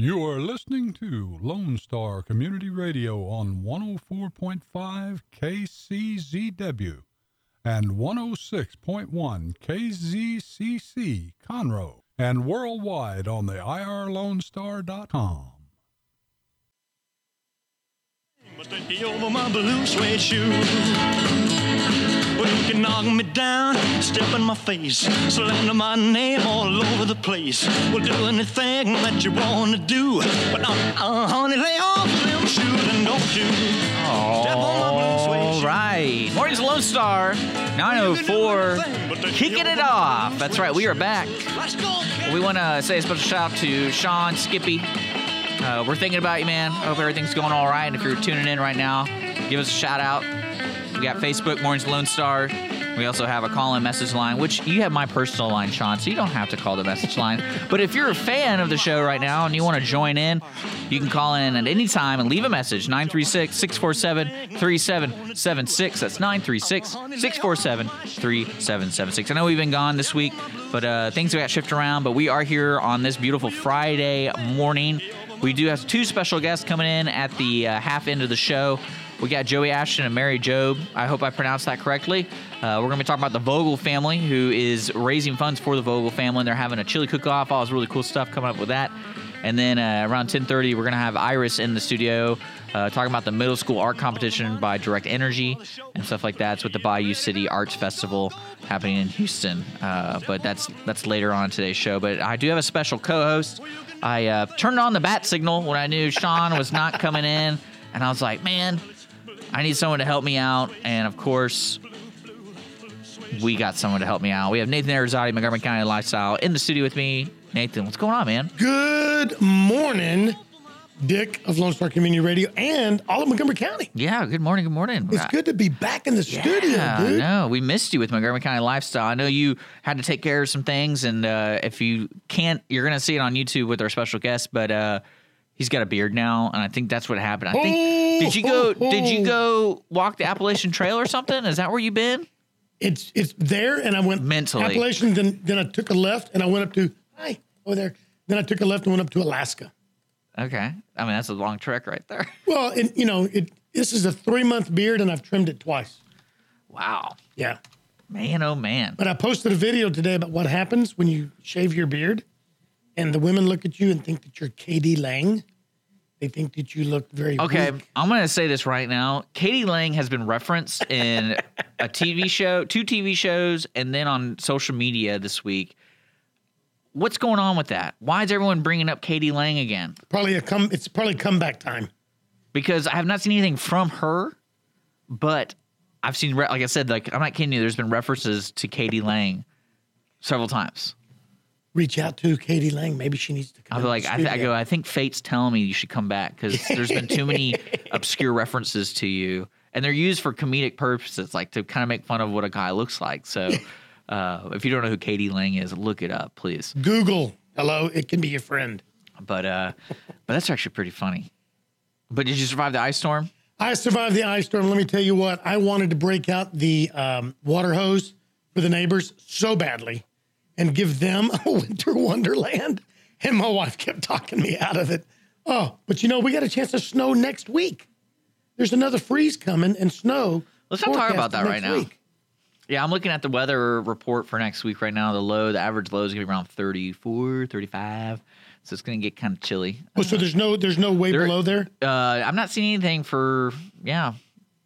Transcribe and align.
You 0.00 0.24
are 0.24 0.40
listening 0.40 0.94
to 0.94 1.38
Lone 1.42 1.76
Star 1.76 2.22
Community 2.22 2.70
Radio 2.70 3.24
on 3.24 3.56
104.5 3.56 5.20
KCZW 5.30 7.02
and 7.62 7.90
106.1 7.90 9.58
KZCC 9.58 11.32
Conroe 11.46 12.00
and 12.16 12.46
worldwide 12.46 13.28
on 13.28 13.44
the 13.44 13.56
irlonestar.com. 13.56 15.50
Heel 18.88 19.10
over 19.10 19.28
my 19.28 19.52
blue 19.52 19.84
suede 19.84 20.18
shoe. 20.18 22.19
Well, 22.40 22.56
you 22.56 22.72
can 22.72 22.80
knock 22.80 23.04
me 23.04 23.22
down, 23.22 23.76
step 24.00 24.32
in 24.34 24.40
my 24.40 24.54
face, 24.54 25.00
slander 25.28 25.74
my 25.74 25.94
name 25.94 26.40
all 26.46 26.82
over 26.82 27.04
the 27.04 27.14
place. 27.14 27.68
We'll 27.92 28.02
do 28.02 28.14
anything 28.28 28.94
that 28.94 29.22
you 29.22 29.30
want 29.30 29.72
to 29.72 29.78
do. 29.78 30.20
But 30.50 30.66
uh, 30.66 30.72
uh, 30.96 31.28
honey, 31.28 31.56
lay 31.58 31.76
off 31.78 32.06
them 32.24 32.46
shoes 32.46 32.94
and 32.94 33.04
don't 33.04 33.36
you 33.36 33.44
step 34.40 34.56
on 34.56 34.80
my 34.80 34.90
blue 34.90 35.24
suede 35.26 35.36
All 35.36 35.60
shoe. 35.60 35.66
right. 35.66 36.30
Morning's 36.34 36.60
Lone 36.62 36.80
Star, 36.80 37.34
904. 37.76 38.78
Kicking 39.32 39.66
it 39.66 39.78
off. 39.78 40.38
That's 40.38 40.58
right. 40.58 40.74
We 40.74 40.86
are 40.86 40.94
back. 40.94 41.28
Let's 41.58 41.76
go, 41.76 42.00
kid. 42.16 42.32
We 42.32 42.40
want 42.40 42.56
to 42.56 42.80
say 42.82 42.96
a 42.96 43.02
special 43.02 43.16
shout 43.22 43.52
out 43.52 43.58
to 43.58 43.90
Sean 43.90 44.34
Skippy. 44.36 44.80
Uh, 44.80 45.84
we're 45.86 45.94
thinking 45.94 46.18
about 46.18 46.40
you, 46.40 46.46
man. 46.46 46.70
I 46.70 46.86
hope 46.86 47.00
everything's 47.00 47.34
going 47.34 47.52
all 47.52 47.66
right. 47.66 47.84
And 47.84 47.94
if 47.96 48.02
you're 48.02 48.16
tuning 48.16 48.48
in 48.48 48.58
right 48.58 48.76
now, 48.76 49.04
give 49.50 49.60
us 49.60 49.68
a 49.68 49.72
shout 49.72 50.00
out. 50.00 50.24
We 51.00 51.06
got 51.06 51.16
Facebook, 51.16 51.62
Morning's 51.62 51.86
Lone 51.86 52.04
Star. 52.04 52.50
We 52.98 53.06
also 53.06 53.24
have 53.24 53.42
a 53.42 53.48
call 53.48 53.74
in 53.74 53.82
message 53.82 54.12
line, 54.12 54.36
which 54.36 54.66
you 54.66 54.82
have 54.82 54.92
my 54.92 55.06
personal 55.06 55.50
line, 55.50 55.70
Sean, 55.70 55.98
so 55.98 56.10
you 56.10 56.16
don't 56.16 56.28
have 56.28 56.50
to 56.50 56.58
call 56.58 56.76
the 56.76 56.84
message 56.84 57.16
line. 57.16 57.42
But 57.70 57.80
if 57.80 57.94
you're 57.94 58.10
a 58.10 58.14
fan 58.14 58.60
of 58.60 58.68
the 58.68 58.76
show 58.76 59.02
right 59.02 59.18
now 59.18 59.46
and 59.46 59.54
you 59.56 59.64
want 59.64 59.78
to 59.78 59.82
join 59.82 60.18
in, 60.18 60.42
you 60.90 61.00
can 61.00 61.08
call 61.08 61.36
in 61.36 61.56
at 61.56 61.66
any 61.66 61.88
time 61.88 62.20
and 62.20 62.28
leave 62.28 62.44
a 62.44 62.50
message 62.50 62.86
936 62.86 63.56
647 63.56 64.58
3776. 64.58 66.00
That's 66.00 66.20
936 66.20 66.90
647 66.90 67.88
3776. 67.88 69.30
I 69.30 69.34
know 69.34 69.46
we've 69.46 69.56
been 69.56 69.70
gone 69.70 69.96
this 69.96 70.14
week, 70.14 70.34
but 70.70 70.84
uh, 70.84 71.10
things 71.12 71.34
got 71.34 71.48
shifted 71.48 71.74
around. 71.74 72.02
But 72.02 72.12
we 72.12 72.28
are 72.28 72.42
here 72.42 72.78
on 72.78 73.02
this 73.02 73.16
beautiful 73.16 73.50
Friday 73.50 74.30
morning. 74.54 75.00
We 75.40 75.54
do 75.54 75.68
have 75.68 75.86
two 75.86 76.04
special 76.04 76.40
guests 76.40 76.62
coming 76.66 76.86
in 76.86 77.08
at 77.08 77.30
the 77.38 77.68
uh, 77.68 77.80
half 77.80 78.06
end 78.06 78.20
of 78.20 78.28
the 78.28 78.36
show. 78.36 78.78
We 79.20 79.28
got 79.28 79.44
Joey 79.44 79.70
Ashton 79.70 80.06
and 80.06 80.14
Mary 80.14 80.38
Job. 80.38 80.78
I 80.94 81.06
hope 81.06 81.22
I 81.22 81.28
pronounced 81.28 81.66
that 81.66 81.78
correctly. 81.78 82.26
Uh, 82.62 82.80
we're 82.80 82.88
going 82.88 82.92
to 82.92 82.96
be 82.98 83.04
talking 83.04 83.22
about 83.22 83.34
the 83.34 83.38
Vogel 83.38 83.76
family, 83.76 84.18
who 84.18 84.50
is 84.50 84.94
raising 84.94 85.36
funds 85.36 85.60
for 85.60 85.76
the 85.76 85.82
Vogel 85.82 86.10
family. 86.10 86.44
They're 86.44 86.54
having 86.54 86.78
a 86.78 86.84
chili 86.84 87.06
cook-off. 87.06 87.52
All 87.52 87.62
this 87.62 87.70
really 87.70 87.86
cool 87.86 88.02
stuff 88.02 88.30
coming 88.30 88.48
up 88.48 88.58
with 88.58 88.68
that. 88.68 88.90
And 89.42 89.58
then 89.58 89.78
uh, 89.78 90.06
around 90.08 90.28
10:30, 90.28 90.74
we're 90.74 90.82
going 90.82 90.92
to 90.92 90.98
have 90.98 91.16
Iris 91.16 91.58
in 91.58 91.74
the 91.74 91.80
studio 91.80 92.38
uh, 92.74 92.88
talking 92.90 93.10
about 93.10 93.24
the 93.24 93.32
middle 93.32 93.56
school 93.56 93.78
art 93.78 93.98
competition 93.98 94.58
by 94.58 94.78
Direct 94.78 95.06
Energy 95.06 95.58
and 95.94 96.04
stuff 96.04 96.24
like 96.24 96.38
that. 96.38 96.54
It's 96.54 96.64
with 96.64 96.72
the 96.72 96.78
Bayou 96.78 97.14
City 97.14 97.48
Arts 97.48 97.74
Festival 97.74 98.30
happening 98.66 98.96
in 98.96 99.08
Houston. 99.08 99.64
Uh, 99.82 100.20
but 100.26 100.42
that's 100.42 100.68
that's 100.86 101.06
later 101.06 101.32
on 101.32 101.50
today's 101.50 101.76
show. 101.76 102.00
But 102.00 102.20
I 102.20 102.36
do 102.36 102.48
have 102.48 102.58
a 102.58 102.62
special 102.62 102.98
co-host. 102.98 103.60
I 104.02 104.26
uh, 104.28 104.46
turned 104.56 104.78
on 104.78 104.94
the 104.94 105.00
bat 105.00 105.26
signal 105.26 105.62
when 105.62 105.76
I 105.76 105.86
knew 105.86 106.10
Sean 106.10 106.56
was 106.56 106.72
not 106.72 106.98
coming 107.00 107.24
in, 107.24 107.58
and 107.92 108.04
I 108.04 108.08
was 108.08 108.22
like, 108.22 108.42
man, 108.42 108.80
I 109.52 109.62
need 109.62 109.76
someone 109.76 109.98
to 109.98 110.04
help 110.04 110.24
me 110.24 110.36
out. 110.36 110.70
And 110.84 111.06
of 111.06 111.16
course, 111.16 111.78
we 113.42 113.56
got 113.56 113.76
someone 113.76 114.00
to 114.00 114.06
help 114.06 114.22
me 114.22 114.30
out. 114.30 114.50
We 114.50 114.58
have 114.60 114.68
Nathan 114.68 114.90
Arizati, 114.90 115.32
Montgomery 115.32 115.60
County 115.60 115.84
Lifestyle, 115.84 116.36
in 116.36 116.52
the 116.52 116.58
studio 116.58 116.82
with 116.82 116.96
me. 116.96 117.28
Nathan, 117.52 117.84
what's 117.84 117.96
going 117.96 118.12
on, 118.12 118.26
man? 118.26 118.50
Good 118.58 119.40
morning, 119.40 120.36
Dick 121.04 121.40
of 121.46 121.58
Lone 121.58 121.72
Star 121.72 121.90
Community 121.90 122.20
Radio 122.20 122.50
and 122.56 123.02
all 123.08 123.22
of 123.22 123.28
Montgomery 123.28 123.56
County. 123.56 123.90
Yeah, 123.94 124.24
good 124.26 124.40
morning, 124.40 124.64
good 124.64 124.72
morning. 124.72 125.08
It's 125.10 125.26
good 125.26 125.46
to 125.46 125.54
be 125.54 125.68
back 125.68 126.06
in 126.06 126.14
the 126.14 126.22
studio, 126.22 126.70
yeah, 126.70 127.00
dude. 127.00 127.18
No, 127.18 127.48
we 127.48 127.60
missed 127.60 127.92
you 127.92 127.98
with 127.98 128.12
Montgomery 128.12 128.40
County 128.40 128.60
Lifestyle. 128.60 129.06
I 129.06 129.14
know 129.14 129.26
you 129.26 129.56
had 129.82 129.96
to 129.96 130.04
take 130.04 130.22
care 130.22 130.42
of 130.42 130.48
some 130.48 130.62
things, 130.62 131.02
and 131.02 131.26
uh, 131.26 131.58
if 131.62 131.80
you 131.80 132.08
can't, 132.28 132.62
you're 132.68 132.84
gonna 132.84 133.00
see 133.00 133.16
it 133.16 133.20
on 133.20 133.34
YouTube 133.34 133.66
with 133.66 133.82
our 133.82 133.88
special 133.88 134.20
guest. 134.20 134.52
But 134.52 134.70
uh, 134.70 135.00
he's 135.60 135.68
got 135.68 135.82
a 135.82 135.86
beard 135.86 136.14
now, 136.14 136.50
and 136.54 136.62
I 136.62 136.68
think 136.68 136.88
that's 136.88 137.06
what 137.06 137.18
happened. 137.18 137.50
I 137.50 137.52
think 137.52 138.20
did 138.22 138.34
you 138.34 138.42
go? 138.42 138.72
Did 138.72 139.06
you 139.06 139.26
go 139.26 139.84
walk 139.90 140.16
the 140.16 140.24
Appalachian 140.24 140.70
Trail 140.70 140.98
or 140.98 141.04
something? 141.04 141.44
Is 141.44 141.58
that 141.58 141.70
where 141.70 141.78
you've 141.78 141.92
been? 141.92 142.26
It's 142.80 143.12
it's 143.14 143.34
there, 143.36 143.78
and 143.78 143.94
I 143.94 144.00
went 144.00 144.22
Mentally. 144.22 144.64
Appalachian. 144.64 145.12
Then 145.12 145.38
then 145.44 145.58
I 145.58 145.64
took 145.64 145.90
a 145.90 145.94
left, 145.94 146.30
and 146.32 146.42
I 146.42 146.46
went 146.46 146.64
up 146.64 146.72
to 146.72 146.90
hi 147.12 147.38
over 147.66 147.76
there. 147.76 147.94
Then 148.26 148.38
I 148.38 148.42
took 148.42 148.62
a 148.62 148.64
left 148.64 148.86
and 148.86 148.92
went 148.96 149.02
up 149.02 149.10
to 149.10 149.20
Alaska. 149.22 149.70
Okay, 150.38 150.72
I 150.96 151.00
mean 151.02 151.12
that's 151.12 151.28
a 151.28 151.34
long 151.34 151.58
trek 151.58 151.86
right 151.86 152.06
there. 152.08 152.26
Well, 152.46 152.70
and 152.72 152.90
you 152.96 153.04
know, 153.04 153.28
it 153.30 153.50
this 153.74 153.92
is 153.92 154.06
a 154.06 154.12
three 154.12 154.44
month 154.44 154.74
beard, 154.74 155.02
and 155.02 155.10
I've 155.12 155.20
trimmed 155.22 155.50
it 155.50 155.60
twice. 155.60 155.98
Wow, 156.68 157.16
Yeah, 157.36 157.58
man, 158.08 158.42
oh 158.42 158.54
man. 158.54 158.94
but 158.96 159.06
I 159.08 159.14
posted 159.14 159.52
a 159.52 159.56
video 159.56 159.90
today 159.90 160.14
about 160.14 160.30
what 160.30 160.46
happens 160.46 160.96
when 160.96 161.08
you 161.08 161.32
shave 161.42 161.74
your 161.74 161.86
beard, 161.86 162.24
and 162.96 163.12
the 163.12 163.18
women 163.18 163.46
look 163.46 163.64
at 163.64 163.78
you 163.80 163.90
and 163.90 164.02
think 164.02 164.22
that 164.22 164.40
you're 164.40 164.50
k.d. 164.50 164.96
lang. 164.96 165.42
They 166.20 166.28
think 166.28 166.54
that 166.56 166.74
you 166.74 166.84
look 166.84 167.10
very 167.12 167.40
Okay, 167.40 167.70
weak. 167.70 167.88
I'm 167.96 168.08
gonna 168.10 168.28
say 168.28 168.46
this 168.46 168.66
right 168.66 168.88
now. 168.88 169.24
k.d. 169.32 169.64
lang 169.64 169.94
has 169.94 170.08
been 170.10 170.26
referenced 170.26 170.84
in 170.90 171.36
a 171.78 171.88
TV 171.88 172.30
show, 172.30 172.64
two 172.64 172.84
TV 172.84 173.16
shows, 173.16 173.66
and 173.74 173.94
then 173.94 174.06
on 174.06 174.38
social 174.38 174.74
media 174.74 175.18
this 175.18 175.42
week. 175.42 175.76
What's 176.92 177.16
going 177.18 177.38
on 177.38 177.56
with 177.56 177.68
that? 177.68 177.94
Why 178.00 178.24
is 178.24 178.32
everyone 178.32 178.60
bringing 178.62 178.88
up 178.88 179.00
k.d. 179.00 179.32
lang 179.32 179.58
again? 179.58 179.94
Probably 180.10 180.34
a 180.34 180.40
come. 180.42 180.68
It's 180.72 180.88
probably 180.88 181.14
comeback 181.14 181.58
time. 181.58 181.88
Because 182.52 182.86
I 182.86 182.96
have 182.96 183.06
not 183.06 183.20
seen 183.22 183.32
anything 183.32 183.56
from 183.56 183.88
her, 183.90 184.36
but 185.08 185.54
I've 186.02 186.16
seen, 186.16 186.34
like 186.34 186.62
I 186.62 186.66
said, 186.66 186.90
like 186.90 187.14
I'm 187.14 187.20
not 187.20 187.32
kidding 187.32 187.52
you. 187.52 187.60
There's 187.60 187.76
been 187.76 187.90
references 187.90 188.50
to 188.52 188.68
k.d. 188.68 189.00
lang 189.00 189.44
several 190.20 190.48
times. 190.48 190.96
Reach 191.72 191.98
out 191.98 192.16
to 192.18 192.36
k.d. 192.36 192.70
lang. 192.70 192.96
Maybe 192.96 193.16
she 193.16 193.32
needs 193.32 193.52
to 193.52 193.62
come. 193.62 193.76
I'll 193.76 193.82
be 193.82 193.88
like, 193.88 194.04
I, 194.06 194.16
th- 194.16 194.28
I 194.28 194.38
go, 194.38 194.52
I 194.52 194.64
think 194.64 194.86
fate's 194.86 195.20
telling 195.20 195.54
me 195.54 195.60
you 195.60 195.72
should 195.72 195.88
come 195.88 196.08
back 196.08 196.34
because 196.34 196.66
there's 196.68 196.88
been 196.88 197.06
too 197.06 197.24
many 197.24 197.54
obscure 197.92 198.32
references 198.32 198.92
to 198.94 199.06
you, 199.06 199.46
and 199.72 199.84
they're 199.84 199.92
used 199.92 200.20
for 200.20 200.32
comedic 200.32 200.76
purposes, 200.76 201.32
like 201.32 201.52
to 201.52 201.62
kind 201.62 201.82
of 201.82 201.88
make 201.88 202.04
fun 202.04 202.20
of 202.20 202.30
what 202.30 202.44
a 202.44 202.50
guy 202.50 202.72
looks 202.72 203.00
like. 203.00 203.24
So, 203.24 203.50
uh, 204.08 204.50
if 204.52 204.64
you 204.64 204.72
don't 204.72 204.82
know 204.82 204.88
who 204.88 204.96
k.d. 204.96 205.30
lang 205.30 205.54
is, 205.54 205.72
look 205.76 206.02
it 206.02 206.10
up, 206.10 206.34
please. 206.34 206.74
Google. 206.80 207.36
Hello, 207.56 207.88
it 207.92 208.08
can 208.08 208.20
be 208.20 208.28
your 208.28 208.40
friend. 208.40 208.82
But, 209.20 209.44
uh, 209.44 209.72
but 209.88 210.34
that's 210.34 210.50
actually 210.50 210.72
pretty 210.72 210.90
funny. 210.90 211.30
But 212.10 212.26
did 212.26 212.36
you 212.38 212.46
survive 212.46 212.72
the 212.72 212.80
ice 212.80 212.96
storm? 212.96 213.30
I 213.60 213.74
survived 213.74 214.16
the 214.16 214.24
ice 214.24 214.46
storm. 214.46 214.68
Let 214.68 214.78
me 214.78 214.84
tell 214.84 215.02
you 215.02 215.14
what. 215.14 215.40
I 215.46 215.58
wanted 215.58 215.90
to 215.90 215.96
break 215.96 216.28
out 216.28 216.52
the 216.52 216.90
um, 216.94 217.36
water 217.44 217.74
hose 217.74 218.14
for 218.54 218.62
the 218.62 218.70
neighbors 218.70 219.12
so 219.18 219.54
badly, 219.54 220.04
and 220.60 220.74
give 220.74 221.00
them 221.00 221.30
a 221.46 221.50
winter 221.50 221.94
wonderland. 221.94 222.82
And 223.22 223.36
my 223.36 223.48
wife 223.48 223.76
kept 223.78 224.02
talking 224.02 224.40
me 224.40 224.58
out 224.58 224.76
of 224.76 224.90
it. 224.90 225.04
Oh, 225.46 225.78
but 225.86 226.02
you 226.02 226.08
know, 226.08 226.20
we 226.20 226.32
got 226.32 226.42
a 226.42 226.48
chance 226.48 226.72
of 226.74 226.82
snow 226.82 227.12
next 227.14 227.48
week. 227.48 227.88
There's 228.56 228.72
another 228.74 228.98
freeze 228.98 229.36
coming 229.36 229.74
and 229.78 229.90
snow. 229.92 230.42
Let's 230.70 230.84
not 230.86 230.94
talk 230.94 231.10
about 231.12 231.32
that 231.32 231.46
right 231.46 231.62
now. 231.62 231.74
week. 231.76 231.98
Yeah, 232.68 232.84
I'm 232.84 232.90
looking 232.90 233.10
at 233.10 233.22
the 233.22 233.28
weather 233.28 233.82
report 233.82 234.28
for 234.28 234.38
next 234.38 234.62
week 234.62 234.80
right 234.80 234.94
now. 234.94 235.12
The 235.12 235.20
low, 235.20 235.50
the 235.50 235.58
average 235.58 235.90
low 235.92 236.04
is 236.04 236.12
going 236.14 236.20
to 236.22 236.26
be 236.26 236.30
around 236.30 236.48
34, 236.48 237.46
35. 237.46 238.22
So 238.62 238.74
it's 238.74 238.82
going 238.82 239.00
to 239.00 239.02
get 239.02 239.16
kind 239.16 239.32
of 239.32 239.40
chilly. 239.40 239.80
Oh, 239.96 240.02
so 240.02 240.16
there's 240.16 240.36
no 240.36 240.56
there's 240.56 240.78
no 240.78 240.92
way 240.92 241.10
There- 241.10 241.24
below 241.24 241.40
there. 241.42 241.66
Uh, 241.82 241.86
I'm 241.86 242.36
not 242.36 242.50
seeing 242.50 242.74
anything 242.74 243.02
for 243.02 243.52
yeah. 243.82 244.12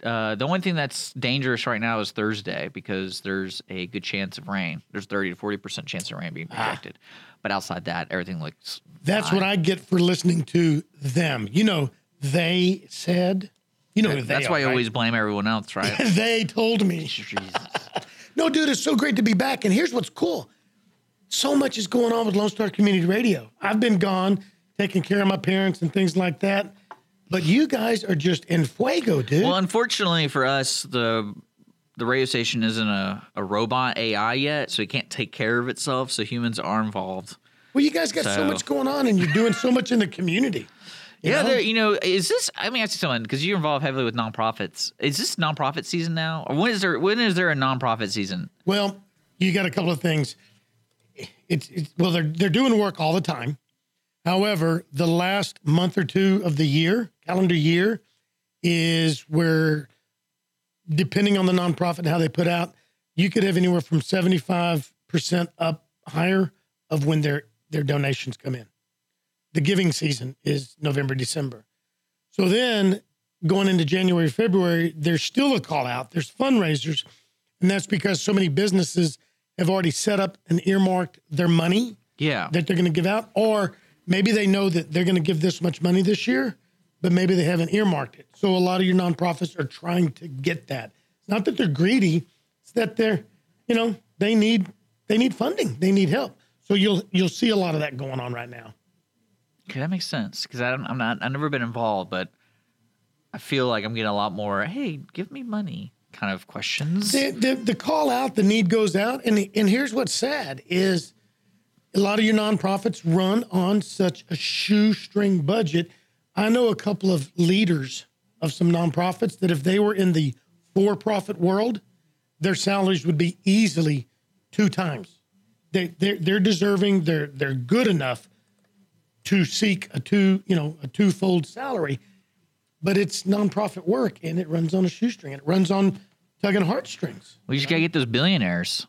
Uh, 0.04 0.34
the 0.34 0.44
only 0.44 0.60
thing 0.60 0.74
that's 0.74 1.12
dangerous 1.14 1.66
right 1.66 1.80
now 1.80 1.98
is 2.00 2.10
Thursday 2.10 2.68
because 2.72 3.22
there's 3.22 3.62
a 3.70 3.86
good 3.86 4.02
chance 4.04 4.36
of 4.38 4.48
rain. 4.48 4.82
There's 4.92 5.06
30 5.06 5.30
to 5.30 5.36
40 5.36 5.56
percent 5.56 5.86
chance 5.86 6.10
of 6.10 6.18
rain 6.18 6.34
being 6.34 6.48
Ah. 6.50 6.54
projected. 6.66 6.98
But 7.42 7.52
outside 7.52 7.84
that, 7.86 8.08
everything 8.10 8.40
looks. 8.42 8.80
That's 9.02 9.32
what 9.32 9.42
I 9.42 9.56
get 9.56 9.80
for 9.80 9.98
listening 9.98 10.44
to 10.44 10.82
them. 11.02 11.48
You 11.50 11.64
know, 11.64 11.90
they 12.20 12.84
said. 12.88 13.50
You 13.94 14.02
know 14.02 14.10
who 14.10 14.16
they 14.16 14.22
That's 14.22 14.46
are, 14.46 14.50
why 14.50 14.58
you 14.58 14.64
right? 14.66 14.70
always 14.72 14.88
blame 14.90 15.14
everyone 15.14 15.46
else, 15.46 15.76
right? 15.76 15.92
they 16.14 16.42
told 16.44 16.84
me. 16.84 17.04
Jesus. 17.06 17.38
No, 18.34 18.48
dude, 18.48 18.68
it's 18.68 18.82
so 18.82 18.96
great 18.96 19.14
to 19.16 19.22
be 19.22 19.34
back. 19.34 19.64
And 19.64 19.72
here's 19.72 19.92
what's 19.92 20.10
cool. 20.10 20.50
So 21.28 21.54
much 21.54 21.78
is 21.78 21.86
going 21.86 22.12
on 22.12 22.26
with 22.26 22.34
Lone 22.34 22.48
Star 22.48 22.68
Community 22.70 23.06
Radio. 23.06 23.50
I've 23.60 23.78
been 23.78 23.98
gone, 23.98 24.42
taking 24.78 25.02
care 25.02 25.20
of 25.22 25.28
my 25.28 25.36
parents 25.36 25.80
and 25.82 25.92
things 25.92 26.16
like 26.16 26.40
that. 26.40 26.74
But 27.30 27.42
you 27.44 27.66
guys 27.66 28.04
are 28.04 28.14
just 28.14 28.44
in 28.46 28.64
fuego, 28.64 29.22
dude. 29.22 29.44
Well, 29.44 29.56
unfortunately 29.56 30.28
for 30.28 30.44
us, 30.44 30.82
the 30.82 31.34
the 31.96 32.06
radio 32.06 32.24
station 32.24 32.62
isn't 32.62 32.88
a, 32.88 33.26
a 33.36 33.44
robot 33.44 33.96
AI 33.98 34.34
yet, 34.34 34.70
so 34.70 34.82
it 34.82 34.88
can't 34.88 35.08
take 35.10 35.32
care 35.32 35.58
of 35.58 35.68
itself. 35.68 36.10
So 36.10 36.24
humans 36.24 36.58
are 36.58 36.82
involved. 36.82 37.36
Well, 37.72 37.84
you 37.84 37.90
guys 37.90 38.12
got 38.12 38.24
so, 38.24 38.34
So- 38.34 38.44
much 38.44 38.64
going 38.64 38.88
on 38.88 39.06
and 39.06 39.18
you're 39.18 39.32
doing 39.32 39.52
so 39.52 39.70
much 39.70 39.92
in 39.92 39.98
the 39.98 40.06
community. 40.06 40.66
Yeah, 41.22 41.42
know? 41.42 41.54
You 41.54 41.72
know, 41.72 41.98
is 42.02 42.28
this? 42.28 42.50
I 42.54 42.68
mean, 42.68 42.82
ask 42.82 42.92
you 42.92 42.98
something 42.98 43.22
because 43.22 43.44
you're 43.46 43.56
involved 43.56 43.82
heavily 43.82 44.04
with 44.04 44.14
nonprofits. 44.14 44.92
Is 44.98 45.16
this 45.16 45.36
nonprofit 45.36 45.86
season 45.86 46.14
now, 46.14 46.44
or 46.46 46.54
when 46.54 46.70
is 46.70 46.82
there? 46.82 46.98
When 46.98 47.18
is 47.18 47.34
there 47.34 47.50
a 47.50 47.54
nonprofit 47.54 48.10
season? 48.10 48.50
Well, 48.66 49.02
you 49.38 49.52
got 49.52 49.64
a 49.64 49.70
couple 49.70 49.90
of 49.90 50.00
things. 50.00 50.36
It's, 51.48 51.70
it's 51.70 51.90
well, 51.96 52.10
they're 52.10 52.24
they're 52.24 52.50
doing 52.50 52.78
work 52.78 53.00
all 53.00 53.14
the 53.14 53.22
time. 53.22 53.56
However, 54.26 54.84
the 54.92 55.06
last 55.06 55.60
month 55.64 55.96
or 55.96 56.04
two 56.04 56.42
of 56.44 56.56
the 56.56 56.66
year, 56.66 57.10
calendar 57.26 57.54
year, 57.54 58.02
is 58.62 59.20
where, 59.28 59.88
depending 60.88 61.36
on 61.38 61.46
the 61.46 61.52
nonprofit 61.52 61.98
and 62.00 62.08
how 62.08 62.18
they 62.18 62.28
put 62.28 62.46
out, 62.48 62.74
you 63.16 63.30
could 63.30 63.42
have 63.44 63.56
anywhere 63.56 63.80
from 63.80 64.00
75% 64.00 65.48
up 65.58 65.86
higher 66.06 66.52
of 66.90 67.06
when 67.06 67.20
their, 67.20 67.44
their 67.70 67.82
donations 67.82 68.36
come 68.36 68.54
in. 68.54 68.66
The 69.52 69.60
giving 69.60 69.92
season 69.92 70.36
is 70.44 70.76
November, 70.80 71.14
December. 71.14 71.64
So 72.30 72.48
then 72.48 73.02
going 73.46 73.68
into 73.68 73.84
January, 73.84 74.28
February, 74.28 74.92
there's 74.96 75.22
still 75.22 75.54
a 75.54 75.60
call 75.60 75.86
out. 75.86 76.10
There's 76.10 76.30
fundraisers. 76.30 77.04
And 77.60 77.70
that's 77.70 77.86
because 77.86 78.20
so 78.20 78.32
many 78.32 78.48
businesses 78.48 79.18
have 79.58 79.70
already 79.70 79.92
set 79.92 80.18
up 80.18 80.36
and 80.48 80.60
earmarked 80.66 81.20
their 81.30 81.46
money 81.48 81.96
Yeah. 82.18 82.48
that 82.52 82.66
they're 82.66 82.76
going 82.76 82.86
to 82.86 82.90
give 82.90 83.06
out, 83.06 83.30
or 83.34 83.76
maybe 84.06 84.32
they 84.32 84.46
know 84.48 84.68
that 84.68 84.92
they're 84.92 85.04
going 85.04 85.14
to 85.14 85.20
give 85.20 85.40
this 85.40 85.60
much 85.62 85.80
money 85.80 86.02
this 86.02 86.26
year, 86.26 86.56
but 87.04 87.12
maybe 87.12 87.34
they 87.34 87.44
haven't 87.44 87.74
earmarked 87.74 88.16
it. 88.16 88.26
So 88.34 88.56
a 88.56 88.56
lot 88.56 88.80
of 88.80 88.86
your 88.86 88.96
nonprofits 88.96 89.58
are 89.58 89.64
trying 89.64 90.12
to 90.12 90.26
get 90.26 90.68
that. 90.68 90.92
It's 91.20 91.28
not 91.28 91.44
that 91.44 91.58
they're 91.58 91.68
greedy; 91.68 92.26
it's 92.62 92.72
that 92.72 92.96
they're, 92.96 93.26
you 93.68 93.74
know, 93.74 93.94
they 94.16 94.34
need 94.34 94.72
they 95.06 95.18
need 95.18 95.34
funding, 95.34 95.76
they 95.80 95.92
need 95.92 96.08
help. 96.08 96.38
So 96.60 96.72
you'll 96.72 97.02
you'll 97.10 97.28
see 97.28 97.50
a 97.50 97.56
lot 97.56 97.74
of 97.74 97.82
that 97.82 97.98
going 97.98 98.20
on 98.20 98.32
right 98.32 98.48
now. 98.48 98.72
Okay, 99.68 99.80
that 99.80 99.90
makes 99.90 100.06
sense 100.06 100.44
because 100.44 100.62
I'm 100.62 100.96
not. 100.96 101.18
I've 101.20 101.30
never 101.30 101.50
been 101.50 101.60
involved, 101.60 102.08
but 102.08 102.30
I 103.34 103.36
feel 103.36 103.68
like 103.68 103.84
I'm 103.84 103.92
getting 103.92 104.08
a 104.08 104.14
lot 104.14 104.32
more. 104.32 104.64
Hey, 104.64 104.98
give 105.12 105.30
me 105.30 105.42
money, 105.42 105.92
kind 106.14 106.32
of 106.32 106.46
questions. 106.46 107.12
The, 107.12 107.32
the, 107.32 107.54
the 107.54 107.74
call 107.74 108.08
out, 108.08 108.34
the 108.34 108.42
need 108.42 108.70
goes 108.70 108.96
out, 108.96 109.26
and 109.26 109.50
and 109.54 109.68
here's 109.68 109.92
what's 109.92 110.14
sad 110.14 110.62
is 110.68 111.12
a 111.94 112.00
lot 112.00 112.18
of 112.18 112.24
your 112.24 112.34
nonprofits 112.34 113.02
run 113.04 113.44
on 113.50 113.82
such 113.82 114.24
a 114.30 114.36
shoestring 114.36 115.42
budget. 115.42 115.90
I 116.36 116.48
know 116.48 116.68
a 116.68 116.76
couple 116.76 117.12
of 117.12 117.30
leaders 117.36 118.06
of 118.40 118.52
some 118.52 118.70
nonprofits 118.70 119.38
that 119.38 119.50
if 119.50 119.62
they 119.62 119.78
were 119.78 119.94
in 119.94 120.12
the 120.12 120.34
for-profit 120.74 121.38
world, 121.40 121.80
their 122.40 122.54
salaries 122.54 123.06
would 123.06 123.16
be 123.18 123.38
easily 123.44 124.08
two 124.50 124.68
times. 124.68 125.18
They 125.72 125.88
they're, 125.98 126.16
they're 126.16 126.40
deserving. 126.40 127.02
They're 127.04 127.26
they're 127.28 127.54
good 127.54 127.86
enough 127.86 128.28
to 129.24 129.44
seek 129.44 129.88
a 129.92 130.00
two 130.00 130.42
you 130.46 130.54
know 130.56 130.76
a 130.82 130.88
twofold 130.88 131.46
salary, 131.46 131.98
but 132.82 132.96
it's 132.96 133.22
nonprofit 133.24 133.86
work 133.86 134.18
and 134.22 134.38
it 134.38 134.48
runs 134.48 134.74
on 134.74 134.84
a 134.84 134.88
shoestring. 134.88 135.32
and 135.32 135.42
It 135.42 135.48
runs 135.48 135.70
on 135.70 135.98
tugging 136.42 136.62
heartstrings. 136.62 137.38
we 137.46 137.56
just 137.56 137.68
gotta 137.68 137.80
get 137.80 137.92
those 137.92 138.06
billionaires, 138.06 138.86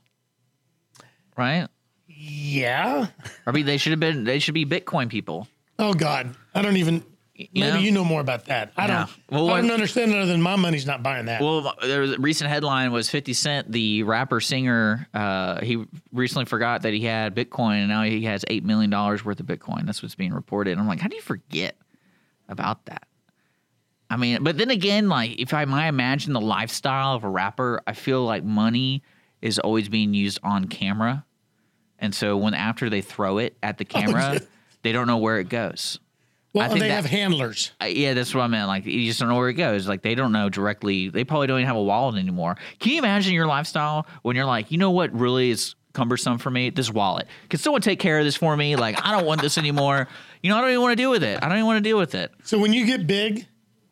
right? 1.38 1.68
Yeah. 2.08 3.08
I 3.48 3.52
mean, 3.52 3.66
they 3.66 3.78
should 3.78 3.92
have 3.92 4.00
been. 4.00 4.24
They 4.24 4.40
should 4.40 4.54
be 4.54 4.66
Bitcoin 4.66 5.10
people. 5.10 5.48
Oh 5.80 5.94
God, 5.94 6.36
I 6.54 6.62
don't 6.62 6.78
even. 6.78 7.04
Maybe 7.38 7.60
know? 7.60 7.76
you 7.78 7.92
know 7.92 8.06
more 8.06 8.22
about 8.22 8.46
that. 8.46 8.72
I 8.78 8.88
don't. 8.88 9.10
Well, 9.30 9.50
I 9.50 9.58
don't 9.58 9.68
what- 9.68 9.74
understand 9.74 10.14
other 10.14 10.26
than 10.26 10.42
my 10.42 10.56
money's 10.56 10.86
not 10.86 11.04
buying 11.04 11.26
that. 11.26 11.42
Well, 11.42 11.74
there 11.82 12.02
was 12.02 12.12
a 12.14 12.20
recent 12.20 12.50
headline 12.50 12.94
was 12.94 13.10
50 13.10 13.34
Cent, 13.34 13.72
the 13.72 14.04
rapper 14.04 14.40
singer. 14.40 15.08
Uh, 15.14 15.60
he 15.62 15.84
recently 16.14 16.46
forgot 16.46 16.84
that 16.84 16.94
he 16.94 17.02
had 17.02 17.36
Bitcoin, 17.36 17.80
and 17.80 17.90
now 17.90 18.04
he 18.04 18.24
has 18.24 18.46
eight 18.48 18.64
million 18.64 18.90
dollars 18.90 19.26
worth 19.26 19.40
of 19.42 19.46
Bitcoin. 19.48 19.86
That's 19.86 20.02
what's 20.02 20.16
being 20.16 20.34
reported. 20.34 20.72
And 20.72 20.80
I'm 20.80 20.88
like, 20.88 21.02
how 21.02 21.10
do 21.10 21.16
you 21.18 21.22
forget 21.22 21.76
about 22.48 22.86
that? 22.86 23.08
I 24.10 24.16
mean, 24.16 24.44
but 24.44 24.58
then 24.58 24.70
again, 24.70 25.10
like 25.10 25.38
if 25.38 25.54
I 25.54 25.66
might 25.66 25.88
imagine 25.88 26.32
the 26.32 26.42
lifestyle 26.42 27.16
of 27.16 27.26
a 27.26 27.30
rapper, 27.30 27.82
I 27.86 27.94
feel 27.94 28.24
like 28.24 28.46
money 28.46 29.04
is 29.42 29.60
always 29.60 29.90
being 29.90 30.14
used 30.14 30.40
on 30.42 30.66
camera, 30.66 31.26
and 32.00 32.16
so 32.16 32.38
when 32.38 32.54
after 32.54 32.90
they 32.90 33.02
throw 33.02 33.40
it 33.40 33.58
at 33.62 33.78
the 33.78 33.84
camera, 33.86 34.40
they 34.84 34.94
don't 34.94 35.08
know 35.08 35.18
where 35.18 35.40
it 35.40 35.50
goes. 35.50 36.00
Well, 36.60 36.68
think 36.70 36.80
they 36.82 36.88
that- 36.88 36.96
have 36.96 37.06
handlers. 37.06 37.72
Uh, 37.82 37.86
yeah, 37.86 38.14
that's 38.14 38.34
what 38.34 38.42
I 38.42 38.48
meant. 38.48 38.68
Like 38.68 38.86
you 38.86 39.06
just 39.06 39.20
don't 39.20 39.30
know 39.30 39.36
where 39.36 39.50
it 39.50 39.54
goes. 39.56 39.88
Like 39.88 40.02
they 40.02 40.16
don't 40.16 40.32
know 40.32 40.50
directly. 40.50 41.10
They 41.10 41.24
probably 41.24 41.48
don't 41.48 41.60
even 41.60 41.68
have 41.68 41.76
a 41.76 41.84
wallet 41.84 42.16
anymore. 42.16 42.56
Can 42.80 42.92
you 42.94 43.00
imagine 43.00 43.34
your 43.34 43.48
lifestyle 43.48 44.08
when 44.24 44.36
you're 44.36 44.46
like, 44.46 44.72
you 44.72 44.78
know 44.78 44.92
what 44.92 45.14
really 45.14 45.50
is 45.52 45.76
cumbersome 45.94 46.38
for 46.38 46.50
me? 46.50 46.70
This 46.70 46.92
wallet. 46.92 47.28
Can 47.50 47.60
someone 47.60 47.82
take 47.82 48.00
care 48.00 48.20
of 48.20 48.26
this 48.26 48.36
for 48.36 48.56
me? 48.58 48.76
Like 48.76 49.06
I 49.06 49.12
don't 49.12 49.26
want 49.26 49.42
this 49.42 49.58
anymore. 49.58 50.08
You 50.44 50.50
know, 50.50 50.58
I 50.58 50.62
don't 50.62 50.70
even 50.72 50.82
want 50.82 50.92
to 50.92 50.96
deal 51.02 51.12
with 51.12 51.24
it. 51.24 51.40
I 51.42 51.48
don't 51.48 51.58
even 51.58 51.66
want 51.66 51.78
to 51.84 51.90
deal 51.90 51.98
with 51.98 52.16
it. 52.16 52.32
So 52.44 52.58
when 52.60 52.74
you 52.74 52.86
get 52.86 53.08
big, 53.08 53.46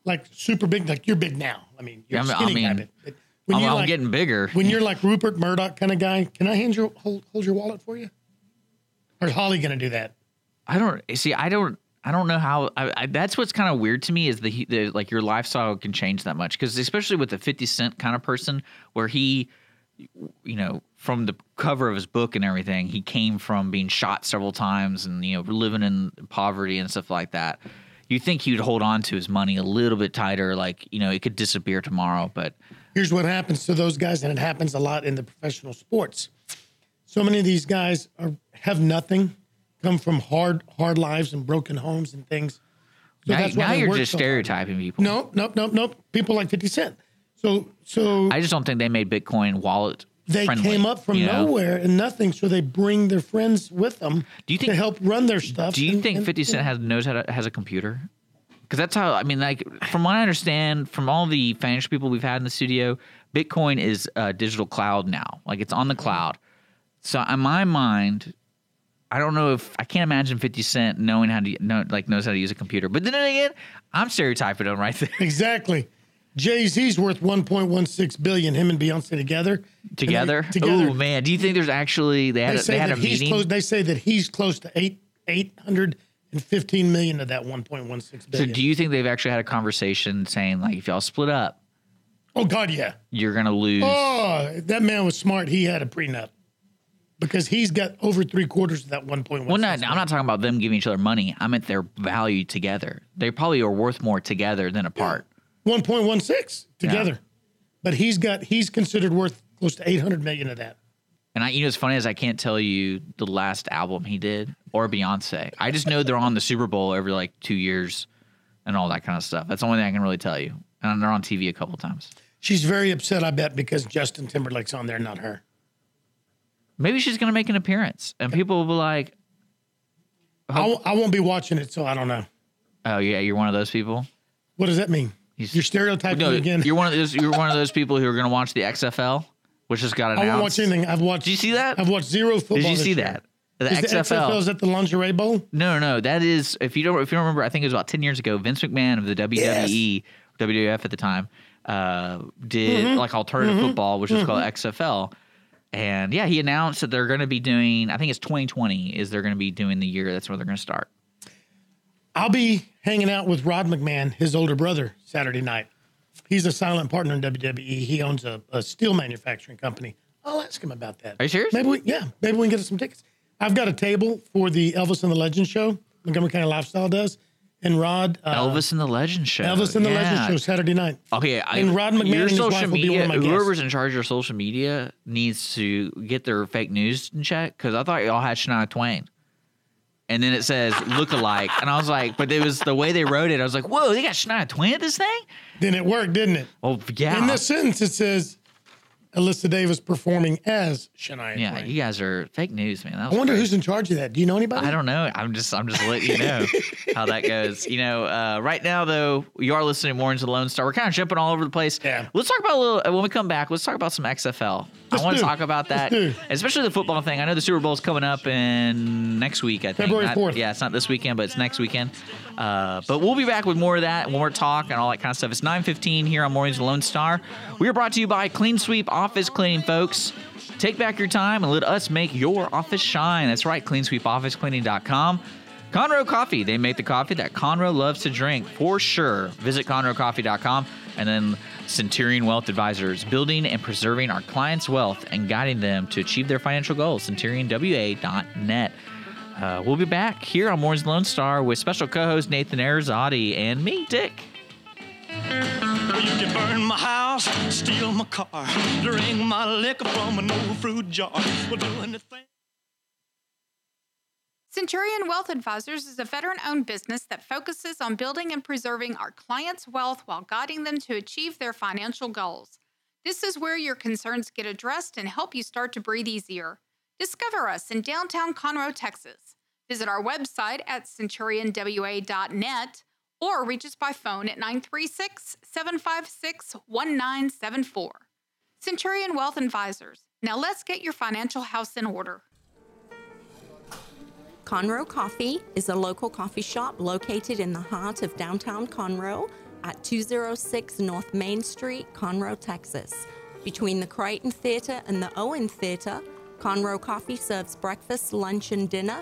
like 0.06 0.26
super 0.32 0.68
big, 0.68 0.88
like 0.90 1.08
you're 1.08 1.16
big 1.16 1.38
now. 1.38 1.66
I 1.80 1.82
mean, 1.82 2.04
you're 2.08 2.22
Yeah, 2.24 2.32
a 2.32 2.36
I 2.36 2.40
mean- 2.40 2.48
skinny 2.50 2.68
I 2.68 2.74
mean, 2.74 2.90
but 3.04 3.14
when 3.46 3.56
I'm, 3.58 3.62
you're 3.62 3.70
I'm 3.72 3.76
like, 3.78 3.88
getting 3.88 4.10
bigger. 4.12 4.50
when 4.54 4.70
you're 4.70 4.80
like 4.82 5.04
Rupert 5.04 5.38
Murdoch 5.38 5.76
kind 5.78 5.92
of 5.92 6.00
guy, 6.00 6.26
can 6.34 6.48
I 6.48 6.56
hand 6.56 6.76
your 6.78 6.92
hold, 6.96 7.26
hold 7.34 7.44
your 7.46 7.56
wallet 7.56 7.82
for 7.82 7.98
you? 7.98 8.10
Or 9.22 9.28
is 9.28 9.34
Holly 9.34 9.60
going 9.60 9.72
to 9.72 9.78
do 9.86 9.90
that? 9.90 10.16
I 10.68 10.78
don't 10.80 11.02
see. 11.16 11.34
I 11.34 11.50
don't. 11.50 11.78
I 12.04 12.12
don't 12.12 12.28
know 12.28 12.40
how. 12.40 12.70
I, 12.76 12.92
I, 12.96 13.06
that's 13.06 13.38
what's 13.38 13.52
kind 13.52 13.74
of 13.74 13.80
weird 13.80 14.04
to 14.04 14.14
me 14.14 14.28
is 14.28 14.40
the, 14.42 14.66
the 14.66 14.90
like 14.90 15.10
your 15.12 15.22
lifestyle 15.22 15.76
can 15.76 15.94
change 15.94 16.24
that 16.24 16.36
much 16.36 16.54
because 16.60 16.78
especially 16.78 17.16
with 17.16 17.30
the 17.30 17.38
Fifty 17.38 17.66
Cent 17.66 17.98
kind 17.98 18.16
of 18.16 18.22
person 18.22 18.62
where 18.94 19.08
he, 19.08 19.50
you 20.44 20.56
know, 20.56 20.82
from 20.96 21.26
the 21.26 21.36
cover 21.56 21.88
of 21.90 21.96
his 21.96 22.06
book 22.06 22.36
and 22.36 22.44
everything, 22.44 22.88
he 22.88 23.02
came 23.02 23.38
from 23.38 23.72
being 23.72 23.88
shot 23.88 24.26
several 24.26 24.52
times 24.52 25.06
and 25.06 25.24
you 25.24 25.38
know 25.38 25.42
living 25.42 25.84
in 25.84 26.12
poverty 26.30 26.80
and 26.80 26.90
stuff 26.90 27.10
like 27.10 27.32
that. 27.32 27.60
You 28.10 28.20
think 28.20 28.42
he 28.42 28.52
would 28.52 28.60
hold 28.60 28.82
on 28.82 29.02
to 29.04 29.16
his 29.16 29.30
money 29.30 29.56
a 29.58 29.64
little 29.64 29.98
bit 29.98 30.14
tighter, 30.14 30.56
like 30.56 30.88
you 30.92 31.00
know 31.00 31.10
it 31.10 31.22
could 31.22 31.36
disappear 31.36 31.82
tomorrow, 31.82 32.30
but 32.34 32.56
Here's 32.94 33.12
what 33.12 33.26
happens 33.26 33.66
to 33.66 33.74
those 33.74 33.98
guys, 33.98 34.24
and 34.24 34.32
it 34.32 34.38
happens 34.38 34.76
a 34.76 34.80
lot 34.80 35.04
in 35.04 35.16
the 35.16 35.24
professional 35.24 35.74
sports. 35.74 36.30
So 37.06 37.24
many 37.24 37.40
of 37.40 37.46
these 37.46 37.66
guys 37.66 38.08
are 38.20 38.34
have 38.52 38.80
nothing, 38.80 39.36
come 39.84 39.98
from 40.00 40.20
hard 40.20 40.64
hard 40.78 40.98
lives 40.98 41.34
and 41.34 41.46
broken 41.46 41.76
homes 41.78 42.14
and 42.14 42.28
things. 42.28 42.60
So 43.28 43.34
now, 43.36 43.48
now 43.56 43.74
you're 43.74 43.96
just 43.96 44.12
so 44.14 44.18
hard. 44.18 44.24
stereotyping 44.24 44.78
people. 44.78 45.04
No, 45.04 45.30
nope, 45.34 45.56
nope, 45.56 45.74
nope. 45.74 45.96
People 46.12 46.36
like 46.36 46.50
50 46.50 46.68
Cent. 46.68 46.98
So 47.36 47.68
so 47.84 48.30
I 48.32 48.40
just 48.40 48.52
don't 48.52 48.66
think 48.66 48.80
they 48.80 48.90
made 48.90 49.10
Bitcoin 49.10 49.56
wallet. 49.62 50.06
they 50.28 50.46
friendly, 50.46 50.64
came 50.64 50.86
up 50.86 51.04
from 51.04 51.18
you 51.18 51.28
know? 51.28 51.46
nowhere 51.46 51.76
and 51.78 51.98
nothing. 51.98 52.32
So 52.34 52.48
they 52.48 52.62
bring 52.62 53.10
their 53.10 53.20
friends 53.22 53.70
with 53.72 54.00
them 54.00 54.26
Do 54.48 54.54
you 54.54 54.58
think- 54.58 54.72
to 54.72 54.76
help 54.76 54.98
run 55.02 55.26
their 55.28 55.42
stuff. 55.42 55.74
Do 55.76 55.86
you 55.86 55.94
and- 55.94 56.04
think 56.04 56.18
and- 56.18 56.26
50 56.26 56.44
Cent 56.46 56.64
has 56.64 56.80
knows 56.80 57.06
how 57.06 57.14
to 57.22 57.32
has 57.32 57.46
a 57.46 57.52
computer? 57.52 58.02
Because 58.62 58.78
that's 58.78 58.96
how 58.96 59.14
I 59.14 59.24
mean, 59.24 59.40
like 59.40 59.64
from 59.86 60.04
what 60.06 60.16
I 60.16 60.22
understand, 60.22 60.90
from 60.90 61.08
all 61.10 61.26
the 61.28 61.54
financial 61.56 61.90
people 61.90 62.10
we've 62.10 62.24
had 62.24 62.38
in 62.38 62.44
the 62.44 62.50
studio, 62.50 62.98
Bitcoin 63.36 63.80
is 63.80 64.10
a 64.16 64.32
digital 64.34 64.66
cloud 64.66 65.08
now. 65.08 65.42
Like 65.46 65.60
it's 65.60 65.74
on 65.74 65.88
the 65.90 65.96
cloud. 65.96 66.38
So 67.02 67.22
in 67.30 67.40
my 67.42 67.66
mind, 67.66 68.34
I 69.14 69.20
don't 69.20 69.36
know 69.36 69.54
if 69.54 69.76
I 69.78 69.84
can't 69.84 70.02
imagine 70.04 70.40
50 70.40 70.64
Cent 70.64 70.98
knowing 70.98 71.30
how 71.30 71.40
to 71.40 71.56
know 71.64 71.84
like 71.88 72.10
knows 72.10 72.26
how 72.26 72.32
to 72.32 72.38
use 72.38 72.50
a 72.50 72.56
computer. 72.56 72.90
But 72.90 73.04
then 73.04 73.14
again, 73.14 73.52
I'm 73.94 74.10
stereotyping 74.10 74.66
him 74.66 74.80
right 74.80 74.96
there. 74.96 75.10
Exactly. 75.20 75.88
Jay 76.36 76.66
Z's 76.66 76.98
worth 76.98 77.20
1.16 77.22 78.24
billion. 78.24 78.56
Him 78.56 78.72
and 78.72 78.80
Beyonce 78.80 79.10
together. 79.10 79.54
And 79.58 79.66
they- 79.92 80.06
Together? 80.08 80.42
together. 80.52 80.90
Oh 80.90 80.94
man, 80.96 81.22
do 81.22 81.32
you 81.32 81.38
think 81.38 81.54
there's 81.54 81.70
actually 81.70 82.32
they 82.32 82.42
had 82.42 82.56
They 82.58 82.62
a, 82.62 82.64
they 82.64 82.80
had 82.80 82.90
a 82.92 82.98
meeting? 82.98 83.28
close. 83.30 83.46
They 83.46 83.62
say 83.62 83.84
that 83.84 83.98
he's 83.98 84.30
close 84.30 84.58
to 84.60 84.72
eight 84.76 85.00
eight 85.28 85.54
hundred 85.64 85.96
and 86.32 86.44
fifteen 86.44 86.92
million 86.92 87.20
of 87.22 87.28
that 87.28 87.44
1.16 87.44 87.68
billion. 87.70 88.02
so 88.34 88.46
do 88.48 88.64
you 88.64 88.74
think 88.74 88.90
they've 88.90 89.06
actually 89.06 89.30
had 89.32 89.42
a 89.42 89.44
conversation 89.44 90.26
saying 90.26 90.60
like 90.60 90.76
if 90.76 90.88
y'all 90.88 91.02
split 91.02 91.30
up, 91.30 91.62
oh 92.36 92.46
God, 92.46 92.72
yeah. 92.72 92.94
you're 93.12 93.36
gonna 93.36 93.52
lose? 93.52 93.84
Oh, 93.86 94.60
that 94.64 94.82
man 94.82 95.06
was 95.06 95.16
smart. 95.16 95.48
He 95.50 95.66
had 95.66 95.84
a 95.84 95.86
prenup 95.86 96.30
because 97.24 97.48
he's 97.48 97.72
got 97.72 97.96
over 98.02 98.24
three 98.24 98.46
quarters 98.46 98.84
of 98.84 98.90
that 98.90 99.06
1.16. 99.06 99.48
Well, 99.48 99.58
not, 99.58 99.84
I'm 99.84 99.96
not 99.96 100.08
talking 100.08 100.26
about 100.26 100.42
them 100.42 100.60
giving 100.60 100.78
each 100.78 100.88
other 100.88 100.98
money. 100.98 101.36
I 101.40 101.48
meant 101.48 101.68
their 101.68 101.86
value 101.98 102.44
together. 102.44 103.02
They 103.18 103.32
probably 103.32 103.62
are 103.62 103.72
worth 103.72 104.02
more 104.02 104.20
together 104.20 104.72
than 104.72 104.86
apart. 104.86 105.26
1.16 105.66 106.66
together, 106.78 107.20
but 107.82 107.94
he's 107.94 108.18
got 108.18 108.44
he's 108.44 108.70
considered 108.70 109.14
worth 109.14 109.42
close 109.60 109.76
to 109.76 109.90
800 109.90 110.22
million 110.22 110.50
of 110.50 110.58
that. 110.58 110.78
And 111.36 111.44
I, 111.44 111.50
you 111.50 111.62
know, 111.62 111.68
as 111.68 111.76
funny 111.76 111.96
as 111.96 112.06
I 112.06 112.14
can't 112.14 112.40
tell 112.40 112.60
you 112.60 113.02
the 113.18 113.26
last 113.26 113.68
album 113.72 114.04
he 114.04 114.18
did 114.18 114.54
or 114.72 114.88
Beyonce. 114.88 115.52
I 115.58 115.72
just 115.72 115.88
know 115.88 116.04
they're 116.04 116.18
on 116.18 116.34
the 116.34 116.42
Super 116.42 116.68
Bowl 116.68 116.94
every 116.94 117.12
like 117.12 117.32
two 117.40 117.56
years 117.56 118.08
and 118.66 118.78
all 118.78 118.90
that 118.90 119.04
kind 119.04 119.18
of 119.18 119.24
stuff. 119.24 119.48
That's 119.48 119.62
the 119.62 119.68
only 119.68 119.80
thing 119.80 119.88
I 119.88 119.92
can 119.92 120.02
really 120.02 120.18
tell 120.18 120.38
you. 120.38 120.54
And 120.82 121.02
they're 121.02 121.10
on 121.10 121.22
TV 121.22 121.50
a 121.50 121.54
couple 121.54 121.78
times. 121.78 122.12
She's 122.40 122.66
very 122.66 122.92
upset, 122.92 123.24
I 123.24 123.32
bet, 123.32 123.56
because 123.56 123.86
Justin 123.86 124.28
Timberlake's 124.28 124.74
on 124.74 124.86
there, 124.86 125.00
not 125.00 125.20
her. 125.20 125.44
Maybe 126.84 127.00
she's 127.00 127.18
gonna 127.18 127.32
make 127.32 127.50
an 127.50 127.56
appearance, 127.56 128.14
and 128.20 128.32
people 128.32 128.58
will 128.58 128.66
be 128.66 128.74
like, 128.74 129.14
"I 130.50 130.94
won't 130.94 131.12
be 131.12 131.20
watching 131.20 131.58
it, 131.58 131.72
so 131.72 131.86
I 131.86 131.94
don't 131.94 132.08
know. 132.08 132.26
"Oh 132.86 132.98
yeah, 132.98 133.20
you're 133.20 133.36
one 133.36 133.48
of 133.48 133.54
those 133.54 133.72
people." 133.72 134.06
What 134.58 134.68
does 134.68 134.78
that 134.78 134.90
mean? 134.90 135.14
He's- 135.36 135.56
You're 135.56 135.64
stereotyping 135.64 136.20
No, 136.20 136.32
again. 136.32 136.62
you're 136.64 136.76
one 136.76 136.88
of 136.88 136.94
those. 136.94 137.16
You're 137.16 137.32
one 137.32 137.50
of 137.50 137.56
those 137.56 137.72
people 137.72 137.98
who 138.00 138.08
are 138.08 138.14
gonna 138.14 138.30
watch 138.30 138.54
the 138.54 138.62
XFL, 138.64 139.26
which 139.68 139.82
has 139.82 139.94
got 139.94 140.12
announced. 140.12 140.26
I 140.26 140.30
won't 140.34 140.44
watch 140.44 140.60
anything. 140.60 140.86
I've 140.86 141.02
watched. 141.02 141.24
Did 141.26 141.32
you 141.32 141.38
see 141.38 141.52
that? 141.54 141.80
I've 141.80 141.90
watched 141.90 142.08
zero 142.08 142.40
football. 142.40 142.58
Did 142.58 142.66
you 142.70 142.76
see 142.76 142.88
year. 142.94 142.96
that? 142.98 143.24
The 143.60 143.72
Is 143.72 143.82
the 143.82 143.88
XFL. 143.88 144.30
XFL 144.30 144.38
is 144.40 144.50
at 144.50 144.60
the 144.60 144.66
lingerie 144.66 145.12
bowl? 145.14 145.48
No, 145.52 145.80
no, 145.80 146.00
that 146.02 146.22
is 146.22 146.58
if 146.60 146.76
you 146.76 146.84
don't 146.84 147.02
if 147.02 147.12
you 147.12 147.16
don't 147.16 147.24
remember, 147.26 147.44
I 147.44 147.50
think 147.50 147.64
it 147.64 147.68
was 147.68 147.74
about 147.74 147.88
ten 147.88 148.04
years 148.04 148.20
ago. 148.20 148.38
Vince 148.38 148.62
McMahon 148.62 148.98
of 148.98 149.06
the 149.06 149.16
WWE, 149.16 150.04
WWF 150.40 150.84
at 150.86 150.92
the 150.92 150.98
time, 150.98 151.30
uh, 151.66 152.20
did 152.46 152.86
Mm-hmm. 152.86 152.98
like 152.98 153.16
alternative 153.16 153.60
football, 153.60 154.00
which 154.02 154.12
was 154.12 154.24
called 154.26 154.44
XFL. 154.44 155.14
And 155.74 156.14
yeah, 156.14 156.28
he 156.28 156.40
announced 156.40 156.82
that 156.82 156.92
they're 156.92 157.08
going 157.08 157.20
to 157.20 157.28
be 157.28 157.40
doing. 157.40 157.90
I 157.90 157.98
think 157.98 158.12
it's 158.12 158.20
2020 158.20 158.96
is 158.98 159.10
they're 159.10 159.24
going 159.24 159.34
to 159.34 159.38
be 159.38 159.52
doing 159.52 159.80
the 159.80 159.88
year. 159.88 160.14
That's 160.14 160.30
where 160.30 160.38
they're 160.38 160.46
going 160.46 160.56
to 160.56 160.62
start. 160.62 160.88
I'll 162.16 162.30
be 162.30 162.66
hanging 162.84 163.10
out 163.10 163.28
with 163.28 163.44
Rod 163.44 163.66
McMahon, 163.66 164.14
his 164.14 164.36
older 164.36 164.56
brother, 164.56 164.94
Saturday 165.04 165.42
night. 165.42 165.68
He's 166.30 166.46
a 166.46 166.52
silent 166.52 166.92
partner 166.92 167.16
in 167.16 167.22
WWE. 167.22 167.60
He 167.60 168.04
owns 168.04 168.24
a, 168.24 168.40
a 168.52 168.62
steel 168.62 168.94
manufacturing 168.94 169.58
company. 169.58 169.96
I'll 170.24 170.42
ask 170.42 170.64
him 170.64 170.72
about 170.72 171.00
that. 171.00 171.16
Are 171.20 171.26
you 171.26 171.30
serious? 171.30 171.54
Maybe 171.54 171.68
we, 171.68 171.82
yeah, 171.82 172.04
maybe 172.22 172.38
we 172.38 172.46
can 172.46 172.52
get 172.52 172.60
us 172.60 172.70
some 172.70 172.78
tickets. 172.78 173.04
I've 173.40 173.56
got 173.56 173.68
a 173.68 173.74
table 173.74 174.22
for 174.32 174.52
the 174.52 174.74
Elvis 174.74 175.02
and 175.04 175.12
the 175.12 175.16
Legend 175.18 175.48
show. 175.48 175.78
Montgomery 176.06 176.30
County 176.30 176.46
Lifestyle 176.46 176.88
does, 176.88 177.18
and 177.64 177.80
Rod 177.80 178.18
uh, 178.24 178.36
Elvis 178.36 178.72
and 178.72 178.80
the 178.80 178.88
Legend 178.88 179.28
Show. 179.28 179.44
Elvis 179.44 179.76
and 179.76 179.86
the 179.86 179.90
Legend 179.90 180.28
show 180.28 180.38
Saturday 180.38 180.74
night. 180.74 180.98
Okay, 181.12 181.42
I, 181.42 181.60
And 181.60 181.76
Rod 181.76 181.94
McMahon 181.94 182.14
your 182.14 182.22
and 182.28 182.32
social 182.32 182.52
wife 182.52 182.68
will 182.68 182.74
be 182.74 182.84
media, 182.84 182.92
one 182.92 183.02
of 183.02 183.08
my 183.10 183.16
guests. 183.16 183.28
whoever's 183.30 183.60
in 183.60 183.70
charge 183.70 183.92
of 183.92 183.94
your 183.96 184.04
social 184.04 184.36
media 184.36 184.92
needs 185.06 185.56
to 185.56 185.92
get 185.92 186.24
their 186.24 186.46
fake 186.46 186.72
news 186.72 187.10
in 187.14 187.24
check 187.24 187.58
because 187.58 187.74
I 187.74 187.84
thought 187.84 188.04
y'all 188.04 188.22
had 188.22 188.38
Shania 188.38 188.70
Twain. 188.70 189.10
And 190.10 190.22
then 190.22 190.34
it 190.34 190.44
says 190.44 190.74
look-alike. 190.88 191.50
And 191.62 191.70
I 191.70 191.78
was 191.78 191.88
like, 191.90 192.18
but 192.18 192.32
it 192.32 192.44
was 192.44 192.60
the 192.60 192.76
way 192.76 192.92
they 192.92 193.06
wrote 193.06 193.32
it. 193.32 193.40
I 193.40 193.44
was 193.44 193.56
like, 193.56 193.70
whoa, 193.70 193.94
they 193.94 194.04
got 194.04 194.14
Shania 194.14 194.48
Twain 194.48 194.74
at 194.74 194.82
this 194.82 194.98
thing? 194.98 195.22
Then 195.62 195.74
it 195.74 195.86
worked, 195.86 196.14
didn't 196.14 196.36
it? 196.36 196.48
Oh, 196.62 196.80
yeah. 196.98 197.18
In 197.20 197.28
this 197.28 197.48
sentence, 197.48 197.82
it 197.82 197.94
says 197.94 198.38
Alyssa 199.16 199.50
Davis 199.50 199.80
performing 199.80 200.40
as 200.46 200.90
Shania 200.98 201.38
yeah, 201.38 201.52
Twain. 201.52 201.66
you 201.68 201.82
guys 201.82 202.02
are 202.02 202.28
fake 202.34 202.52
news, 202.52 202.84
man. 202.84 202.94
That 202.94 203.14
I 203.14 203.16
wonder 203.16 203.34
great. 203.34 203.40
who's 203.42 203.54
in 203.54 203.62
charge 203.62 203.92
of 203.92 203.98
that. 203.98 204.14
Do 204.14 204.20
you 204.20 204.26
know 204.26 204.38
anybody? 204.38 204.66
I 204.66 204.72
don't 204.72 204.86
know. 204.86 205.12
I'm 205.14 205.34
just 205.34 205.54
I'm 205.54 205.68
just 205.68 205.86
letting 205.88 206.10
you 206.10 206.18
know 206.18 206.46
how 206.96 207.06
that 207.06 207.22
goes. 207.22 207.68
You 207.68 207.78
know, 207.78 208.06
uh, 208.06 208.40
right 208.42 208.64
now 208.64 208.86
though, 208.86 209.26
you 209.38 209.54
are 209.54 209.64
listening 209.64 209.92
to 209.92 210.00
Mornings 210.00 210.24
of 210.24 210.28
the 210.28 210.32
Lone 210.32 210.50
Star. 210.50 210.66
We're 210.66 210.74
kind 210.74 210.88
of 210.88 210.94
jumping 210.94 211.18
all 211.18 211.34
over 211.34 211.44
the 211.44 211.50
place. 211.52 211.80
Yeah. 211.84 212.08
Let's 212.14 212.28
talk 212.28 212.40
about 212.40 212.54
a 212.54 212.60
little 212.60 212.94
when 212.94 213.04
we 213.04 213.10
come 213.10 213.28
back. 213.28 213.52
Let's 213.52 213.64
talk 213.64 213.76
about 213.76 213.94
some 213.94 214.06
XFL. 214.06 214.68
Let's 214.92 215.02
I 215.02 215.06
want 215.06 215.18
to 215.18 215.24
talk 215.24 215.40
about 215.40 215.70
that, 215.70 215.92
especially 216.30 216.64
the 216.64 216.72
football 216.72 217.02
thing. 217.02 217.20
I 217.20 217.26
know 217.26 217.34
the 217.34 217.42
Super 217.42 217.60
Bowl's 217.60 217.80
coming 217.80 218.04
up 218.04 218.28
in 218.28 219.18
next 219.18 219.42
week. 219.42 219.66
I 219.66 219.74
think 219.74 219.90
February 219.90 220.06
4th. 220.08 220.36
Yeah, 220.36 220.52
it's 220.52 220.62
not 220.62 220.72
this 220.72 220.88
weekend, 220.88 221.18
but 221.18 221.24
it's 221.24 221.38
next 221.38 221.58
weekend. 221.58 221.90
Uh, 222.38 222.82
but 222.88 223.00
we'll 223.00 223.16
be 223.16 223.26
back 223.26 223.46
with 223.46 223.58
more 223.58 223.76
of 223.76 223.82
that, 223.82 224.06
and 224.06 224.12
more 224.12 224.30
talk, 224.30 224.66
and 224.66 224.74
all 224.74 224.92
that 224.92 224.98
kind 224.98 225.10
of 225.12 225.18
stuff. 225.18 225.32
It's 225.32 225.42
9:15 225.42 226.06
here 226.06 226.24
on 226.24 226.32
Mornings 226.32 226.58
of 226.58 226.60
the 226.60 226.66
Lone 226.66 226.82
Star. 226.82 227.22
We 227.60 227.68
are 227.68 227.74
brought 227.74 227.94
to 227.94 228.00
you 228.00 228.08
by 228.08 228.28
Clean 228.28 228.58
Sweep 228.60 228.92
Office 229.04 229.30
Cleaning, 229.30 229.64
folks. 229.64 230.14
Take 230.60 230.78
back 230.78 230.98
your 230.98 231.10
time 231.10 231.44
and 231.44 231.52
let 231.52 231.66
us 231.66 231.90
make 231.90 232.16
your 232.16 232.48
office 232.56 232.80
shine. 232.80 233.28
That's 233.28 233.46
right, 233.46 233.64
cleansweepofficecleaning.com. 233.66 235.20
Conroe 235.74 236.08
Coffee, 236.08 236.46
they 236.46 236.58
make 236.58 236.78
the 236.78 236.84
coffee 236.84 237.16
that 237.16 237.34
Conroe 237.34 237.76
loves 237.76 238.00
to 238.04 238.10
drink 238.10 238.48
for 238.48 238.80
sure. 238.80 239.28
Visit 239.40 239.66
conroecoffee.com 239.66 240.66
and 240.96 241.10
then 241.10 241.38
Centurion 241.68 242.26
Wealth 242.26 242.48
Advisors, 242.48 243.04
building 243.04 243.46
and 243.46 243.62
preserving 243.62 244.10
our 244.10 244.22
clients' 244.22 244.70
wealth 244.70 245.04
and 245.12 245.28
guiding 245.28 245.60
them 245.60 245.86
to 245.88 246.00
achieve 246.00 246.30
their 246.30 246.40
financial 246.40 246.74
goals. 246.74 247.10
CenturionWA.net. 247.10 248.72
Uh, 249.36 249.64
we'll 249.66 249.76
be 249.76 249.84
back 249.84 250.24
here 250.24 250.50
on 250.50 250.62
Morning's 250.62 250.86
Lone 250.86 251.04
Star 251.04 251.44
with 251.44 251.60
special 251.60 251.90
co-host 251.90 252.30
Nathan 252.30 252.60
Arizotti 252.60 253.36
and 253.36 253.62
me, 253.66 253.86
Dick. 253.90 254.14
Burn 256.34 256.64
my 256.64 256.78
house, 256.78 257.26
steal 257.54 257.92
my 257.92 258.06
car, 258.06 258.46
drink 258.82 259.20
my 259.20 259.46
liquor 259.46 259.86
from 259.86 260.20
an 260.20 260.32
old 260.32 260.58
fruit 260.58 260.90
jar. 260.90 261.12
Well, 261.14 261.58
do 261.58 261.82
anything. 261.82 262.26
Centurion 264.50 265.08
Wealth 265.08 265.30
Advisors 265.30 265.86
is 265.86 265.98
a 265.98 266.06
veteran 266.06 266.38
owned 266.46 266.66
business 266.66 267.06
that 267.06 267.24
focuses 267.24 267.82
on 267.82 267.96
building 267.96 268.32
and 268.32 268.44
preserving 268.44 268.96
our 268.98 269.12
clients' 269.12 269.68
wealth 269.68 270.04
while 270.06 270.22
guiding 270.22 270.64
them 270.64 270.78
to 270.78 270.96
achieve 270.96 271.40
their 271.40 271.54
financial 271.54 272.08
goals. 272.08 272.60
This 273.04 273.24
is 273.24 273.38
where 273.38 273.58
your 273.58 273.76
concerns 273.76 274.30
get 274.30 274.46
addressed 274.46 274.98
and 274.98 275.10
help 275.10 275.34
you 275.34 275.44
start 275.44 275.74
to 275.74 275.82
breathe 275.82 276.08
easier. 276.08 276.60
Discover 277.00 277.50
us 277.50 277.72
in 277.72 277.82
downtown 277.82 278.34
Conroe, 278.34 278.74
Texas. 278.74 279.36
Visit 279.70 279.88
our 279.88 280.04
website 280.04 280.62
at 280.68 280.86
centurionwa.net 280.86 282.84
or 283.24 283.46
reach 283.46 283.66
us 283.66 283.76
by 283.76 283.94
phone 283.94 284.28
at 284.28 284.38
936 284.38 285.38
756 285.44 286.56
1974. 286.68 287.92
Centurion 288.60 289.16
Wealth 289.16 289.38
Advisors. 289.38 290.04
Now 290.22 290.38
let's 290.38 290.64
get 290.64 290.82
your 290.82 290.94
financial 290.94 291.42
house 291.42 291.78
in 291.78 291.86
order. 291.86 292.24
Conroe 294.46 294.88
Coffee 294.88 295.40
is 295.56 295.70
a 295.70 295.76
local 295.76 296.10
coffee 296.10 296.42
shop 296.42 296.76
located 296.80 297.40
in 297.40 297.54
the 297.54 297.62
heart 297.62 298.04
of 298.04 298.16
downtown 298.18 298.68
Conroe 298.68 299.30
at 299.64 299.82
206 299.84 300.80
North 300.80 301.14
Main 301.14 301.42
Street, 301.42 301.88
Conroe, 301.94 302.38
Texas. 302.38 303.08
Between 303.46 303.80
the 303.80 303.88
Crighton 303.88 304.32
Theater 304.32 304.82
and 304.88 305.02
the 305.02 305.12
Owen 305.18 305.48
Theater, 305.48 306.02
Conroe 306.40 306.80
Coffee 306.80 307.16
serves 307.16 307.56
breakfast, 307.56 308.12
lunch, 308.12 308.52
and 308.52 308.70
dinner, 308.70 309.02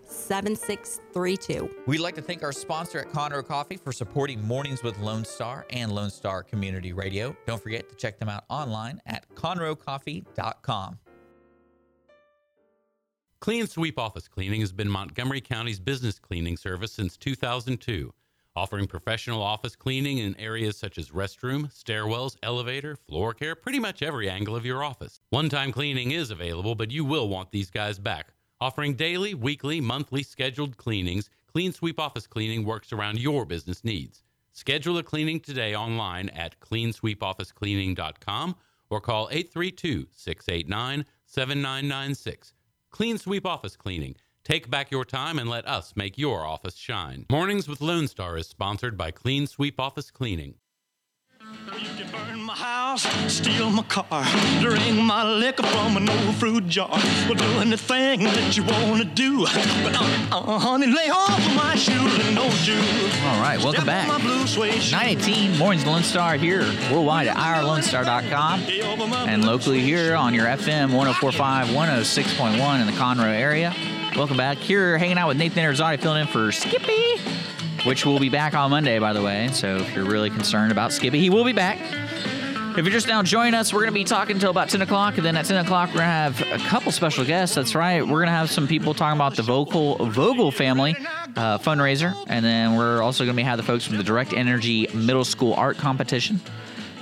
7632. 0.11 1.69
We'd 1.87 1.99
like 1.99 2.15
to 2.15 2.21
thank 2.21 2.43
our 2.43 2.51
sponsor 2.51 2.99
at 2.99 3.09
Conroe 3.11 3.45
Coffee 3.45 3.77
for 3.77 3.91
supporting 3.91 4.45
Mornings 4.45 4.83
with 4.83 4.97
Lone 4.99 5.25
Star 5.25 5.65
and 5.69 5.91
Lone 5.91 6.09
Star 6.09 6.43
Community 6.43 6.93
Radio. 6.93 7.35
Don't 7.45 7.61
forget 7.61 7.89
to 7.89 7.95
check 7.95 8.19
them 8.19 8.29
out 8.29 8.43
online 8.49 9.01
at 9.05 9.27
conroecoffee.com. 9.35 10.99
Clean 13.41 13.65
Sweep 13.65 13.97
Office 13.97 14.27
Cleaning 14.27 14.61
has 14.61 14.71
been 14.71 14.87
Montgomery 14.87 15.41
County's 15.41 15.79
business 15.79 16.19
cleaning 16.19 16.57
service 16.57 16.91
since 16.91 17.17
2002, 17.17 18.13
offering 18.55 18.85
professional 18.85 19.41
office 19.41 19.75
cleaning 19.75 20.19
in 20.19 20.39
areas 20.39 20.77
such 20.77 20.99
as 20.99 21.09
restroom, 21.09 21.73
stairwells, 21.73 22.35
elevator, 22.43 22.95
floor 22.95 23.33
care, 23.33 23.55
pretty 23.55 23.79
much 23.79 24.03
every 24.03 24.29
angle 24.29 24.55
of 24.55 24.63
your 24.63 24.83
office. 24.83 25.21
One 25.31 25.49
time 25.49 25.71
cleaning 25.71 26.11
is 26.11 26.29
available, 26.29 26.75
but 26.75 26.91
you 26.91 27.03
will 27.03 27.29
want 27.29 27.51
these 27.51 27.71
guys 27.71 27.97
back. 27.97 28.27
Offering 28.61 28.93
daily, 28.93 29.33
weekly, 29.33 29.81
monthly 29.81 30.21
scheduled 30.21 30.77
cleanings, 30.77 31.31
Clean 31.51 31.73
Sweep 31.73 31.99
Office 31.99 32.27
Cleaning 32.27 32.63
works 32.63 32.93
around 32.93 33.17
your 33.17 33.43
business 33.43 33.83
needs. 33.83 34.21
Schedule 34.51 34.99
a 34.99 35.03
cleaning 35.03 35.39
today 35.39 35.73
online 35.73 36.29
at 36.29 36.59
cleansweepofficecleaning.com 36.59 38.55
or 38.91 39.01
call 39.01 39.29
832 39.31 40.05
689 40.11 41.05
7996. 41.25 42.53
Clean 42.91 43.17
Sweep 43.17 43.47
Office 43.47 43.75
Cleaning. 43.75 44.15
Take 44.43 44.69
back 44.69 44.91
your 44.91 45.05
time 45.05 45.39
and 45.39 45.49
let 45.49 45.67
us 45.67 45.95
make 45.95 46.19
your 46.19 46.45
office 46.45 46.75
shine. 46.75 47.25
Mornings 47.31 47.67
with 47.67 47.81
Lone 47.81 48.07
Star 48.07 48.37
is 48.37 48.47
sponsored 48.47 48.95
by 48.95 49.09
Clean 49.09 49.47
Sweep 49.47 49.79
Office 49.79 50.11
Cleaning. 50.11 50.53
You 51.77 51.87
can 52.05 52.11
burn 52.11 52.41
my 52.43 52.53
house, 52.53 53.03
steal 53.31 53.69
my 53.69 53.83
car, 53.83 54.25
drink 54.61 54.97
my 54.97 55.23
liquor 55.23 55.63
from 55.63 55.97
an 55.97 56.09
old 56.09 56.35
fruit 56.35 56.67
jar. 56.67 56.89
Well, 56.89 57.33
do 57.33 57.45
anything 57.59 58.23
that 58.23 58.55
you 58.55 58.63
want 58.63 59.01
to 59.01 59.05
do. 59.05 59.45
But, 59.83 59.99
uh, 59.99 60.37
uh, 60.37 60.59
honey, 60.59 60.87
lay 60.87 61.09
off 61.09 61.45
of 61.45 61.55
my 61.55 61.75
shoes 61.75 62.25
and 62.25 62.35
don't 62.35 62.67
you. 62.67 62.75
All 63.25 63.41
right, 63.41 63.59
welcome 63.63 63.85
back. 63.85 64.07
My 64.07 64.19
blue 64.19 64.47
suede 64.47 64.91
918 64.91 65.57
Mornings 65.57 65.85
Lone 65.85 66.03
Star 66.03 66.35
here 66.35 66.61
worldwide 66.91 67.27
at 67.27 67.37
irlonestar.com 67.37 68.65
Lay 68.65 68.81
over 68.81 69.07
my 69.07 69.25
and 69.25 69.45
locally 69.45 69.81
here 69.81 70.15
on 70.15 70.33
your 70.33 70.45
FM 70.45 70.93
1045, 70.93 71.67
106.1 71.67 72.79
in 72.79 72.85
the 72.85 72.93
Conroe 72.93 73.33
area. 73.33 73.73
Welcome 74.15 74.37
back. 74.37 74.57
Here, 74.57 74.97
hanging 74.97 75.17
out 75.17 75.29
with 75.29 75.37
Nathan 75.37 75.63
Arizati, 75.63 75.99
filling 75.99 76.21
in 76.21 76.27
for 76.27 76.51
Skippy, 76.51 77.15
which 77.85 78.05
will 78.05 78.19
be 78.19 78.29
back 78.29 78.53
on 78.53 78.69
Monday, 78.71 78.99
by 78.99 79.13
the 79.13 79.21
way. 79.21 79.49
So 79.53 79.77
if 79.77 79.95
you're 79.95 80.05
really 80.05 80.29
concerned 80.29 80.71
about 80.71 80.93
Skippy, 80.93 81.19
he 81.19 81.29
will 81.29 81.45
be 81.45 81.53
back. 81.53 81.79
If 82.77 82.85
you're 82.85 82.93
just 82.93 83.07
now 83.07 83.21
joining 83.21 83.53
us, 83.53 83.73
we're 83.73 83.81
going 83.81 83.93
to 83.93 83.99
be 83.99 84.05
talking 84.05 84.37
until 84.37 84.49
about 84.49 84.69
10 84.69 84.81
o'clock. 84.81 85.17
And 85.17 85.25
then 85.25 85.35
at 85.35 85.45
10 85.45 85.65
o'clock, 85.65 85.89
we're 85.89 85.95
going 85.95 86.05
to 86.05 86.39
have 86.39 86.41
a 86.53 86.57
couple 86.69 86.93
special 86.93 87.25
guests. 87.25 87.55
That's 87.55 87.75
right. 87.75 88.01
We're 88.01 88.19
going 88.19 88.27
to 88.27 88.31
have 88.31 88.49
some 88.49 88.65
people 88.65 88.93
talking 88.93 89.17
about 89.17 89.35
the 89.35 89.41
Vocal 89.41 89.97
Vogel 90.05 90.51
family 90.51 90.95
uh, 91.35 91.57
fundraiser. 91.57 92.15
And 92.27 92.45
then 92.45 92.77
we're 92.77 93.01
also 93.01 93.25
going 93.25 93.35
to 93.35 93.37
be 93.37 93.43
have 93.43 93.57
the 93.57 93.63
folks 93.63 93.85
from 93.85 93.97
the 93.97 94.03
Direct 94.03 94.31
Energy 94.31 94.87
Middle 94.93 95.25
School 95.25 95.53
Art 95.53 95.77
Competition. 95.77 96.39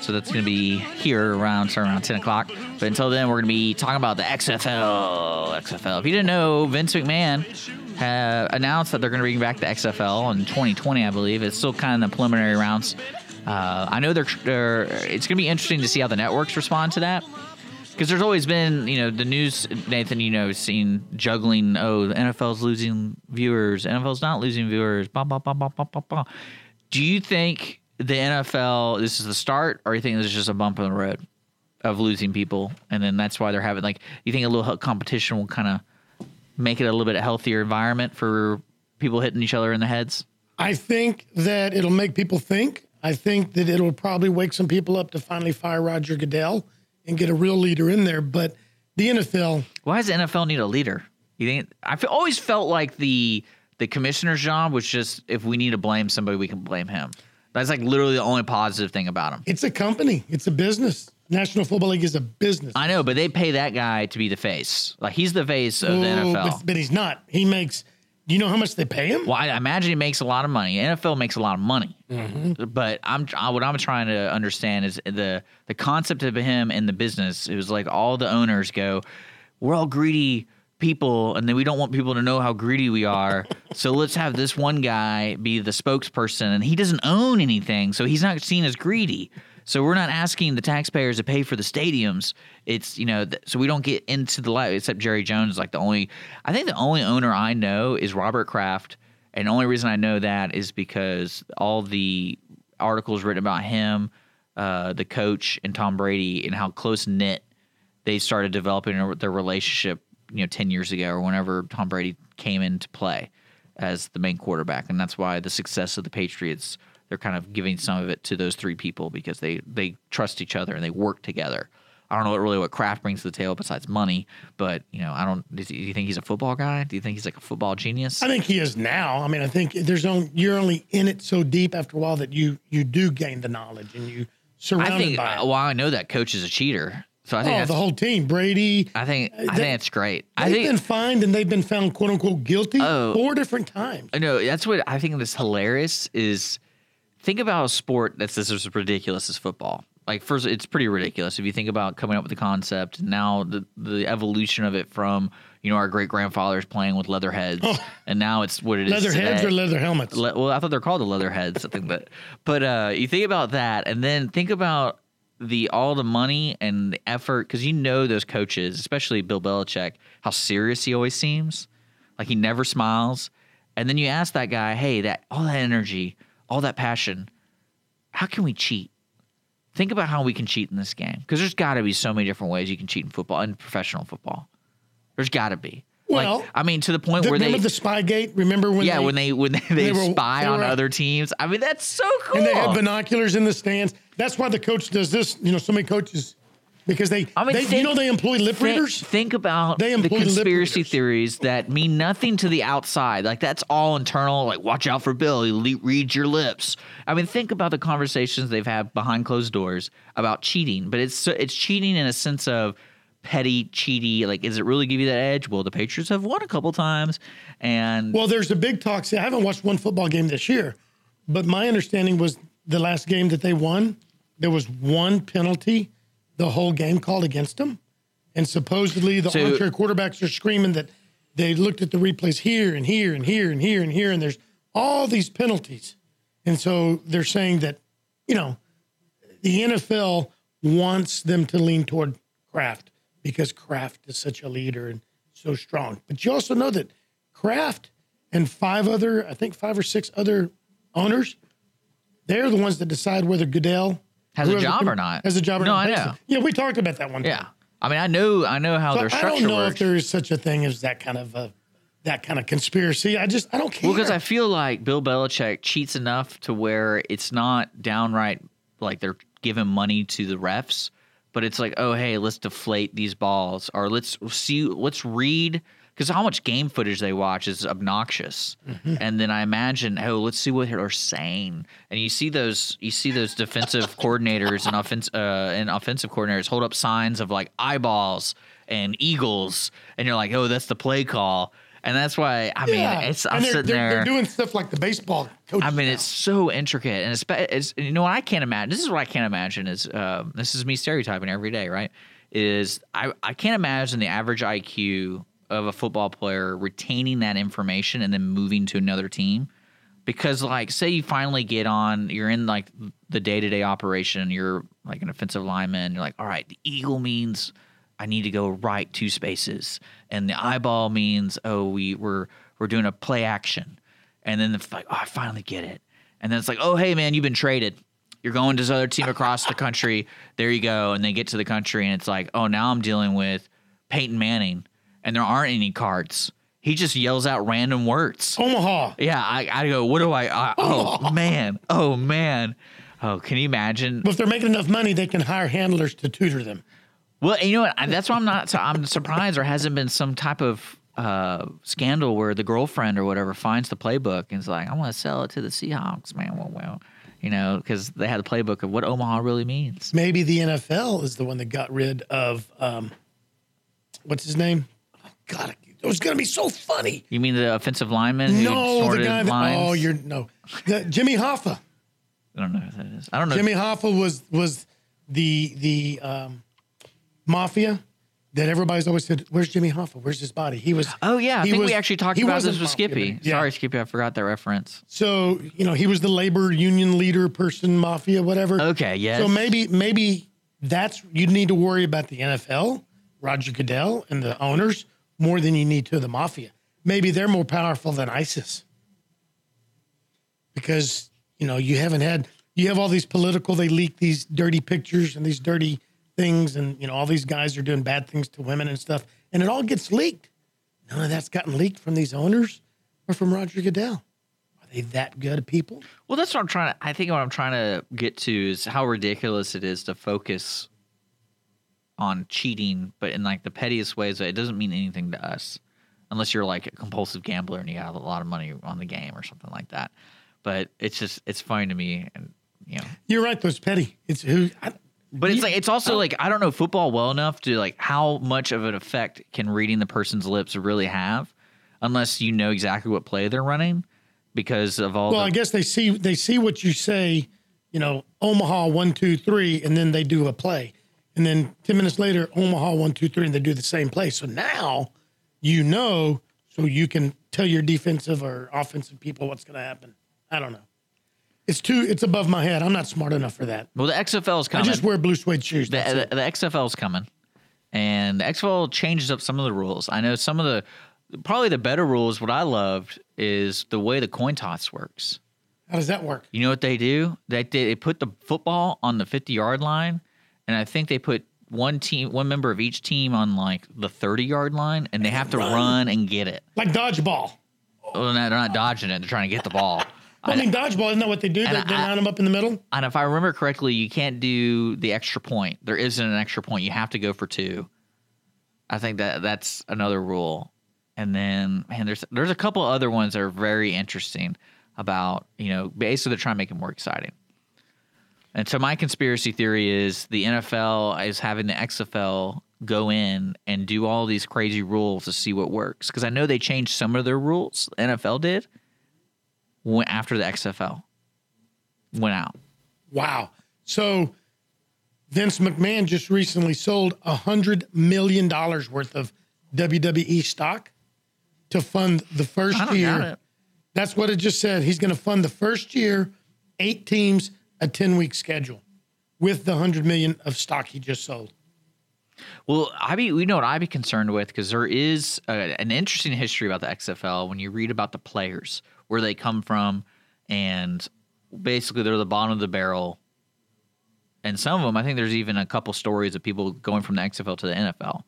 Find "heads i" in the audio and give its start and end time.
39.87-40.73, 161.29-161.69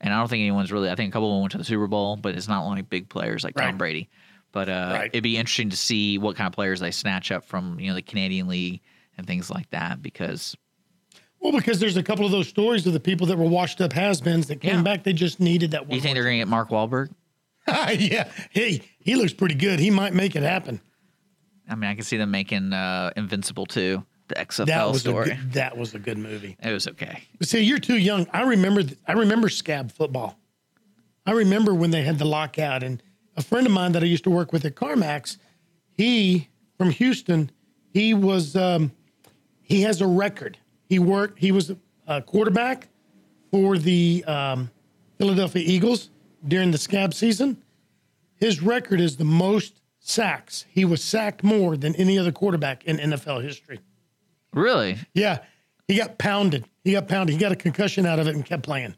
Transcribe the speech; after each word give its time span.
And 0.00 0.12
I 0.12 0.18
don't 0.18 0.28
think 0.28 0.40
anyone's 0.40 0.72
really. 0.72 0.90
I 0.90 0.94
think 0.94 1.10
a 1.10 1.12
couple 1.12 1.30
of 1.30 1.34
them 1.34 1.40
went 1.42 1.52
to 1.52 1.58
the 1.58 1.64
Super 1.64 1.86
Bowl, 1.86 2.16
but 2.16 2.34
it's 2.34 2.48
not 2.48 2.64
only 2.64 2.82
big 2.82 3.08
players 3.08 3.44
like 3.44 3.54
Tom 3.54 3.78
Brady. 3.78 4.08
But 4.52 4.68
uh, 4.68 4.90
Right. 4.94 5.10
it'd 5.12 5.22
be 5.22 5.36
interesting 5.38 5.70
to 5.70 5.76
see 5.76 6.18
what 6.18 6.36
kind 6.36 6.46
of 6.46 6.52
players 6.52 6.80
they 6.80 6.90
snatch 6.90 7.32
up 7.32 7.44
from 7.44 7.80
you 7.80 7.88
know 7.88 7.94
the 7.94 8.02
Canadian 8.02 8.48
League 8.48 8.80
and 9.18 9.26
things 9.26 9.50
like 9.50 9.68
that 9.70 10.02
because 10.02 10.54
Well, 11.40 11.52
because 11.52 11.80
there's 11.80 11.96
a 11.96 12.02
couple 12.02 12.24
of 12.26 12.32
those 12.32 12.48
stories 12.48 12.86
of 12.86 12.92
the 12.92 13.00
people 13.00 13.26
that 13.28 13.38
were 13.38 13.48
washed 13.48 13.80
up 13.80 13.92
has-beens 13.92 14.46
that 14.48 14.60
came 14.60 14.76
Yeah. 14.76 14.82
back. 14.82 15.04
They 15.04 15.12
just 15.12 15.40
needed 15.40 15.70
that 15.72 15.86
one. 15.86 15.94
you 15.96 16.00
think 16.00 16.14
they're 16.14 16.22
going 16.24 16.34
to 16.36 16.38
get 16.40 16.48
Mark 16.48 16.68
Wahlberg? 16.70 17.10
yeah. 17.66 18.28
Hey, 18.50 18.82
he 18.98 19.14
looks 19.14 19.32
pretty 19.32 19.54
good. 19.54 19.78
He 19.80 19.90
might 19.90 20.14
make 20.14 20.36
it 20.36 20.42
happen. 20.42 20.80
I 21.68 21.74
mean, 21.76 21.88
I 21.90 21.94
can 21.94 22.04
see 22.04 22.16
them 22.16 22.30
making 22.30 22.72
uh, 22.72 23.10
Invincible 23.16 23.66
too, 23.66 24.04
the 24.28 24.34
XFL 24.34 24.66
That 24.66 24.88
was 24.90 25.00
story. 25.00 25.30
a 25.30 25.34
good, 25.36 25.52
that 25.52 25.76
was 25.78 25.94
a 25.94 25.98
good 25.98 26.18
movie. 26.18 26.56
it 26.62 26.72
was 26.72 26.86
okay. 26.88 27.22
But 27.38 27.48
see, 27.48 27.60
you're 27.62 27.78
too 27.78 27.96
young. 27.98 28.26
I 28.32 28.42
remember. 28.42 28.82
I 29.06 29.12
remember 29.12 29.48
scab 29.48 29.92
football. 29.92 30.38
I 31.24 31.32
remember 31.32 31.72
when 31.72 31.90
they 31.92 32.02
had 32.02 32.18
the 32.18 32.24
lockout, 32.24 32.82
and 32.82 33.00
a 33.36 33.42
friend 33.42 33.66
of 33.66 33.72
mine 33.72 33.92
that 33.92 34.02
I 34.02 34.06
used 34.06 34.24
to 34.24 34.30
work 34.30 34.52
with 34.52 34.64
at 34.64 34.74
CarMax, 34.74 35.38
he 35.92 36.48
from 36.78 36.90
Houston, 36.90 37.50
he 37.92 38.14
was. 38.14 38.56
Um, 38.56 38.92
he 39.62 39.82
has 39.82 40.00
a 40.00 40.06
record. 40.06 40.58
He 40.88 40.98
worked. 40.98 41.38
He 41.38 41.52
was 41.52 41.72
a 42.06 42.20
quarterback 42.20 42.88
for 43.50 43.78
the 43.78 44.22
um, 44.26 44.70
Philadelphia 45.16 45.62
Eagles 45.64 46.10
during 46.46 46.72
the 46.72 46.78
scab 46.78 47.14
season. 47.14 47.62
His 48.34 48.60
record 48.60 49.00
is 49.00 49.16
the 49.16 49.24
most 49.24 49.80
sacks. 50.00 50.66
He 50.68 50.84
was 50.84 51.02
sacked 51.02 51.44
more 51.44 51.76
than 51.76 51.94
any 51.96 52.18
other 52.18 52.32
quarterback 52.32 52.84
in 52.84 52.98
NFL 52.98 53.42
history. 53.42 53.80
Really? 54.52 54.98
Yeah, 55.14 55.38
he 55.88 55.96
got 55.96 56.18
pounded. 56.18 56.66
He 56.84 56.92
got 56.92 57.08
pounded. 57.08 57.34
He 57.34 57.40
got 57.40 57.52
a 57.52 57.56
concussion 57.56 58.04
out 58.04 58.18
of 58.18 58.26
it 58.26 58.34
and 58.34 58.44
kept 58.44 58.64
playing. 58.64 58.94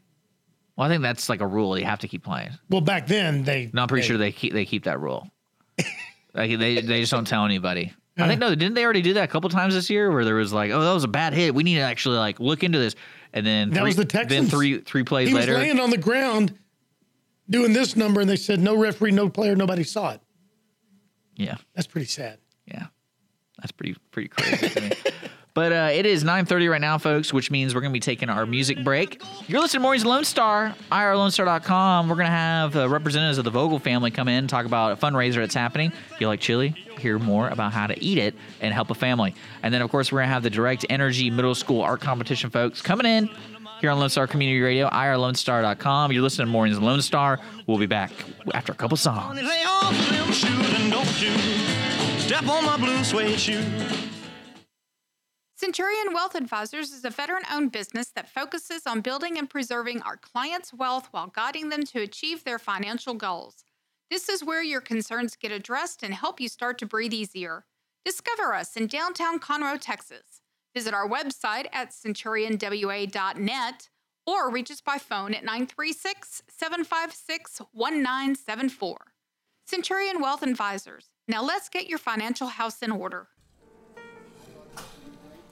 Well, 0.75 0.85
I 0.87 0.89
think 0.89 1.01
that's 1.01 1.29
like 1.29 1.41
a 1.41 1.47
rule. 1.47 1.77
You 1.77 1.85
have 1.85 1.99
to 1.99 2.07
keep 2.07 2.23
playing. 2.23 2.51
Well, 2.69 2.81
back 2.81 3.07
then 3.07 3.43
they. 3.43 3.69
No, 3.73 3.83
I'm 3.83 3.87
pretty 3.87 4.01
they- 4.01 4.07
sure 4.07 4.17
they 4.17 4.31
keep 4.31 4.53
they 4.53 4.65
keep 4.65 4.83
that 4.85 4.99
rule. 4.99 5.29
like 6.33 6.57
they 6.57 6.81
they 6.81 7.01
just 7.01 7.11
don't 7.11 7.25
tell 7.27 7.45
anybody. 7.45 7.93
I 8.17 8.27
think 8.27 8.39
no, 8.39 8.55
didn't 8.55 8.75
they 8.75 8.83
already 8.85 9.01
do 9.01 9.13
that 9.15 9.25
a 9.25 9.27
couple 9.27 9.49
times 9.49 9.73
this 9.73 9.89
year 9.89 10.09
where 10.09 10.23
there 10.23 10.35
was 10.35 10.53
like, 10.53 10.71
oh, 10.71 10.79
that 10.81 10.93
was 10.93 11.03
a 11.03 11.07
bad 11.09 11.33
hit. 11.33 11.53
We 11.53 11.63
need 11.63 11.75
to 11.75 11.81
actually 11.81 12.17
like 12.17 12.39
look 12.39 12.63
into 12.63 12.79
this. 12.79 12.95
And 13.33 13.45
then 13.45 13.71
That 13.71 13.79
three, 13.81 13.87
was 13.87 13.95
the 13.97 14.25
Then 14.29 14.47
three 14.47 14.79
three 14.79 15.03
plays 15.03 15.27
He 15.27 15.33
was 15.33 15.41
later, 15.41 15.57
laying 15.57 15.81
on 15.81 15.89
the 15.89 15.97
ground, 15.97 16.57
doing 17.49 17.73
this 17.73 17.97
number, 17.97 18.21
and 18.21 18.29
they 18.29 18.37
said 18.37 18.61
no 18.61 18.77
referee, 18.77 19.11
no 19.11 19.27
player, 19.29 19.53
nobody 19.55 19.83
saw 19.83 20.11
it. 20.11 20.21
Yeah. 21.35 21.57
That's 21.73 21.87
pretty 21.87 22.07
sad. 22.07 22.39
Yeah, 22.65 22.85
that's 23.59 23.73
pretty 23.73 23.97
pretty 24.11 24.29
crazy. 24.29 24.91
to. 25.55 25.59
But 25.65 25.71
uh, 25.71 25.89
it 25.91 26.05
is 26.05 26.23
9:30 26.23 26.69
right 26.69 26.81
now, 26.81 26.97
folks, 26.97 27.33
which 27.33 27.49
means 27.49 27.73
we're 27.73 27.81
gonna 27.81 27.93
be 27.93 27.99
taking 27.99 28.29
our 28.29 28.45
music 28.45 28.83
break. 28.83 29.21
You're 29.47 29.61
listening 29.61 29.79
to 29.79 29.83
Morning's 29.83 30.05
Lone 30.05 30.25
Star, 30.25 30.75
irlonestar.com. 30.91 32.09
We're 32.09 32.15
gonna 32.15 32.29
have 32.29 32.75
uh, 32.75 32.89
representatives 32.89 33.37
of 33.37 33.45
the 33.45 33.51
Vogel 33.51 33.79
family 33.79 34.11
come 34.11 34.27
in 34.27 34.47
talk 34.47 34.65
about 34.65 34.91
a 34.91 34.95
fundraiser 34.95 35.35
that's 35.35 35.55
happening. 35.55 35.91
If 36.13 36.21
you 36.21 36.27
like 36.27 36.39
chili, 36.39 36.75
hear 36.99 37.17
more 37.19 37.49
about 37.49 37.73
how 37.73 37.87
to 37.87 38.03
eat 38.03 38.17
it 38.17 38.35
and 38.61 38.73
help 38.73 38.89
a 38.89 38.95
family. 38.95 39.33
And 39.63 39.73
then, 39.73 39.81
of 39.81 39.89
course, 39.89 40.11
we're 40.11 40.19
gonna 40.19 40.33
have 40.33 40.43
the 40.43 40.49
Direct 40.49 40.85
Energy 40.89 41.29
Middle 41.29 41.55
School 41.55 41.81
Art 41.81 42.01
Competition, 42.01 42.49
folks, 42.49 42.81
coming 42.81 43.05
in 43.05 43.29
here 43.81 43.89
on 43.91 43.99
Lone 43.99 44.09
Star 44.09 44.27
Community 44.27 44.61
Radio, 44.61 44.89
irlonestar.com. 44.89 46.11
You're 46.11 46.23
listening 46.23 46.47
to 46.47 46.51
Morning's 46.51 46.79
Lone 46.79 47.01
Star. 47.01 47.39
We'll 47.67 47.77
be 47.77 47.85
back 47.85 48.11
after 48.53 48.71
a 48.71 48.75
couple 48.75 48.97
songs. 48.97 49.39
Centurion 55.65 56.13
Wealth 56.13 56.35
Advisors 56.35 56.91
is 56.91 57.05
a 57.05 57.09
veteran 57.09 57.41
owned 57.51 57.71
business 57.71 58.11
that 58.11 58.29
focuses 58.29 58.85
on 58.85 59.01
building 59.01 59.39
and 59.39 59.49
preserving 59.49 59.99
our 60.03 60.15
clients' 60.15 60.71
wealth 60.71 61.07
while 61.09 61.25
guiding 61.25 61.69
them 61.69 61.83
to 61.85 62.03
achieve 62.03 62.43
their 62.43 62.59
financial 62.59 63.15
goals. 63.15 63.63
This 64.11 64.29
is 64.29 64.43
where 64.43 64.61
your 64.61 64.79
concerns 64.79 65.35
get 65.35 65.51
addressed 65.51 66.03
and 66.03 66.13
help 66.13 66.39
you 66.39 66.49
start 66.49 66.77
to 66.77 66.85
breathe 66.85 67.13
easier. 67.13 67.65
Discover 68.05 68.53
us 68.53 68.77
in 68.77 68.85
downtown 68.85 69.39
Conroe, 69.39 69.81
Texas. 69.81 70.41
Visit 70.75 70.93
our 70.93 71.09
website 71.09 71.65
at 71.73 71.89
centurionwa.net 71.89 73.89
or 74.27 74.51
reach 74.51 74.69
us 74.69 74.81
by 74.81 74.99
phone 74.99 75.33
at 75.33 75.43
936 75.43 76.43
756 76.47 77.61
1974. 77.71 78.97
Centurion 79.65 80.21
Wealth 80.21 80.43
Advisors. 80.43 81.09
Now 81.27 81.43
let's 81.43 81.69
get 81.69 81.89
your 81.89 81.97
financial 81.97 82.49
house 82.49 82.83
in 82.83 82.91
order. 82.91 83.29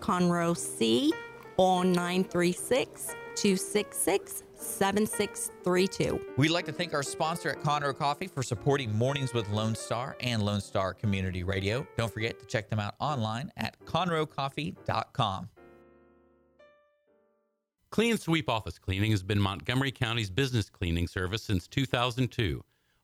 Conroe 0.00 0.56
C 0.56 1.12
or 1.56 1.84
936 1.84 3.14
266 3.36 4.42
7632. 4.54 6.20
We'd 6.36 6.50
like 6.50 6.66
to 6.66 6.72
thank 6.72 6.92
our 6.94 7.02
sponsor 7.02 7.50
at 7.50 7.60
Conroe 7.62 7.96
Coffee 7.96 8.26
for 8.26 8.42
supporting 8.42 8.92
Mornings 8.92 9.32
with 9.32 9.48
Lone 9.50 9.74
Star 9.74 10.16
and 10.20 10.42
Lone 10.42 10.60
Star 10.60 10.94
Community 10.94 11.44
Radio. 11.44 11.86
Don't 11.96 12.12
forget 12.12 12.38
to 12.40 12.46
check 12.46 12.68
them 12.68 12.80
out 12.80 12.94
online 12.98 13.52
at 13.56 13.78
conroecoffee.com. 13.84 15.48
Clean 17.90 18.18
Sweep 18.18 18.50
Office 18.50 18.78
Cleaning 18.78 19.12
has 19.12 19.22
been 19.22 19.40
Montgomery 19.40 19.90
County's 19.90 20.30
business 20.30 20.68
cleaning 20.68 21.06
service 21.06 21.42
since 21.42 21.66
2002, 21.68 22.62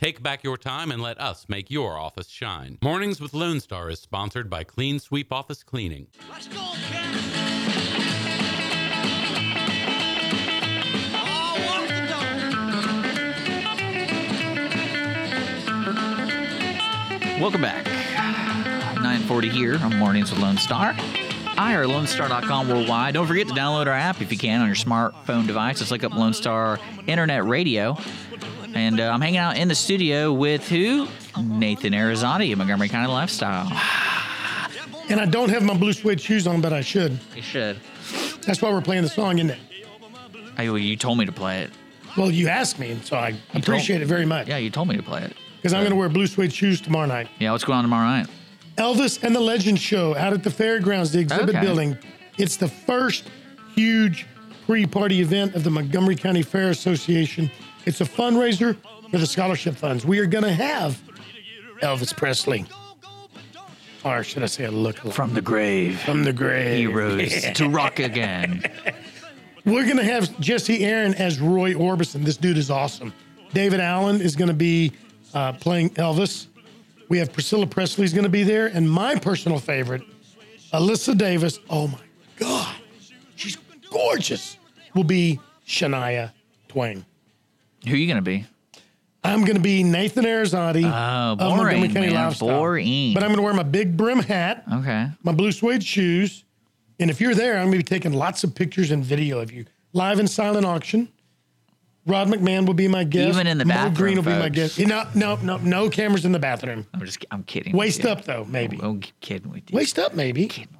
Take 0.00 0.22
back 0.22 0.42
your 0.42 0.56
time 0.56 0.90
and 0.90 1.02
let 1.02 1.20
us 1.20 1.44
make 1.46 1.70
your 1.70 1.98
office 1.98 2.28
shine. 2.28 2.78
Mornings 2.80 3.20
with 3.20 3.34
Lone 3.34 3.60
Star 3.60 3.90
is 3.90 4.00
sponsored 4.00 4.48
by 4.48 4.64
Clean 4.64 4.98
Sweep 4.98 5.30
Office 5.30 5.62
Cleaning. 5.62 6.06
Let's 6.30 6.48
go, 6.48 6.54
cat. 6.54 7.04
Walk 11.66 11.86
the 11.86 12.06
dog. 17.28 17.42
Welcome 17.42 17.60
back. 17.60 17.84
940 18.94 19.50
here 19.50 19.76
on 19.82 19.94
Mornings 19.98 20.30
with 20.30 20.40
Lone 20.40 20.56
Star. 20.56 20.94
IRLoneStar.com 20.94 22.68
worldwide. 22.70 23.12
Don't 23.12 23.26
forget 23.26 23.48
to 23.48 23.52
download 23.52 23.86
our 23.86 23.92
app 23.92 24.22
if 24.22 24.32
you 24.32 24.38
can 24.38 24.62
on 24.62 24.66
your 24.66 24.76
smartphone 24.76 25.46
device. 25.46 25.80
Just 25.80 25.90
look 25.90 26.04
up 26.04 26.14
Lone 26.14 26.32
Star 26.32 26.78
Internet 27.06 27.44
Radio. 27.44 27.98
And 28.74 29.00
uh, 29.00 29.10
I'm 29.10 29.20
hanging 29.20 29.38
out 29.38 29.56
in 29.56 29.68
the 29.68 29.74
studio 29.74 30.32
with 30.32 30.68
who? 30.68 31.08
Nathan 31.40 31.92
Arizati 31.92 32.52
of 32.52 32.58
Montgomery 32.58 32.88
County 32.88 33.08
Lifestyle. 33.12 33.66
And 35.08 35.20
I 35.20 35.26
don't 35.26 35.48
have 35.48 35.62
my 35.64 35.74
blue 35.74 35.92
suede 35.92 36.20
shoes 36.20 36.46
on, 36.46 36.60
but 36.60 36.72
I 36.72 36.80
should. 36.82 37.18
You 37.34 37.42
should. 37.42 37.80
That's 38.46 38.62
why 38.62 38.70
we're 38.70 38.80
playing 38.80 39.02
the 39.02 39.08
song, 39.08 39.38
isn't 39.38 39.50
it? 39.50 39.58
I, 40.56 40.68
well, 40.68 40.78
you 40.78 40.96
told 40.96 41.18
me 41.18 41.24
to 41.26 41.32
play 41.32 41.62
it. 41.62 41.70
Well, 42.16 42.30
you 42.30 42.48
asked 42.48 42.78
me, 42.78 42.92
and 42.92 43.04
so 43.04 43.16
I 43.16 43.34
appreciate 43.54 44.02
it 44.02 44.06
very 44.06 44.26
much. 44.26 44.48
Yeah, 44.48 44.58
you 44.58 44.70
told 44.70 44.88
me 44.88 44.96
to 44.96 45.02
play 45.02 45.22
it. 45.22 45.34
Because 45.56 45.72
I'm 45.72 45.80
going 45.80 45.90
to 45.90 45.96
wear 45.96 46.08
blue 46.08 46.26
suede 46.26 46.52
shoes 46.52 46.80
tomorrow 46.80 47.06
night. 47.06 47.28
Yeah, 47.38 47.52
what's 47.52 47.64
going 47.64 47.78
on 47.78 47.84
tomorrow 47.84 48.08
night? 48.08 48.26
Elvis 48.76 49.22
and 49.22 49.34
the 49.34 49.40
Legend 49.40 49.78
Show 49.78 50.16
out 50.16 50.32
at 50.32 50.42
the 50.42 50.50
fairgrounds, 50.50 51.12
the 51.12 51.18
exhibit 51.20 51.50
Okay. 51.50 51.60
building. 51.60 51.98
It's 52.38 52.56
the 52.56 52.68
first 52.68 53.28
huge 53.74 54.26
pre-party 54.66 55.20
event 55.20 55.54
of 55.54 55.64
the 55.64 55.70
Montgomery 55.70 56.16
County 56.16 56.42
Fair 56.42 56.70
Association. 56.70 57.50
It's 57.86 58.00
a 58.00 58.04
fundraiser 58.04 58.76
for 59.10 59.18
the 59.18 59.26
scholarship 59.26 59.76
funds. 59.76 60.04
We 60.04 60.18
are 60.18 60.26
going 60.26 60.44
to 60.44 60.52
have 60.52 61.00
Elvis 61.82 62.14
Presley, 62.16 62.64
or 64.04 64.22
should 64.22 64.42
I 64.42 64.46
say 64.46 64.64
a 64.64 64.70
look 64.70 64.98
From 64.98 65.34
the 65.34 65.40
grave. 65.42 65.98
from 66.00 66.24
the 66.24 66.32
grave. 66.32 66.76
He 66.78 66.86
rose 66.86 67.42
to 67.54 67.68
rock 67.68 67.98
again. 67.98 68.62
We're 69.64 69.84
going 69.84 69.96
to 69.98 70.04
have 70.04 70.38
Jesse 70.40 70.84
Aaron 70.84 71.14
as 71.14 71.38
Roy 71.40 71.74
Orbison. 71.74 72.24
This 72.24 72.36
dude 72.36 72.56
is 72.58 72.70
awesome. 72.70 73.12
David 73.52 73.80
Allen 73.80 74.20
is 74.20 74.36
going 74.36 74.48
to 74.48 74.54
be 74.54 74.92
uh, 75.34 75.52
playing 75.54 75.90
Elvis. 75.90 76.46
We 77.08 77.18
have 77.18 77.32
Priscilla 77.32 77.66
Presley's 77.66 78.12
going 78.12 78.24
to 78.24 78.30
be 78.30 78.42
there, 78.44 78.66
and 78.68 78.88
my 78.90 79.16
personal 79.16 79.58
favorite, 79.58 80.02
Alyssa 80.72 81.16
Davis. 81.18 81.58
Oh 81.68 81.88
my 81.88 81.98
God, 82.36 82.76
she's 83.36 83.56
gorgeous. 83.90 84.56
Will 84.94 85.04
be 85.04 85.40
Shania 85.66 86.30
Twain. 86.68 87.04
Who 87.86 87.94
are 87.94 87.96
you 87.96 88.06
going 88.06 88.16
to 88.16 88.22
be? 88.22 88.44
I'm 89.22 89.40
going 89.44 89.56
to 89.56 89.60
be 89.62 89.82
Nathan 89.82 90.24
Arizotti. 90.24 90.84
Oh, 90.84 91.32
of 91.32 91.38
boring, 91.38 91.82
County 91.92 92.06
man, 92.06 92.14
Lifestyle. 92.14 92.48
boring. 92.48 93.12
But 93.14 93.22
I'm 93.22 93.28
going 93.28 93.36
to 93.38 93.42
wear 93.42 93.52
my 93.52 93.62
big 93.62 93.96
brim 93.96 94.20
hat, 94.20 94.64
Okay. 94.72 95.08
my 95.22 95.32
blue 95.32 95.52
suede 95.52 95.84
shoes, 95.84 96.44
and 96.98 97.10
if 97.10 97.20
you're 97.20 97.34
there, 97.34 97.54
I'm 97.58 97.66
going 97.66 97.72
to 97.72 97.78
be 97.78 97.82
taking 97.82 98.12
lots 98.14 98.44
of 98.44 98.54
pictures 98.54 98.90
and 98.90 99.04
video 99.04 99.38
of 99.40 99.52
you 99.52 99.66
live 99.92 100.18
and 100.18 100.28
silent 100.30 100.64
auction. 100.64 101.08
Rod 102.06 102.28
McMahon 102.28 102.66
will 102.66 102.74
be 102.74 102.88
my 102.88 103.04
guest. 103.04 103.28
Even 103.34 103.46
in 103.46 103.58
the 103.58 103.64
Mo 103.66 103.74
bathroom, 103.74 103.94
Green 103.94 104.16
will 104.16 104.22
be 104.24 104.30
my 104.30 104.48
guest. 104.48 104.78
No, 104.78 105.06
no, 105.14 105.36
no, 105.36 105.58
no 105.58 105.90
cameras 105.90 106.24
in 106.24 106.32
the 106.32 106.38
bathroom. 106.38 106.86
I'm 106.94 107.04
just, 107.04 107.24
I'm 107.30 107.42
kidding. 107.44 107.76
Waist 107.76 108.06
up 108.06 108.24
though, 108.24 108.46
maybe. 108.46 108.78
Oh, 108.82 108.86
oh, 108.86 108.90
I'm 108.92 109.02
kidding 109.20 109.50
with 109.52 109.70
you. 109.70 109.76
Waist 109.76 109.98
up, 109.98 110.14
maybe. 110.14 110.46
Kidding. 110.46 110.74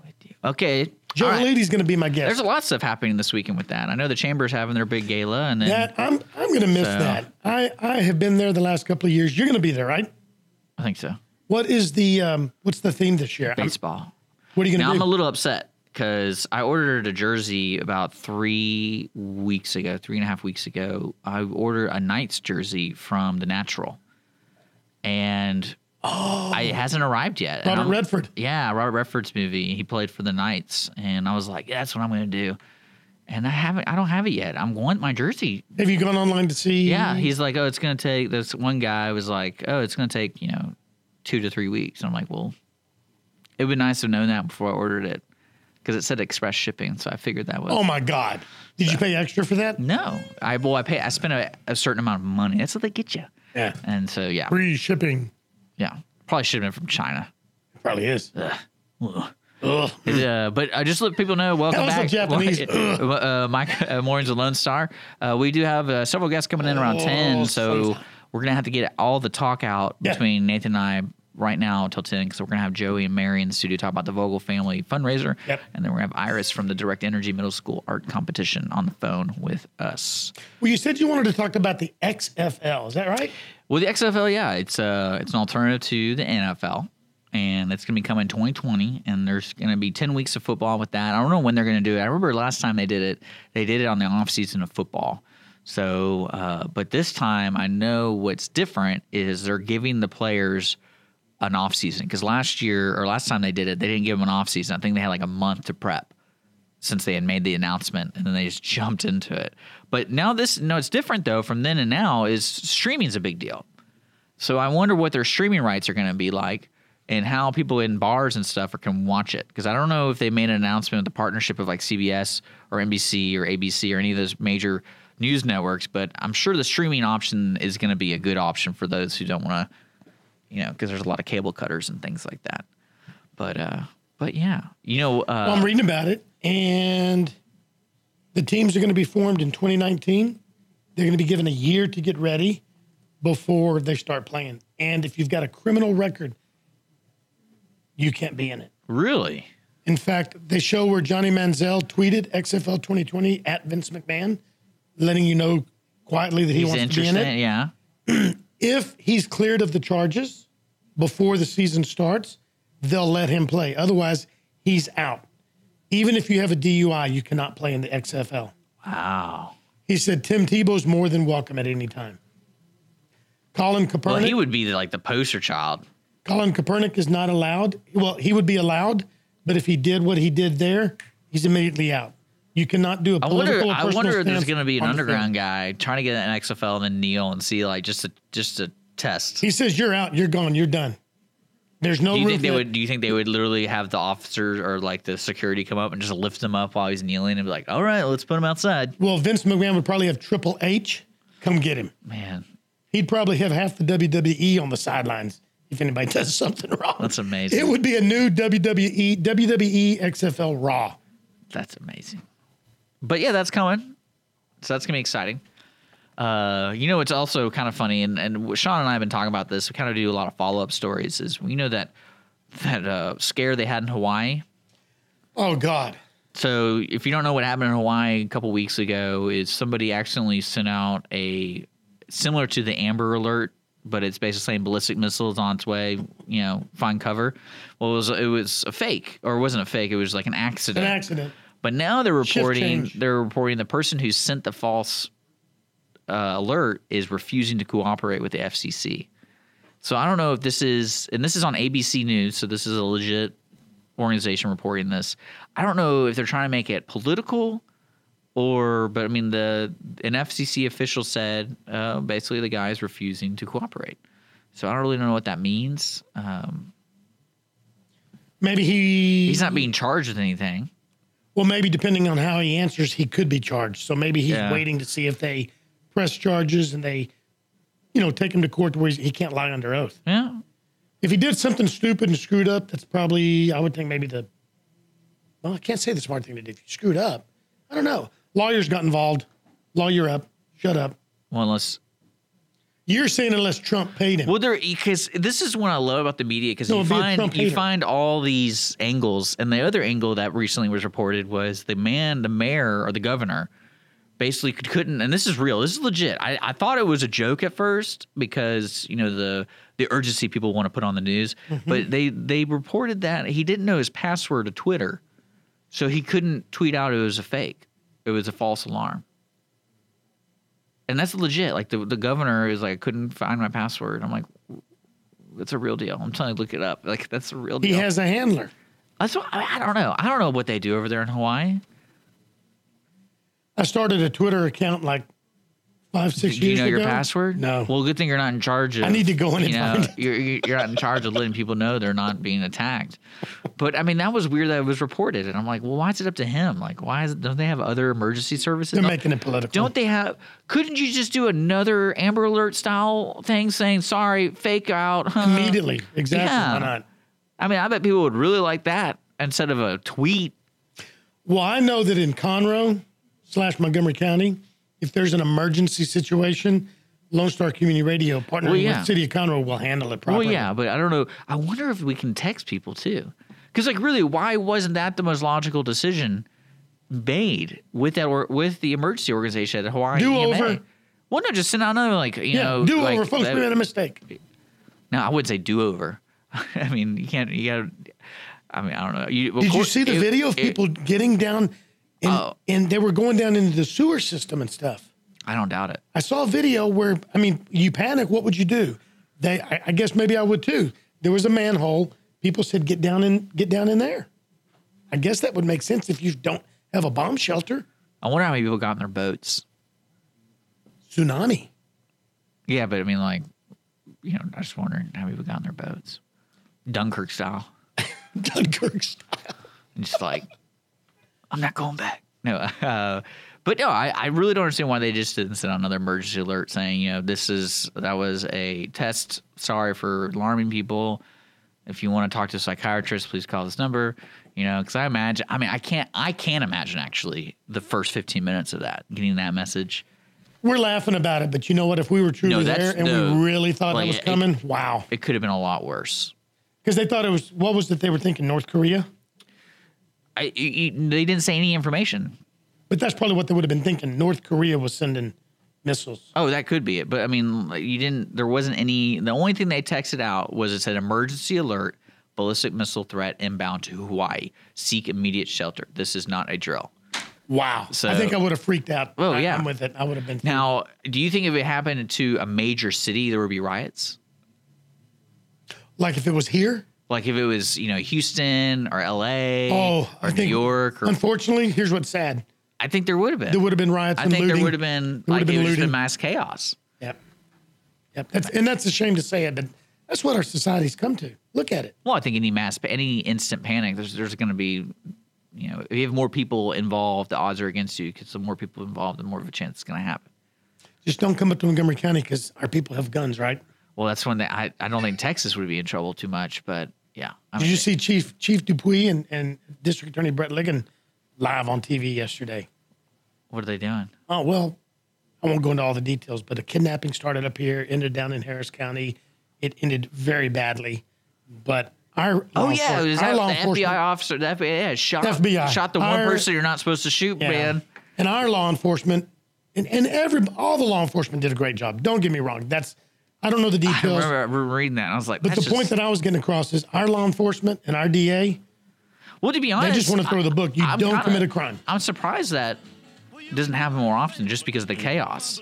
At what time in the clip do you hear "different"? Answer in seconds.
98.49-99.05, 110.89-111.25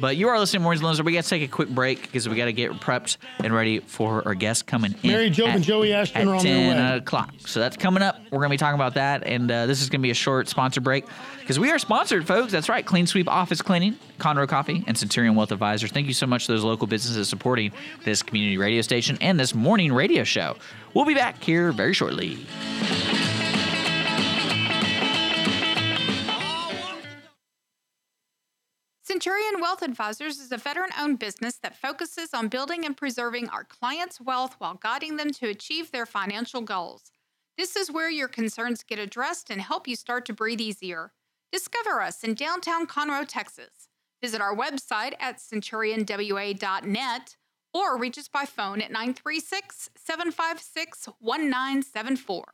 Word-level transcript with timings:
But 0.00 0.16
you 0.16 0.28
are 0.28 0.38
listening 0.38 0.60
to 0.60 0.62
Mornings 0.64 0.82
Loans. 0.82 1.02
We 1.02 1.12
got 1.12 1.24
to 1.24 1.30
take 1.30 1.42
a 1.42 1.48
quick 1.48 1.68
break 1.68 2.02
because 2.02 2.28
we 2.28 2.36
got 2.36 2.46
to 2.46 2.52
get 2.52 2.72
prepped 2.72 3.16
and 3.38 3.54
ready 3.54 3.78
for 3.78 4.26
our 4.26 4.34
guests 4.34 4.62
coming 4.62 4.94
in. 5.02 5.10
Mary 5.10 5.30
Jo 5.30 5.46
at- 5.46 5.56
and 5.56 5.64
Joey 5.64 5.92
Ashton 5.92 6.28
are 6.28 6.34
on 6.34 6.42
their 6.44 6.74
10 6.74 6.76
way. 6.92 6.96
o'clock. 6.98 7.32
So 7.38 7.60
that's 7.60 7.76
coming 7.76 8.02
up. 8.02 8.18
We're 8.30 8.38
going 8.38 8.48
to 8.50 8.54
be 8.54 8.56
talking 8.58 8.74
about 8.74 8.94
that. 8.94 9.24
And 9.24 9.50
uh, 9.50 9.66
this 9.66 9.82
is 9.82 9.88
going 9.90 10.00
to 10.00 10.02
be 10.02 10.10
a 10.10 10.14
short 10.14 10.48
sponsor 10.48 10.80
break 10.80 11.04
because 11.40 11.58
we 11.58 11.70
are 11.70 11.78
sponsored, 11.78 12.26
folks. 12.26 12.50
That's 12.52 12.68
right. 12.68 12.84
Clean 12.84 13.06
Sweep 13.06 13.28
Office 13.28 13.62
Cleaning, 13.62 13.96
Conroe 14.18 14.48
Coffee, 14.48 14.82
and 14.86 14.96
Centurion 14.98 15.34
Wealth 15.34 15.52
Advisors. 15.52 15.92
Thank 15.92 16.06
you 16.06 16.14
so 16.14 16.26
much 16.26 16.46
to 16.46 16.52
those 16.52 16.64
local 16.64 16.86
businesses 16.86 17.28
supporting 17.28 17.72
this 18.04 18.22
community 18.22 18.58
radio 18.58 18.82
station 18.82 19.18
and 19.20 19.38
this 19.38 19.54
morning 19.54 19.92
radio 19.92 20.24
show. 20.24 20.56
We'll 20.94 21.04
be 21.04 21.14
back 21.14 21.42
here 21.42 21.72
very 21.72 21.92
shortly. 21.92 22.46
Centurion 29.06 29.60
Wealth 29.60 29.82
Advisors 29.82 30.38
is 30.38 30.50
a 30.50 30.56
veteran 30.56 30.88
owned 30.98 31.18
business 31.18 31.58
that 31.58 31.76
focuses 31.76 32.32
on 32.32 32.48
building 32.48 32.86
and 32.86 32.96
preserving 32.96 33.50
our 33.50 33.62
clients' 33.62 34.18
wealth 34.18 34.54
while 34.56 34.76
guiding 34.76 35.18
them 35.18 35.30
to 35.30 35.50
achieve 35.50 35.92
their 35.92 36.06
financial 36.06 36.62
goals. 36.62 37.12
This 37.58 37.76
is 37.76 37.92
where 37.92 38.08
your 38.08 38.28
concerns 38.28 38.82
get 38.82 38.98
addressed 38.98 39.50
and 39.50 39.60
help 39.60 39.86
you 39.86 39.94
start 39.94 40.24
to 40.24 40.32
breathe 40.32 40.62
easier. 40.62 41.12
Discover 41.52 42.00
us 42.00 42.24
in 42.24 42.32
downtown 42.32 42.86
Conroe, 42.86 43.28
Texas. 43.28 43.90
Visit 44.22 44.40
our 44.40 44.56
website 44.56 45.12
at 45.20 45.36
centurionwa.net 45.36 47.36
or 47.74 47.98
reach 47.98 48.16
us 48.16 48.28
by 48.28 48.46
phone 48.46 48.80
at 48.80 48.90
936 48.90 49.90
756 49.98 51.08
1974. 51.20 52.44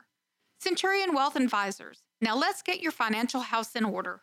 Centurion 0.59 1.15
Wealth 1.15 1.37
Advisors. 1.37 2.03
Now 2.21 2.37
let's 2.37 2.61
get 2.61 2.81
your 2.81 2.93
financial 2.93 3.43
house 3.43 3.77
in 3.77 3.85
order. 3.85 4.23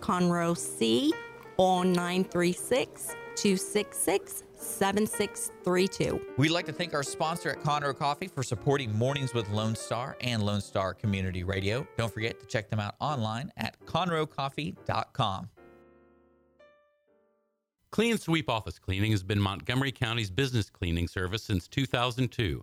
Conroe 0.00 0.56
C 0.56 1.12
or 1.56 1.84
936 1.84 3.14
266 3.36 4.44
7632. 4.54 6.20
We'd 6.36 6.50
like 6.50 6.66
to 6.66 6.72
thank 6.72 6.94
our 6.94 7.02
sponsor 7.02 7.50
at 7.50 7.60
Conroe 7.60 7.96
Coffee 7.96 8.28
for 8.28 8.42
supporting 8.42 8.96
Mornings 8.96 9.32
with 9.34 9.48
Lone 9.48 9.74
Star 9.74 10.16
and 10.20 10.42
Lone 10.42 10.60
Star 10.60 10.94
Community 10.94 11.44
Radio. 11.44 11.86
Don't 11.96 12.12
forget 12.12 12.38
to 12.40 12.46
check 12.46 12.70
them 12.70 12.80
out 12.80 12.94
online 13.00 13.50
at 13.56 13.78
conroecoffee.com. 13.86 15.48
Clean 17.90 18.16
Sweep 18.18 18.48
Office 18.48 18.78
Cleaning 18.78 19.10
has 19.10 19.24
been 19.24 19.40
Montgomery 19.40 19.90
County's 19.90 20.30
business 20.30 20.70
cleaning 20.70 21.08
service 21.08 21.42
since 21.42 21.66
2002, 21.66 22.62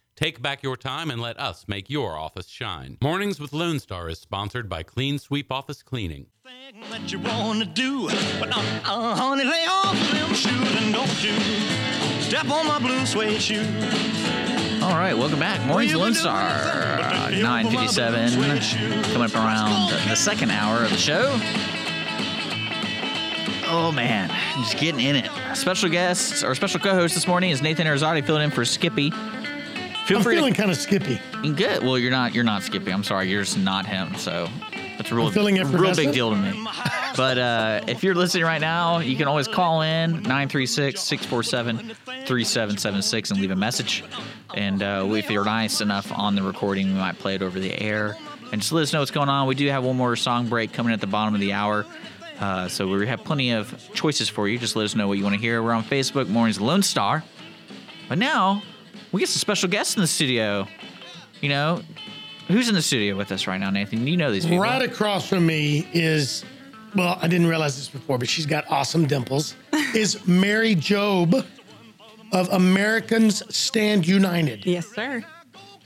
Take 0.21 0.39
back 0.39 0.61
your 0.61 0.77
time 0.77 1.09
and 1.09 1.19
let 1.19 1.39
us 1.39 1.65
make 1.67 1.89
your 1.89 2.15
office 2.15 2.45
shine. 2.45 2.99
Mornings 3.01 3.39
with 3.39 3.53
Lone 3.53 3.79
Star 3.79 4.07
is 4.07 4.19
sponsored 4.19 4.69
by 4.69 4.83
Clean 4.83 5.17
Sweep 5.17 5.51
Office 5.51 5.81
Cleaning. 5.81 6.27
Thing 6.43 6.79
that 6.91 7.11
you 7.11 7.17
wanna 7.17 7.65
do, 7.65 8.07
but 8.39 8.55
uh, 8.55 8.61
uh, 8.85 9.15
honey, 9.15 9.45
lay 9.45 9.65
off 9.67 9.97
them 10.11 10.31
shoes 10.35 10.75
and 10.75 10.93
don't 10.93 11.23
you 11.23 11.33
step 12.21 12.47
on 12.51 12.67
my 12.67 12.77
blue 12.77 13.03
suede 13.07 13.41
shoe. 13.41 13.65
All 14.83 14.93
right, 14.93 15.17
welcome 15.17 15.39
back. 15.39 15.59
Mornings 15.65 15.95
Lone 15.95 16.13
Star, 16.13 16.39
uh, 16.39 17.31
957, 17.31 19.01
coming 19.05 19.23
up 19.23 19.33
around 19.33 19.89
the 20.07 20.15
second 20.15 20.51
hour 20.51 20.83
of 20.83 20.91
the 20.91 20.97
show. 20.97 21.31
Oh 23.73 23.91
man, 23.91 24.29
just 24.59 24.77
getting 24.77 25.01
in 25.01 25.15
it. 25.15 25.31
Special 25.55 25.89
guest, 25.89 26.43
our 26.43 26.53
special 26.53 26.79
co-host 26.79 27.15
this 27.15 27.27
morning 27.27 27.49
is 27.49 27.63
Nathan 27.63 27.87
Arizardi, 27.87 28.23
filling 28.23 28.43
in 28.43 28.51
for 28.51 28.65
Skippy. 28.65 29.11
Feel 30.05 30.17
I'm 30.17 30.23
free 30.23 30.35
feeling 30.35 30.53
to 30.53 30.59
kind 30.59 30.71
of 30.71 30.77
skippy. 30.77 31.19
good. 31.55 31.83
Well, 31.83 31.97
you're 31.97 32.11
not. 32.11 32.33
You're 32.33 32.43
not 32.43 32.63
Skippy. 32.63 32.91
I'm 32.91 33.03
sorry. 33.03 33.29
You're 33.29 33.43
just 33.43 33.57
not 33.57 33.85
him. 33.85 34.15
So 34.15 34.49
that's 34.97 35.11
a 35.11 35.15
real, 35.15 35.27
I'm 35.27 35.71
real 35.75 35.95
big 35.95 36.13
deal 36.13 36.31
to 36.31 36.35
me. 36.35 36.67
But 37.15 37.37
uh, 37.37 37.81
if 37.87 38.03
you're 38.03 38.15
listening 38.15 38.43
right 38.43 38.61
now, 38.61 38.99
you 38.99 39.15
can 39.15 39.27
always 39.27 39.47
call 39.47 39.81
in 39.81 40.23
936 40.23 41.01
647 41.01 41.95
3776 42.05 43.31
and 43.31 43.39
leave 43.39 43.51
a 43.51 43.55
message. 43.55 44.03
And 44.55 44.81
uh, 44.81 45.07
if 45.11 45.29
you're 45.29 45.45
nice 45.45 45.81
enough 45.81 46.11
on 46.11 46.35
the 46.35 46.43
recording, 46.43 46.87
we 46.93 46.99
might 46.99 47.19
play 47.19 47.35
it 47.35 47.41
over 47.41 47.59
the 47.59 47.79
air. 47.81 48.17
And 48.51 48.61
just 48.61 48.73
let 48.73 48.81
us 48.81 48.93
know 48.93 48.99
what's 48.99 49.11
going 49.11 49.29
on. 49.29 49.47
We 49.47 49.55
do 49.55 49.67
have 49.69 49.83
one 49.83 49.97
more 49.97 50.15
song 50.15 50.49
break 50.49 50.73
coming 50.73 50.93
at 50.93 51.01
the 51.01 51.07
bottom 51.07 51.33
of 51.33 51.39
the 51.41 51.53
hour. 51.53 51.85
Uh, 52.39 52.67
so 52.67 52.87
we 52.87 53.07
have 53.07 53.23
plenty 53.23 53.51
of 53.51 53.89
choices 53.93 54.27
for 54.27 54.47
you. 54.47 54.57
Just 54.57 54.75
let 54.75 54.83
us 54.83 54.95
know 54.95 55.07
what 55.07 55.17
you 55.17 55.23
want 55.23 55.35
to 55.35 55.41
hear. 55.41 55.61
We're 55.61 55.73
on 55.73 55.83
Facebook, 55.83 56.27
Mornings 56.27 56.59
Lone 56.59 56.81
Star. 56.81 57.23
But 58.09 58.17
now 58.17 58.63
we 59.11 59.19
get 59.19 59.29
some 59.29 59.39
special 59.39 59.69
guests 59.69 59.95
in 59.95 60.01
the 60.01 60.07
studio. 60.07 60.67
You 61.41 61.49
know, 61.49 61.81
who's 62.47 62.69
in 62.69 62.75
the 62.75 62.81
studio 62.81 63.15
with 63.15 63.31
us 63.31 63.47
right 63.47 63.59
now, 63.59 63.69
Nathan? 63.69 64.05
You 64.07 64.17
know 64.17 64.31
these 64.31 64.45
people. 64.45 64.59
Right 64.59 64.81
across 64.81 65.27
from 65.27 65.45
me 65.45 65.87
is, 65.93 66.45
well, 66.95 67.17
I 67.21 67.27
didn't 67.27 67.47
realize 67.47 67.75
this 67.77 67.89
before, 67.89 68.17
but 68.17 68.29
she's 68.29 68.45
got 68.45 68.69
awesome 68.71 69.07
dimples. 69.07 69.55
is 69.95 70.25
Mary 70.27 70.75
Jo 70.75 71.27
of 72.31 72.49
Americans 72.49 73.43
Stand 73.55 74.07
United. 74.07 74.65
Yes, 74.65 74.87
sir. 74.87 75.23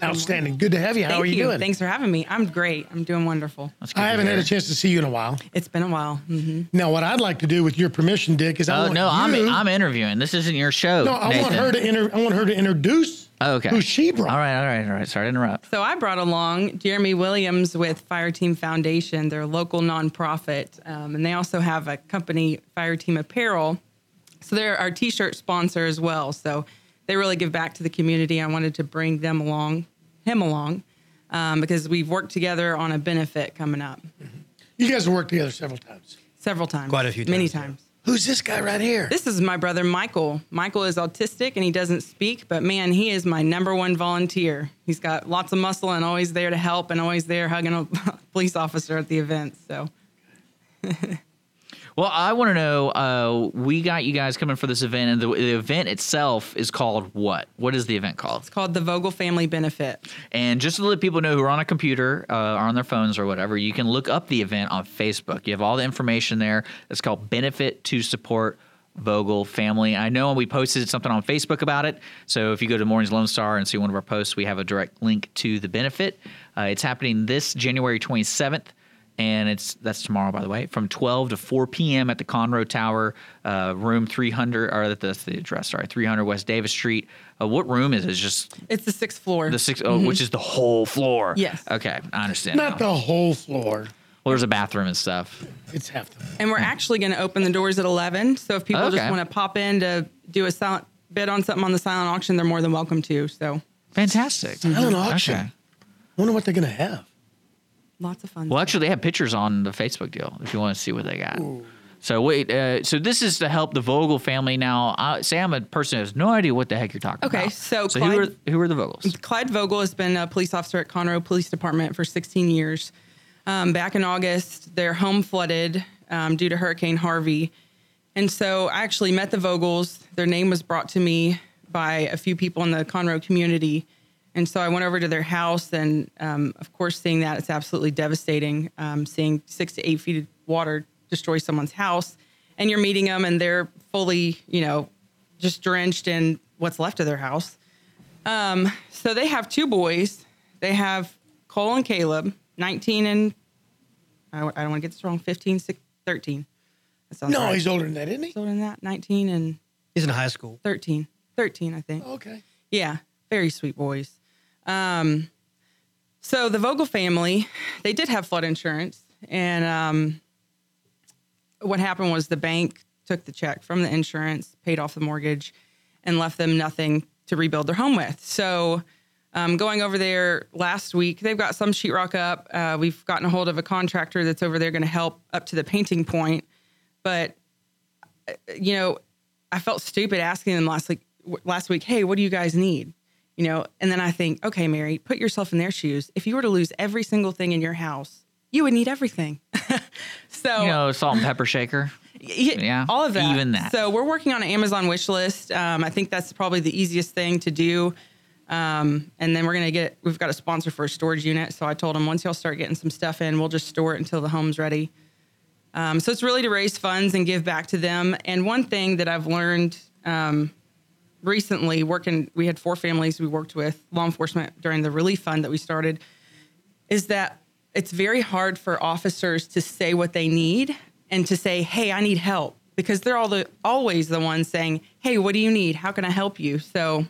Outstanding. 0.03 0.57
Good 0.57 0.71
to 0.73 0.79
have 0.79 0.97
you. 0.97 1.03
How 1.05 1.11
Thank 1.11 1.23
are 1.23 1.25
you, 1.27 1.43
doing? 1.43 1.59
Thanks 1.59 1.77
for 1.79 1.87
having 1.87 2.11
me. 2.11 2.25
I'm 2.29 2.45
great. 2.47 2.87
I'm 2.91 3.03
doing 3.03 3.25
wonderful. 3.25 3.71
I 3.95 4.09
haven't 4.09 4.27
had 4.27 4.37
a 4.39 4.43
chance 4.43 4.67
to 4.67 4.75
see 4.75 4.89
you 4.89 4.99
in 4.99 5.05
a 5.05 5.09
while. 5.09 5.39
It's 5.53 5.67
been 5.67 5.83
a 5.83 5.87
while. 5.87 6.17
hmm 6.27 6.63
Now, 6.73 6.91
what 6.91 7.03
I'd 7.03 7.21
like 7.21 7.39
to 7.39 7.47
do, 7.47 7.63
with 7.63 7.77
your 7.77 7.89
permission, 7.89 8.35
Dick, 8.35 8.59
is 8.59 8.67
I 8.69 8.77
Oh 8.77 8.81
want 8.83 8.93
no, 8.93 9.09
I'm 9.09 9.33
you, 9.33 9.47
I'm 9.49 9.67
interviewing. 9.67 10.19
This 10.19 10.33
isn't 10.33 10.55
your 10.55 10.71
show. 10.71 11.05
no, 11.05 11.13
I 11.13 11.41
want 11.41 11.53
her 11.55 11.71
to 11.71 11.87
inter, 11.87 12.09
I 12.13 12.21
want 12.21 12.35
her 12.35 12.45
to 12.45 12.53
introduce 12.55 13.29
Oh, 13.41 13.55
okay. 13.55 13.69
who 13.69 13.81
she 13.81 14.11
brought. 14.11 14.29
All 14.31 14.37
right, 14.37 14.57
all 14.59 14.65
right, 14.65 14.85
all 14.87 14.93
right. 14.95 15.07
Sorry 15.07 15.25
to 15.25 15.29
interrupt. 15.29 15.69
So 15.69 15.81
I 15.81 15.95
brought 15.95 16.17
along 16.17 16.79
Jeremy 16.79 17.13
Williams 17.13 17.75
with 17.75 18.07
Fireteam 18.09 18.57
Foundation. 18.57 19.29
They're 19.29 19.41
a 19.41 19.45
local 19.47 19.81
nonprofit, 19.81 20.79
um, 20.89 21.15
and 21.15 21.25
they 21.25 21.33
also 21.33 21.59
have 21.59 21.87
a 21.87 21.97
company, 21.97 22.59
Fireteam 22.77 23.17
Apparel. 23.19 23.79
So 24.41 24.55
they're 24.55 24.77
our 24.77 24.91
T-shirt 24.91 25.35
sponsor 25.35 25.85
as 25.85 25.99
well. 25.99 26.31
So 26.31 26.65
they 27.07 27.15
really 27.15 27.35
give 27.35 27.51
back 27.51 27.73
to 27.75 27.83
the 27.83 27.89
community. 27.89 28.41
I 28.41 28.47
wanted 28.47 28.75
to 28.75 28.83
bring 28.83 29.19
them 29.19 29.39
along, 29.41 29.85
him 30.25 30.41
along, 30.41 30.83
um, 31.29 31.61
because 31.61 31.87
we've 31.89 32.09
worked 32.09 32.31
together 32.31 32.75
on 32.75 32.91
a 32.91 32.97
benefit 32.97 33.55
coming 33.55 33.81
up 33.81 33.99
You 34.77 34.89
guys 34.89 35.05
have 35.05 35.13
worked 35.13 35.29
together 35.29 35.51
several 35.51 35.77
times. 35.77 36.17
several 36.37 36.67
times, 36.67 36.89
Quite 36.89 37.05
a 37.05 37.11
few 37.11 37.25
many 37.25 37.47
times, 37.47 37.53
yeah. 37.53 37.61
times. 37.61 37.81
Who's 38.03 38.25
this 38.25 38.41
guy 38.43 38.59
right 38.61 38.79
here? 38.79 39.07
This 39.09 39.25
is 39.25 39.41
my 39.41 39.57
brother 39.57 39.83
Michael. 39.83 40.39
Michael 40.51 40.83
is 40.83 40.95
autistic 40.97 41.53
and 41.55 41.63
he 41.63 41.71
doesn't 41.71 42.01
speak, 42.01 42.47
but 42.47 42.61
man, 42.61 42.91
he 42.91 43.09
is 43.09 43.25
my 43.25 43.41
number 43.41 43.73
one 43.73 43.97
volunteer. 43.97 44.69
He's 44.85 44.99
got 44.99 45.27
lots 45.27 45.51
of 45.53 45.57
muscle 45.57 45.89
and 45.91 46.05
always 46.05 46.33
there 46.33 46.51
to 46.51 46.57
help 46.57 46.91
and 46.91 47.01
always 47.01 47.25
there 47.25 47.49
hugging 47.49 47.73
a 47.73 47.85
police 48.31 48.55
officer 48.55 48.97
at 48.99 49.07
the 49.07 49.17
events. 49.17 49.57
So 49.67 49.89
Well, 51.97 52.09
I 52.11 52.33
want 52.33 52.49
to 52.49 52.53
know. 52.53 52.89
Uh, 52.89 53.49
we 53.53 53.81
got 53.81 54.03
you 54.03 54.11
guys 54.11 54.35
coming 54.35 54.57
for 54.57 54.67
this 54.67 54.81
event, 54.81 55.11
and 55.11 55.21
the, 55.21 55.27
the 55.33 55.51
event 55.53 55.87
itself 55.87 56.55
is 56.57 56.69
called 56.69 57.09
what? 57.13 57.47
What 57.55 57.73
is 57.73 57.85
the 57.85 57.95
event 57.95 58.17
called? 58.17 58.41
it's 58.41 58.49
called 58.49 58.73
the 58.73 58.81
Vogel 58.81 59.11
Family 59.11 59.47
Benefit. 59.47 60.05
And 60.33 60.59
just 60.59 60.75
to 60.75 60.83
let 60.85 60.99
people 60.99 61.21
know 61.21 61.37
who 61.37 61.43
are 61.43 61.49
on 61.49 61.61
a 61.61 61.65
computer 61.65 62.25
uh, 62.29 62.33
or 62.33 62.59
on 62.59 62.75
their 62.75 62.83
phones 62.83 63.17
or 63.17 63.25
whatever, 63.25 63.55
you 63.55 63.71
can 63.71 63.87
look 63.87 64.09
up 64.09 64.27
the 64.27 64.41
event 64.41 64.71
on 64.71 64.85
Facebook. 64.85 65.47
You 65.47 65.53
have 65.53 65.61
all 65.61 65.77
the 65.77 65.85
information 65.85 66.37
there. 66.37 66.65
It's 66.89 66.99
called 66.99 67.29
Benefit 67.29 67.85
to 67.85 68.01
Support 68.01 68.59
Vogel 68.97 69.45
Family. 69.45 69.95
I 69.95 70.09
know 70.09 70.33
we 70.33 70.45
posted 70.45 70.89
something 70.89 71.11
on 71.11 71.23
Facebook 71.23 71.61
about 71.61 71.85
it. 71.85 71.99
So 72.25 72.51
if 72.51 72.61
you 72.61 72.67
go 72.67 72.77
to 72.77 72.83
Mornings 72.83 73.13
Lone 73.13 73.27
Star 73.27 73.57
and 73.57 73.65
see 73.65 73.77
one 73.77 73.89
of 73.89 73.95
our 73.95 74.01
posts, 74.01 74.35
we 74.35 74.43
have 74.43 74.57
a 74.57 74.65
direct 74.65 75.01
link 75.01 75.29
to 75.35 75.61
the 75.61 75.69
benefit. 75.69 76.19
Uh, 76.57 76.63
it's 76.63 76.81
happening 76.81 77.25
this 77.25 77.53
January 77.53 77.99
27th. 77.99 78.67
And 79.17 79.47
it's 79.47 79.75
that's 79.75 80.03
tomorrow, 80.03 80.31
by 80.33 80.41
the 80.41 80.49
way, 80.49 80.65
from 80.65 80.89
12 80.89 81.29
to 81.29 81.37
4 81.37 81.67
p.m. 81.67 82.09
at 82.09 82.17
the 82.17 82.25
Conroe 82.25 82.67
Tower, 82.67 83.15
uh, 83.45 83.73
room 83.77 84.05
300, 84.05 84.73
or 84.73 84.93
that's 84.93 85.23
the 85.23 85.37
address, 85.37 85.69
sorry, 85.69 85.87
300 85.87 86.25
West 86.25 86.47
Davis 86.47 86.71
Street. 86.71 87.07
Uh, 87.41 87.47
what 87.47 87.65
room 87.69 87.93
is 87.93 88.03
it? 88.03 88.09
It's 88.11 88.19
just 88.19 88.53
It's 88.67 88.83
the 88.83 88.91
sixth 88.91 89.21
floor. 89.21 89.49
the 89.49 89.57
six, 89.59 89.81
oh, 89.85 89.99
which 90.05 90.19
is 90.19 90.31
the 90.31 90.37
whole 90.37 90.85
floor. 90.85 91.33
Yes. 91.37 91.63
Okay, 91.71 91.97
I 92.11 92.23
understand. 92.25 92.57
Not 92.57 92.71
now. 92.79 92.87
the 92.87 92.93
whole 92.93 93.33
floor. 93.33 93.87
Well, 94.25 94.31
there's 94.31 94.43
a 94.43 94.47
bathroom 94.47 94.87
and 94.87 94.97
stuff. 94.97 95.45
It's 95.71 95.87
half 95.87 96.09
the. 96.09 96.25
and 96.41 96.49
we're 96.51 96.57
actually 96.57 96.99
going 96.99 97.11
to 97.13 97.19
open 97.21 97.43
the 97.43 97.51
doors 97.51 97.79
at 97.79 97.85
11. 97.85 98.35
So 98.37 98.55
if 98.55 98.65
people 98.65 98.83
Okay. 98.83 98.97
just 98.97 99.09
want 99.09 99.25
to 99.25 99.33
pop 99.33 99.55
in 99.57 99.79
to 99.81 100.09
do 100.31 100.45
a 100.45 100.51
silent 100.51 100.85
bid 101.13 101.29
on 101.29 101.41
something 101.43 101.63
on 101.63 101.71
the 101.71 101.77
silent 101.79 102.09
auction, 102.09 102.35
they're 102.35 102.43
more 102.45 102.61
than 102.61 102.71
welcome 102.73 103.01
to. 103.03 103.27
So 103.29 103.61
Fantastic. 103.91 104.57
Silent 104.57 104.95
auction. 104.95 105.35
Okay. 105.35 105.49
Wonder 106.17 106.33
what 106.33 106.43
they're 106.43 106.53
gonna 106.53 106.67
have. 106.67 107.05
Lots 107.99 108.23
of 108.23 108.29
fun. 108.29 108.49
Well, 108.49 108.59
actually, 108.59 108.81
they 108.81 108.89
have 108.89 109.01
pictures 109.01 109.33
on 109.33 109.63
the 109.63 109.71
Facebook 109.71 110.11
deal 110.11 110.37
if 110.41 110.53
you 110.53 110.59
want 110.59 110.75
to 110.75 110.81
see 110.81 110.91
what 110.91 111.05
they 111.05 111.17
got. 111.17 111.39
So 112.01 112.21
wait, 112.21 112.51
uh, 112.51 112.83
so 112.83 112.99
this 112.99 113.23
is 113.23 113.39
to 113.39 113.49
help 113.49 113.73
the 113.73 113.81
Vogel 113.81 114.19
family. 114.19 114.57
Now, 114.57 114.93
I, 114.97 115.21
say 115.21 115.39
I'm 115.39 115.53
a 115.55 115.61
person 115.61 115.97
who 115.97 116.01
has 116.01 116.15
no 116.15 116.29
idea 116.29 116.53
what 116.53 116.69
the 116.69 116.77
heck 116.77 116.93
you're 116.93 116.99
talking 116.99 117.25
Okay, 117.25 117.39
about. 117.43 117.53
so 117.53 117.87
so 117.87 117.99
who 117.99 118.19
are 118.19 118.27
who 118.47 118.59
are 118.61 118.67
the 118.67 118.75
Vogels? 118.75 119.19
Clyde 119.21 119.49
Vogel 119.49 119.79
has 119.79 119.93
been 119.95 120.15
a 120.15 120.27
police 120.27 120.53
officer 120.53 120.77
at 120.77 120.87
Conroe 120.87 121.23
Police 121.23 121.49
Department 121.49 121.95
for 121.95 122.05
16 122.05 122.49
years. 122.49 122.91
Um, 123.47 123.73
back 123.73 123.95
in 123.95 124.03
August, 124.03 124.75
their 124.75 124.93
home 124.93 125.23
flooded 125.23 125.83
um, 126.11 126.35
due 126.35 126.49
to 126.49 126.57
Hurricane 126.57 126.97
Harvey. 126.97 127.51
And 128.15 128.29
so 128.31 128.67
I 128.69 128.83
actually 128.83 129.11
met 129.11 129.31
the 129.31 129.37
Vogels. 129.37 129.99
Their 130.15 130.25
name 130.25 130.49
was 130.49 130.61
brought 130.61 130.89
to 130.89 130.99
me 130.99 131.39
by 131.71 131.93
a 132.11 132.17
few 132.17 132.35
people 132.35 132.63
in 132.63 132.71
the 132.71 132.85
Conroe 132.85 133.21
community. 133.21 133.85
And 134.35 134.47
so 134.47 134.59
I 134.59 134.67
went 134.69 134.83
over 134.85 134.99
to 134.99 135.07
their 135.07 135.21
house, 135.23 135.71
and 135.73 136.11
um, 136.19 136.53
of 136.57 136.71
course, 136.73 136.99
seeing 136.99 137.21
that, 137.21 137.39
it's 137.39 137.49
absolutely 137.49 137.89
devastating. 137.91 138.69
Um, 138.77 139.05
seeing 139.05 139.41
six 139.45 139.73
to 139.73 139.89
eight 139.89 140.01
feet 140.01 140.17
of 140.17 140.27
water 140.45 140.85
destroy 141.09 141.37
someone's 141.39 141.71
house, 141.71 142.17
and 142.57 142.69
you're 142.69 142.79
meeting 142.79 143.05
them, 143.05 143.23
and 143.25 143.39
they're 143.39 143.69
fully, 143.93 144.37
you 144.47 144.61
know, 144.61 144.89
just 145.39 145.61
drenched 145.63 146.07
in 146.07 146.39
what's 146.57 146.79
left 146.79 146.99
of 146.99 147.05
their 147.05 147.17
house. 147.17 147.57
Um, 148.25 148.71
so 148.89 149.13
they 149.13 149.27
have 149.27 149.47
two 149.47 149.67
boys. 149.67 150.25
They 150.59 150.73
have 150.73 151.15
Cole 151.47 151.75
and 151.75 151.85
Caleb, 151.85 152.33
19 152.57 153.05
and 153.05 153.33
I, 154.33 154.39
I 154.39 154.41
don't 154.61 154.69
want 154.71 154.73
to 154.75 154.79
get 154.81 154.91
this 154.91 155.03
wrong, 155.03 155.19
15, 155.19 155.59
6, 155.59 155.79
13. 156.05 156.45
That 157.09 157.15
sounds 157.15 157.31
No, 157.33 157.39
right. 157.41 157.53
he's 157.55 157.67
older 157.67 157.85
than 157.85 157.93
that, 157.93 158.09
isn't 158.09 158.23
he? 158.23 158.33
older 158.35 158.49
than 158.49 158.59
that, 158.59 158.83
19 158.83 159.29
and 159.29 159.59
He's 159.93 160.03
in 160.03 160.09
high 160.09 160.27
school. 160.27 160.59
13. 160.65 161.07
13, 161.37 161.73
I 161.73 161.79
think. 161.81 162.05
Okay. 162.05 162.43
Yeah, 162.71 162.97
very 163.29 163.49
sweet 163.49 163.77
boys. 163.77 164.11
Um, 164.65 165.29
so 166.21 166.49
the 166.49 166.59
Vogel 166.59 166.85
family, 166.85 167.47
they 167.83 167.93
did 167.93 168.09
have 168.09 168.25
flood 168.25 168.43
insurance, 168.43 169.05
and 169.27 169.63
um, 169.63 170.21
what 171.61 171.79
happened 171.79 172.11
was 172.11 172.27
the 172.27 172.37
bank 172.37 172.83
took 173.05 173.25
the 173.25 173.31
check 173.31 173.63
from 173.63 173.83
the 173.83 173.93
insurance, 173.93 174.55
paid 174.63 174.79
off 174.79 174.95
the 174.95 175.01
mortgage, 175.01 175.53
and 176.03 176.17
left 176.17 176.37
them 176.37 176.57
nothing 176.57 177.05
to 177.27 177.35
rebuild 177.35 177.67
their 177.67 177.75
home 177.75 177.95
with. 177.95 178.19
So, 178.19 178.83
um, 179.33 179.57
going 179.57 179.81
over 179.81 179.97
there 179.97 180.47
last 180.53 180.95
week, 180.95 181.19
they've 181.19 181.37
got 181.37 181.55
some 181.55 181.71
sheetrock 181.71 182.15
up. 182.15 182.47
Uh, 182.51 182.77
we've 182.79 183.03
gotten 183.05 183.25
a 183.25 183.29
hold 183.29 183.49
of 183.49 183.57
a 183.57 183.63
contractor 183.63 184.23
that's 184.23 184.41
over 184.41 184.57
there 184.57 184.71
going 184.71 184.81
to 184.81 184.87
help 184.87 185.21
up 185.33 185.45
to 185.47 185.55
the 185.55 185.63
painting 185.63 186.05
point. 186.05 186.45
But, 187.03 187.35
uh, 188.27 188.33
you 188.55 188.73
know, 188.73 188.99
I 189.51 189.59
felt 189.59 189.81
stupid 189.81 190.19
asking 190.19 190.55
them 190.55 190.65
last 190.65 190.87
week, 190.87 191.01
last 191.43 191.69
week, 191.69 191.83
hey, 191.83 192.03
what 192.03 192.15
do 192.15 192.21
you 192.21 192.29
guys 192.29 192.55
need? 192.55 192.93
You 193.37 193.45
know, 193.45 193.65
and 193.81 193.91
then 193.91 193.99
I 193.99 194.11
think, 194.11 194.45
okay, 194.45 194.67
Mary, 194.67 194.97
put 194.97 195.17
yourself 195.17 195.51
in 195.51 195.57
their 195.59 195.71
shoes. 195.71 196.09
If 196.15 196.25
you 196.25 196.35
were 196.35 196.41
to 196.41 196.49
lose 196.49 196.71
every 196.79 197.03
single 197.03 197.31
thing 197.33 197.51
in 197.51 197.61
your 197.61 197.73
house, 197.73 198.23
you 198.51 198.63
would 198.63 198.73
need 198.73 198.87
everything. 198.87 199.41
so, 200.29 200.61
You 200.61 200.67
know, 200.67 200.91
salt 200.93 201.15
and 201.15 201.23
pepper 201.23 201.45
shaker. 201.45 201.91
Yeah, 202.19 202.85
all 202.87 203.05
of 203.05 203.13
that. 203.13 203.35
even 203.35 203.51
that. 203.51 203.71
So 203.71 203.89
we're 203.89 204.05
working 204.05 204.31
on 204.31 204.41
an 204.41 204.49
Amazon 204.49 204.87
wish 204.87 205.09
list. 205.09 205.51
Um, 205.51 205.83
I 205.83 205.89
think 205.89 206.09
that's 206.09 206.31
probably 206.33 206.61
the 206.61 206.75
easiest 206.79 207.11
thing 207.13 207.39
to 207.39 207.51
do. 207.51 207.93
Um, 208.47 209.11
and 209.19 209.35
then 209.35 209.45
we're 209.45 209.53
gonna 209.53 209.71
get. 209.71 209.97
We've 210.01 210.17
got 210.17 210.29
a 210.29 210.33
sponsor 210.33 210.71
for 210.71 210.85
a 210.85 210.89
storage 210.89 211.25
unit. 211.25 211.53
So 211.53 211.65
I 211.65 211.73
told 211.73 211.95
them 211.95 212.05
once 212.05 212.23
y'all 212.23 212.33
start 212.33 212.57
getting 212.57 212.75
some 212.75 212.89
stuff 212.89 213.21
in, 213.21 213.37
we'll 213.39 213.49
just 213.49 213.67
store 213.67 213.95
it 213.95 213.99
until 213.99 214.21
the 214.21 214.29
home's 214.29 214.57
ready. 214.57 214.91
Um, 215.73 215.99
so 215.99 216.11
it's 216.11 216.23
really 216.23 216.41
to 216.41 216.49
raise 216.49 216.77
funds 216.77 217.13
and 217.15 217.25
give 217.25 217.43
back 217.43 217.67
to 217.67 217.77
them. 217.77 218.15
And 218.23 218.45
one 218.45 218.63
thing 218.63 218.97
that 218.97 219.09
I've 219.09 219.27
learned 219.27 219.77
um, 220.05 220.51
recently, 221.25 221.83
working, 221.83 222.29
we 222.35 222.45
had 222.47 222.59
four 222.59 222.75
families 222.75 223.19
we 223.19 223.27
worked 223.27 223.55
with 223.55 223.83
law 223.91 224.05
enforcement 224.05 224.59
during 224.61 224.81
the 224.81 224.91
relief 224.91 225.19
fund 225.21 225.43
that 225.43 225.51
we 225.51 225.57
started, 225.57 225.99
is 226.89 227.07
that 227.07 227.41
it's 227.73 227.91
very 227.91 228.21
hard 228.21 228.57
for 228.57 228.81
officers 228.81 229.47
to 229.49 229.61
say 229.61 229.93
what 229.93 230.13
they 230.13 230.27
need 230.27 230.75
and 231.11 231.25
to 231.27 231.35
say, 231.35 231.61
"Hey, 231.63 231.91
I 231.91 232.01
need 232.01 232.17
help," 232.17 232.55
because 232.75 233.01
they're 233.01 233.17
all 233.17 233.27
the 233.27 233.47
always 233.63 234.07
the 234.07 234.19
ones 234.19 234.47
saying, 234.47 234.81
"Hey, 234.99 235.17
what 235.17 235.33
do 235.33 235.39
you 235.39 235.51
need? 235.51 235.75
How 235.75 235.91
can 235.91 236.05
I 236.05 236.09
help 236.11 236.39
you?" 236.39 236.59
So 236.59 237.05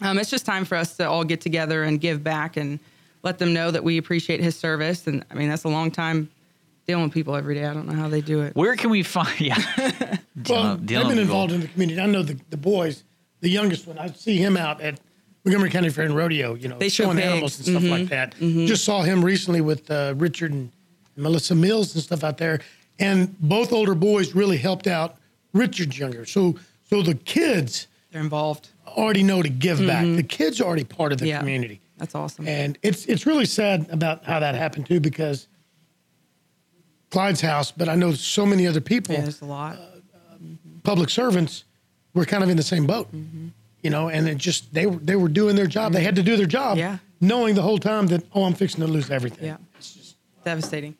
um, 0.00 0.18
it's 0.18 0.30
just 0.30 0.46
time 0.46 0.64
for 0.64 0.76
us 0.76 0.96
to 0.96 1.08
all 1.08 1.24
get 1.24 1.40
together 1.40 1.82
and 1.84 2.00
give 2.00 2.24
back 2.24 2.56
and 2.56 2.78
let 3.22 3.38
them 3.38 3.52
know 3.52 3.70
that 3.70 3.84
we 3.84 3.98
appreciate 3.98 4.40
his 4.40 4.56
service. 4.56 5.06
And 5.06 5.24
I 5.30 5.34
mean, 5.34 5.48
that's 5.48 5.64
a 5.64 5.68
long 5.68 5.90
time 5.90 6.28
dealing 6.86 7.04
with 7.04 7.12
people 7.12 7.36
every 7.36 7.54
day. 7.54 7.64
I 7.66 7.72
don't 7.74 7.86
know 7.86 7.94
how 7.94 8.08
they 8.08 8.20
do 8.20 8.40
it. 8.42 8.56
Where 8.56 8.74
can 8.76 8.90
we 8.90 9.02
find? 9.02 9.28
Yeah. 9.40 9.58
Well, 10.48 10.76
Dealing- 10.76 10.86
dealing 10.86 11.06
I've 11.06 11.10
been 11.10 11.18
involved 11.18 11.52
in 11.52 11.60
the 11.60 11.68
community. 11.68 12.00
I 12.00 12.06
know 12.06 12.22
the, 12.22 12.36
the 12.50 12.56
boys, 12.56 13.04
the 13.42 13.50
youngest 13.50 13.86
one. 13.86 13.98
I 13.98 14.06
see 14.08 14.38
him 14.38 14.56
out 14.56 14.80
at 14.80 14.98
Montgomery 15.44 15.68
County 15.68 15.90
Fair 15.90 16.06
and 16.06 16.16
Rodeo. 16.16 16.54
You 16.54 16.68
know, 16.68 16.78
They 16.78 16.88
show 16.88 17.04
showing 17.04 17.18
pigs. 17.18 17.26
animals 17.26 17.56
and 17.58 17.66
stuff 17.66 17.82
like 17.82 18.00
mm-hmm. 18.02 18.08
that. 18.08 18.34
Mm-hmm. 18.36 18.66
Just 18.66 18.84
saw 18.84 19.02
him 19.02 19.24
recently 19.24 19.60
with 19.60 19.90
uh, 19.90 20.14
Richard 20.16 20.52
and 20.52 20.70
Melissa 21.16 21.54
Mills 21.54 21.94
and 21.94 22.02
stuff 22.02 22.24
out 22.24 22.38
there. 22.38 22.60
And 22.98 23.38
both 23.40 23.72
older 23.72 23.94
boys 23.94 24.34
really 24.34 24.56
helped 24.56 24.86
out 24.86 25.16
Richard's 25.52 25.98
younger. 25.98 26.24
So, 26.24 26.56
so 26.88 27.02
the 27.02 27.14
kids 27.16 27.88
They're 28.12 28.22
involved. 28.22 28.68
already 28.86 29.22
know 29.22 29.42
to 29.42 29.48
give 29.50 29.78
back. 29.78 30.04
Mm-hmm. 30.04 30.16
The 30.16 30.22
kids 30.22 30.60
are 30.60 30.64
already 30.64 30.84
part 30.84 31.12
of 31.12 31.18
the 31.18 31.26
Yeah. 31.26 31.40
community. 31.40 31.80
That's 31.98 32.14
awesome. 32.14 32.48
And 32.48 32.78
it's 32.82 33.06
it's 33.06 33.26
really 33.26 33.44
sad 33.44 33.86
about 33.90 34.24
how 34.24 34.40
that 34.40 34.54
happened 34.56 34.86
too, 34.86 34.98
because 34.98 35.46
Clyde's 37.10 37.40
house, 37.40 37.70
but 37.70 37.88
I 37.88 37.94
know 37.94 38.12
so 38.12 38.46
many 38.46 38.66
other 38.66 38.80
people, 38.80 39.14
yeah, 39.14 39.20
there's 39.20 39.40
a 39.42 39.44
lot. 39.44 39.76
Uh, 39.76 39.80
uh, 39.80 40.36
public 40.82 41.10
servants, 41.10 41.64
were 42.14 42.24
kind 42.24 42.42
of 42.42 42.50
in 42.50 42.56
the 42.56 42.62
same 42.62 42.86
boat. 42.86 43.08
You 43.82 43.90
know, 43.90 44.08
and 44.08 44.28
it 44.28 44.38
just 44.38 44.72
they 44.72 44.86
were 44.86 44.96
they 44.98 45.16
were 45.16 45.28
doing 45.28 45.56
their 45.56 45.66
job. 45.66 45.92
They 45.92 46.04
had 46.04 46.14
to 46.16 46.22
do 46.22 46.36
their 46.36 46.46
job, 46.46 46.78
Yeah. 46.78 46.98
knowing 47.20 47.54
the 47.56 47.62
whole 47.62 47.78
time 47.78 48.06
that 48.08 48.24
oh, 48.32 48.44
I'm 48.44 48.54
fixing 48.54 48.80
to 48.80 48.86
lose 48.86 49.10
everything. 49.10 49.44
Yeah. 49.44 49.56
It's 49.76 49.92
just 49.94 50.16
devastating. 50.44 50.94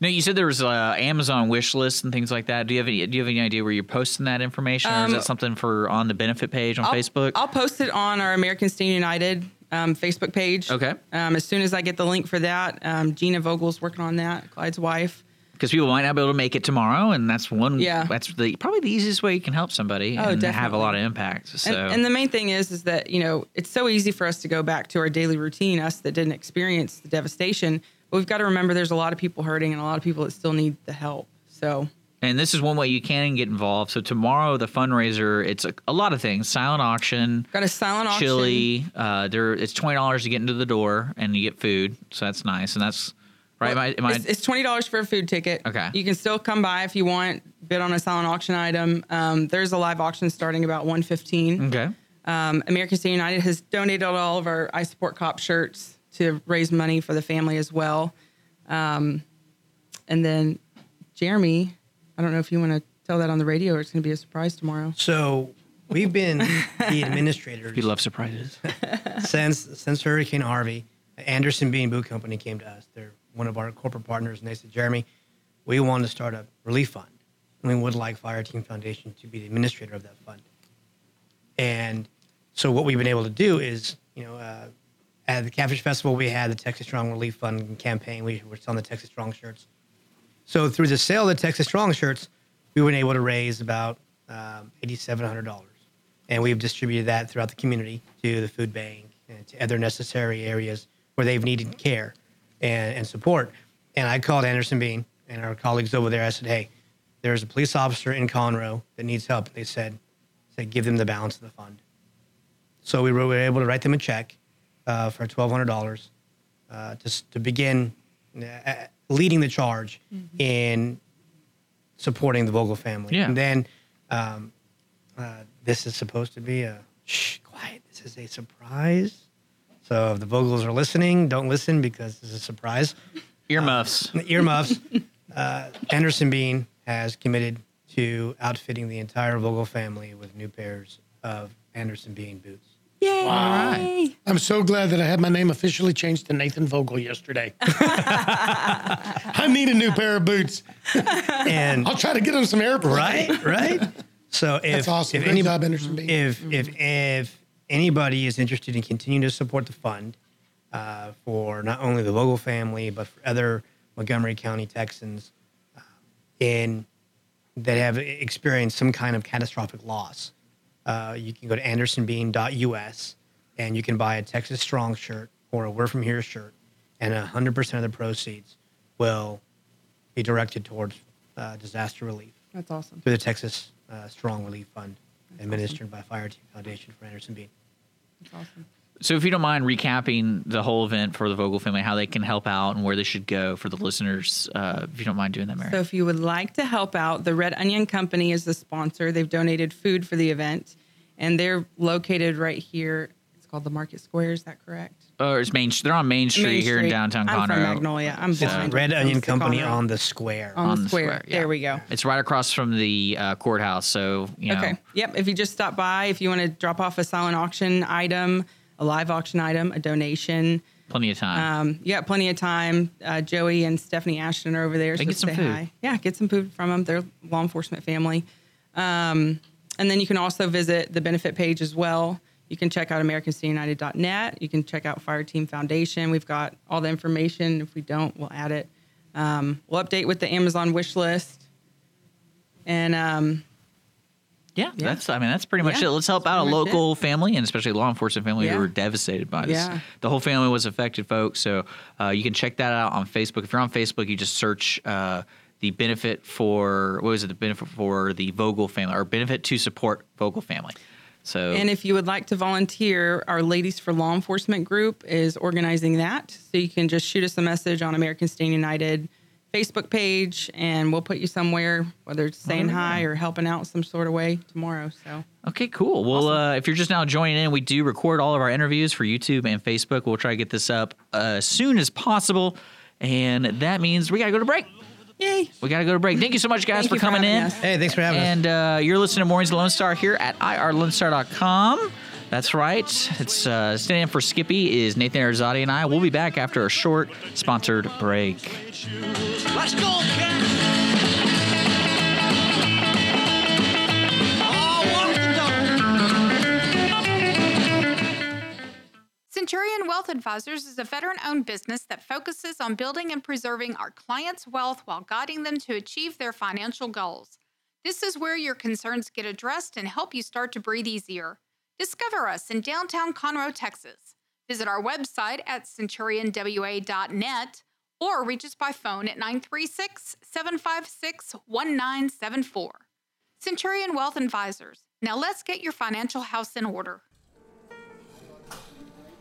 No, 0.00 0.08
you 0.08 0.22
said 0.22 0.34
there 0.34 0.46
was 0.46 0.62
uh, 0.62 0.94
Amazon 0.98 1.48
wish 1.48 1.74
lists 1.74 2.02
and 2.02 2.12
things 2.12 2.30
like 2.30 2.46
that. 2.46 2.66
Do 2.66 2.74
you 2.74 2.80
have 2.80 2.88
any? 2.88 3.06
Do 3.06 3.16
you 3.18 3.22
have 3.22 3.28
any 3.28 3.40
idea 3.40 3.62
where 3.62 3.72
you're 3.72 3.84
posting 3.84 4.24
that 4.24 4.40
information, 4.40 4.90
or 4.90 4.94
is 4.94 5.04
Um, 5.04 5.12
that 5.12 5.24
something 5.24 5.54
for 5.54 5.88
on 5.90 6.08
the 6.08 6.14
benefit 6.14 6.50
page 6.50 6.78
on 6.78 6.86
I'll- 6.86 6.92
Facebook? 6.94 7.32
I'll 7.34 7.46
post 7.48 7.80
it 7.80 7.90
on 7.90 8.20
our 8.20 8.32
American 8.32 8.68
State 8.70 8.94
United 8.94 9.44
um, 9.72 9.94
Facebook 9.96 10.32
page. 10.32 10.70
Okay. 10.70 10.94
Um, 11.12 11.34
as 11.36 11.44
soon 11.44 11.60
as 11.62 11.74
I 11.74 11.82
get 11.82 11.96
the 11.96 12.06
link 12.06 12.26
for 12.28 12.38
that, 12.38 12.78
um, 12.82 13.14
Gina 13.14 13.40
Vogel's 13.40 13.82
working 13.82 14.00
on 14.00 14.16
that, 14.16 14.48
Clyde's 14.52 14.78
wife. 14.78 15.23
Because 15.54 15.70
people 15.70 15.86
might 15.86 16.02
not 16.02 16.14
be 16.14 16.20
able 16.20 16.32
to 16.32 16.36
make 16.36 16.54
it 16.54 16.62
tomorrow, 16.64 17.12
and 17.12 17.28
that's 17.30 17.50
one. 17.50 17.78
Yeah. 17.80 18.04
That's 18.04 18.34
the 18.34 18.54
probably 18.56 18.80
the 18.80 18.90
easiest 18.90 19.22
way 19.22 19.32
you 19.34 19.40
can 19.40 19.54
help 19.54 19.72
somebody 19.72 20.18
Oh, 20.18 20.24
and 20.30 20.42
have 20.42 20.72
a 20.74 20.76
lot 20.76 20.94
of 20.94 21.00
impact. 21.00 21.48
So 21.58 21.72
And, 21.72 21.94
and 21.94 22.04
the 22.04 22.10
main 22.10 22.28
thing 22.28 22.50
is, 22.50 22.70
is 22.70 22.82
that 22.82 23.08
you 23.10 23.20
know 23.20 23.46
it's 23.54 23.70
so 23.70 23.88
easy 23.88 24.10
for 24.10 24.26
us 24.26 24.42
to 24.42 24.48
go 24.48 24.62
back 24.62 24.88
to 24.88 24.98
our 24.98 25.08
daily 25.08 25.36
routine. 25.38 25.80
Us 25.80 26.00
that 26.00 26.12
didn't 26.12 26.32
experience 26.32 27.00
the 27.00 27.08
devastation, 27.08 27.80
but 28.10 28.18
we've 28.18 28.26
got 28.26 28.38
to 28.38 28.44
remember 28.44 28.74
there's 28.74 28.90
a 28.90 28.96
lot 28.96 29.12
of 29.12 29.18
people 29.18 29.42
hurting 29.42 29.72
and 29.72 29.80
a 29.80 29.84
lot 29.84 29.96
of 29.96 30.04
people 30.04 30.24
that 30.24 30.32
still 30.32 30.52
need 30.52 30.76
the 30.86 30.92
help. 30.92 31.26
So 31.48 31.88
And 32.20 32.38
this 32.38 32.52
is 32.52 32.60
one 32.60 32.76
way 32.76 32.88
you 32.88 33.00
can 33.00 33.34
get 33.36 33.48
involved. 33.48 33.90
So 33.92 34.00
tomorrow, 34.00 34.56
the 34.56 34.66
fundraiser, 34.66 35.46
it's 35.46 35.64
a, 35.64 35.72
a 35.86 35.92
lot 35.92 36.12
of 36.12 36.20
things: 36.20 36.48
silent 36.48 36.82
auction, 36.82 37.46
got 37.52 37.62
a 37.62 37.68
silent 37.68 38.08
auction. 38.08 38.26
chili. 38.26 38.84
Uh, 38.94 39.28
there, 39.28 39.52
it's 39.54 39.72
twenty 39.72 39.94
dollars 39.96 40.24
to 40.24 40.28
get 40.30 40.40
into 40.40 40.54
the 40.54 40.66
door, 40.66 41.12
and 41.16 41.36
you 41.36 41.42
get 41.48 41.60
food. 41.60 41.96
So 42.10 42.24
that's 42.24 42.44
nice, 42.44 42.74
and 42.74 42.82
that's 42.82 43.14
right. 43.64 43.72
Am 43.72 43.78
I, 43.78 43.86
am 43.88 44.06
I, 44.06 44.12
It's, 44.14 44.24
it's 44.26 44.40
twenty 44.42 44.62
dollars 44.62 44.86
for 44.86 44.98
a 44.98 45.06
food 45.06 45.28
ticket. 45.28 45.62
Okay. 45.66 45.90
You 45.94 46.04
can 46.04 46.14
still 46.14 46.38
come 46.38 46.62
by 46.62 46.84
if 46.84 46.94
you 46.96 47.04
want. 47.04 47.42
Bid 47.66 47.80
on 47.80 47.92
a 47.92 47.98
silent 47.98 48.28
auction 48.28 48.54
item. 48.54 49.04
Um, 49.10 49.48
there's 49.48 49.72
a 49.72 49.78
live 49.78 50.00
auction 50.00 50.28
starting 50.30 50.64
about 50.64 50.84
one 50.86 51.02
fifteen. 51.02 51.68
okay. 51.68 51.88
Um, 52.26 52.62
American 52.66 52.96
State 52.98 53.12
United 53.12 53.40
has 53.42 53.60
donated 53.60 54.02
all 54.02 54.38
of 54.38 54.46
our 54.46 54.70
I 54.72 54.82
Support 54.84 55.16
Cop 55.16 55.38
shirts 55.38 55.98
to 56.14 56.40
raise 56.46 56.72
money 56.72 57.00
for 57.00 57.12
the 57.14 57.20
family 57.22 57.56
as 57.58 57.72
well. 57.72 58.14
Um, 58.68 59.22
and 60.08 60.24
then 60.24 60.58
Jeremy, 61.14 61.76
I 62.16 62.22
don't 62.22 62.32
know 62.32 62.38
if 62.38 62.50
you 62.52 62.60
want 62.60 62.72
to 62.72 62.82
tell 63.06 63.18
that 63.18 63.28
on 63.30 63.38
the 63.38 63.44
radio 63.44 63.74
or 63.74 63.80
it's 63.80 63.90
going 63.90 64.02
to 64.02 64.06
be 64.06 64.12
a 64.12 64.16
surprise 64.16 64.56
tomorrow. 64.56 64.92
So 64.96 65.54
we've 65.88 66.12
been 66.12 66.38
the 66.38 66.64
administrators 67.04 67.76
You 67.76 67.82
love 67.82 68.00
surprises. 68.00 68.58
since 69.24 69.58
since 69.78 70.02
Hurricane 70.02 70.40
Harvey. 70.40 70.86
Anderson 71.18 71.70
Bean 71.70 71.90
Boot 71.90 72.06
Company 72.06 72.36
came 72.36 72.58
to 72.58 72.68
us. 72.68 72.88
They're 72.94 73.12
one 73.34 73.46
of 73.46 73.58
our 73.58 73.70
corporate 73.72 74.04
partners, 74.04 74.38
and 74.40 74.48
they 74.48 74.54
said, 74.54 74.70
Jeremy, 74.70 75.04
we 75.64 75.80
want 75.80 76.04
to 76.04 76.08
start 76.08 76.34
a 76.34 76.46
relief 76.64 76.90
fund, 76.90 77.10
and 77.62 77.72
we 77.72 77.80
would 77.80 77.94
like 77.94 78.16
Fire 78.16 78.42
Team 78.42 78.62
Foundation 78.62 79.14
to 79.20 79.26
be 79.26 79.40
the 79.40 79.46
administrator 79.46 79.94
of 79.94 80.02
that 80.02 80.16
fund. 80.18 80.42
And 81.58 82.08
so 82.52 82.70
what 82.70 82.84
we've 82.84 82.98
been 82.98 83.06
able 83.06 83.24
to 83.24 83.30
do 83.30 83.58
is, 83.60 83.96
you 84.14 84.24
know, 84.24 84.36
uh, 84.36 84.68
at 85.26 85.44
the 85.44 85.50
Catfish 85.50 85.80
Festival, 85.80 86.14
we 86.16 86.28
had 86.28 86.50
the 86.50 86.54
Texas 86.54 86.86
Strong 86.86 87.10
Relief 87.10 87.36
Fund 87.36 87.78
campaign. 87.78 88.24
We 88.24 88.42
were 88.48 88.56
selling 88.56 88.76
the 88.76 88.82
Texas 88.82 89.08
Strong 89.08 89.32
shirts. 89.32 89.66
So 90.44 90.68
through 90.68 90.88
the 90.88 90.98
sale 90.98 91.28
of 91.28 91.36
the 91.36 91.40
Texas 91.40 91.66
Strong 91.66 91.92
shirts, 91.92 92.28
we 92.74 92.82
were 92.82 92.90
able 92.90 93.14
to 93.14 93.20
raise 93.20 93.60
about 93.60 93.98
um, 94.28 94.70
$8,700. 94.82 95.62
And 96.28 96.42
we've 96.42 96.58
distributed 96.58 97.06
that 97.06 97.30
throughout 97.30 97.48
the 97.48 97.54
community 97.56 98.02
to 98.22 98.40
the 98.40 98.48
food 98.48 98.72
bank 98.72 99.06
and 99.28 99.46
to 99.46 99.62
other 99.62 99.78
necessary 99.78 100.44
areas 100.44 100.88
where 101.14 101.24
they've 101.24 101.44
needed 101.44 101.78
care 101.78 102.14
and, 102.64 102.96
and 102.96 103.06
support. 103.06 103.52
And 103.94 104.08
I 104.08 104.18
called 104.18 104.44
Anderson 104.44 104.78
Bean 104.78 105.04
and 105.28 105.44
our 105.44 105.54
colleagues 105.54 105.94
over 105.94 106.10
there. 106.10 106.24
I 106.24 106.30
said, 106.30 106.48
hey, 106.48 106.70
there's 107.20 107.42
a 107.42 107.46
police 107.46 107.76
officer 107.76 108.12
in 108.12 108.26
Conroe 108.26 108.82
that 108.96 109.04
needs 109.04 109.26
help. 109.26 109.46
And 109.48 109.54
They 109.54 109.64
said, 109.64 109.98
said 110.56 110.70
give 110.70 110.84
them 110.84 110.96
the 110.96 111.04
balance 111.04 111.36
of 111.36 111.42
the 111.42 111.50
fund. 111.50 111.80
So 112.80 113.02
we 113.02 113.12
were, 113.12 113.20
we 113.20 113.34
were 113.34 113.38
able 113.38 113.60
to 113.60 113.66
write 113.66 113.82
them 113.82 113.94
a 113.94 113.98
check 113.98 114.36
uh, 114.86 115.10
for 115.10 115.26
$1,200 115.26 116.08
uh, 116.70 116.94
to, 116.96 117.30
to 117.30 117.38
begin 117.38 117.94
uh, 118.36 118.74
leading 119.08 119.40
the 119.40 119.48
charge 119.48 120.00
in 120.38 120.98
supporting 121.96 122.46
the 122.46 122.52
Vogel 122.52 122.76
family. 122.76 123.16
Yeah. 123.16 123.26
And 123.26 123.36
then 123.36 123.66
um, 124.10 124.52
uh, 125.16 125.36
this 125.64 125.86
is 125.86 125.94
supposed 125.94 126.34
to 126.34 126.40
be 126.40 126.62
a 126.62 126.80
shh, 127.04 127.38
quiet. 127.44 127.82
This 127.88 128.04
is 128.04 128.18
a 128.18 128.26
surprise. 128.26 129.23
So 129.86 130.12
if 130.14 130.20
the 130.20 130.26
Vogels 130.26 130.64
are 130.64 130.72
listening, 130.72 131.28
don't 131.28 131.48
listen 131.48 131.80
because 131.82 132.18
it's 132.22 132.32
a 132.32 132.38
surprise. 132.38 132.94
Earmuffs. 133.48 134.10
Earmuffs. 134.26 134.80
uh, 135.36 135.68
Anderson 135.90 136.30
Bean 136.30 136.66
has 136.86 137.16
committed 137.16 137.58
to 137.94 138.34
outfitting 138.40 138.88
the 138.88 138.98
entire 138.98 139.38
Vogel 139.38 139.64
family 139.66 140.14
with 140.14 140.34
new 140.34 140.48
pairs 140.48 140.98
of 141.22 141.54
Anderson 141.74 142.12
Bean 142.14 142.38
boots. 142.38 142.66
Yay! 143.00 144.16
I'm 144.26 144.38
so 144.38 144.62
glad 144.62 144.88
that 144.90 145.00
I 145.00 145.04
had 145.04 145.20
my 145.20 145.28
name 145.28 145.50
officially 145.50 145.92
changed 145.92 146.26
to 146.28 146.32
Nathan 146.32 146.66
Vogel 146.66 146.98
yesterday. 146.98 147.52
I 147.60 149.46
need 149.50 149.68
a 149.68 149.74
new 149.74 149.92
pair 149.92 150.16
of 150.16 150.24
boots. 150.24 150.62
And 150.94 151.86
I'll 151.86 151.96
try 151.96 152.14
to 152.14 152.20
get 152.20 152.34
him 152.34 152.46
some 152.46 152.60
airplane. 152.62 152.96
right, 152.96 153.44
right. 153.44 153.82
So 154.30 154.56
if 154.56 154.62
That's 154.62 154.88
awesome. 154.88 155.18
if 155.18 155.24
Great 155.24 155.32
any- 155.32 155.42
job, 155.42 155.62
Anderson 155.64 155.94
Bean. 155.96 156.08
if 156.10 156.42
if 156.52 156.68
if 156.80 157.38
anybody 157.68 158.26
is 158.26 158.38
interested 158.38 158.76
in 158.76 158.82
continuing 158.82 159.22
to 159.22 159.30
support 159.30 159.66
the 159.66 159.72
fund 159.72 160.16
uh, 160.72 161.12
for 161.24 161.62
not 161.62 161.80
only 161.80 162.02
the 162.02 162.12
Vogel 162.12 162.36
family 162.36 162.90
but 162.90 163.06
for 163.06 163.20
other 163.24 163.62
Montgomery 163.96 164.34
County 164.34 164.66
Texans 164.66 165.32
uh, 165.76 165.80
in 166.40 166.84
that 167.56 167.76
have 167.78 167.98
experienced 167.98 168.76
some 168.76 168.92
kind 168.92 169.14
of 169.14 169.22
catastrophic 169.22 169.84
loss, 169.84 170.32
uh, 170.86 171.14
you 171.16 171.32
can 171.32 171.48
go 171.48 171.54
to 171.54 171.62
andersonbean.us 171.62 173.16
and 173.58 173.76
you 173.76 173.82
can 173.82 173.96
buy 173.96 174.16
a 174.16 174.22
Texas 174.22 174.60
Strong 174.60 174.96
shirt 174.96 175.30
or 175.52 175.64
a 175.64 175.70
We're 175.70 175.86
From 175.86 176.02
Here 176.02 176.20
shirt, 176.20 176.52
and 176.98 177.14
100% 177.14 177.74
of 177.74 177.82
the 177.82 177.88
proceeds 177.88 178.56
will 178.98 179.40
be 180.14 180.22
directed 180.22 180.64
towards 180.64 180.96
uh, 181.36 181.56
disaster 181.56 182.04
relief 182.04 182.32
That's 182.52 182.70
awesome. 182.70 183.00
through 183.00 183.12
the 183.12 183.18
Texas 183.18 183.70
uh, 183.90 184.08
Strong 184.08 184.44
Relief 184.44 184.66
Fund. 184.74 184.96
Administered 185.40 185.90
by 185.90 186.02
Fire 186.02 186.28
Team 186.28 186.42
Foundation 186.52 186.94
for 186.98 187.04
Anderson 187.04 187.34
Bean. 187.34 187.48
That's 188.22 188.34
awesome. 188.34 188.66
So, 189.00 189.16
if 189.16 189.24
you 189.24 189.30
don't 189.30 189.40
mind 189.40 189.64
recapping 189.64 190.44
the 190.46 190.62
whole 190.62 190.84
event 190.84 191.16
for 191.16 191.28
the 191.28 191.34
Vogel 191.34 191.58
family, 191.58 191.82
how 191.82 191.96
they 191.96 192.06
can 192.06 192.22
help 192.22 192.46
out 192.46 192.76
and 192.76 192.84
where 192.84 192.94
they 192.94 193.02
should 193.02 193.26
go 193.26 193.56
for 193.56 193.68
the 193.68 193.76
listeners, 193.76 194.48
uh, 194.54 194.86
if 194.90 194.98
you 195.00 195.04
don't 195.04 195.16
mind 195.16 195.34
doing 195.34 195.48
that, 195.48 195.58
Mary. 195.58 195.70
So, 195.72 195.80
if 195.80 195.92
you 195.92 196.04
would 196.06 196.20
like 196.20 196.54
to 196.54 196.64
help 196.64 196.94
out, 196.94 197.24
the 197.24 197.34
Red 197.34 197.54
Onion 197.54 197.86
Company 197.86 198.30
is 198.30 198.44
the 198.44 198.54
sponsor. 198.54 199.10
They've 199.10 199.28
donated 199.28 199.74
food 199.74 200.06
for 200.06 200.14
the 200.14 200.30
event, 200.30 200.76
and 201.18 201.38
they're 201.40 201.66
located 201.76 202.36
right 202.36 202.58
here. 202.58 203.10
It's 203.36 203.46
called 203.46 203.64
the 203.64 203.70
Market 203.70 204.00
Square. 204.00 204.32
Is 204.32 204.44
that 204.44 204.64
correct? 204.64 205.03
Or 205.20 205.40
it's 205.40 205.52
Main. 205.52 205.70
They're 205.82 205.92
on 205.92 206.08
Main 206.08 206.30
Street 206.30 206.44
Main 206.44 206.62
here 206.62 206.76
in 206.78 206.82
Street. 206.84 206.90
downtown 206.90 207.28
I'm 207.28 207.40
Conroe. 207.48 207.54
from 207.54 207.62
Magnolia. 207.62 208.16
I'm 208.18 208.34
blind. 208.34 208.74
Red 208.74 208.92
Onion 208.92 209.20
comes 209.20 209.40
Company 209.40 209.58
Conroe. 209.62 209.70
on 209.70 209.86
the 209.86 209.98
square. 209.98 210.52
on, 210.56 210.82
the 210.84 210.88
square. 210.88 211.22
yeah. 211.26 211.38
There 211.38 211.48
we 211.48 211.60
go. 211.60 211.80
It's 211.90 212.04
right 212.04 212.18
across 212.18 212.52
from 212.52 212.76
the 212.76 213.16
uh, 213.18 213.34
courthouse. 213.36 213.86
So, 213.86 214.28
you 214.38 214.52
know, 214.52 214.58
Okay. 214.58 214.74
Yep. 214.94 215.14
If 215.16 215.28
you 215.28 215.34
just 215.34 215.52
stop 215.52 215.76
by, 215.76 216.06
if 216.06 216.20
you 216.20 216.28
want 216.28 216.40
to 216.40 216.48
drop 216.48 216.80
off 216.80 216.98
a 216.98 217.04
silent 217.04 217.36
auction 217.36 217.84
item, 217.84 218.44
a 218.78 218.84
live 218.84 219.10
auction 219.10 219.38
item, 219.40 219.70
a 219.72 219.78
donation, 219.78 220.60
plenty 220.88 221.10
of 221.10 221.18
time. 221.18 221.60
um, 221.68 221.78
you 221.82 221.94
got 221.94 222.06
plenty 222.06 222.28
of 222.28 222.36
time. 222.36 222.90
Uh, 223.04 223.20
Joey 223.20 223.64
and 223.64 223.78
Stephanie 223.80 224.18
Ashton 224.18 224.54
are 224.56 224.64
over 224.64 224.78
there. 224.78 224.92
Hey, 224.96 224.98
so 224.98 225.04
get 225.06 225.16
some 225.16 225.30
say 225.30 225.36
food. 225.36 225.46
hi. 225.46 225.72
Yeah, 225.82 225.96
get 225.96 226.16
some 226.16 226.28
food 226.28 226.52
from 226.52 226.70
them. 226.70 226.84
They're 226.84 227.04
law 227.30 227.40
enforcement 227.42 227.84
family. 227.84 228.24
Um, 228.74 229.40
and 229.78 229.90
then 229.90 230.00
you 230.00 230.06
can 230.06 230.16
also 230.16 230.48
visit 230.48 230.92
the 230.92 231.00
benefit 231.00 231.34
page 231.34 231.60
as 231.62 231.74
well. 231.74 232.20
You 232.54 232.56
can 232.56 232.70
check 232.70 232.92
out 232.92 233.04
AmericanStateUnited.net. 233.04 234.40
You 234.40 234.48
can 234.48 234.62
check 234.62 234.86
out 234.86 235.02
Fire 235.02 235.24
Team 235.24 235.44
Foundation. 235.44 236.12
We've 236.12 236.24
got 236.24 236.54
all 236.70 236.80
the 236.80 236.88
information. 236.88 237.60
If 237.60 237.74
we 237.74 237.80
don't, 237.80 238.16
we'll 238.16 238.32
add 238.32 238.52
it. 238.52 238.68
Um, 239.16 239.60
we'll 239.66 239.82
update 239.82 240.06
with 240.06 240.20
the 240.20 240.32
Amazon 240.32 240.72
wish 240.72 240.94
list. 240.94 241.48
And 242.64 242.94
um, 242.94 243.42
yeah, 244.54 244.70
that's. 244.76 245.08
I 245.08 245.18
mean, 245.18 245.30
that's 245.30 245.44
pretty 245.44 245.64
much 245.64 245.82
Yeah, 245.82 245.88
it. 245.88 245.90
Let's 245.90 246.06
help 246.06 246.22
that's 246.22 246.32
out 246.32 246.46
a 246.46 246.48
local 246.48 246.94
family 246.94 247.34
and 247.34 247.42
especially 247.42 247.72
law 247.72 247.88
enforcement 247.88 248.24
family 248.24 248.46
who 248.46 248.56
were 248.56 248.68
devastated 248.68 249.28
by 249.28 249.46
this. 249.46 249.56
Yeah. 249.56 249.80
The 250.00 250.08
whole 250.08 250.20
family 250.20 250.46
was 250.46 250.64
affected, 250.64 251.08
folks. 251.08 251.40
So 251.40 251.64
uh, 252.00 252.10
you 252.10 252.22
can 252.22 252.34
check 252.34 252.58
that 252.58 252.72
out 252.72 252.92
on 252.92 253.04
Facebook. 253.04 253.42
If 253.42 253.52
you're 253.52 253.62
on 253.62 253.70
Facebook, 253.70 254.06
you 254.06 254.16
just 254.16 254.34
search 254.34 254.80
uh, 254.84 255.24
the 255.58 255.72
benefit 255.72 256.24
for 256.24 257.00
what 257.02 257.08
was 257.08 257.24
it? 257.24 257.26
The 257.26 257.34
benefit 257.34 257.66
for 257.66 258.12
the 258.12 258.30
Vogel 258.30 258.68
family 258.68 258.94
or 258.94 259.04
benefit 259.04 259.42
to 259.42 259.58
support 259.58 260.06
Vogel 260.18 260.40
family. 260.40 260.74
So 261.24 261.52
And 261.52 261.70
if 261.70 261.84
you 261.84 261.94
would 261.94 262.06
like 262.06 262.26
to 262.26 262.36
volunteer, 262.36 263.24
our 263.26 263.42
Ladies 263.42 263.78
for 263.78 263.92
Law 263.92 264.14
Enforcement 264.14 264.64
group 264.64 265.02
is 265.04 265.36
organizing 265.38 265.96
that. 265.96 266.30
So 266.30 266.58
you 266.58 266.68
can 266.68 266.86
just 266.86 267.06
shoot 267.06 267.24
us 267.24 267.36
a 267.38 267.42
message 267.42 267.82
on 267.82 267.94
American 267.94 268.28
State 268.28 268.52
United 268.52 269.08
Facebook 269.52 269.88
page, 269.88 270.50
and 270.52 270.92
we'll 270.92 271.00
put 271.00 271.18
you 271.18 271.26
somewhere, 271.26 271.86
whether 272.04 272.26
it's 272.26 272.36
saying 272.36 272.68
hi 272.68 273.02
or 273.02 273.14
helping 273.14 273.46
out 273.46 273.66
some 273.66 273.82
sort 273.84 274.06
of 274.06 274.12
way 274.12 274.38
tomorrow. 274.52 274.90
So 275.04 275.24
Okay, 275.46 275.68
cool. 275.68 276.04
Well, 276.04 276.28
uh, 276.28 276.56
if 276.56 276.66
you're 276.66 276.76
just 276.76 276.90
now 276.90 277.04
joining 277.04 277.36
in, 277.36 277.50
we 277.50 277.60
do 277.60 277.84
record 277.84 278.20
all 278.20 278.34
of 278.34 278.40
our 278.40 278.50
interviews 278.50 278.92
for 278.92 279.04
YouTube 279.04 279.46
and 279.46 279.62
Facebook. 279.62 280.06
We'll 280.06 280.16
try 280.16 280.32
to 280.32 280.36
get 280.36 280.50
this 280.50 280.70
up 280.70 280.94
uh, 281.12 281.36
as 281.36 281.46
soon 281.46 281.78
as 281.78 281.88
possible. 281.88 282.56
And 283.00 283.46
that 283.60 283.80
means 283.80 284.10
we 284.10 284.18
got 284.18 284.26
to 284.26 284.32
go 284.32 284.38
to 284.38 284.44
break. 284.44 284.66
Yay! 285.18 285.50
We 285.60 285.68
got 285.68 285.78
to 285.78 285.84
go 285.84 285.92
to 285.92 285.98
break. 285.98 286.18
Thank 286.18 286.32
you 286.32 286.38
so 286.38 286.48
much, 286.48 286.66
guys, 286.66 286.86
Thank 286.86 286.88
for 286.88 286.94
you 286.96 287.00
for 287.00 287.06
coming 287.06 287.24
in. 287.24 287.44
us. 287.44 287.54
Hey, 287.54 287.78
thanks 287.78 287.94
for 287.94 288.00
having 288.02 288.20
us. 288.20 288.26
And 288.26 288.46
uh, 288.46 288.78
you're 288.82 288.98
listening 288.98 289.22
to 289.22 289.28
Mornings 289.28 289.50
with 289.50 289.58
Lone 289.58 289.70
Star 289.70 289.94
here 289.94 290.14
at 290.14 290.38
irlonestar.com. 290.38 291.92
That's 292.30 292.52
right. 292.54 293.10
It's 293.20 293.46
uh, 293.46 293.78
standing 293.78 294.02
in 294.02 294.08
for 294.08 294.20
Skippy 294.20 294.84
is 294.84 294.96
Nathan 294.96 295.20
Arzadi 295.20 295.62
and 295.62 295.70
I. 295.70 295.86
We'll 295.86 296.00
be 296.00 296.10
back 296.10 296.36
after 296.36 296.66
a 296.66 296.70
short 296.70 297.10
sponsored 297.34 297.88
break. 298.00 298.38
Centurion 309.54 309.86
Wealth 309.86 310.08
Advisors 310.08 310.66
is 310.66 310.80
a 310.80 310.82
veteran 310.82 311.16
owned 311.24 311.46
business 311.46 311.84
that 311.84 312.02
focuses 312.02 312.56
on 312.60 312.74
building 312.74 313.12
and 313.12 313.22
preserving 313.22 313.76
our 313.76 313.92
clients' 313.92 314.48
wealth 314.48 314.82
while 314.84 315.02
guiding 315.02 315.44
them 315.44 315.58
to 315.58 315.76
achieve 315.76 316.18
their 316.18 316.32
financial 316.32 316.88
goals. 316.88 317.38
This 317.84 318.02
is 318.02 318.18
where 318.18 318.36
your 318.36 318.56
concerns 318.56 319.10
get 319.10 319.24
addressed 319.24 319.76
and 319.76 319.86
help 319.86 320.12
you 320.12 320.24
start 320.24 320.50
to 320.54 320.60
breathe 320.60 320.88
easier. 320.88 321.38
Discover 321.78 322.26
us 322.26 322.50
in 322.50 322.62
downtown 322.62 323.12
Conroe, 323.12 323.54
Texas. 323.54 324.16
Visit 324.48 324.66
our 324.66 324.82
website 324.82 325.38
at 325.46 325.66
centurionwa.net 325.66 327.62
or 328.00 328.24
reach 328.24 328.44
us 328.44 328.56
by 328.56 328.72
phone 328.72 329.06
at 329.06 329.18
936 329.18 330.16
756 330.20 331.36
1974. 331.46 332.72
Centurion 333.38 333.94
Wealth 333.94 334.16
Advisors. 334.16 334.82
Now 335.00 335.16
let's 335.16 335.44
get 335.44 335.60
your 335.60 335.70
financial 335.72 336.22
house 336.22 336.56
in 336.56 336.64
order. 336.64 337.02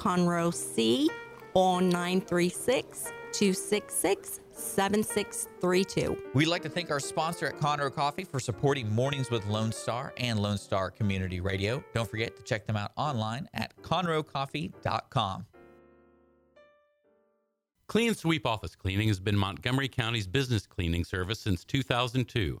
Conroe 0.00 0.52
C 0.52 1.10
on 1.52 1.90
936 1.90 3.12
266 3.32 4.40
7632. 4.52 6.16
We'd 6.34 6.46
like 6.46 6.62
to 6.62 6.68
thank 6.68 6.90
our 6.90 7.00
sponsor 7.00 7.46
at 7.46 7.58
Conroe 7.58 7.92
Coffee 7.94 8.24
for 8.24 8.40
supporting 8.40 8.90
Mornings 8.90 9.30
with 9.30 9.46
Lone 9.46 9.72
Star 9.72 10.14
and 10.16 10.40
Lone 10.40 10.58
Star 10.58 10.90
Community 10.90 11.40
Radio. 11.40 11.84
Don't 11.94 12.08
forget 12.08 12.36
to 12.36 12.42
check 12.42 12.66
them 12.66 12.76
out 12.76 12.92
online 12.96 13.48
at 13.54 13.76
conroecoffee.com. 13.82 15.46
Clean 17.86 18.14
Sweep 18.14 18.46
Office 18.46 18.76
Cleaning 18.76 19.08
has 19.08 19.20
been 19.20 19.36
Montgomery 19.36 19.88
County's 19.88 20.26
business 20.26 20.66
cleaning 20.66 21.04
service 21.04 21.40
since 21.40 21.64
2002, 21.64 22.60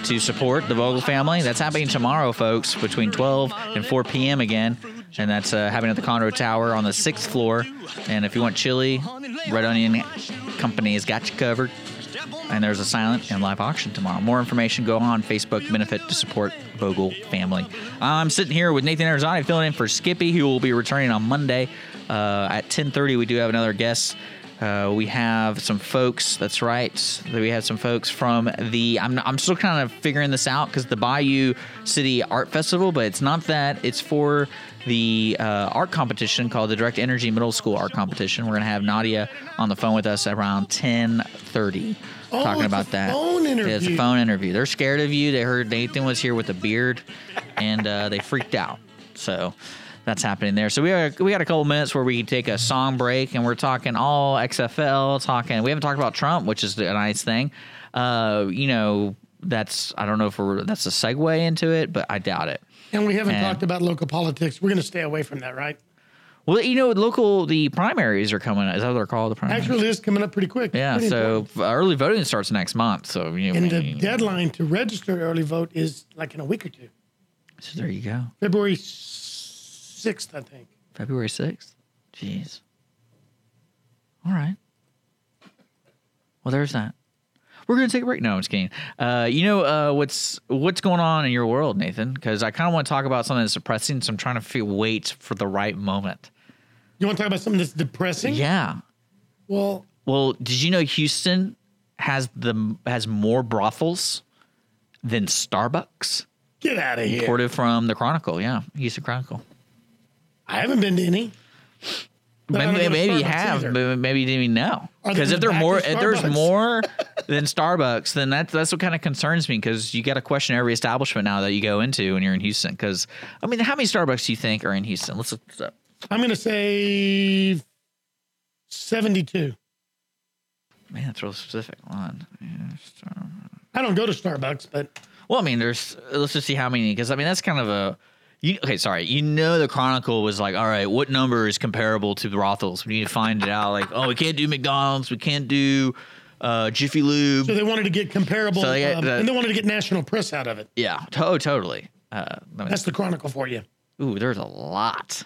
to 0.05 0.19
support 0.19 0.67
the 0.69 0.75
Vogel 0.75 1.01
family. 1.01 1.43
That's 1.43 1.61
happening 1.61 1.87
tomorrow, 1.87 2.33
folks, 2.33 2.75
between 2.75 3.13
12 3.13 3.53
and 3.77 3.87
4 3.87 4.03
p.m. 4.03 4.41
again. 4.41 4.77
And 5.19 5.31
that's 5.31 5.53
uh, 5.53 5.69
happening 5.71 5.91
at 5.91 5.97
the 5.97 6.03
Conroe 6.03 6.35
Tower 6.35 6.75
on 6.75 6.83
the 6.85 6.93
sixth 6.93 7.31
floor. 7.31 7.65
And 8.09 8.25
if 8.25 8.35
you 8.35 8.43
want 8.43 8.57
chili, 8.57 9.01
Red 9.51 9.65
Onion 9.65 10.03
Company 10.61 10.93
has 10.95 11.05
got 11.05 11.31
you 11.31 11.37
covered. 11.37 11.71
And 12.51 12.63
there's 12.63 12.81
a 12.81 12.85
silent 12.85 13.31
and 13.31 13.41
live 13.43 13.61
auction 13.61 13.93
tomorrow. 13.93 14.21
More 14.21 14.41
information, 14.41 14.85
go 14.85 14.99
on 14.99 15.23
Facebook, 15.23 15.71
benefit 15.71 16.01
to 16.09 16.15
support 16.15 16.53
Vogel 16.77 17.13
family. 17.31 17.65
I'm 18.01 18.29
sitting 18.29 18.53
here 18.53 18.73
with 18.73 18.85
Nathan 18.85 19.07
Arizona 19.07 19.43
filling 19.45 19.69
in 19.69 19.73
for 19.73 19.89
Skippy, 19.89 20.33
who 20.33 20.45
will 20.45 20.61
be 20.61 20.73
returning 20.73 21.11
on 21.11 21.23
Monday 21.23 21.69
uh, 22.09 22.49
at 22.51 22.69
10:30. 22.69 23.17
We 23.19 23.27
do 23.27 23.37
have 23.37 23.51
another 23.51 23.73
guest 23.73 24.17
Uh, 24.61 24.93
we 24.95 25.07
have 25.07 25.59
some 25.63 25.79
folks. 25.79 26.37
That's 26.37 26.61
right. 26.61 27.23
We 27.33 27.49
have 27.49 27.65
some 27.65 27.79
folks 27.79 28.11
from 28.11 28.51
the. 28.59 29.01
I'm 29.01 29.19
I'm 29.21 29.39
still 29.39 29.57
kind 29.57 29.83
of 29.83 29.91
figuring 29.91 30.31
this 30.31 30.47
out 30.47 30.67
because 30.67 30.85
the 30.85 30.97
Bayou 30.99 31.55
City 31.85 32.23
Art 32.23 32.51
Festival, 32.51 32.93
but 32.93 33.07
it's 33.07 33.23
not 33.23 33.45
that. 33.45 33.83
It's 33.83 34.03
for 34.03 34.49
the 34.87 35.37
uh, 35.39 35.69
art 35.73 35.91
competition 35.91 36.49
called 36.49 36.71
the 36.71 36.77
Direct 36.77 36.99
Energy 36.99 37.31
Middle 37.31 37.53
School 37.53 37.77
Art 37.77 37.93
Competition. 37.93 38.47
We're 38.47 38.55
gonna 38.55 38.65
have 38.65 38.83
Nadia 38.83 39.29
on 39.59 39.69
the 39.69 39.77
phone 39.77 39.95
with 39.95 40.07
us 40.07 40.27
around 40.27 40.69
10:30, 40.69 41.97
Oh, 42.33 42.43
talking 42.43 42.63
it's 42.65 42.67
about 42.73 42.89
a 42.89 42.91
that. 42.93 43.13
phone 43.13 43.45
Yeah, 43.45 43.67
it's 43.67 43.87
a 43.87 43.97
phone 43.97 44.19
interview. 44.19 44.53
They're 44.53 44.67
scared 44.67 45.01
of 45.01 45.13
you. 45.13 45.33
They 45.33 45.43
heard 45.43 45.69
Nathan 45.71 46.05
was 46.05 46.21
here 46.21 46.35
with 46.35 46.49
a 46.51 46.55
beard, 46.55 47.01
and 47.57 47.87
uh, 47.87 48.09
they 48.09 48.19
freaked 48.21 48.55
out. 48.55 48.79
So 49.15 49.53
that's 50.05 50.23
happening 50.23 50.55
there. 50.55 50.71
So 50.71 50.81
we 50.83 50.93
are, 50.93 51.13
we 51.21 51.31
got 51.31 51.41
a 51.41 51.45
couple 51.45 51.65
minutes 51.65 51.95
where 51.95 52.05
we 52.05 52.17
can 52.19 52.27
take 52.27 52.49
a 52.49 52.57
song 52.57 52.97
break, 52.97 53.35
and 53.35 53.45
we're 53.45 53.55
talking 53.57 53.97
all 53.97 54.37
XFL. 54.37 55.23
Talking. 55.23 55.63
We 55.63 55.71
haven't 55.71 55.83
talked 55.83 55.99
about 55.99 56.15
Trump, 56.15 56.47
which 56.47 56.65
is 56.65 56.79
a 56.79 56.93
nice 56.93 57.23
thing. 57.23 57.51
Uh, 57.93 58.47
you 58.49 58.69
know, 58.69 59.17
that's 59.43 59.93
I 59.99 60.07
don't 60.07 60.19
know 60.19 60.27
if 60.27 60.39
we're, 60.39 60.63
that's 60.63 60.87
a 60.87 60.91
segue 60.91 61.39
into 61.39 61.71
it, 61.71 61.93
but 61.93 62.07
I 62.09 62.19
doubt 62.19 62.49
it. 62.49 62.63
And 62.93 63.07
we 63.07 63.15
haven't 63.15 63.37
And- 63.37 63.45
talked 63.45 63.63
about 63.63 63.83
local 63.83 64.07
politics. 64.07 64.61
We're 64.61 64.69
going 64.71 64.79
to 64.81 64.87
stay 64.87 65.03
away 65.03 65.23
from 65.23 65.39
that, 65.41 65.55
right? 65.57 65.79
Well, 66.47 66.61
you 66.61 66.75
know, 66.75 66.91
local 66.91 67.47
the 67.47 67.69
primaries 67.69 68.33
are 68.33 68.39
coming. 68.41 68.67
Is 68.69 68.81
that 68.83 68.89
what 68.89 68.95
they're 68.95 69.07
called? 69.07 69.31
The 69.31 69.37
primaries. 69.37 69.63
Actually, 69.63 69.89
it's 69.89 70.01
coming 70.01 70.23
up 70.23 70.33
pretty 70.33 70.49
quick. 70.49 70.75
yeah. 70.75 70.95
Pretty 70.95 71.09
So 71.11 71.39
important. 71.41 71.75
early 71.75 71.95
voting 71.97 72.25
starts 72.25 72.51
next 72.51 72.75
month. 72.75 73.07
So 73.07 73.35
you 73.37 73.53
know, 73.53 73.59
and 73.59 73.71
the 73.71 73.95
deadline 73.95 74.51
to 74.53 74.65
register 74.65 75.21
early 75.21 75.43
vote 75.43 75.71
is 75.75 76.07
like 76.17 76.35
in 76.35 76.41
a 76.41 76.45
week 76.45 76.65
or 76.67 76.71
two, 76.71 76.89
so 77.61 77.79
there 77.79 77.91
you 77.91 78.01
go. 78.01 78.23
February 78.41 78.75
sixth, 78.77 80.35
I 80.35 80.41
think. 80.41 80.69
February 80.95 81.29
6th? 81.29 81.75
Jeez. 82.15 82.61
All 84.27 84.33
right. 84.33 84.57
Well, 86.43 86.53
there's 86.53 86.73
that. 86.73 86.95
We're 87.71 87.77
gonna 87.77 87.87
take 87.89 88.03
a 88.03 88.07
break. 88.07 88.21
No, 88.21 88.33
I'm 88.33 88.41
just 88.41 88.51
kidding. 88.51 88.69
Uh, 88.99 89.29
you 89.31 89.45
know 89.45 89.61
uh, 89.65 89.93
what's 89.93 90.41
what's 90.49 90.81
going 90.81 90.99
on 90.99 91.25
in 91.25 91.31
your 91.31 91.47
world, 91.47 91.79
Nathan? 91.79 92.13
Because 92.13 92.43
I 92.43 92.51
kind 92.51 92.67
of 92.67 92.75
want 92.75 92.85
to 92.85 92.89
talk 92.89 93.05
about 93.05 93.27
something 93.27 93.45
that's 93.45 93.55
depressing, 93.55 94.01
so 94.01 94.11
I'm 94.11 94.17
trying 94.17 94.35
to 94.35 94.41
feel, 94.41 94.65
wait 94.65 95.15
for 95.21 95.37
the 95.37 95.47
right 95.47 95.77
moment. 95.79 96.33
You 96.99 97.07
want 97.07 97.17
to 97.17 97.23
talk 97.23 97.29
about 97.29 97.39
something 97.39 97.59
that's 97.59 97.73
depressing? 97.73 98.35
Yeah. 98.35 98.79
Well, 99.47 99.87
Well, 100.05 100.33
did 100.33 100.61
you 100.61 100.73
know 100.73 100.81
Houston 100.81 101.55
has 102.01 102.29
the 102.35 102.77
has 102.89 103.07
more 103.07 103.45
brothels 103.45 104.25
than 105.05 105.27
Starbucks? 105.27 106.27
get 106.59 106.77
out 106.77 106.99
of 106.99 107.07
here. 107.07 107.21
Reported 107.21 107.53
from 107.53 107.87
the 107.87 107.95
Chronicle. 107.95 108.41
Yeah, 108.41 108.63
Houston 108.75 109.05
Chronicle. 109.05 109.45
I 110.49 110.57
haven't 110.61 110.81
been 110.81 110.97
to 110.97 111.05
any. 111.05 111.31
But 112.51 112.73
Maybe, 112.73 112.89
maybe 112.89 113.15
you 113.15 113.25
have, 113.25 113.65
either. 113.65 113.73
but 113.73 113.99
maybe 113.99 114.21
you 114.21 114.27
didn't 114.27 114.43
even 114.43 114.55
know. 114.55 114.89
Because 115.05 115.31
if 115.31 115.41
there 115.41 115.53
more, 115.53 115.79
if 115.79 116.01
there's 116.01 116.25
more 116.25 116.83
than 117.27 117.45
Starbucks, 117.45 118.13
then 118.13 118.31
that's 118.31 118.53
that's 118.53 118.73
what 118.73 118.81
kind 118.81 118.95
of 118.95 119.01
concerns 119.01 119.49
me. 119.49 119.57
Because 119.57 119.95
you 119.95 120.03
got 120.03 120.15
to 120.15 120.21
question 120.21 120.57
every 120.57 120.73
establishment 120.73 121.25
now 121.25 121.43
that 121.43 121.53
you 121.53 121.61
go 121.63 121.81
into 121.81 122.15
when 122.15 122.23
you're 122.23 122.35
in 122.35 122.41
Houston. 122.41 122.73
Because 122.73 123.07
I 123.43 123.47
mean, 123.47 123.61
how 123.61 123.77
many 123.77 123.87
Starbucks 123.87 124.27
do 124.27 124.33
you 124.33 124.37
think 124.37 124.65
are 124.65 124.75
in 124.75 124.85
Houston? 124.85 125.17
Let's 125.17 125.33
look 125.33 125.47
this 125.47 125.61
up. 125.61 125.75
I'm 126.11 126.19
going 126.19 126.31
to 126.31 126.37
say 126.37 127.61
72. 128.69 129.55
Man, 130.91 131.07
that's 131.07 131.23
real 131.23 131.33
specific. 131.33 131.77
Hold 131.89 132.01
on. 132.05 132.27
Yeah, 132.41 133.23
I 133.75 133.83
don't 133.83 133.95
go 133.95 134.07
to 134.07 134.13
Starbucks, 134.13 134.67
but 134.73 134.99
Well, 135.29 135.39
I 135.39 135.43
mean, 135.43 135.61
there's. 135.61 135.97
Let's 136.11 136.33
just 136.33 136.47
see 136.49 136.57
how 136.57 136.69
many. 136.69 136.91
Because 136.93 137.13
I 137.13 137.15
mean, 137.17 137.27
that's 137.27 137.43
kind 137.43 137.61
of 137.61 137.69
a. 137.69 137.97
You, 138.43 138.59
okay, 138.65 138.77
sorry. 138.79 139.05
You 139.05 139.21
know, 139.23 139.59
the 139.59 139.69
Chronicle 139.69 140.23
was 140.23 140.41
like, 140.41 140.55
all 140.57 140.67
right, 140.67 140.87
what 140.91 141.11
number 141.11 141.47
is 141.47 141.59
comparable 141.59 142.15
to 142.17 142.31
brothels? 142.31 142.87
We 142.87 142.95
need 142.95 143.07
to 143.09 143.13
find 143.13 143.43
it 143.43 143.49
out. 143.51 143.73
Like, 143.73 143.89
oh, 143.93 144.09
we 144.09 144.15
can't 144.15 144.37
do 144.37 144.49
McDonald's. 144.49 145.11
We 145.11 145.19
can't 145.19 145.47
do 145.47 145.95
uh, 146.41 146.71
Jiffy 146.71 147.03
Lube. 147.03 147.47
so 147.47 147.55
they 147.55 147.63
wanted 147.63 147.83
to 147.83 147.91
get 147.91 148.11
comparable, 148.11 148.63
So 148.63 148.71
they 148.71 148.95
um, 148.95 149.05
the- 149.05 149.17
and 149.17 149.29
they 149.29 149.33
wanted 149.33 149.49
to 149.49 149.55
get 149.55 149.67
national 149.67 150.03
press 150.03 150.33
out 150.33 150.47
of 150.47 150.59
it. 150.59 150.69
yeah, 150.75 151.05
to- 151.11 151.39
totally. 151.39 151.89
Uh, 152.11 152.37
That's 152.55 152.83
the 152.85 152.93
Chronicle 152.93 153.29
for 153.29 153.47
you. 153.47 153.63
Ooh, 154.03 154.19
there's 154.19 154.39
a 154.39 154.45
lot. 154.45 155.23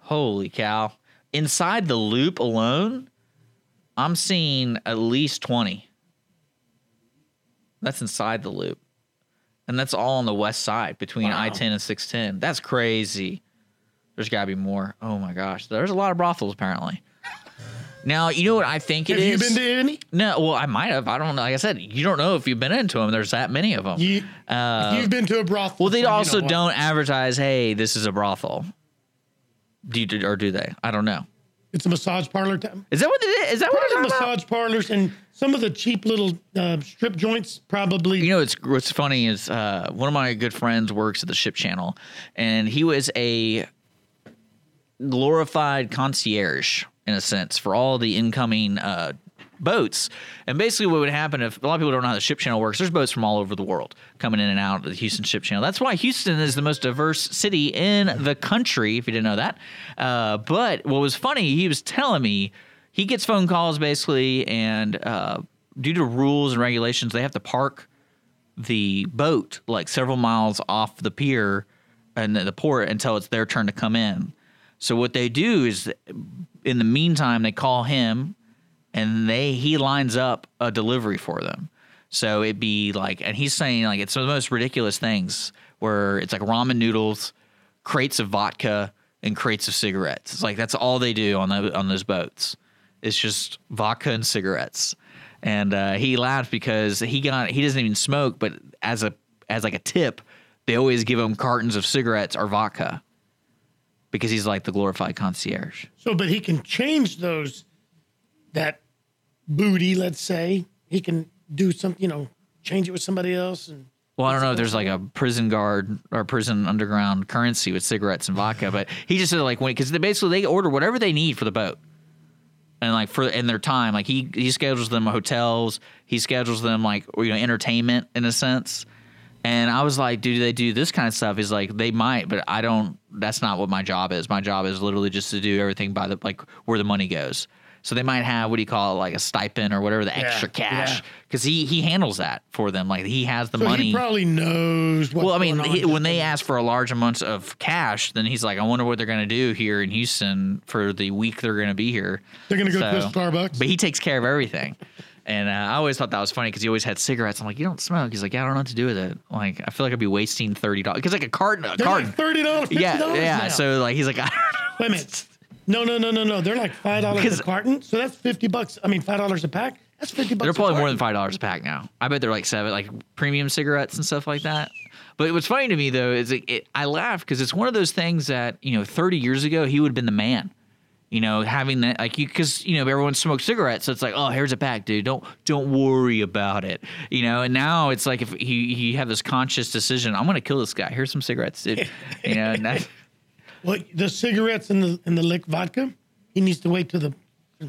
Holy 0.00 0.48
cow. 0.48 0.92
Inside 1.32 1.86
the 1.86 1.94
loop 1.96 2.40
alone, 2.40 3.08
I'm 3.96 4.16
seeing 4.16 4.78
at 4.84 4.98
least 4.98 5.42
20. 5.42 5.88
That's 7.82 8.00
inside 8.00 8.42
the 8.42 8.48
loop. 8.50 8.78
And 9.68 9.78
that's 9.78 9.94
all 9.94 10.18
on 10.18 10.26
the 10.26 10.34
west 10.34 10.62
side 10.62 10.98
between 10.98 11.32
I 11.32 11.48
10 11.48 11.72
and 11.72 11.82
610. 11.82 12.38
That's 12.40 12.60
crazy. 12.60 13.42
There's 14.14 14.28
got 14.28 14.42
to 14.42 14.46
be 14.46 14.54
more. 14.54 14.94
Oh 15.02 15.18
my 15.18 15.32
gosh. 15.32 15.66
There's 15.66 15.90
a 15.90 15.94
lot 15.94 16.10
of 16.12 16.16
brothels 16.16 16.52
apparently. 16.52 17.02
Now, 18.04 18.28
you 18.28 18.44
know 18.44 18.54
what 18.54 18.66
I 18.66 18.78
think 18.78 19.10
it 19.10 19.18
Have 19.18 19.26
you 19.26 19.36
been 19.36 19.54
to 19.56 19.72
any? 19.80 19.98
no, 20.12 20.38
well, 20.38 20.54
I 20.54 20.66
might 20.66 20.92
have. 20.92 21.08
I 21.08 21.18
don't 21.18 21.34
know. 21.34 21.42
Like 21.42 21.54
I 21.54 21.56
said, 21.56 21.80
you 21.80 22.04
don't 22.04 22.18
know 22.18 22.36
if 22.36 22.46
you've 22.46 22.60
been 22.60 22.70
into 22.70 22.98
them. 23.00 23.10
There's 23.10 23.32
that 23.32 23.50
many 23.50 23.74
of 23.74 23.82
them. 23.82 23.98
You, 23.98 24.22
if 24.48 25.00
you've 25.00 25.10
been 25.10 25.26
to 25.26 25.40
a 25.40 25.44
brothel. 25.44 25.76
Well, 25.80 25.90
they 25.90 26.04
also 26.04 26.40
don't 26.40 26.70
advertise, 26.78 27.36
"Hey, 27.36 27.74
this 27.74 27.96
is 27.96 28.06
a 28.06 28.12
brothel." 28.12 28.64
Do 29.88 30.00
you, 30.00 30.24
or 30.24 30.36
do 30.36 30.52
they? 30.52 30.72
I 30.84 30.92
don't 30.92 31.04
know. 31.04 31.26
It's 31.76 31.84
a 31.84 31.90
massage 31.90 32.26
parlor. 32.30 32.56
T- 32.56 32.68
Is 32.90 33.00
that 33.00 33.08
what 33.10 33.22
it 33.22 33.26
is? 33.26 33.52
Is 33.52 33.60
that 33.60 33.70
what 33.70 33.82
it's 33.84 33.92
about? 33.92 34.02
massage 34.04 34.46
parlors 34.46 34.88
and 34.90 35.12
some 35.32 35.54
of 35.54 35.60
the 35.60 35.68
cheap 35.68 36.06
little 36.06 36.38
uh, 36.56 36.80
strip 36.80 37.16
joints. 37.16 37.58
Probably. 37.68 38.20
You 38.20 38.30
know, 38.30 38.40
it's 38.40 38.56
what's 38.62 38.90
funny 38.90 39.26
is 39.26 39.50
uh, 39.50 39.90
one 39.92 40.08
of 40.08 40.14
my 40.14 40.32
good 40.32 40.54
friends 40.54 40.90
works 40.90 41.22
at 41.22 41.28
the 41.28 41.34
Ship 41.34 41.54
Channel, 41.54 41.94
and 42.34 42.66
he 42.66 42.82
was 42.82 43.10
a 43.14 43.66
glorified 45.06 45.90
concierge 45.90 46.84
in 47.06 47.12
a 47.12 47.20
sense 47.20 47.58
for 47.58 47.74
all 47.74 47.98
the 47.98 48.16
incoming 48.16 48.78
uh, 48.78 49.12
boats. 49.60 50.08
And 50.46 50.58
basically, 50.58 50.86
what 50.86 51.00
would 51.00 51.10
happen 51.10 51.42
if 51.42 51.62
a 51.62 51.66
lot 51.66 51.74
of 51.74 51.80
people 51.80 51.92
don't 51.92 52.02
know 52.02 52.08
how 52.08 52.14
the 52.14 52.20
Ship 52.20 52.38
Channel 52.38 52.60
works? 52.60 52.78
There's 52.78 52.90
boats 52.90 53.12
from 53.12 53.24
all 53.24 53.38
over 53.38 53.54
the 53.54 53.62
world 53.62 53.94
coming 54.18 54.40
in 54.40 54.48
and 54.48 54.58
out 54.58 54.84
of 54.84 54.84
the 54.84 54.94
Houston 54.94 55.24
Ship 55.24 55.42
Channel. 55.42 55.62
That's 55.62 55.80
why 55.80 55.94
Houston 55.94 56.38
is 56.38 56.54
the 56.54 56.62
most 56.62 56.82
diverse 56.82 57.22
city 57.22 57.68
in 57.68 58.22
the 58.22 58.34
country. 58.34 58.98
If 58.98 59.06
you 59.06 59.12
didn't 59.12 59.24
know 59.24 59.36
that, 59.36 59.58
uh, 59.98 60.38
but 60.38 60.84
what 60.86 61.00
was 61.00 61.14
funny, 61.14 61.54
he 61.54 61.68
was 61.68 61.82
telling 61.82 62.22
me 62.22 62.52
he 62.92 63.04
gets 63.04 63.24
phone 63.24 63.46
calls 63.46 63.78
basically, 63.78 64.46
and 64.48 64.96
uh, 65.02 65.42
due 65.80 65.92
to 65.94 66.04
rules 66.04 66.52
and 66.52 66.60
regulations, 66.60 67.12
they 67.12 67.22
have 67.22 67.32
to 67.32 67.40
park 67.40 67.88
the 68.56 69.06
boat 69.10 69.60
like 69.66 69.88
several 69.88 70.16
miles 70.16 70.60
off 70.68 70.96
the 70.96 71.10
pier 71.10 71.66
and 72.16 72.34
the 72.34 72.52
port 72.52 72.88
until 72.88 73.16
it's 73.16 73.28
their 73.28 73.44
turn 73.44 73.66
to 73.66 73.72
come 73.72 73.94
in. 73.94 74.32
So 74.78 74.96
what 74.96 75.12
they 75.12 75.28
do 75.28 75.64
is 75.64 75.92
in 76.64 76.78
the 76.78 76.84
meantime 76.84 77.42
they 77.42 77.52
call 77.52 77.84
him 77.84 78.35
and 78.96 79.28
they 79.28 79.52
he 79.52 79.76
lines 79.76 80.16
up 80.16 80.48
a 80.58 80.72
delivery 80.72 81.18
for 81.18 81.40
them. 81.40 81.68
So 82.08 82.42
it'd 82.42 82.58
be 82.58 82.92
like 82.92 83.20
and 83.20 83.36
he's 83.36 83.54
saying 83.54 83.84
like 83.84 84.00
it's 84.00 84.14
the 84.14 84.26
most 84.26 84.50
ridiculous 84.50 84.98
things 84.98 85.52
where 85.78 86.18
it's 86.18 86.32
like 86.32 86.42
ramen 86.42 86.78
noodles, 86.78 87.32
crates 87.84 88.18
of 88.18 88.28
vodka 88.28 88.92
and 89.22 89.36
crates 89.36 89.68
of 89.68 89.74
cigarettes. 89.74 90.32
It's 90.32 90.42
like 90.42 90.56
that's 90.56 90.74
all 90.74 90.98
they 90.98 91.12
do 91.12 91.38
on 91.38 91.50
the 91.50 91.76
on 91.76 91.88
those 91.88 92.02
boats. 92.02 92.56
It's 93.02 93.18
just 93.18 93.58
vodka 93.70 94.10
and 94.10 94.26
cigarettes. 94.26 94.96
And 95.42 95.74
uh, 95.74 95.92
he 95.92 96.16
laughed 96.16 96.50
because 96.50 96.98
he 96.98 97.20
got 97.20 97.50
he 97.50 97.62
doesn't 97.62 97.78
even 97.78 97.94
smoke, 97.94 98.38
but 98.38 98.54
as 98.82 99.02
a 99.02 99.14
as 99.48 99.62
like 99.62 99.74
a 99.74 99.78
tip, 99.78 100.22
they 100.66 100.76
always 100.76 101.04
give 101.04 101.18
him 101.18 101.36
cartons 101.36 101.76
of 101.76 101.84
cigarettes 101.84 102.34
or 102.34 102.46
vodka 102.46 103.02
because 104.10 104.30
he's 104.30 104.46
like 104.46 104.64
the 104.64 104.72
glorified 104.72 105.14
concierge. 105.14 105.86
So, 105.98 106.14
but 106.14 106.28
he 106.28 106.40
can 106.40 106.62
change 106.62 107.18
those, 107.18 107.64
that 108.54 108.80
booty, 109.48 109.94
let's 109.94 110.20
say. 110.20 110.66
He 110.88 111.00
can 111.00 111.30
do 111.52 111.72
something, 111.72 112.00
you 112.00 112.08
know, 112.08 112.28
change 112.62 112.88
it 112.88 112.92
with 112.92 113.02
somebody 113.02 113.34
else. 113.34 113.68
And 113.68 113.86
Well, 114.16 114.26
I 114.26 114.32
don't 114.32 114.42
know 114.42 114.52
if 114.52 114.56
there's 114.56 114.74
like 114.74 114.88
a 114.88 114.98
prison 114.98 115.48
guard 115.48 115.98
or 116.10 116.24
prison 116.24 116.66
underground 116.66 117.28
currency 117.28 117.72
with 117.72 117.82
cigarettes 117.82 118.28
and 118.28 118.36
vodka, 118.36 118.70
but 118.70 118.88
he 119.06 119.18
just 119.18 119.30
said 119.30 119.40
like 119.40 119.60
when 119.60 119.70
because 119.70 119.90
they 119.90 119.98
basically 119.98 120.40
they 120.40 120.46
order 120.46 120.68
whatever 120.68 120.98
they 120.98 121.12
need 121.12 121.38
for 121.38 121.44
the 121.44 121.52
boat, 121.52 121.78
and 122.80 122.92
like 122.92 123.08
for 123.08 123.28
in 123.28 123.46
their 123.46 123.58
time, 123.58 123.94
like 123.94 124.06
he 124.06 124.28
he 124.34 124.50
schedules 124.50 124.88
them 124.88 125.06
hotels, 125.06 125.80
he 126.04 126.18
schedules 126.18 126.62
them 126.62 126.82
like 126.82 127.04
you 127.16 127.28
know 127.28 127.36
entertainment 127.36 128.08
in 128.14 128.24
a 128.24 128.32
sense. 128.32 128.86
And 129.44 129.70
I 129.70 129.84
was 129.84 129.96
like, 129.96 130.22
do 130.22 130.40
they 130.40 130.52
do 130.52 130.72
this 130.72 130.90
kind 130.90 131.06
of 131.06 131.14
stuff? 131.14 131.36
He's 131.36 131.52
like, 131.52 131.76
they 131.76 131.92
might, 131.92 132.28
but 132.28 132.42
I 132.48 132.62
don't. 132.62 132.98
That's 133.12 133.42
not 133.42 133.60
what 133.60 133.68
my 133.68 133.84
job 133.84 134.10
is. 134.10 134.28
My 134.28 134.40
job 134.40 134.66
is 134.66 134.82
literally 134.82 135.08
just 135.08 135.30
to 135.30 135.40
do 135.40 135.60
everything 135.60 135.92
by 135.92 136.08
the 136.08 136.18
like 136.24 136.42
where 136.64 136.78
the 136.78 136.84
money 136.84 137.06
goes. 137.06 137.46
So 137.86 137.94
they 137.94 138.02
might 138.02 138.22
have 138.24 138.50
what 138.50 138.56
do 138.56 138.62
you 138.62 138.66
call 138.66 138.96
it, 138.96 138.98
like 138.98 139.14
a 139.14 139.20
stipend 139.20 139.72
or 139.72 139.80
whatever, 139.80 140.04
the 140.04 140.18
extra 140.18 140.48
cash, 140.48 140.96
yeah. 140.96 141.04
because 141.28 141.44
he 141.44 141.64
he 141.66 141.82
handles 141.82 142.16
that 142.16 142.42
for 142.50 142.72
them. 142.72 142.88
Like 142.88 143.04
he 143.04 143.24
has 143.26 143.50
the 143.50 143.58
so 143.58 143.64
money. 143.64 143.84
he 143.84 143.94
probably 143.94 144.24
knows 144.24 145.14
Well, 145.14 145.30
I 145.32 145.38
mean, 145.38 145.58
going 145.58 145.70
he, 145.70 145.84
when 145.84 146.02
they 146.02 146.18
ask 146.18 146.44
for 146.44 146.56
a 146.56 146.64
large 146.64 146.90
amount 146.90 147.22
of 147.22 147.56
cash, 147.60 148.10
then 148.10 148.26
he's 148.26 148.42
like, 148.42 148.58
I 148.58 148.62
wonder 148.64 148.84
what 148.84 148.98
they're 148.98 149.06
going 149.06 149.20
to 149.20 149.32
do 149.32 149.52
here 149.52 149.82
in 149.82 149.90
Houston 149.92 150.62
for 150.66 150.92
the 150.92 151.12
week 151.12 151.40
they're 151.40 151.54
going 151.54 151.68
to 151.68 151.74
be 151.74 151.92
here. 151.92 152.22
They're 152.48 152.58
gonna 152.58 152.72
go 152.72 152.80
to 152.80 153.00
So- 153.02 153.06
a 153.06 153.10
Starbucks? 153.12 153.56
But 153.56 153.68
he 153.68 153.76
takes 153.76 154.00
care 154.00 154.18
of 154.18 154.24
everything. 154.24 154.74
And 155.24 155.48
uh, 155.48 155.52
I 155.52 155.74
always 155.74 155.96
thought 155.96 156.10
that 156.10 156.20
was 156.20 156.32
funny 156.32 156.48
because 156.48 156.62
he 156.62 156.68
always 156.68 156.82
had 156.82 156.98
cigarettes. 156.98 157.38
I'm 157.40 157.46
like, 157.46 157.58
you 157.60 157.64
don't 157.66 157.80
smoke. 157.80 158.10
He's 158.12 158.22
like, 158.22 158.34
yeah, 158.34 158.42
I 158.42 158.46
don't 158.46 158.54
know 158.54 158.60
what 158.60 158.66
to 158.68 158.74
do 158.74 158.86
with 158.86 158.96
it. 158.98 159.16
Like, 159.30 159.60
I 159.64 159.70
feel 159.70 159.86
like 159.86 159.92
I'd 159.92 159.98
be 160.00 160.06
wasting 160.08 160.54
thirty 160.54 160.82
dollars 160.82 160.96
because 160.98 161.12
like 161.12 161.24
a 161.24 161.28
carton, 161.28 161.64
a 161.64 161.76
They're 161.76 161.84
carton. 161.86 162.06
like 162.08 162.16
$30, 162.16 162.66
$50 162.66 162.80
yeah, 162.80 163.14
yeah. 163.14 163.38
now. 163.38 163.48
So 163.48 163.78
like, 163.80 163.94
he's 163.96 164.06
like, 164.08 164.18
I 164.20 164.26
don't 164.28 164.30
know. 164.34 164.70
Wait 164.80 164.86
a 164.86 164.90
minute. 164.90 165.26
No, 165.66 165.84
no, 165.84 165.98
no, 165.98 166.10
no, 166.10 166.24
no. 166.24 166.40
They're 166.40 166.56
like 166.56 166.72
five 166.72 167.02
dollars 167.02 167.40
a 167.40 167.42
carton. 167.42 167.82
So 167.82 167.98
that's 167.98 168.16
fifty 168.16 168.48
bucks. 168.48 168.78
I 168.82 168.88
mean, 168.88 169.00
five 169.00 169.18
dollars 169.18 169.44
a 169.44 169.48
pack. 169.48 169.80
That's 169.98 170.12
fifty 170.12 170.34
bucks. 170.34 170.46
They're 170.46 170.52
probably 170.54 170.76
more 170.76 170.88
than 170.88 170.98
five 170.98 171.14
dollars 171.14 171.36
a 171.36 171.38
pack 171.38 171.64
now. 171.64 171.88
I 172.00 172.08
bet 172.08 172.20
they're 172.20 172.30
like 172.30 172.46
seven, 172.46 172.70
like 172.70 172.88
premium 173.16 173.48
cigarettes 173.48 173.96
and 173.96 174.04
stuff 174.04 174.26
like 174.26 174.42
that. 174.42 174.70
But 175.16 175.32
what's 175.32 175.46
funny 175.46 175.68
to 175.68 175.76
me 175.76 175.90
though 175.90 176.12
is 176.12 176.30
it, 176.30 176.44
it, 176.48 176.68
I 176.74 176.84
laugh 176.84 177.20
because 177.20 177.40
it's 177.40 177.54
one 177.54 177.68
of 177.68 177.74
those 177.74 177.92
things 177.92 178.26
that 178.26 178.58
you 178.62 178.76
know, 178.78 178.84
30 178.84 179.18
years 179.18 179.44
ago 179.44 179.64
he 179.64 179.80
would 179.80 179.88
have 179.88 179.94
been 179.94 180.06
the 180.06 180.12
man. 180.12 180.52
You 181.08 181.20
know, 181.20 181.42
having 181.42 181.82
that 181.82 182.00
like 182.00 182.18
you 182.18 182.26
because 182.26 182.66
you 182.66 182.74
know 182.74 182.80
everyone 182.90 183.14
smokes 183.14 183.44
cigarettes, 183.44 183.84
so 183.84 183.92
it's 183.92 184.02
like, 184.02 184.14
oh, 184.16 184.28
here's 184.28 184.50
a 184.50 184.56
pack, 184.56 184.84
dude. 184.84 185.04
Don't 185.04 185.22
don't 185.44 185.70
worry 185.70 186.20
about 186.20 186.64
it. 186.64 186.82
You 187.10 187.22
know, 187.22 187.42
and 187.42 187.54
now 187.54 187.90
it's 187.90 188.06
like 188.06 188.22
if 188.22 188.32
he 188.32 188.74
he 188.74 188.94
have 188.94 189.08
this 189.08 189.22
conscious 189.22 189.70
decision, 189.70 190.16
I'm 190.16 190.26
gonna 190.26 190.40
kill 190.40 190.58
this 190.58 190.74
guy. 190.74 190.90
Here's 190.90 191.12
some 191.12 191.22
cigarettes, 191.22 191.62
dude. 191.62 191.88
You 192.24 192.34
know, 192.34 192.50
and 192.52 192.64
that, 192.66 192.88
Well, 193.66 193.78
the 193.94 194.08
cigarettes 194.08 194.70
and 194.70 194.82
the 194.82 195.00
and 195.04 195.18
the 195.18 195.22
lick 195.22 195.46
vodka. 195.46 195.92
He 196.34 196.40
needs 196.40 196.60
to 196.60 196.70
wait 196.70 196.88
till 196.88 197.00
the 197.00 197.14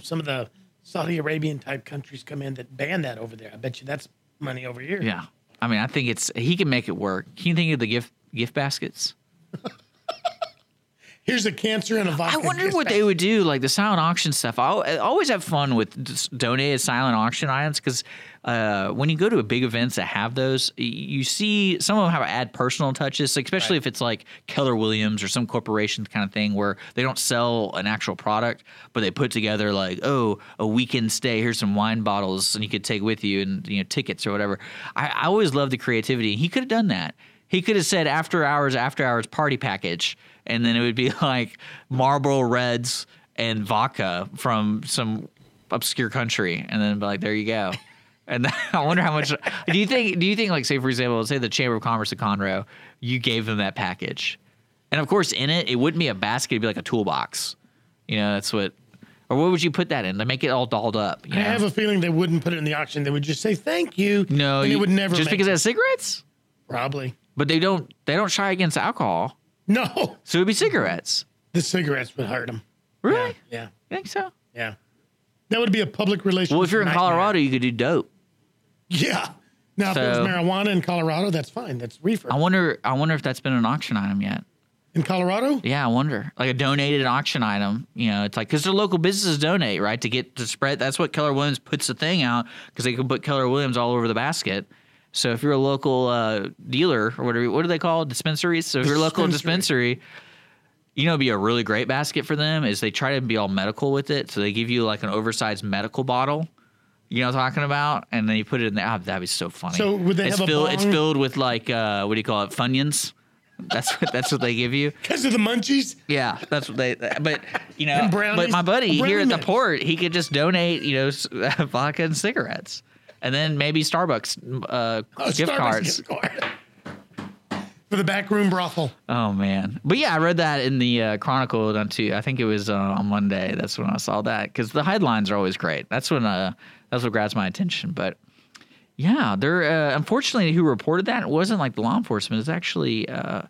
some 0.02 0.20
of 0.20 0.26
the 0.26 0.50
Saudi 0.84 1.18
Arabian 1.18 1.60
type 1.60 1.86
countries 1.86 2.24
come 2.24 2.42
in 2.42 2.54
that 2.56 2.76
ban 2.78 3.02
that 3.02 3.18
over 3.18 3.36
there. 3.36 3.52
I 3.54 3.58
bet 3.58 3.82
you 3.82 3.88
that's 3.88 4.08
money 4.40 4.66
over 4.66 4.80
here. 4.80 5.02
yeah. 5.02 5.26
I 5.62 5.68
mean, 5.68 5.80
I 5.80 5.88
think 5.88 6.08
it's 6.08 6.32
he 6.36 6.56
can 6.56 6.70
make 6.70 6.88
it 6.88 6.96
work. 6.96 7.26
Can 7.36 7.48
you 7.48 7.56
think 7.56 7.74
of 7.74 7.80
the 7.80 7.88
gift 7.88 8.14
gift 8.34 8.54
baskets? 8.54 9.16
Here's 11.28 11.46
a 11.46 11.52
cancer 11.52 11.98
and 11.98 12.08
a 12.08 12.14
vodka. 12.14 12.40
I 12.40 12.42
wonder 12.42 12.70
what 12.70 12.88
they 12.88 13.04
would 13.04 13.18
do, 13.18 13.44
like 13.44 13.60
the 13.60 13.68
silent 13.68 14.00
auction 14.00 14.32
stuff. 14.32 14.58
I, 14.58 14.72
I 14.72 14.98
always 15.00 15.28
have 15.28 15.44
fun 15.44 15.76
with 15.76 16.30
donated 16.38 16.80
silent 16.80 17.18
auction 17.18 17.50
items 17.50 17.82
because 17.82 18.06
uh, 18.46 18.92
when 18.92 19.10
you 19.10 19.18
go 19.18 19.28
to 19.28 19.38
a 19.38 19.44
big 19.44 19.66
events 19.66 19.98
that 19.98 20.06
have 20.06 20.36
those, 20.36 20.72
you 20.78 21.26
see 21.26 21.82
some 21.82 21.98
of 21.98 22.06
them 22.06 22.14
have 22.14 22.22
add 22.22 22.54
personal 22.54 22.94
touches, 22.94 23.36
like 23.36 23.44
especially 23.44 23.76
if 23.76 23.86
it's 23.86 24.00
like 24.00 24.24
Keller 24.48 24.74
Williams 24.74 25.22
or 25.22 25.28
some 25.28 25.46
corporation 25.46 26.06
kind 26.06 26.24
of 26.24 26.32
thing 26.32 26.54
where 26.54 26.78
they 26.94 27.04
don't 27.04 27.20
sell 27.20 27.76
an 27.76 27.88
actual 27.88 28.16
product, 28.16 28.64
but 28.94 29.02
they 29.02 29.12
put 29.12 29.30
together 29.30 29.74
like, 29.74 30.00
oh, 30.04 30.40
a 30.60 30.66
weekend 30.66 31.12
stay. 31.12 31.42
Here's 31.42 31.60
some 31.60 31.76
wine 31.76 32.04
bottles, 32.04 32.56
and 32.56 32.64
you 32.64 32.70
could 32.70 32.86
take 32.86 33.02
with 33.02 33.26
you, 33.26 33.42
and 33.42 33.68
you 33.68 33.80
know 33.80 33.84
tickets 33.90 34.26
or 34.26 34.32
whatever. 34.32 34.60
I, 34.96 35.08
I 35.08 35.26
always 35.26 35.54
love 35.54 35.72
the 35.72 35.78
creativity. 35.78 36.38
He 36.38 36.48
could 36.48 36.62
have 36.62 36.70
done 36.70 36.88
that. 36.88 37.16
He 37.50 37.62
could 37.62 37.76
have 37.76 37.86
said 37.86 38.08
after 38.08 38.46
hours, 38.46 38.76
after 38.76 39.06
hours 39.06 39.28
party 39.28 39.58
package, 39.58 40.18
and 40.48 40.66
then 40.66 40.76
it 40.76 40.82
would 40.82 40.96
be 40.96 41.12
like 41.22 41.58
Marlboro 41.90 42.42
Reds 42.42 43.06
and 43.36 43.64
vodka 43.64 44.28
from 44.36 44.82
some 44.86 45.30
obscure 45.70 46.10
country, 46.10 46.66
and 46.68 46.82
then 46.82 47.00
be 47.00 47.06
like, 47.06 47.22
there 47.22 47.34
you 47.34 47.46
go. 47.46 47.72
And 48.28 48.46
I 48.74 48.84
wonder 48.84 49.02
how 49.02 49.14
much. 49.14 49.34
Do 49.68 49.80
you 49.80 49.88
think? 49.88 50.20
Do 50.20 50.26
you 50.26 50.36
think, 50.36 50.52
like, 50.52 50.66
say 50.66 50.80
for 50.80 50.90
example, 50.90 51.26
say 51.26 51.38
the 51.38 51.50
Chamber 51.50 51.76
of 51.76 51.82
Commerce 51.82 52.12
of 52.12 52.18
Conroe, 52.18 52.66
you 53.00 53.20
gave 53.20 53.46
them 53.46 53.60
that 53.60 53.76
package, 53.76 54.38
and 54.92 55.00
of 55.00 55.08
course 55.08 55.32
in 55.32 55.50
it, 55.50 55.70
it 55.70 55.78
wouldn't 55.78 56.00
be 56.00 56.10
a 56.10 56.14
basket; 56.14 56.56
it'd 56.56 56.62
be 56.62 56.68
like 56.68 56.78
a 56.78 56.82
toolbox. 56.82 57.56
You 58.08 58.18
know, 58.18 58.34
that's 58.34 58.52
what. 58.52 58.74
Or 59.30 59.38
what 59.38 59.52
would 59.52 59.62
you 59.62 59.72
put 59.72 59.90
that 59.90 60.06
in 60.06 60.18
to 60.20 60.26
make 60.26 60.44
it 60.46 60.50
all 60.50 60.66
dolled 60.66 60.96
up? 60.96 61.26
I 61.32 61.36
know? 61.36 61.42
have 61.42 61.64
a 61.64 61.72
feeling 61.72 62.00
they 62.00 62.10
wouldn't 62.10 62.44
put 62.44 62.54
it 62.54 62.58
in 62.58 62.64
the 62.64 62.74
auction. 62.74 63.04
They 63.04 63.12
would 63.12 63.24
just 63.24 63.42
say 63.42 63.56
thank 63.56 63.98
you. 63.98 64.26
no, 64.30 64.62
and 64.62 64.72
you, 64.72 64.78
it 64.78 64.80
would 64.80 64.90
never 64.90 65.16
just 65.16 65.30
because 65.30 65.48
it 65.48 65.52
has 65.52 65.62
cigarettes. 65.62 66.24
probably 66.68 67.14
But 67.36 67.48
they 67.48 67.60
don't. 67.60 67.94
They 68.06 68.16
don't 68.16 68.30
shy 68.32 68.52
against 68.52 68.78
alcohol, 68.78 69.38
no. 69.86 70.18
so 70.24 70.38
it'd 70.40 70.48
be 70.48 70.54
cigarettes. 70.54 71.26
The 71.54 71.62
cigarettes 71.62 72.16
would 72.18 72.28
hurt 72.28 72.48
them. 72.48 72.62
Really? 73.02 73.36
Yeah, 73.52 73.64
You 73.90 73.96
think 73.96 74.08
so? 74.08 74.32
yeah. 74.56 74.76
That 75.50 75.60
would 75.62 75.72
be 75.72 75.80
a 75.80 75.88
public 75.88 76.26
relations. 76.26 76.56
Well, 76.56 76.64
if 76.64 76.72
you're 76.72 76.82
in 76.82 76.88
nightmare. 76.88 77.00
Colorado, 77.10 77.40
you 77.40 77.50
could 77.50 77.62
do 77.62 77.72
dope. 77.72 78.12
yeah. 78.90 79.30
Now, 79.78 79.92
if 79.92 79.98
it 79.98 80.08
was 80.10 80.18
So- 80.18 80.26
marijuana 80.26 80.68
in 80.70 80.82
Colorado, 80.82 81.30
that's 81.30 81.50
fine. 81.52 81.78
That's 81.78 82.00
reefer. 82.02 82.34
I 82.34 82.36
wonder. 82.36 82.80
I 82.84 82.94
wonder 82.94 83.14
if 83.14 83.22
that's 83.22 83.40
been 83.40 83.54
an 83.54 83.66
auction 83.66 83.96
item 83.96 84.22
yet. 84.22 84.44
in 84.96 85.04
Colorado, 85.04 85.62
Yeah, 85.64 85.84
I 85.86 85.88
wonder. 85.88 86.34
Like 86.40 86.50
a 86.50 86.54
donated 86.56 87.06
auction 87.06 87.44
item. 87.44 87.86
You 87.94 88.10
know, 88.10 88.24
it's 88.24 88.36
like 88.36 88.48
because 88.48 88.64
their 88.64 88.74
local 88.74 88.98
businesses 88.98 89.38
donate, 89.38 89.80
right, 89.80 90.02
to 90.02 90.10
get 90.10 90.36
to 90.38 90.48
spread. 90.48 90.80
That's 90.80 90.98
what 90.98 91.14
Keller 91.14 91.32
Williams 91.32 91.60
puts 91.60 91.86
the 91.86 91.94
thing 91.94 92.24
out 92.24 92.48
because 92.68 92.84
they 92.86 92.94
can 92.94 93.08
put 93.08 93.22
Keller 93.22 93.48
Williams 93.48 93.78
all 93.78 93.92
over 93.92 94.08
the 94.08 94.16
basket. 94.16 94.66
So 95.18 95.32
if 95.32 95.42
you're 95.44 95.52
a 95.52 95.58
local 95.58 96.08
uh, 96.08 96.50
dealer 96.70 97.14
or 97.18 97.26
whatever, 97.26 97.50
what 97.52 97.64
do 97.64 97.68
they 97.68 97.80
call 97.80 98.04
it? 98.04 98.10
dispensaries? 98.10 98.66
So 98.66 98.80
if 98.80 98.86
you're 98.86 98.96
a 98.96 99.00
local 99.00 99.28
Dispensary. 99.28 100.00
you 100.96 101.06
know, 101.06 101.12
it'd 101.12 101.20
be 101.20 101.30
a 101.30 101.38
really 101.38 101.64
great 101.64 101.88
basket 101.88 102.26
for 102.26 102.36
them 102.36 102.64
is 102.64 102.80
they 102.80 102.92
try 102.92 103.16
to 103.16 103.22
be 103.22 103.38
all 103.38 103.48
medical 103.48 103.92
with 103.92 104.10
it. 104.10 104.32
So 104.32 104.42
they 104.42 104.52
give 104.52 104.70
you 104.70 104.84
like 104.84 105.04
an 105.04 105.10
oversized 105.10 105.64
medical 105.64 106.04
bottle. 106.04 106.48
You 107.10 107.22
know 107.22 107.28
what 107.28 107.36
I'm 107.36 107.50
talking 107.52 107.64
about? 107.64 108.06
And 108.12 108.28
then 108.28 108.36
you 108.36 108.44
put 108.46 108.62
it 108.62 108.68
in 108.68 108.76
there. 108.76 108.88
Oh, 108.88 108.98
that'd 108.98 109.22
be 109.22 109.28
so 109.28 109.50
funny. 109.50 109.78
So 109.78 109.96
would 109.96 110.18
they 110.18 110.28
it's 110.28 110.38
have 110.40 110.48
a 110.48 110.52
filled, 110.52 110.70
It's 110.72 110.84
filled 110.84 111.18
with 111.18 111.38
like 111.38 111.70
uh, 111.70 112.06
what 112.06 112.16
do 112.16 112.20
you 112.20 112.24
call 112.24 112.44
it? 112.44 112.52
Funyuns. 112.52 113.14
That's 113.60 113.92
what 114.00 114.12
that's 114.14 114.32
what 114.32 114.42
they 114.42 114.54
give 114.54 114.74
you. 114.74 114.92
because 115.02 115.26
of 115.26 115.32
the 115.32 115.40
munchies. 115.40 115.96
Yeah, 116.08 116.38
that's 116.50 116.68
what 116.68 116.78
they. 116.78 116.96
But 116.96 117.42
you 117.78 117.88
know, 117.88 117.94
And 118.12 118.12
but 118.12 118.50
my 118.52 118.62
buddy 118.62 118.92
here 118.98 119.20
at 119.20 119.30
the 119.30 119.38
port, 119.40 119.82
he 119.82 119.96
could 119.96 120.14
just 120.14 120.32
donate, 120.32 120.84
you 120.84 120.96
know, 120.96 121.10
vodka 121.66 122.04
and 122.04 122.16
cigarettes, 122.16 122.84
and 123.22 123.34
then 123.34 123.58
maybe 123.58 123.84
Starbucks 123.84 124.64
uh, 124.70 125.04
Oh, 125.18 125.32
gift 125.32 125.52
Starbucks 125.52 125.58
cards. 125.58 125.98
gift 126.02 126.10
card. 126.10 126.44
For 127.90 127.96
the 127.96 128.04
backroom 128.04 128.50
brothel. 128.50 128.92
Oh 129.08 129.32
man, 129.32 129.80
but 129.86 129.98
yeah, 129.98 130.14
I 130.14 130.18
read 130.18 130.38
that 130.38 130.60
in 130.60 130.78
the 130.78 131.02
uh, 131.02 131.18
Chronicle 131.20 131.78
on 131.78 131.88
too. 131.88 132.14
I 132.14 132.20
think 132.20 132.42
it 132.42 132.46
was 132.46 132.70
uh, 132.70 132.76
on 132.76 133.06
Monday. 133.06 133.56
That's 133.56 133.78
when 133.78 133.90
I 133.90 133.96
saw 133.96 134.22
that 134.24 134.48
because 134.50 134.74
the 134.74 134.84
headlines 134.84 135.32
are 135.32 135.38
always 135.38 135.56
great. 135.56 135.88
That's 135.90 136.12
when 136.12 136.26
uh, 136.26 136.52
that's 136.92 137.04
what 137.04 137.14
grabs 137.14 137.34
my 137.34 137.48
attention. 137.48 137.92
But 137.92 138.18
yeah, 138.98 139.38
they're 139.40 139.64
uh, 139.64 139.96
unfortunately 139.96 140.52
who 140.52 140.64
reported 140.64 141.06
that 141.06 141.24
it 141.24 141.30
wasn't 141.30 141.60
like 141.62 141.76
the 141.76 141.82
law 141.82 141.96
enforcement. 141.96 142.42
It's 142.42 142.50
actually 142.50 143.08
uh, 143.08 143.44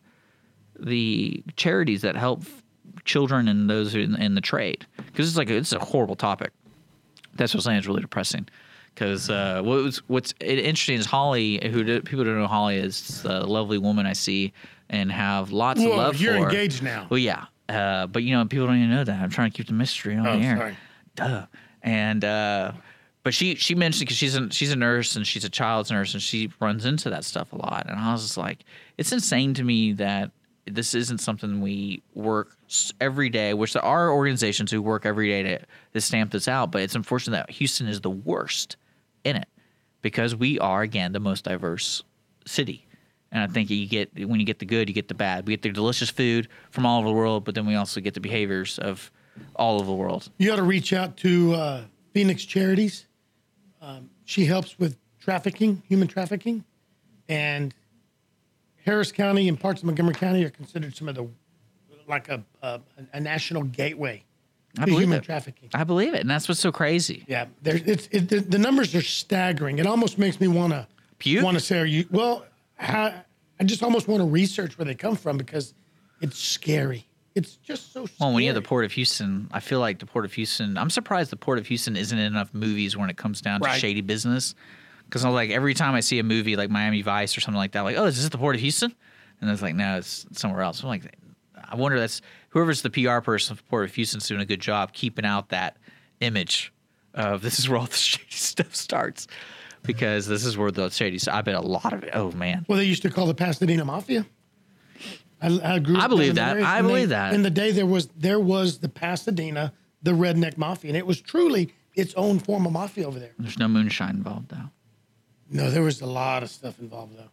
the 0.79 1.43
charities 1.55 2.01
that 2.03 2.15
help 2.15 2.43
children 3.05 3.47
and 3.47 3.67
those 3.67 3.95
in, 3.95 4.15
in 4.21 4.35
the 4.35 4.41
trade 4.41 4.85
because 4.97 5.27
it's 5.27 5.37
like 5.37 5.49
it's 5.49 5.73
a 5.73 5.79
horrible 5.79 6.15
topic. 6.15 6.51
That's 7.33 7.55
what 7.55 7.61
I'm 7.61 7.63
saying. 7.63 7.77
It's 7.79 7.87
really 7.87 8.01
depressing. 8.01 8.47
Because 8.97 9.29
uh, 9.29 9.61
what 9.63 9.83
was, 9.83 9.97
what's 10.07 10.33
interesting 10.41 10.95
is 10.97 11.05
Holly, 11.05 11.59
who 11.71 12.01
people 12.01 12.23
don't 12.23 12.39
know 12.39 12.47
Holly 12.47 12.77
is 12.77 13.23
a 13.25 13.45
lovely 13.45 13.77
woman 13.77 14.07
I 14.07 14.13
see 14.13 14.53
and 14.89 15.11
have 15.11 15.51
lots 15.51 15.79
Whoa, 15.79 15.91
of 15.91 15.97
love 15.97 16.15
for 16.15 16.23
you're 16.23 16.33
for. 16.33 16.45
engaged 16.45 16.81
now. 16.81 17.05
Well, 17.07 17.19
yeah, 17.19 17.45
uh, 17.69 18.07
but 18.07 18.23
you 18.23 18.35
know 18.35 18.43
people 18.45 18.65
don't 18.65 18.77
even 18.77 18.89
know 18.89 19.03
that. 19.03 19.21
I'm 19.21 19.29
trying 19.29 19.51
to 19.51 19.55
keep 19.55 19.67
the 19.67 19.73
mystery 19.73 20.15
on 20.15 20.25
Oh, 20.25 20.39
the 20.39 20.43
air. 20.45 20.57
sorry. 20.57 20.77
Duh. 21.15 21.45
And 21.83 22.25
uh, 22.25 22.71
but 23.21 23.35
she 23.35 23.53
she 23.53 23.75
mentioned 23.75 24.07
because 24.07 24.17
she's 24.17 24.35
a, 24.35 24.49
she's 24.51 24.71
a 24.71 24.75
nurse 24.75 25.15
and 25.15 25.27
she's 25.27 25.45
a 25.45 25.49
child's 25.49 25.91
nurse 25.91 26.13
and 26.13 26.21
she 26.23 26.49
runs 26.59 26.85
into 26.85 27.11
that 27.11 27.23
stuff 27.23 27.53
a 27.53 27.55
lot. 27.55 27.85
And 27.87 27.99
I 27.99 28.11
was 28.13 28.23
just 28.23 28.37
like, 28.37 28.63
it's 28.97 29.11
insane 29.11 29.53
to 29.53 29.63
me 29.63 29.93
that 29.93 30.31
this 30.65 30.95
isn't 30.95 31.19
something 31.19 31.61
we 31.61 32.01
work 32.15 32.57
every 32.99 33.29
day, 33.29 33.53
which 33.53 33.73
there 33.73 33.85
are 33.85 34.11
organizations 34.11 34.71
who 34.71 34.81
work 34.81 35.05
every 35.05 35.29
day 35.29 35.43
to, 35.43 35.59
to 35.93 36.01
stamp 36.01 36.31
this 36.31 36.47
out. 36.47 36.71
But 36.71 36.81
it's 36.81 36.95
unfortunate 36.95 37.45
that 37.45 37.51
Houston 37.51 37.87
is 37.87 38.01
the 38.01 38.09
worst 38.09 38.75
in 39.27 39.35
it 39.35 39.47
because 40.01 40.35
we 40.35 40.57
are 40.59 40.81
again 40.81 41.11
the 41.11 41.19
most 41.19 41.43
diverse 41.43 42.03
city. 42.45 42.85
And 43.31 43.43
I 43.43 43.47
think 43.47 43.69
you 43.69 43.85
get 43.87 44.09
when 44.27 44.39
you 44.39 44.45
get 44.45 44.59
the 44.59 44.65
good, 44.65 44.87
you 44.87 44.95
get 44.95 45.09
the 45.09 45.13
bad. 45.13 45.45
We 45.45 45.53
get 45.53 45.61
the 45.61 45.71
delicious 45.71 46.09
food 46.09 46.47
from 46.71 46.85
all 46.85 46.99
over 46.99 47.09
the 47.09 47.13
world, 47.13 47.43
but 47.43 47.55
then 47.55 47.65
we 47.65 47.75
also 47.75 47.99
get 47.99 48.13
the 48.13 48.21
behaviors 48.21 48.79
of 48.79 49.11
all 49.55 49.75
over 49.75 49.85
the 49.85 49.93
world. 49.93 50.29
You 50.37 50.53
ought 50.53 50.57
to 50.57 50.63
reach 50.63 50.93
out 50.93 51.17
to 51.17 51.53
uh, 51.53 51.81
Phoenix 52.13 52.45
Charities. 52.45 53.05
Um, 53.81 54.09
she 54.23 54.45
helps 54.45 54.79
with 54.79 54.97
trafficking, 55.19 55.83
human 55.87 56.07
trafficking, 56.07 56.63
and 57.27 57.73
Harris 58.85 59.11
County 59.11 59.49
and 59.49 59.59
parts 59.59 59.81
of 59.81 59.85
Montgomery 59.85 60.15
County 60.15 60.45
are 60.45 60.49
considered 60.49 60.95
some 60.95 61.09
of 61.09 61.15
the 61.15 61.27
like 62.07 62.29
a 62.29 62.41
a, 62.61 62.79
a 63.11 63.19
national 63.19 63.63
gateway 63.63 64.23
I 64.77 64.85
to 64.85 64.91
believe 64.91 65.03
human 65.03 65.17
it. 65.19 65.23
trafficking. 65.23 65.69
I 65.73 65.83
believe 65.83 66.13
it, 66.13 66.21
and 66.21 66.29
that's 66.29 66.47
what's 66.47 66.59
so 66.59 66.71
crazy. 66.71 67.23
Yeah, 67.27 67.45
there, 67.61 67.79
it's 67.85 68.07
it, 68.11 68.29
the, 68.29 68.39
the 68.39 68.57
numbers 68.57 68.93
are 68.95 69.01
staggering. 69.01 69.79
It 69.79 69.85
almost 69.87 70.17
makes 70.17 70.39
me 70.39 70.47
want 70.47 70.73
to 70.73 70.87
Puke? 71.19 71.43
Want 71.43 71.57
to 71.57 71.63
say, 71.63 71.79
are 71.79 71.85
you? 71.85 72.05
Well, 72.11 72.45
how, 72.75 73.13
I 73.59 73.63
just 73.63 73.83
almost 73.83 74.07
want 74.07 74.21
to 74.21 74.27
research 74.27 74.77
where 74.77 74.85
they 74.85 74.95
come 74.95 75.15
from 75.15 75.37
because 75.37 75.73
it's 76.21 76.37
scary. 76.37 77.07
It's 77.35 77.55
just 77.57 77.93
so. 77.93 78.05
Scary. 78.05 78.17
Well, 78.19 78.33
when 78.33 78.43
you 78.43 78.49
have 78.49 78.55
the 78.61 78.67
Port 78.67 78.85
of 78.85 78.91
Houston, 78.93 79.47
I 79.51 79.59
feel 79.59 79.79
like 79.79 79.99
the 79.99 80.05
Port 80.05 80.25
of 80.25 80.33
Houston. 80.33 80.77
I'm 80.77 80.89
surprised 80.89 81.31
the 81.31 81.37
Port 81.37 81.57
of 81.59 81.67
Houston 81.67 81.95
isn't 81.95 82.17
in 82.17 82.25
enough 82.25 82.53
movies 82.53 82.95
when 82.97 83.09
it 83.09 83.17
comes 83.17 83.41
down 83.41 83.61
to 83.61 83.65
Right. 83.65 83.79
shady 83.79 84.01
business. 84.01 84.55
Because 85.05 85.23
I'm 85.23 85.33
like 85.33 85.51
every 85.51 85.73
time 85.73 85.93
I 85.95 86.01
see 86.01 86.19
a 86.19 86.23
movie 86.23 86.55
like 86.57 86.69
Miami 86.69 87.01
Vice 87.01 87.37
or 87.37 87.41
something 87.41 87.57
like 87.57 87.71
that, 87.71 87.81
like, 87.81 87.95
oh, 87.97 88.05
is 88.05 88.17
this 88.17 88.27
the 88.29 88.37
Port 88.37 88.55
of 88.55 88.61
Houston? 88.61 88.93
And 89.39 89.49
it's 89.49 89.61
like, 89.61 89.75
no, 89.75 89.97
it's 89.97 90.25
somewhere 90.33 90.61
else. 90.61 90.81
I'm 90.81 90.89
like, 90.89 91.15
I 91.63 91.75
wonder 91.75 91.99
that's 91.99 92.21
whoever's 92.49 92.81
the 92.81 92.89
PR 92.89 93.19
person 93.19 93.55
for 93.55 93.63
Port 93.63 93.85
of 93.89 93.95
Houston's 93.95 94.27
doing 94.27 94.41
a 94.41 94.45
good 94.45 94.61
job 94.61 94.93
keeping 94.93 95.25
out 95.25 95.49
that 95.49 95.77
image 96.19 96.71
of 97.13 97.41
this 97.43 97.59
is 97.59 97.67
where 97.69 97.79
all 97.79 97.85
the 97.85 97.95
shady 97.95 98.25
stuff 98.29 98.75
starts. 98.75 99.27
Because 99.83 100.27
this 100.27 100.43
is 100.43 100.57
where 100.57 100.69
the 100.71 100.89
shady. 100.89 101.17
stuff. 101.17 101.35
I 101.35 101.41
bet 101.43 101.55
a 101.55 101.61
lot 101.61 101.93
of 101.93 102.03
it. 102.03 102.09
Oh 102.13 102.31
man, 102.31 102.65
Well, 102.67 102.77
they 102.77 102.83
used 102.85 103.03
to 103.03 103.09
call 103.09 103.25
the 103.27 103.33
Pasadena 103.35 103.85
Mafia. 103.85 104.25
I, 105.41 105.75
I 105.75 105.79
grew. 105.79 105.97
I 105.97 106.07
believe 106.07 106.35
that. 106.35 106.57
I 106.57 106.79
and 106.79 106.87
they- 106.87 106.91
believe 106.91 107.09
that. 107.09 107.33
In 107.33 107.43
the 107.43 107.49
day, 107.49 107.71
there 107.71 107.85
was 107.85 108.07
there 108.07 108.39
was 108.39 108.79
the 108.79 108.89
Pasadena, 108.89 109.71
the 110.01 110.11
redneck 110.11 110.57
mafia, 110.57 110.89
and 110.89 110.97
it 110.97 111.05
was 111.05 111.21
truly 111.21 111.73
its 111.95 112.13
own 112.15 112.39
form 112.39 112.65
of 112.65 112.71
mafia 112.73 113.07
over 113.07 113.19
there. 113.19 113.31
there's 113.39 113.57
no 113.59 113.67
moonshine 113.67 114.15
involved 114.15 114.49
though. 114.49 114.69
No, 115.49 115.69
there 115.69 115.83
was 115.83 116.01
a 116.01 116.05
lot 116.05 116.43
of 116.43 116.49
stuff 116.49 116.79
involved 116.79 117.17
though. 117.17 117.29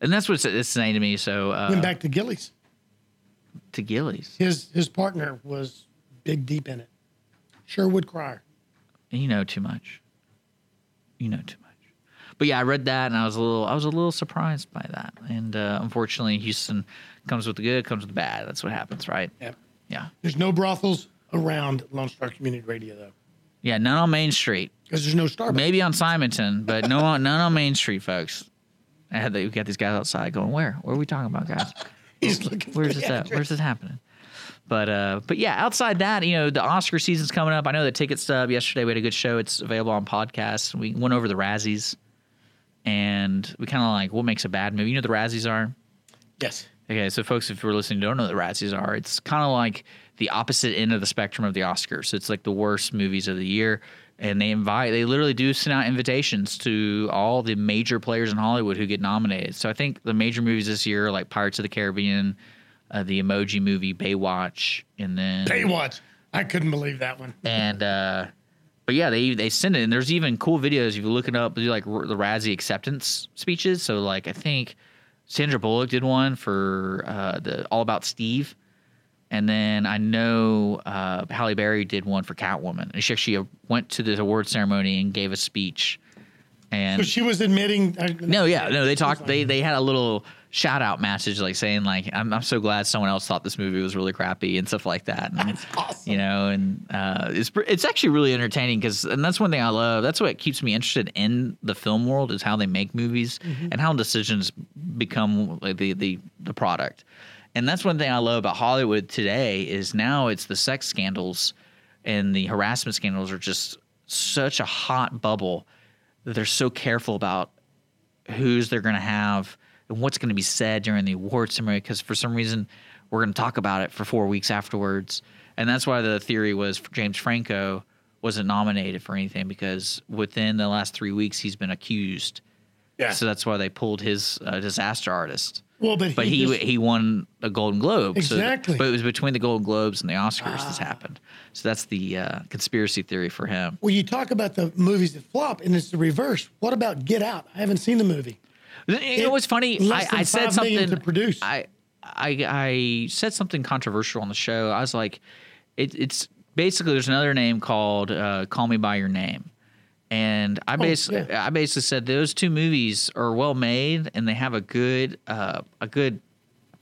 And 0.00 0.12
that's 0.12 0.28
what's 0.28 0.44
it's 0.44 0.68
saying 0.68 0.94
to 0.94 1.00
me. 1.00 1.16
So 1.16 1.50
uh, 1.52 1.66
Went 1.70 1.82
back 1.82 2.00
to 2.00 2.08
Gilley's. 2.08 2.52
To 3.72 3.82
Gilley's. 3.82 4.34
His 4.38 4.70
his 4.72 4.88
partner 4.88 5.38
was 5.44 5.86
big 6.24 6.46
deep 6.46 6.68
in 6.68 6.80
it. 6.80 6.88
Sherwood 7.64 8.06
Cryer. 8.06 8.42
You 9.10 9.28
know 9.28 9.44
too 9.44 9.60
much. 9.60 10.00
You 11.18 11.28
know 11.28 11.40
too 11.46 11.56
much. 11.62 11.70
But 12.38 12.48
yeah, 12.48 12.58
I 12.58 12.62
read 12.64 12.86
that 12.86 13.06
and 13.06 13.16
I 13.16 13.24
was 13.24 13.36
a 13.36 13.40
little 13.40 13.64
I 13.66 13.74
was 13.74 13.84
a 13.84 13.88
little 13.90 14.12
surprised 14.12 14.72
by 14.72 14.84
that. 14.90 15.14
And 15.28 15.54
uh, 15.56 15.78
unfortunately, 15.82 16.38
Houston 16.38 16.84
comes 17.28 17.46
with 17.46 17.56
the 17.56 17.62
good, 17.62 17.84
comes 17.84 18.02
with 18.02 18.08
the 18.08 18.14
bad. 18.14 18.48
That's 18.48 18.62
what 18.62 18.72
happens, 18.72 19.08
right? 19.08 19.30
Yeah. 19.40 19.52
Yeah. 19.88 20.06
There's 20.22 20.36
no 20.36 20.50
brothels 20.52 21.08
around 21.32 21.84
Lone 21.92 22.08
Star 22.08 22.28
Community 22.30 22.64
Radio 22.66 22.94
though, 22.96 23.12
Yeah, 23.62 23.78
none 23.78 23.96
on 23.96 24.10
Main 24.10 24.32
Street. 24.32 24.70
because 24.84 25.02
there's 25.04 25.14
no 25.14 25.24
Starbucks. 25.24 25.54
Maybe 25.54 25.80
on 25.80 25.92
Simonton, 25.92 26.64
but 26.64 26.88
no, 26.88 26.98
none 27.16 27.26
on 27.26 27.54
Main 27.54 27.74
Street, 27.74 28.02
folks. 28.02 28.44
I 29.10 29.18
had 29.18 29.34
we 29.34 29.48
got 29.48 29.66
these 29.66 29.76
guys 29.76 29.92
outside 29.92 30.32
going, 30.32 30.50
where? 30.52 30.78
What 30.82 30.94
are 30.94 30.96
we 30.96 31.04
talking 31.06 31.26
about, 31.26 31.46
guys? 31.46 31.72
He's 32.22 32.44
looking. 32.50 32.72
Where's 32.72 32.94
this 32.94 33.04
at? 33.04 33.28
Where's 33.30 33.48
this 33.48 33.60
happening? 33.60 33.98
But 34.68 34.88
uh, 34.88 35.20
but 35.26 35.38
yeah, 35.38 35.54
outside 35.62 35.98
that, 35.98 36.24
you 36.24 36.34
know, 36.34 36.50
the 36.50 36.62
Oscar 36.62 36.98
season's 36.98 37.30
coming 37.30 37.52
up. 37.52 37.66
I 37.66 37.72
know 37.72 37.84
the 37.84 37.92
ticket 37.92 38.18
stub 38.18 38.50
yesterday. 38.50 38.84
We 38.84 38.92
had 38.92 38.96
a 38.96 39.02
good 39.02 39.14
show. 39.14 39.38
It's 39.38 39.60
available 39.60 39.92
on 39.92 40.04
podcasts. 40.04 40.74
We 40.74 40.94
went 40.94 41.12
over 41.12 41.28
the 41.28 41.34
Razzies, 41.34 41.96
and 42.84 43.54
we 43.58 43.66
kind 43.66 43.82
of 43.82 43.90
like 43.90 44.12
what 44.12 44.24
makes 44.24 44.44
a 44.44 44.48
bad 44.48 44.74
movie. 44.74 44.90
You 44.90 44.94
know 44.94 45.06
what 45.06 45.30
the 45.30 45.36
Razzies 45.36 45.50
are? 45.50 45.74
Yes. 46.40 46.66
Okay, 46.90 47.10
so 47.10 47.22
folks, 47.22 47.50
if 47.50 47.62
you're 47.62 47.74
listening, 47.74 48.00
don't 48.00 48.16
know 48.16 48.24
what 48.24 48.28
the 48.28 48.34
Razzies 48.34 48.76
are. 48.76 48.94
It's 48.94 49.20
kind 49.20 49.42
of 49.42 49.50
like 49.52 49.84
the 50.16 50.30
opposite 50.30 50.76
end 50.76 50.92
of 50.92 51.00
the 51.00 51.06
spectrum 51.06 51.44
of 51.44 51.54
the 51.54 51.60
Oscars. 51.60 52.06
So 52.06 52.16
it's 52.16 52.28
like 52.28 52.42
the 52.42 52.52
worst 52.52 52.92
movies 52.92 53.28
of 53.28 53.36
the 53.36 53.46
year, 53.46 53.80
and 54.22 54.40
they 54.40 54.50
invite, 54.52 54.92
they 54.92 55.04
literally 55.04 55.34
do 55.34 55.52
send 55.52 55.74
out 55.74 55.84
invitations 55.86 56.56
to 56.58 57.10
all 57.12 57.42
the 57.42 57.56
major 57.56 57.98
players 58.00 58.30
in 58.32 58.38
Hollywood 58.38 58.76
who 58.78 58.86
get 58.86 59.00
nominated. 59.00 59.54
So 59.56 59.68
I 59.68 59.72
think 59.74 60.02
the 60.04 60.14
major 60.14 60.40
movies 60.42 60.66
this 60.68 60.86
year, 60.86 61.08
are 61.08 61.10
like 61.10 61.28
Pirates 61.28 61.58
of 61.58 61.64
the 61.64 61.68
Caribbean, 61.68 62.36
uh, 62.92 63.02
the 63.02 63.20
Emoji 63.20 63.60
Movie, 63.60 63.92
Baywatch, 63.92 64.84
and 64.98 65.18
then 65.18 65.46
Baywatch. 65.46 66.00
I 66.32 66.44
couldn't 66.44 66.70
believe 66.70 67.00
that 67.00 67.18
one. 67.18 67.34
and 67.44 67.82
uh 67.82 68.26
but 68.86 68.94
yeah 68.94 69.10
they 69.10 69.34
they 69.34 69.48
send 69.50 69.76
it 69.76 69.82
and 69.82 69.92
there's 69.92 70.10
even 70.12 70.36
cool 70.38 70.58
videos 70.58 70.88
if 70.90 70.96
you 70.96 71.08
look 71.10 71.28
it 71.28 71.36
up 71.36 71.54
they 71.54 71.62
do 71.62 71.70
like 71.70 71.86
r- 71.86 72.06
the 72.06 72.16
Razzie 72.16 72.52
acceptance 72.52 73.28
speeches 73.34 73.82
so 73.82 74.00
like 74.00 74.26
I 74.28 74.32
think 74.32 74.76
Sandra 75.26 75.58
Bullock 75.58 75.90
did 75.90 76.04
one 76.04 76.36
for 76.36 77.04
uh 77.06 77.38
the 77.40 77.66
All 77.66 77.80
About 77.82 78.04
Steve 78.04 78.54
and 79.32 79.48
then 79.48 79.84
I 79.86 79.98
know 79.98 80.80
uh 80.86 81.26
Halle 81.28 81.54
Berry 81.54 81.84
did 81.84 82.04
one 82.04 82.22
for 82.22 82.34
Catwoman 82.36 82.92
and 82.94 83.02
she 83.02 83.12
actually 83.12 83.38
uh, 83.38 83.44
went 83.66 83.88
to 83.90 84.04
the 84.04 84.20
award 84.20 84.46
ceremony 84.46 85.00
and 85.00 85.12
gave 85.12 85.32
a 85.32 85.36
speech 85.36 85.98
and 86.72 87.00
So 87.00 87.04
she 87.04 87.20
was 87.20 87.40
admitting. 87.40 87.98
uh, 87.98 88.08
no, 88.20 88.44
yeah, 88.46 88.68
no. 88.68 88.86
They 88.86 88.94
talked. 88.94 89.26
They 89.26 89.44
they 89.44 89.60
had 89.60 89.74
a 89.74 89.80
little 89.80 90.24
shout 90.48 90.80
out 90.80 91.02
message, 91.02 91.38
like 91.38 91.54
saying 91.54 91.84
like, 91.84 92.08
"I'm 92.14 92.32
I'm 92.32 92.40
so 92.42 92.60
glad 92.60 92.86
someone 92.86 93.10
else 93.10 93.26
thought 93.26 93.44
this 93.44 93.58
movie 93.58 93.82
was 93.82 93.94
really 93.94 94.14
crappy 94.14 94.56
and 94.56 94.66
stuff 94.66 94.86
like 94.86 95.04
that." 95.04 95.32
And, 95.32 95.50
That's 95.50 95.66
awesome. 95.76 96.10
You 96.10 96.16
know, 96.16 96.48
and 96.48 96.86
uh, 96.90 97.28
it's 97.30 97.50
it's 97.66 97.84
actually 97.84 98.08
really 98.08 98.32
entertaining 98.32 98.80
because, 98.80 99.04
and 99.04 99.22
that's 99.22 99.38
one 99.38 99.50
thing 99.50 99.60
I 99.60 99.68
love. 99.68 100.02
That's 100.02 100.18
what 100.18 100.38
keeps 100.38 100.62
me 100.62 100.72
interested 100.72 101.12
in 101.14 101.58
the 101.62 101.74
film 101.74 102.06
world 102.06 102.32
is 102.32 102.40
how 102.40 102.56
they 102.56 102.66
make 102.66 102.94
movies 102.94 103.38
and 103.70 103.78
how 103.78 103.92
decisions 103.92 104.50
become 104.96 105.58
like 105.60 105.76
the 105.76 105.92
the 105.92 106.18
the 106.40 106.54
product. 106.54 107.04
And 107.54 107.68
that's 107.68 107.84
one 107.84 107.98
thing 107.98 108.10
I 108.10 108.18
love 108.18 108.38
about 108.38 108.56
Hollywood 108.56 109.08
today 109.08 109.62
is 109.62 109.94
now 109.94 110.28
it's 110.28 110.46
the 110.46 110.56
sex 110.56 110.86
scandals 110.86 111.52
and 112.04 112.34
the 112.34 112.46
harassment 112.46 112.94
scandals 112.94 113.30
are 113.30 113.38
just 113.38 113.78
such 114.06 114.60
a 114.60 114.64
hot 114.64 115.20
bubble 115.20 115.66
that 116.24 116.34
they're 116.34 116.44
so 116.44 116.70
careful 116.70 117.14
about 117.14 117.50
who's 118.30 118.68
they're 118.68 118.80
going 118.80 118.94
to 118.94 119.00
have 119.00 119.56
and 119.88 120.00
what's 120.00 120.18
going 120.18 120.30
to 120.30 120.34
be 120.34 120.42
said 120.42 120.82
during 120.82 121.04
the 121.04 121.12
award 121.12 121.52
ceremony 121.52 121.78
because 121.78 122.00
for 122.00 122.14
some 122.14 122.34
reason 122.34 122.66
we're 123.10 123.20
going 123.20 123.32
to 123.32 123.40
talk 123.40 123.58
about 123.58 123.82
it 123.82 123.92
for 123.92 124.04
four 124.04 124.26
weeks 124.26 124.50
afterwards. 124.50 125.22
And 125.56 125.68
that's 125.68 125.86
why 125.86 126.00
the 126.00 126.18
theory 126.20 126.54
was 126.54 126.80
james 126.92 127.16
franco 127.16 127.84
wasn't 128.22 128.46
nominated 128.46 129.02
for 129.02 129.14
anything 129.14 129.48
because 129.48 130.00
within 130.08 130.56
the 130.56 130.68
last 130.68 130.94
three 130.94 131.12
weeks 131.12 131.38
he's 131.38 131.56
been 131.56 131.70
accused. 131.70 132.40
Yeah. 132.98 133.10
so 133.10 133.26
that's 133.26 133.44
why 133.44 133.56
they 133.56 133.68
pulled 133.68 134.00
his 134.00 134.38
uh, 134.44 134.60
disaster 134.60 135.10
artist 135.10 135.64
Well, 135.82 135.96
but 135.96 136.14
but 136.14 136.26
he 136.26 136.36
he 136.36 136.46
just- 136.46 136.60
he 136.60 136.78
won 136.78 137.26
a 137.42 137.50
Golden 137.50 137.80
Globe. 137.80 138.16
Exactly. 138.16 138.74
Ah. 138.74 138.78
but 138.78 138.86
it 138.86 138.90
was 138.92 139.02
between 139.02 139.32
the 139.32 139.38
Golden 139.38 139.64
Globes 139.64 140.00
and 140.00 140.08
the 140.08 140.14
Oscars 140.14 140.66
this 140.66 140.78
happened. 140.78 141.20
So 141.52 141.68
that's 141.68 141.84
the 141.86 142.16
uh, 142.18 142.38
conspiracy 142.48 143.02
theory 143.02 143.28
for 143.28 143.46
him. 143.46 143.76
Well, 143.80 143.90
you 143.90 144.02
talk 144.04 144.30
about 144.30 144.54
the 144.54 144.72
movies 144.76 145.12
that 145.14 145.24
flop, 145.24 145.60
and 145.60 145.74
it's 145.76 145.90
the 145.90 145.98
reverse. 145.98 146.48
What 146.60 146.72
about 146.72 147.04
Get 147.04 147.22
Out? 147.22 147.46
I 147.54 147.58
haven't 147.58 147.78
seen 147.78 147.98
the 147.98 148.04
movie. 148.04 148.38
You 148.86 149.24
know 149.24 149.30
what's 149.30 149.46
funny? 149.46 149.78
less 149.78 150.06
I, 150.06 150.10
than 150.10 150.18
I 150.18 150.22
said 150.22 150.44
five 150.52 150.56
million 150.56 150.80
something 150.80 150.96
to 150.98 151.04
produce. 151.04 151.38
I, 151.42 151.66
I 152.02 152.44
I 152.48 153.06
said 153.10 153.34
something 153.34 153.62
controversial 153.62 154.22
on 154.22 154.28
the 154.28 154.34
show. 154.34 154.70
I 154.70 154.80
was 154.80 154.94
like, 154.94 155.20
it, 155.76 155.94
it's 155.94 156.28
basically 156.56 156.92
there's 156.92 157.08
another 157.08 157.34
name 157.34 157.60
called 157.60 158.10
uh, 158.10 158.46
Call 158.46 158.66
Me 158.66 158.76
by 158.76 158.96
Your 158.96 159.08
Name, 159.08 159.50
and 160.12 160.60
I 160.68 160.76
basically 160.76 161.20
Oh, 161.22 161.26
yeah. 161.30 161.46
I 161.46 161.50
basically 161.50 161.82
said 161.82 162.04
those 162.06 162.34
two 162.34 162.50
movies 162.50 163.10
are 163.16 163.32
well 163.34 163.54
made 163.54 164.10
and 164.14 164.28
they 164.28 164.34
have 164.34 164.52
a 164.54 164.60
good 164.60 165.18
uh, 165.26 165.62
a 165.80 165.86
good 165.86 166.20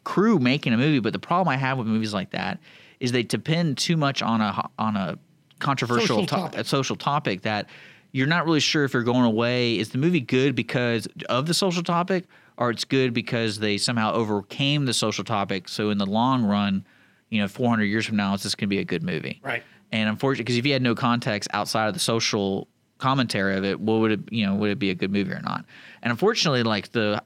crew 0.05 0.39
making 0.41 0.72
a 0.72 0.76
movie. 0.76 0.99
But 0.99 1.12
the 1.12 1.18
problem 1.20 1.49
I 1.49 1.57
have 1.57 1.78
with 1.78 1.87
movies 1.87 2.12
like 2.12 2.31
that 2.31 2.59
is 2.99 3.12
they 3.12 3.22
depend 3.22 3.78
too 3.78 3.97
much 3.97 4.20
on 4.20 4.41
a 4.41 4.68
on 4.78 4.97
a 4.97 5.16
controversial 5.61 6.07
Social 6.07 6.26
to- 6.26 6.35
topic. 6.35 6.61
a 6.61 6.64
social 6.64 6.97
topic 6.97 7.43
that 7.43 7.68
you're 8.12 8.26
not 8.26 8.45
really 8.47 8.61
sure 8.61 8.83
if 8.85 8.93
you're 8.93 9.05
going 9.05 9.24
away. 9.24 9.78
Is 9.78 9.91
the 9.91 9.99
movie 9.99 10.20
good 10.20 10.57
because 10.57 11.07
of 11.28 11.47
the 11.47 11.55
social 11.55 11.85
topic, 11.85 12.24
or 12.57 12.70
it's 12.70 12.85
good 12.85 13.14
because 13.14 13.61
they 13.61 13.78
somehow 13.78 14.12
overcame 14.12 14.87
the 14.87 14.93
social 14.95 15.22
topic? 15.22 15.68
So 15.68 15.91
in 15.91 15.99
the 15.99 16.07
long 16.07 16.43
run, 16.45 16.85
you 17.28 17.41
know, 17.41 17.47
400 17.47 17.85
years 17.85 18.07
from 18.07 18.16
now, 18.16 18.35
it's 18.35 18.43
just 18.43 18.59
going 18.59 18.68
to 18.68 18.74
be 18.74 18.81
a 18.81 18.85
good 18.85 19.05
movie. 19.05 19.41
Right. 19.45 19.62
And 19.93 20.09
unfortunately, 20.09 20.43
because 20.45 20.57
if 20.57 20.66
you 20.66 20.72
had 20.72 20.83
no 20.83 20.97
context 20.97 21.49
outside 21.53 21.87
of 21.87 21.95
the 21.95 22.01
social 22.01 22.66
commentary 23.01 23.57
of 23.57 23.64
it, 23.64 23.80
what 23.80 24.01
would 24.01 24.12
it, 24.12 24.20
you 24.30 24.46
know, 24.46 24.55
would 24.55 24.70
it 24.70 24.78
be 24.78 24.90
a 24.90 24.94
good 24.94 25.11
movie 25.11 25.32
or 25.32 25.40
not? 25.40 25.64
And 26.03 26.11
unfortunately, 26.11 26.62
like 26.62 26.92
the 26.92 27.22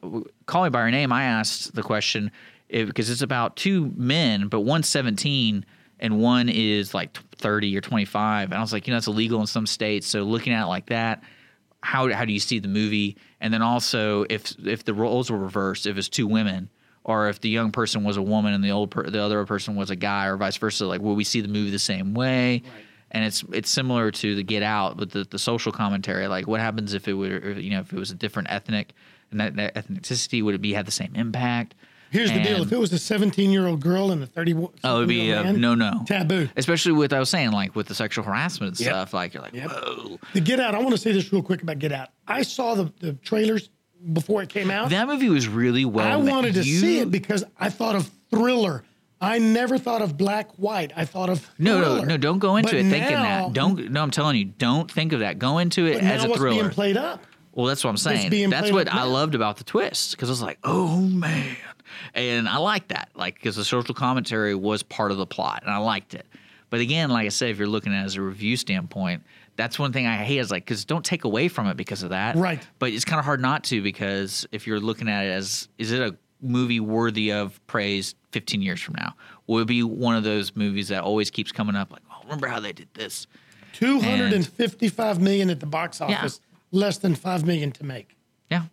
Call 0.47 0.65
Me 0.65 0.71
by 0.71 0.81
Your 0.81 0.91
Name, 0.91 1.13
I 1.13 1.25
asked 1.25 1.75
the 1.75 1.83
question 1.83 2.31
because 2.69 3.11
it's 3.11 3.23
about 3.23 3.57
two 3.57 3.93
men, 3.97 4.49
but 4.49 4.61
one's 4.61 4.89
17 4.89 5.65
and 6.01 6.21
one 6.21 6.49
is 6.49 6.95
like 6.95 7.17
30 7.37 7.77
or 7.77 7.81
25. 7.81 8.51
And 8.51 8.55
I 8.59 8.61
was 8.61 8.73
like, 8.73 8.87
you 8.87 8.93
know, 8.93 8.99
it's 8.99 9.07
illegal 9.07 9.41
in 9.41 9.47
some 9.47 9.67
states. 9.67 10.07
So 10.07 10.23
looking 10.23 10.53
at 10.53 10.65
it 10.65 10.67
like 10.67 10.87
that, 10.87 11.23
how 11.83 12.11
how 12.13 12.25
do 12.25 12.33
you 12.33 12.41
see 12.41 12.59
the 12.59 12.69
movie? 12.69 13.17
And 13.41 13.53
then 13.53 13.63
also, 13.63 14.25
if 14.31 14.55
if 14.67 14.85
the 14.85 14.95
roles 14.95 15.31
were 15.31 15.39
reversed, 15.39 15.87
if 15.87 15.99
it's 15.99 16.09
two 16.09 16.27
women, 16.27 16.71
or 17.05 17.29
if 17.29 17.41
the 17.41 17.51
young 17.51 17.71
person 17.71 18.03
was 18.05 18.17
a 18.17 18.23
woman 18.23 18.55
and 18.55 18.65
the 18.65 18.71
old 18.71 18.91
per, 18.91 19.09
the 19.09 19.23
other 19.23 19.45
person 19.45 19.77
was 19.77 19.91
a 19.91 19.97
guy, 19.97 20.27
or 20.27 20.37
vice 20.37 20.57
versa, 20.57 20.87
like 20.87 21.03
will 21.03 21.15
we 21.15 21.25
see 21.25 21.43
the 21.43 21.49
movie 21.49 21.71
the 21.71 21.79
same 21.79 22.15
way? 22.15 22.63
And 23.15 23.25
it's 23.25 23.45
it's 23.53 23.71
similar 23.71 24.11
to 24.11 24.35
the 24.35 24.43
Get 24.43 24.63
Out, 24.65 24.97
but 24.97 25.11
the, 25.13 25.25
the 25.25 25.39
social 25.39 25.71
commentary, 25.73 26.27
like 26.27 26.47
what 26.49 26.61
happens 26.61 26.93
if 26.95 27.07
it 27.09 27.13
would, 27.15 27.63
you 27.63 27.71
know, 27.71 27.81
if 27.81 27.93
it 27.93 27.99
was 27.99 28.11
a 28.11 28.15
different 28.17 28.51
ethnic 28.51 28.93
and 29.31 29.39
that, 29.41 29.55
that 29.57 29.75
ethnicity, 29.77 30.43
would 30.43 30.55
it 30.57 30.61
be 30.61 30.73
have 30.75 30.85
the 30.85 30.91
same 30.93 31.13
impact? 31.15 31.77
Here's 32.11 32.31
the 32.33 32.43
deal: 32.43 32.63
if 32.63 32.71
it 32.73 32.79
was 32.79 32.93
a 32.93 32.99
17 32.99 33.51
year 33.51 33.67
old 33.67 33.81
girl 33.81 34.11
and 34.13 34.23
a 34.23 34.27
30, 34.27 34.69
Oh, 34.85 34.97
it'd 34.99 35.09
be 35.09 35.33
uh, 35.33 35.45
a 35.45 35.53
no 35.53 35.75
no. 35.75 36.03
taboo. 36.07 36.49
Especially 36.57 36.93
with 36.93 37.13
I 37.13 37.19
was 37.21 37.29
saying, 37.31 37.53
like 37.53 37.75
with 37.77 37.87
the 37.89 37.95
sexual 37.95 38.25
harassment 38.25 38.79
Yep. 38.81 38.89
stuff, 38.91 39.15
like 39.15 39.33
you're 39.35 39.43
like, 39.45 39.55
Yep. 39.55 39.71
whoa. 39.71 40.19
The 40.33 40.41
Get 40.41 40.59
Out. 40.61 40.75
I 40.75 40.79
want 40.79 40.91
to 40.93 40.99
say 40.99 41.13
this 41.13 41.33
real 41.33 41.43
quick 41.43 41.63
about 41.63 41.79
Get 41.79 41.93
Out. 41.93 42.09
I 42.29 42.43
saw 42.43 42.75
the, 42.75 42.93
the 43.01 43.13
trailers 43.15 43.71
before 44.13 44.43
it 44.43 44.49
came 44.49 44.71
out. 44.71 44.91
That 44.91 45.07
movie 45.09 45.29
was 45.29 45.49
really 45.49 45.85
well. 45.85 46.07
I 46.07 46.17
wanted 46.17 46.55
to 46.55 46.63
you- 46.63 46.79
see 46.81 46.99
it 47.01 47.11
because 47.13 47.45
I 47.59 47.71
thought 47.71 47.95
of 47.97 48.11
thriller. 48.31 48.83
I 49.25 49.39
never 49.39 49.79
thought 49.79 50.03
of 50.03 50.17
black 50.17 50.51
white. 50.53 50.93
I 50.97 51.05
thought 51.05 51.29
of 51.31 51.49
No, 51.59 51.79
no, 51.79 51.85
thriller. 51.85 52.07
no! 52.07 52.17
Don't 52.17 52.39
go 52.39 52.57
into 52.57 52.71
But 52.73 52.77
it 52.79 52.91
thinking 52.91 53.13
now- 53.13 53.47
that. 53.47 53.53
Don't. 53.53 53.91
No, 53.91 54.03
I'm 54.03 54.11
telling 54.11 54.37
you, 54.37 54.45
don't 54.45 54.91
think 54.91 55.13
of 55.13 55.21
that. 55.21 55.39
Go 55.39 55.59
into 55.59 55.87
it 55.87 56.03
as 56.03 56.25
a 56.25 56.29
thriller. 56.35 56.61
being 56.63 56.71
played 56.71 56.97
up? 56.97 57.23
Well, 57.53 57.67
that's 57.67 57.85
what 57.85 57.91
I'm 57.91 57.97
saying. 57.97 58.51
That's 58.51 58.73
what 58.73 58.93
I 58.93 59.05
loved 59.05 59.35
about 59.35 59.59
the 59.59 59.65
twist 59.65 60.13
because 60.13 60.29
I 60.29 60.33
was 60.33 60.43
like, 60.43 60.59
oh 60.65 61.01
man, 61.01 61.57
and 62.15 62.49
I 62.49 62.57
liked 62.57 62.89
that, 62.89 63.11
like 63.15 63.35
because 63.35 63.57
the 63.57 63.65
social 63.65 63.95
commentary 63.95 64.55
was 64.55 64.83
part 64.83 65.11
of 65.13 65.19
the 65.19 65.27
plot, 65.27 65.63
and 65.65 65.73
I 65.73 65.79
liked 65.79 66.15
it. 66.15 66.27
But 66.71 66.81
again, 66.81 67.11
like 67.11 67.27
I 67.27 67.29
said, 67.29 67.51
if 67.51 67.59
you're 67.59 67.69
looking 67.69 67.95
at 67.95 68.03
it 68.03 68.07
as 68.07 68.17
a 68.17 68.23
review 68.23 68.57
standpoint, 68.57 69.23
that's 69.55 69.79
one 69.79 69.93
thing 69.93 70.07
I 70.09 70.17
hate 70.17 70.39
is 70.39 70.51
like 70.51 70.65
because 70.65 70.85
don't 70.85 71.05
take 71.05 71.23
away 71.23 71.47
from 71.47 71.69
it 71.69 71.77
because 71.77 72.03
of 72.03 72.11
that. 72.11 72.35
Right. 72.35 72.61
But 72.81 72.91
it's 72.91 73.05
kind 73.05 73.21
of 73.21 73.25
hard 73.25 73.41
not 73.41 73.63
to 73.65 73.81
because 73.81 74.45
if 74.51 74.67
you're 74.67 74.81
looking 74.81 75.09
at 75.09 75.25
it 75.27 75.31
as 75.31 75.69
is 75.79 75.93
it 75.93 76.01
a 76.01 76.17
movie 76.45 76.81
worthy 76.81 77.33
of 77.33 77.61
praise 77.67 78.15
15 78.33 78.63
years 78.63 78.81
from 78.81 78.95
now? 78.97 79.15
Will 79.47 79.61
it 79.61 79.67
be 79.67 79.83
one 79.83 80.15
of 80.17 80.25
those 80.25 80.55
movies 80.55 80.89
that 80.89 81.03
always 81.03 81.31
keeps 81.31 81.51
coming 81.53 81.75
up 81.77 81.91
like, 81.93 82.03
oh, 82.11 82.21
remember 82.25 82.47
how 82.47 82.61
they 82.61 82.73
did 82.73 82.89
this? 82.95 83.27
255 83.73 85.21
million 85.21 85.51
at 85.51 85.61
the 85.61 85.67
box 85.67 86.01
Yeah. 86.01 86.07
office, 86.07 86.41
less 86.71 86.99
than 86.99 87.15
5 87.15 87.45
million 87.47 87.73
to 87.73 87.85
make. 87.85 88.17
Yeah. 88.51 88.65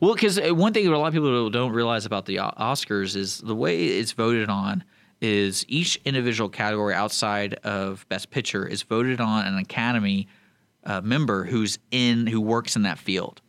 Well, 0.00 0.14
because 0.14 0.40
one 0.40 0.72
thing 0.72 0.84
that 0.84 0.92
a 0.94 0.98
lot 0.98 1.08
of 1.08 1.14
people 1.14 1.50
don't 1.50 1.72
realize 1.72 2.06
about 2.06 2.26
the 2.26 2.36
Oscars 2.36 3.16
is 3.16 3.38
the 3.38 3.54
way 3.54 3.86
it's 3.86 4.12
voted 4.12 4.48
on 4.48 4.84
is 5.20 5.64
each 5.68 5.96
individual 6.04 6.48
category 6.50 6.94
outside 6.94 7.54
of 7.64 8.06
Best 8.08 8.30
Picture 8.30 8.66
is 8.66 8.82
voted 8.82 9.20
on 9.20 9.46
an 9.46 9.56
Academy 9.58 10.26
uh, 10.84 11.00
member 11.00 11.44
who's 11.44 11.78
in 11.90 12.26
who 12.26 12.40
works 12.40 12.76
in 12.76 12.82
that 12.82 12.98
field. 12.98 13.40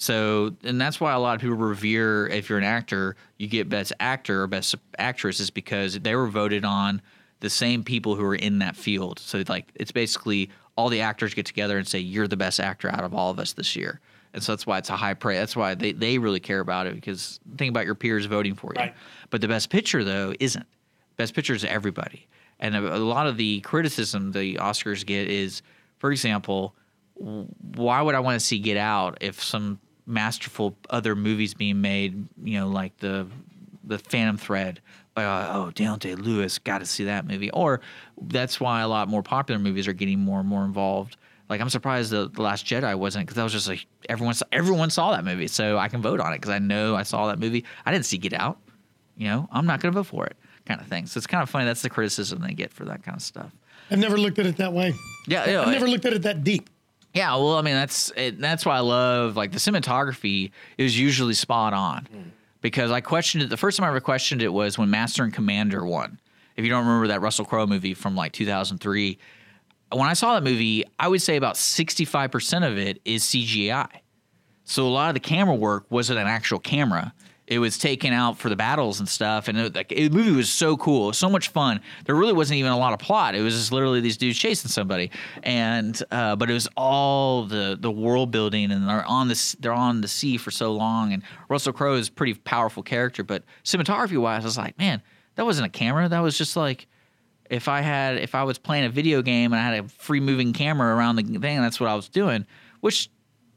So, 0.00 0.56
and 0.64 0.80
that's 0.80 0.98
why 0.98 1.12
a 1.12 1.18
lot 1.18 1.34
of 1.34 1.42
people 1.42 1.56
revere 1.56 2.26
if 2.28 2.48
you're 2.48 2.56
an 2.56 2.64
actor, 2.64 3.16
you 3.36 3.46
get 3.46 3.68
Best 3.68 3.92
Actor 4.00 4.44
or 4.44 4.46
Best 4.46 4.74
Actress 4.98 5.40
is 5.40 5.50
because 5.50 6.00
they 6.00 6.14
were 6.14 6.26
voted 6.26 6.64
on 6.64 7.02
the 7.40 7.50
same 7.50 7.84
people 7.84 8.16
who 8.16 8.24
are 8.24 8.34
in 8.34 8.60
that 8.60 8.76
field. 8.76 9.18
So 9.18 9.42
like 9.46 9.66
it's 9.74 9.92
basically 9.92 10.48
all 10.74 10.88
the 10.88 11.02
actors 11.02 11.34
get 11.34 11.44
together 11.44 11.76
and 11.76 11.86
say 11.86 11.98
you're 11.98 12.26
the 12.26 12.38
best 12.38 12.60
actor 12.60 12.90
out 12.90 13.04
of 13.04 13.12
all 13.12 13.30
of 13.30 13.38
us 13.38 13.52
this 13.52 13.76
year. 13.76 14.00
And 14.32 14.42
so 14.42 14.52
that's 14.52 14.66
why 14.66 14.78
it's 14.78 14.88
a 14.88 14.96
high 14.96 15.12
praise. 15.12 15.38
That's 15.38 15.54
why 15.54 15.74
they, 15.74 15.92
they 15.92 16.16
really 16.16 16.40
care 16.40 16.60
about 16.60 16.86
it 16.86 16.94
because 16.94 17.38
think 17.58 17.68
about 17.68 17.84
your 17.84 17.94
peers 17.94 18.24
voting 18.24 18.54
for 18.54 18.72
you. 18.74 18.80
Right. 18.80 18.94
But 19.28 19.42
the 19.42 19.48
best 19.48 19.68
picture 19.68 20.02
though 20.02 20.32
isn't. 20.40 20.66
Best 21.18 21.34
picture 21.34 21.52
is 21.52 21.62
everybody. 21.62 22.26
And 22.58 22.74
a, 22.74 22.96
a 22.96 22.96
lot 22.96 23.26
of 23.26 23.36
the 23.36 23.60
criticism 23.60 24.32
the 24.32 24.54
Oscars 24.54 25.04
get 25.04 25.28
is, 25.28 25.60
for 25.98 26.10
example, 26.10 26.74
why 27.16 28.00
would 28.00 28.14
I 28.14 28.20
want 28.20 28.40
to 28.40 28.46
see 28.46 28.58
Get 28.58 28.78
Out 28.78 29.18
if 29.20 29.42
some 29.42 29.78
masterful 30.06 30.76
other 30.88 31.14
movies 31.14 31.54
being 31.54 31.80
made, 31.80 32.26
you 32.42 32.58
know, 32.58 32.68
like 32.68 32.96
the 32.98 33.26
the 33.84 33.98
Phantom 33.98 34.36
Thread. 34.36 34.80
Uh, 35.16 35.48
oh, 35.52 35.70
Daniel 35.72 35.96
Day 35.96 36.14
Lewis, 36.14 36.58
got 36.58 36.78
to 36.78 36.86
see 36.86 37.04
that 37.04 37.26
movie. 37.26 37.50
Or 37.50 37.80
that's 38.22 38.60
why 38.60 38.80
a 38.80 38.88
lot 38.88 39.08
more 39.08 39.22
popular 39.22 39.58
movies 39.58 39.88
are 39.88 39.92
getting 39.92 40.20
more 40.20 40.40
and 40.40 40.48
more 40.48 40.64
involved. 40.64 41.16
Like 41.48 41.60
I'm 41.60 41.68
surprised 41.68 42.12
the, 42.12 42.28
the 42.28 42.42
Last 42.42 42.64
Jedi 42.64 42.94
wasn't 42.94 43.26
because 43.26 43.36
that 43.36 43.42
was 43.42 43.52
just 43.52 43.68
like 43.68 43.84
everyone 44.08 44.34
saw, 44.34 44.46
everyone 44.52 44.88
saw 44.88 45.10
that 45.10 45.24
movie, 45.24 45.48
so 45.48 45.76
I 45.78 45.88
can 45.88 46.00
vote 46.00 46.20
on 46.20 46.32
it 46.32 46.36
because 46.36 46.50
I 46.50 46.60
know 46.60 46.94
I 46.94 47.02
saw 47.02 47.26
that 47.26 47.40
movie. 47.40 47.64
I 47.84 47.90
didn't 47.90 48.06
see 48.06 48.18
Get 48.18 48.32
Out, 48.32 48.58
you 49.16 49.26
know. 49.26 49.48
I'm 49.50 49.66
not 49.66 49.80
going 49.80 49.92
to 49.92 49.98
vote 49.98 50.06
for 50.06 50.26
it, 50.26 50.36
kind 50.64 50.80
of 50.80 50.86
thing. 50.86 51.06
So 51.06 51.18
it's 51.18 51.26
kind 51.26 51.42
of 51.42 51.50
funny. 51.50 51.64
That's 51.64 51.82
the 51.82 51.90
criticism 51.90 52.40
they 52.40 52.54
get 52.54 52.72
for 52.72 52.84
that 52.84 53.02
kind 53.02 53.16
of 53.16 53.22
stuff. 53.22 53.52
I've 53.90 53.98
never 53.98 54.16
looked 54.16 54.38
at 54.38 54.46
it 54.46 54.58
that 54.58 54.72
way. 54.72 54.94
Yeah, 55.26 55.50
yeah. 55.50 55.62
I've 55.62 55.68
never 55.68 55.88
looked 55.88 56.04
at 56.04 56.12
it 56.12 56.22
that 56.22 56.44
deep. 56.44 56.70
Yeah, 57.14 57.34
well, 57.36 57.56
I 57.56 57.62
mean 57.62 57.74
that's 57.74 58.12
it, 58.16 58.38
that's 58.38 58.64
why 58.64 58.76
I 58.76 58.80
love 58.80 59.36
like 59.36 59.52
the 59.52 59.58
cinematography 59.58 60.52
is 60.78 60.98
usually 60.98 61.34
spot 61.34 61.72
on 61.72 62.04
hmm. 62.06 62.28
because 62.60 62.90
I 62.90 63.00
questioned 63.00 63.42
it. 63.42 63.50
The 63.50 63.56
first 63.56 63.76
time 63.76 63.84
I 63.84 63.88
ever 63.88 64.00
questioned 64.00 64.42
it 64.42 64.52
was 64.52 64.78
when 64.78 64.90
Master 64.90 65.24
and 65.24 65.32
Commander 65.32 65.84
won. 65.84 66.20
If 66.56 66.64
you 66.64 66.70
don't 66.70 66.86
remember 66.86 67.08
that 67.08 67.20
Russell 67.20 67.44
Crowe 67.44 67.66
movie 67.66 67.94
from 67.94 68.14
like 68.14 68.32
2003, 68.32 69.18
when 69.92 70.08
I 70.08 70.12
saw 70.12 70.34
that 70.34 70.44
movie, 70.44 70.84
I 70.98 71.08
would 71.08 71.22
say 71.22 71.36
about 71.36 71.56
65% 71.56 72.70
of 72.70 72.78
it 72.78 73.00
is 73.04 73.24
CGI. 73.24 73.88
So 74.64 74.86
a 74.86 74.88
lot 74.88 75.08
of 75.08 75.14
the 75.14 75.20
camera 75.20 75.54
work 75.54 75.86
wasn't 75.90 76.20
an 76.20 76.28
actual 76.28 76.60
camera. 76.60 77.12
It 77.50 77.58
was 77.58 77.76
taken 77.76 78.12
out 78.12 78.38
for 78.38 78.48
the 78.48 78.54
battles 78.54 79.00
and 79.00 79.08
stuff, 79.08 79.48
and 79.48 79.58
it, 79.58 79.74
like, 79.74 79.88
the 79.88 80.08
movie 80.08 80.30
was 80.30 80.48
so 80.48 80.76
cool, 80.76 81.12
so 81.12 81.28
much 81.28 81.48
fun. 81.48 81.80
There 82.04 82.14
really 82.14 82.32
wasn't 82.32 82.58
even 82.58 82.70
a 82.70 82.78
lot 82.78 82.92
of 82.92 83.00
plot. 83.00 83.34
It 83.34 83.42
was 83.42 83.54
just 83.54 83.72
literally 83.72 84.00
these 84.00 84.16
dudes 84.16 84.38
chasing 84.38 84.70
somebody, 84.70 85.10
and 85.42 86.00
uh, 86.12 86.36
but 86.36 86.48
it 86.48 86.54
was 86.54 86.68
all 86.76 87.44
the 87.44 87.76
the 87.78 87.90
world 87.90 88.30
building, 88.30 88.70
and 88.70 88.88
they're 88.88 89.04
on 89.04 89.26
this 89.26 89.56
they're 89.58 89.72
on 89.72 90.00
the 90.00 90.08
sea 90.08 90.36
for 90.36 90.52
so 90.52 90.72
long. 90.72 91.12
And 91.12 91.24
Russell 91.48 91.72
Crowe 91.72 91.96
is 91.96 92.08
a 92.08 92.12
pretty 92.12 92.34
powerful 92.34 92.84
character, 92.84 93.24
but 93.24 93.42
cinematography 93.64 94.16
wise, 94.16 94.44
I 94.44 94.46
was 94.46 94.56
like, 94.56 94.78
man, 94.78 95.02
that 95.34 95.44
wasn't 95.44 95.66
a 95.66 95.70
camera. 95.70 96.08
That 96.08 96.20
was 96.20 96.38
just 96.38 96.56
like 96.56 96.86
if 97.50 97.66
I 97.66 97.80
had 97.80 98.16
if 98.18 98.34
I 98.36 98.44
was 98.44 98.58
playing 98.58 98.84
a 98.84 98.90
video 98.90 99.22
game 99.22 99.52
and 99.52 99.60
I 99.60 99.64
had 99.74 99.84
a 99.84 99.88
free 99.88 100.20
moving 100.20 100.52
camera 100.52 100.94
around 100.94 101.16
the 101.16 101.24
thing, 101.24 101.60
that's 101.60 101.80
what 101.80 101.90
I 101.90 101.94
was 101.96 102.08
doing, 102.08 102.46
which 102.80 103.10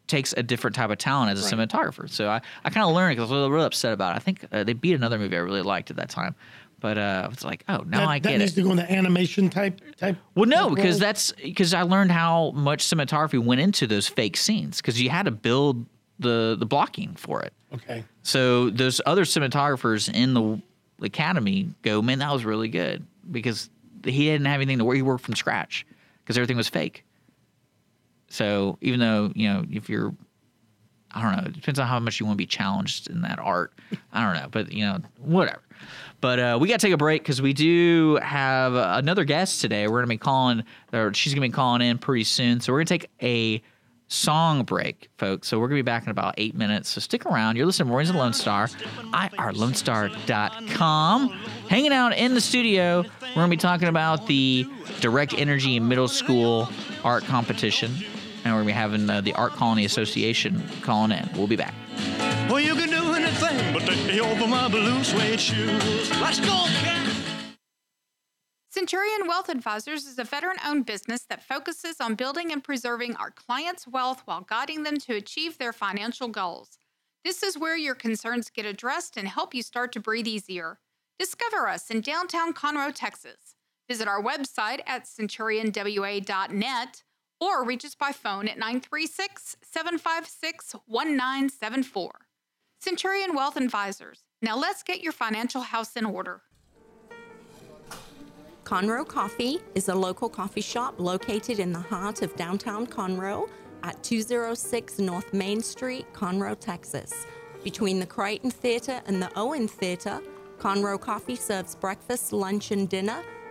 takes 0.08 0.34
a 0.36 0.44
different 0.44 0.76
type 0.76 0.90
of 0.90 0.98
talent 0.98 1.32
as 1.32 1.46
a 1.46 1.56
cinematographer. 1.56 2.10
So 2.10 2.30
I, 2.30 2.42
I 2.66 2.70
kind 2.70 2.86
of 2.88 2.94
learned 2.94 3.16
because 3.18 3.32
I 3.32 3.36
was 3.36 3.50
really 3.50 3.66
upset 3.66 3.94
about 3.94 4.14
it. 4.14 4.18
I 4.18 4.20
think 4.20 4.46
uh, 4.52 4.64
they 4.64 4.74
beat 4.74 4.94
another 4.94 5.18
movie 5.18 5.36
I 5.36 5.40
really 5.40 5.62
liked 5.62 5.90
at 5.92 5.96
that 5.98 6.10
time, 6.10 6.36
but 6.80 6.98
uh, 6.98 7.22
I 7.26 7.28
was 7.30 7.44
like, 7.44 7.64
oh, 7.70 7.78
now 7.88 8.00
that, 8.00 8.08
I 8.08 8.20
that 8.20 8.30
get 8.30 8.38
needs 8.40 8.52
it. 8.52 8.56
to 8.56 8.64
go 8.64 8.72
in 8.72 8.78
the 8.78 8.92
animation 8.92 9.50
type 9.50 9.80
type. 9.98 10.18
Well, 10.36 10.46
no, 10.50 10.68
type 10.68 10.76
because 10.76 11.00
that's 11.00 11.32
because 11.32 11.74
I 11.74 11.84
learned 11.84 12.12
how 12.12 12.52
much 12.52 12.84
cinematography 12.86 13.44
went 13.44 13.62
into 13.62 13.88
those 13.88 14.08
fake 14.08 14.36
scenes 14.38 14.78
because 14.78 15.02
you 15.02 15.10
had 15.10 15.26
to 15.26 15.32
build 15.32 15.86
the 16.20 16.56
the 16.60 16.66
blocking 16.66 17.16
for 17.16 17.42
it. 17.42 17.54
okay. 17.74 18.04
So 18.22 18.70
those 18.70 19.00
other 19.06 19.24
cinematographers 19.24 20.14
in 20.14 20.34
the 20.34 20.62
academy 21.02 21.70
go, 21.82 22.02
man, 22.02 22.20
that 22.20 22.32
was 22.32 22.46
really 22.46 22.68
good 22.70 23.06
because 23.32 23.70
he 24.04 24.26
didn't 24.26 24.46
have 24.48 24.60
anything 24.60 24.80
to 24.80 24.86
work. 24.86 24.96
He 24.96 25.02
worked 25.02 25.24
from 25.24 25.36
scratch 25.36 25.86
because 26.24 26.38
everything 26.38 26.58
was 26.58 26.68
fake. 26.70 27.06
So 28.34 28.78
even 28.82 29.00
though 29.00 29.32
you 29.36 29.48
know 29.48 29.64
if 29.70 29.88
you're, 29.90 30.12
I 31.12 31.22
don't 31.22 31.38
know, 31.38 31.44
it 31.50 31.54
depends 31.54 31.80
on 31.80 31.88
how 31.88 32.00
much 32.00 32.20
you 32.20 32.26
want 32.26 32.36
to 32.36 32.42
be 32.42 32.48
challenged 32.48 33.12
in 33.12 33.22
that 33.22 33.38
art. 33.38 33.74
I 34.12 34.24
don't 34.24 34.34
know, 34.42 34.48
but 34.50 34.72
you 34.72 34.86
know, 34.86 34.98
whatever. 35.20 35.62
But 36.20 36.40
uh, 36.40 36.58
we 36.60 36.68
got 36.68 36.80
to 36.80 36.88
take 36.88 36.94
a 36.94 36.98
break 36.98 37.22
because 37.22 37.44
we 37.44 37.54
do 37.54 38.18
have 38.24 38.74
another 38.74 39.24
guest 39.24 39.62
today. 39.62 39.88
We're 39.88 40.00
gonna 40.00 40.08
be 40.08 40.18
calling, 40.18 40.64
or 40.92 41.14
she's 41.14 41.36
gonna 41.36 41.46
be 41.46 41.52
calling 41.52 41.84
in 41.84 42.00
pretty 42.00 42.24
soon. 42.24 42.60
So 42.60 42.74
we're 42.74 42.80
gonna 42.80 42.98
take 42.98 43.12
a 43.22 43.62
song 44.08 44.64
break, 44.64 45.10
folks. 45.18 45.48
So 45.48 45.60
we're 45.60 45.68
to 45.68 45.76
be 45.76 45.84
back 45.84 46.02
in 46.04 46.10
about 46.10 46.34
eight 46.38 46.56
minutes. 46.56 46.90
So 46.90 47.02
stick 47.02 47.28
around. 47.28 47.58
You're 47.58 47.68
listening 47.68 47.86
to 47.88 47.92
Mornings 47.92 48.10
of 48.10 48.16
Lone 48.16 48.34
Star, 48.34 48.68
IRLoneStar.com. 48.68 51.30
Hanging 51.70 51.94
out 51.94 52.18
in 52.18 52.34
the 52.34 52.42
studio, 52.42 53.06
we're 53.36 53.44
to 53.44 53.50
be 53.50 53.58
talking 53.58 53.90
about 53.90 54.26
the 54.28 54.66
Direct 55.02 55.34
Energy 55.34 55.80
Middle 55.80 56.08
School 56.08 56.70
Art 57.04 57.24
Competition. 57.26 57.94
And 58.44 58.54
we're 58.54 58.64
going 58.64 58.68
to 58.68 58.68
be 58.68 58.72
having 58.74 59.10
uh, 59.10 59.22
the 59.22 59.34
Art 59.34 59.54
Colony 59.54 59.86
Association 59.86 60.62
calling 60.82 61.12
in. 61.12 61.30
We'll 61.36 61.48
be 61.48 61.56
back. 61.56 61.74
Well, 62.50 62.60
you 62.60 62.76
can 62.76 62.90
do 62.90 63.14
anything 63.14 63.74
but 63.74 63.84
take 63.84 64.22
over 64.22 64.48
my 64.48 64.68
blue 64.68 65.04
suede 65.04 65.40
shoes. 65.40 66.12
Let's 66.20 66.40
go, 66.40 66.66
cat. 66.68 67.04
Centurion 68.70 69.28
Wealth 69.28 69.50
Advisors 69.50 70.06
is 70.06 70.20
a 70.20 70.24
veteran 70.24 70.58
owned 70.66 70.86
business 70.86 71.24
that 71.26 71.44
focuses 71.44 72.02
on 72.02 72.16
building 72.16 72.52
and 72.52 72.64
preserving 72.64 73.16
our 73.16 73.32
clients' 73.32 73.88
wealth 73.88 74.24
while 74.26 74.42
guiding 74.42 74.84
them 74.84 74.98
to 74.98 75.16
achieve 75.16 75.58
their 75.58 75.72
financial 75.72 76.28
goals. 76.28 76.80
This 77.24 77.44
is 77.44 77.58
where 77.58 77.78
your 77.78 77.96
concerns 77.96 78.50
get 78.50 78.66
addressed 78.66 79.16
and 79.16 79.28
help 79.28 79.54
you 79.54 79.62
start 79.62 79.92
to 79.94 80.00
breathe 80.02 80.28
easier. 80.28 80.80
Discover 81.18 81.70
us 81.70 81.90
in 81.90 82.02
downtown 82.02 82.54
Conroe, 82.54 82.94
Texas. 82.94 83.56
Visit 83.88 84.08
our 84.08 84.22
website 84.22 84.82
at 84.86 85.06
centurionwa.net 85.06 87.04
or 87.44 87.66
reach 87.66 87.84
us 87.84 87.96
by 87.96 88.12
phone 88.12 88.48
at 88.48 88.58
936 88.58 89.58
756 89.62 90.76
1974. 90.88 92.12
Centurion 92.80 93.36
Wealth 93.36 93.58
Advisors. 93.58 94.24
Now 94.42 94.58
let's 94.58 94.84
get 94.84 95.02
your 95.02 95.12
financial 95.12 95.62
house 95.62 95.96
in 95.96 96.06
order. 96.06 96.42
Conroe 98.64 99.06
Coffee 99.06 99.60
is 99.76 99.90
a 99.90 99.96
local 99.96 100.30
coffee 100.30 100.62
shop 100.62 100.96
located 100.98 101.60
in 101.60 101.74
the 101.74 101.80
heart 101.80 102.22
of 102.22 102.34
downtown 102.38 102.88
Conroe 102.88 103.50
at 103.84 104.02
206 104.04 105.00
North 105.00 105.34
Main 105.34 105.62
Street, 105.62 106.06
Conroe, 106.14 106.58
Texas. 106.58 107.26
Between 107.64 108.00
the 108.00 108.06
Crighton 108.06 108.52
Theater 108.52 109.02
and 109.06 109.22
the 109.22 109.30
Owen 109.38 109.68
Theater, 109.68 110.22
Conroe 110.60 111.00
Coffee 111.00 111.36
serves 111.36 111.76
breakfast, 111.76 112.32
lunch, 112.32 112.72
and 112.72 112.88
dinner, 112.88 113.22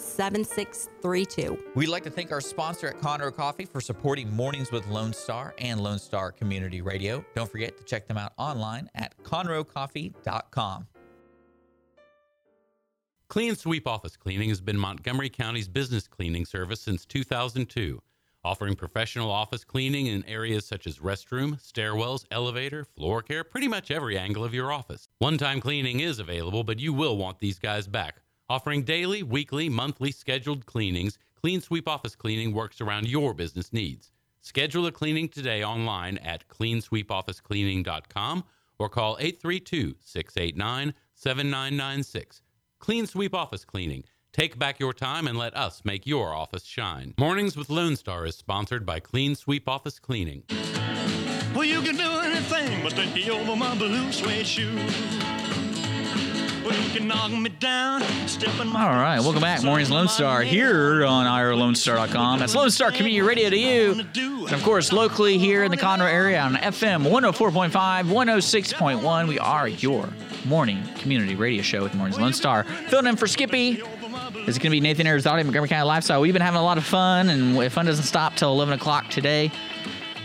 7632. 0.00 1.58
We'd 1.74 1.88
like 1.88 2.04
to 2.04 2.10
thank 2.10 2.32
our 2.32 2.40
sponsor 2.40 2.88
at 2.88 2.98
Conroe 3.00 3.34
Coffee 3.34 3.64
for 3.64 3.80
supporting 3.80 4.34
Mornings 4.34 4.72
with 4.72 4.86
Lone 4.88 5.12
Star 5.12 5.54
and 5.58 5.80
Lone 5.80 5.98
Star 5.98 6.32
Community 6.32 6.80
Radio. 6.80 7.24
Don't 7.34 7.50
forget 7.50 7.76
to 7.78 7.84
check 7.84 8.08
them 8.08 8.16
out 8.16 8.32
online 8.38 8.90
at 8.94 9.14
conroecoffee.com. 9.22 10.86
Clean 13.30 13.54
Sweep 13.54 13.86
Office 13.86 14.16
Cleaning 14.16 14.48
has 14.48 14.60
been 14.60 14.76
Montgomery 14.76 15.28
County's 15.28 15.68
business 15.68 16.08
cleaning 16.08 16.44
service 16.44 16.80
since 16.80 17.04
2002, 17.06 18.02
offering 18.42 18.74
professional 18.74 19.30
office 19.30 19.62
cleaning 19.62 20.06
in 20.08 20.24
areas 20.26 20.66
such 20.66 20.84
as 20.88 20.98
restroom, 20.98 21.62
stairwells, 21.62 22.24
elevator, 22.32 22.84
floor 22.84 23.22
care, 23.22 23.44
pretty 23.44 23.68
much 23.68 23.92
every 23.92 24.18
angle 24.18 24.42
of 24.42 24.52
your 24.52 24.72
office. 24.72 25.08
One 25.18 25.38
time 25.38 25.60
cleaning 25.60 26.00
is 26.00 26.18
available, 26.18 26.64
but 26.64 26.80
you 26.80 26.92
will 26.92 27.16
want 27.16 27.38
these 27.38 27.60
guys 27.60 27.86
back. 27.86 28.16
Offering 28.50 28.82
daily, 28.82 29.22
weekly, 29.22 29.68
monthly 29.68 30.10
scheduled 30.10 30.66
cleanings, 30.66 31.18
Clean 31.40 31.60
Sweep 31.60 31.86
Office 31.86 32.16
Cleaning 32.16 32.52
works 32.52 32.80
around 32.80 33.06
your 33.06 33.32
business 33.32 33.72
needs. 33.72 34.10
Schedule 34.40 34.86
a 34.86 34.92
cleaning 34.92 35.28
today 35.28 35.62
online 35.62 36.18
at 36.18 36.48
cleansweepofficecleaning.com 36.48 38.42
or 38.80 38.88
call 38.88 39.16
832 39.20 39.94
689 40.00 40.94
7996. 41.14 42.42
Clean 42.80 43.06
Sweep 43.06 43.36
Office 43.36 43.64
Cleaning. 43.64 44.02
Take 44.32 44.58
back 44.58 44.80
your 44.80 44.94
time 44.94 45.28
and 45.28 45.38
let 45.38 45.56
us 45.56 45.82
make 45.84 46.04
your 46.04 46.34
office 46.34 46.64
shine. 46.64 47.14
Mornings 47.18 47.56
with 47.56 47.70
Lone 47.70 47.94
Star 47.94 48.26
is 48.26 48.34
sponsored 48.34 48.84
by 48.84 48.98
Clean 48.98 49.36
Sweep 49.36 49.68
Office 49.68 50.00
Cleaning. 50.00 50.42
Well, 51.54 51.62
you 51.62 51.80
can 51.82 51.96
do 51.96 52.02
anything 52.02 52.82
but 52.82 52.96
take 52.96 53.28
over 53.28 53.54
my 53.54 53.76
blue 53.76 54.10
suede 54.10 54.44
shoes. 54.44 55.39
All 58.76 58.88
right, 58.88 59.18
welcome 59.20 59.40
back. 59.42 59.62
Morning's 59.62 59.90
Lone 59.90 60.08
Star 60.08 60.42
here 60.42 61.04
on 61.04 61.26
IRLoneStar.com. 61.26 62.38
That's 62.38 62.54
Lone 62.54 62.70
Star 62.70 62.90
Community 62.90 63.20
Radio 63.22 63.50
to 63.50 63.56
you. 63.58 63.94
And 64.44 64.52
of 64.52 64.62
course, 64.62 64.92
locally 64.92 65.38
here 65.38 65.64
in 65.64 65.70
the 65.70 65.76
Conroe 65.76 66.10
area 66.10 66.40
on 66.40 66.54
FM 66.54 67.04
104.5, 67.08 67.70
106.1, 68.04 69.28
we 69.28 69.38
are 69.38 69.68
your 69.68 70.08
morning 70.46 70.82
community 70.98 71.34
radio 71.34 71.62
show 71.62 71.82
with 71.82 71.94
Morning's 71.94 72.18
Lone 72.20 72.32
Star. 72.32 72.64
Filling 72.64 73.06
in 73.06 73.16
for 73.16 73.26
Skippy. 73.26 73.82
It's 74.46 74.58
going 74.58 74.70
to 74.70 74.70
be 74.70 74.80
Nathan 74.80 75.06
Arizali, 75.06 75.42
Montgomery 75.44 75.68
County 75.68 75.86
Lifestyle. 75.86 76.20
We've 76.20 76.32
been 76.32 76.40
having 76.42 76.60
a 76.60 76.64
lot 76.64 76.78
of 76.78 76.84
fun, 76.84 77.28
and 77.28 77.72
fun 77.72 77.86
doesn't 77.86 78.04
stop 78.04 78.36
till 78.36 78.50
11 78.52 78.74
o'clock 78.74 79.08
today. 79.10 79.50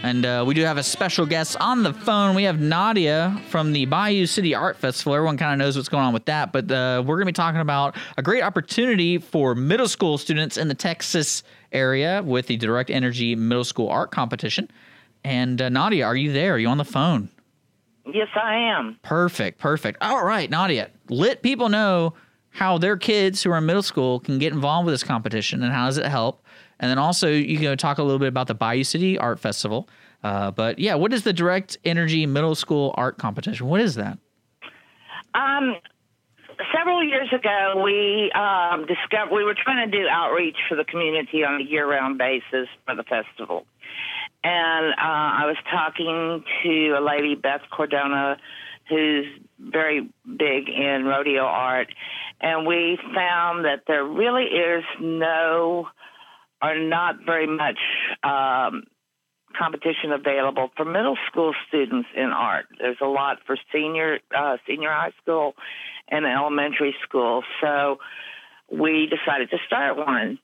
And 0.04 0.26
uh, 0.26 0.44
we 0.46 0.54
do 0.54 0.62
have 0.64 0.78
a 0.78 0.84
special 0.84 1.26
guest 1.26 1.58
on 1.60 1.82
the 1.82 1.94
phone. 1.94 2.36
We 2.36 2.44
have 2.44 2.60
Nadia 2.60 3.42
from 3.50 3.74
the 3.74 3.86
Bayou 3.86 4.28
City 4.28 4.54
Art 4.54 4.78
Festival. 4.78 5.16
Everyone 5.16 5.38
kind 5.38 5.54
of 5.54 5.66
knows 5.66 5.76
what's 5.76 5.90
going 5.90 6.04
on 6.04 6.14
with 6.14 6.26
that, 6.26 6.52
but 6.52 6.72
uh, 6.72 7.02
we're 7.06 7.16
going 7.16 7.26
to 7.26 7.32
be 7.32 7.32
talking 7.32 7.62
about 7.62 7.96
a 8.18 8.22
great 8.22 8.44
opportunity 8.44 9.18
for 9.18 9.56
middle 9.56 9.88
school 9.88 10.18
students 10.18 10.58
in 10.58 10.68
the 10.68 10.76
Texas 10.76 11.42
area 11.72 12.22
with 12.24 12.46
the 12.48 12.58
Direct 12.58 12.92
Energy 12.92 13.36
Middle 13.36 13.64
School 13.64 13.90
Art 13.90 14.12
Competition. 14.12 14.70
And 15.24 15.60
uh, 15.60 15.70
Nadia, 15.70 16.06
are 16.06 16.16
you 16.16 16.32
there? 16.32 16.54
Are 16.54 16.60
you 16.60 16.68
on 16.68 16.78
the 16.78 16.86
phone? 16.86 17.30
Yes, 18.06 18.28
I 18.36 18.56
am. 18.56 19.00
Perfect, 19.02 19.58
perfect. 19.58 19.98
All 20.02 20.24
right, 20.24 20.50
Nadia, 20.50 20.92
let 21.10 21.42
people 21.42 21.70
know 21.70 22.14
how 22.52 22.78
their 22.78 22.96
kids 22.96 23.42
who 23.42 23.52
are 23.52 23.58
in 23.58 23.66
middle 23.66 23.82
school 23.82 24.20
can 24.20 24.38
get 24.38 24.54
involved 24.54 24.86
with 24.86 24.94
this 24.94 25.04
competition 25.04 25.64
and 25.64 25.74
how 25.74 25.88
does 25.88 25.98
it 25.98 26.06
help. 26.06 26.45
And 26.80 26.90
then 26.90 26.98
also 26.98 27.30
you 27.30 27.58
can 27.58 27.78
talk 27.78 27.98
a 27.98 28.04
little 28.04 28.20
bit 28.20 28.28
about 28.28 28.48
the 28.48 28.56
Bayou 28.56 28.84
City 28.84 29.18
Art 29.18 29.40
Festival. 29.40 29.88
Uh, 30.24 30.52
but 30.52 30.80
yeah, 30.80 30.96
what 30.96 31.14
is 31.14 31.24
the 31.24 31.34
Direct 31.34 31.78
Energy 31.86 32.26
Middle 32.26 32.56
School 32.56 32.94
Art 32.98 33.18
Competition? 33.18 33.68
What 33.68 33.82
is 33.82 33.96
that? 33.96 34.18
Um, 35.36 35.76
several 36.74 37.04
years 37.04 37.28
ago, 37.34 37.82
we 37.84 38.32
um, 38.32 38.86
discovered 38.86 39.36
we 39.36 39.44
were 39.44 39.56
trying 39.56 39.90
to 39.90 39.98
do 39.98 40.08
outreach 40.10 40.58
for 40.70 40.76
the 40.76 40.86
community 40.86 41.44
on 41.44 41.62
a 41.62 41.64
year-round 41.64 42.18
basis 42.18 42.68
for 42.86 42.96
the 42.96 43.04
festival, 43.04 43.66
and 44.44 44.94
uh, 44.94 44.96
I 44.98 45.46
was 45.46 45.58
talking 45.70 46.44
to 46.64 46.96
a 46.98 47.02
lady, 47.02 47.36
Beth 47.36 47.62
Cordona, 47.72 48.38
who's 48.90 49.26
very 49.60 50.10
big 50.26 50.70
in 50.70 51.06
rodeo 51.06 51.44
art, 51.44 51.88
and 52.40 52.66
we 52.66 52.98
found 53.14 53.66
that 53.66 53.84
there 53.88 54.06
really 54.06 54.46
is 54.46 54.84
no 55.02 55.88
or 56.66 56.80
not 56.80 57.18
very 57.26 57.48
much 57.48 57.80
um, 58.24 58.84
competition 59.58 60.12
available 60.12 60.70
for 60.76 60.86
middle 60.86 61.18
school 61.30 61.54
students 61.68 62.10
in 62.16 62.26
art. 62.26 62.66
There's 62.80 62.98
a 63.02 63.08
lot 63.08 63.38
for 63.46 63.58
senior 63.74 64.20
uh, 64.36 64.58
senior 64.68 64.90
high 64.90 65.14
school 65.22 65.54
and 66.08 66.26
elementary 66.26 66.96
school. 67.08 67.44
So 67.62 67.98
we 68.72 69.08
decided 69.08 69.50
to 69.52 69.58
start 69.68 69.98
one, 69.98 70.40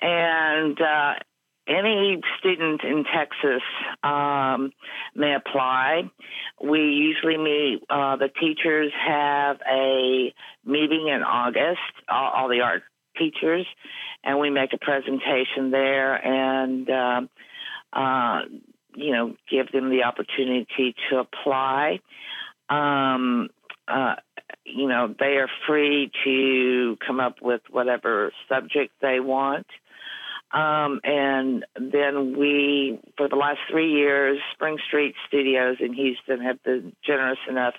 and 0.00 0.80
uh, 0.80 1.14
any 1.68 2.20
student 2.38 2.82
in 2.84 3.04
Texas 3.04 3.62
um, 4.02 4.72
may 5.14 5.34
apply. 5.34 6.02
We 6.62 6.80
usually 6.80 7.36
meet, 7.36 7.82
uh, 7.90 8.16
the 8.16 8.28
teachers 8.28 8.92
have 9.06 9.58
a 9.68 10.32
meeting 10.64 11.08
in 11.08 11.22
August, 11.22 11.80
all, 12.08 12.30
all, 12.36 12.48
the 12.48 12.60
art 12.60 12.82
teachers, 13.18 13.66
and 14.24 14.38
we 14.38 14.50
make 14.50 14.72
a 14.72 14.78
presentation 14.78 15.70
there 15.70 16.14
and, 16.14 16.90
uh, 16.90 17.20
uh, 17.92 18.40
you 18.94 19.12
know, 19.12 19.34
give 19.50 19.70
them 19.72 19.90
the 19.90 20.04
opportunity 20.04 20.94
to 21.10 21.18
apply. 21.18 22.00
Um, 22.68 23.50
uh, 23.88 24.16
you 24.64 24.88
know, 24.88 25.14
they 25.18 25.36
are 25.36 25.48
free 25.66 26.10
to 26.24 26.96
come 27.06 27.20
up 27.20 27.36
with 27.40 27.60
whatever 27.70 28.32
subject 28.48 28.92
they 29.00 29.20
want. 29.20 29.66
Um, 30.52 31.00
and 31.02 31.64
then 31.74 32.38
we, 32.38 33.00
for 33.16 33.28
the 33.28 33.36
last 33.36 33.58
three 33.70 33.92
years, 33.92 34.38
Spring 34.54 34.78
Street 34.86 35.14
Studios 35.26 35.76
in 35.80 35.92
Houston 35.92 36.40
have 36.40 36.62
been 36.62 36.94
generous 37.04 37.38
enough 37.48 37.74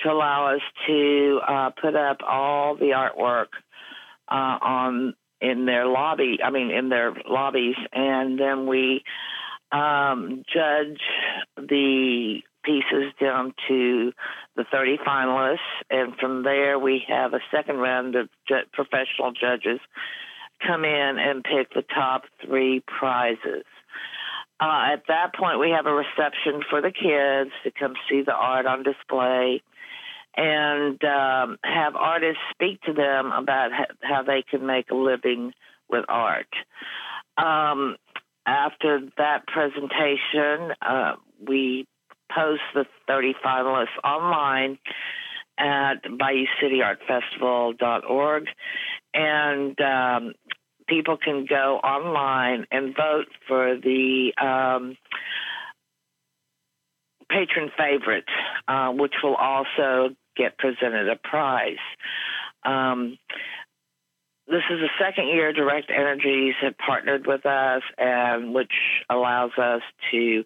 to 0.00 0.10
allow 0.10 0.54
us 0.54 0.62
to 0.86 1.40
uh, 1.46 1.70
put 1.80 1.94
up 1.94 2.18
all 2.26 2.76
the 2.76 2.92
artwork 2.96 3.48
uh, 4.30 4.58
on 4.60 5.14
in 5.40 5.66
their 5.66 5.86
lobby. 5.86 6.38
I 6.44 6.50
mean, 6.50 6.70
in 6.70 6.88
their 6.88 7.14
lobbies, 7.28 7.76
and 7.92 8.38
then 8.38 8.66
we 8.66 9.04
um, 9.72 10.42
judge 10.52 11.00
the 11.56 12.40
pieces 12.64 13.12
down 13.20 13.54
to 13.68 14.12
the 14.56 14.64
30 14.70 14.98
finalists, 15.06 15.58
and 15.90 16.14
from 16.16 16.42
there 16.42 16.78
we 16.78 17.02
have 17.08 17.34
a 17.34 17.40
second 17.50 17.76
round 17.76 18.16
of 18.16 18.28
ju- 18.46 18.66
professional 18.72 19.32
judges 19.32 19.80
come 20.66 20.84
in 20.84 21.18
and 21.18 21.44
pick 21.44 21.72
the 21.72 21.82
top 21.94 22.22
three 22.44 22.82
prizes. 22.86 23.64
Uh, 24.60 24.92
at 24.92 25.04
that 25.06 25.34
point, 25.34 25.60
we 25.60 25.70
have 25.70 25.86
a 25.86 25.92
reception 25.92 26.62
for 26.68 26.80
the 26.80 26.90
kids 26.90 27.52
to 27.62 27.70
come 27.70 27.94
see 28.10 28.22
the 28.22 28.32
art 28.32 28.66
on 28.66 28.82
display 28.82 29.62
and 30.38 31.04
um, 31.04 31.58
have 31.64 31.96
artists 31.96 32.40
speak 32.52 32.80
to 32.82 32.92
them 32.92 33.32
about 33.32 33.72
how 34.02 34.22
they 34.22 34.44
can 34.48 34.64
make 34.64 34.88
a 34.90 34.94
living 34.94 35.52
with 35.90 36.04
art. 36.08 36.46
Um, 37.36 37.96
after 38.46 39.00
that 39.18 39.48
presentation, 39.48 40.72
uh, 40.80 41.16
we 41.44 41.88
post 42.32 42.62
the 42.72 42.86
30 43.08 43.34
finalists 43.44 43.98
online 44.04 44.78
at 45.58 46.04
BayouCityArtFestival.org, 46.04 48.44
and 49.14 49.80
um, 49.80 50.34
people 50.86 51.16
can 51.16 51.46
go 51.48 51.80
online 51.82 52.66
and 52.70 52.94
vote 52.94 53.26
for 53.48 53.74
the 53.76 54.32
um, 54.40 54.96
patron 57.28 57.72
favorite, 57.76 58.28
uh, 58.68 58.92
which 58.92 59.14
will 59.22 59.34
also 59.34 60.14
get 60.38 60.56
presented 60.56 61.08
a 61.08 61.16
prize. 61.16 61.76
Um, 62.64 63.18
this 64.48 64.62
is 64.70 64.80
the 64.80 64.88
second 64.98 65.28
year 65.28 65.52
Direct 65.52 65.90
Energies 65.90 66.54
have 66.62 66.78
partnered 66.78 67.26
with 67.26 67.44
us, 67.44 67.82
and 67.98 68.54
which 68.54 68.72
allows 69.10 69.50
us 69.58 69.82
to, 70.10 70.44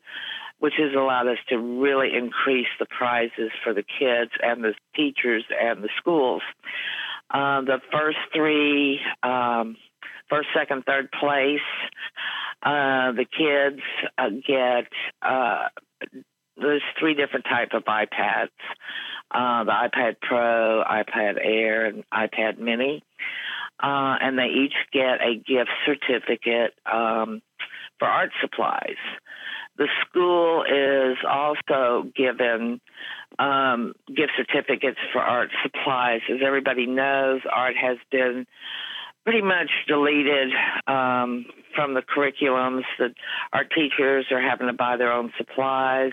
which 0.58 0.74
has 0.78 0.92
allowed 0.96 1.28
us 1.28 1.38
to 1.50 1.58
really 1.58 2.08
increase 2.12 2.66
the 2.80 2.86
prizes 2.86 3.52
for 3.62 3.72
the 3.72 3.84
kids 3.84 4.32
and 4.42 4.64
the 4.64 4.74
teachers 4.96 5.44
and 5.60 5.84
the 5.84 5.88
schools. 5.98 6.42
Uh, 7.30 7.60
the 7.60 7.80
first 7.92 8.18
three, 8.34 9.00
um, 9.22 9.76
first, 10.28 10.48
second, 10.52 10.84
third 10.84 11.08
place, 11.12 11.60
uh, 12.64 13.12
the 13.12 13.24
kids 13.24 13.80
uh, 14.18 14.30
get. 14.46 14.88
There's 16.56 16.82
three 16.98 17.14
different 17.14 17.46
type 17.46 17.70
of 17.72 17.84
iPads: 17.84 18.50
uh, 19.30 19.64
the 19.64 19.72
iPad 19.72 20.16
Pro, 20.20 20.84
iPad 20.84 21.38
Air, 21.42 21.86
and 21.86 22.04
iPad 22.12 22.58
Mini 22.58 23.02
uh, 23.82 24.16
and 24.20 24.38
they 24.38 24.46
each 24.46 24.74
get 24.92 25.20
a 25.20 25.34
gift 25.34 25.70
certificate 25.84 26.74
um, 26.90 27.42
for 27.98 28.06
art 28.06 28.30
supplies. 28.40 28.96
The 29.76 29.88
school 30.06 30.62
is 30.62 31.18
also 31.28 32.04
given 32.14 32.80
um, 33.38 33.94
gift 34.06 34.32
certificates 34.36 34.98
for 35.12 35.20
art 35.20 35.50
supplies. 35.62 36.20
As 36.30 36.40
everybody 36.44 36.86
knows, 36.86 37.40
art 37.50 37.74
has 37.76 37.96
been 38.10 38.46
pretty 39.24 39.42
much 39.42 39.70
deleted 39.86 40.50
um, 40.86 41.46
from 41.74 41.94
the 41.94 42.02
curriculums 42.02 42.82
that 42.98 43.14
our 43.52 43.64
teachers 43.64 44.26
are 44.30 44.40
having 44.40 44.66
to 44.66 44.72
buy 44.72 44.96
their 44.96 45.12
own 45.12 45.32
supplies. 45.36 46.12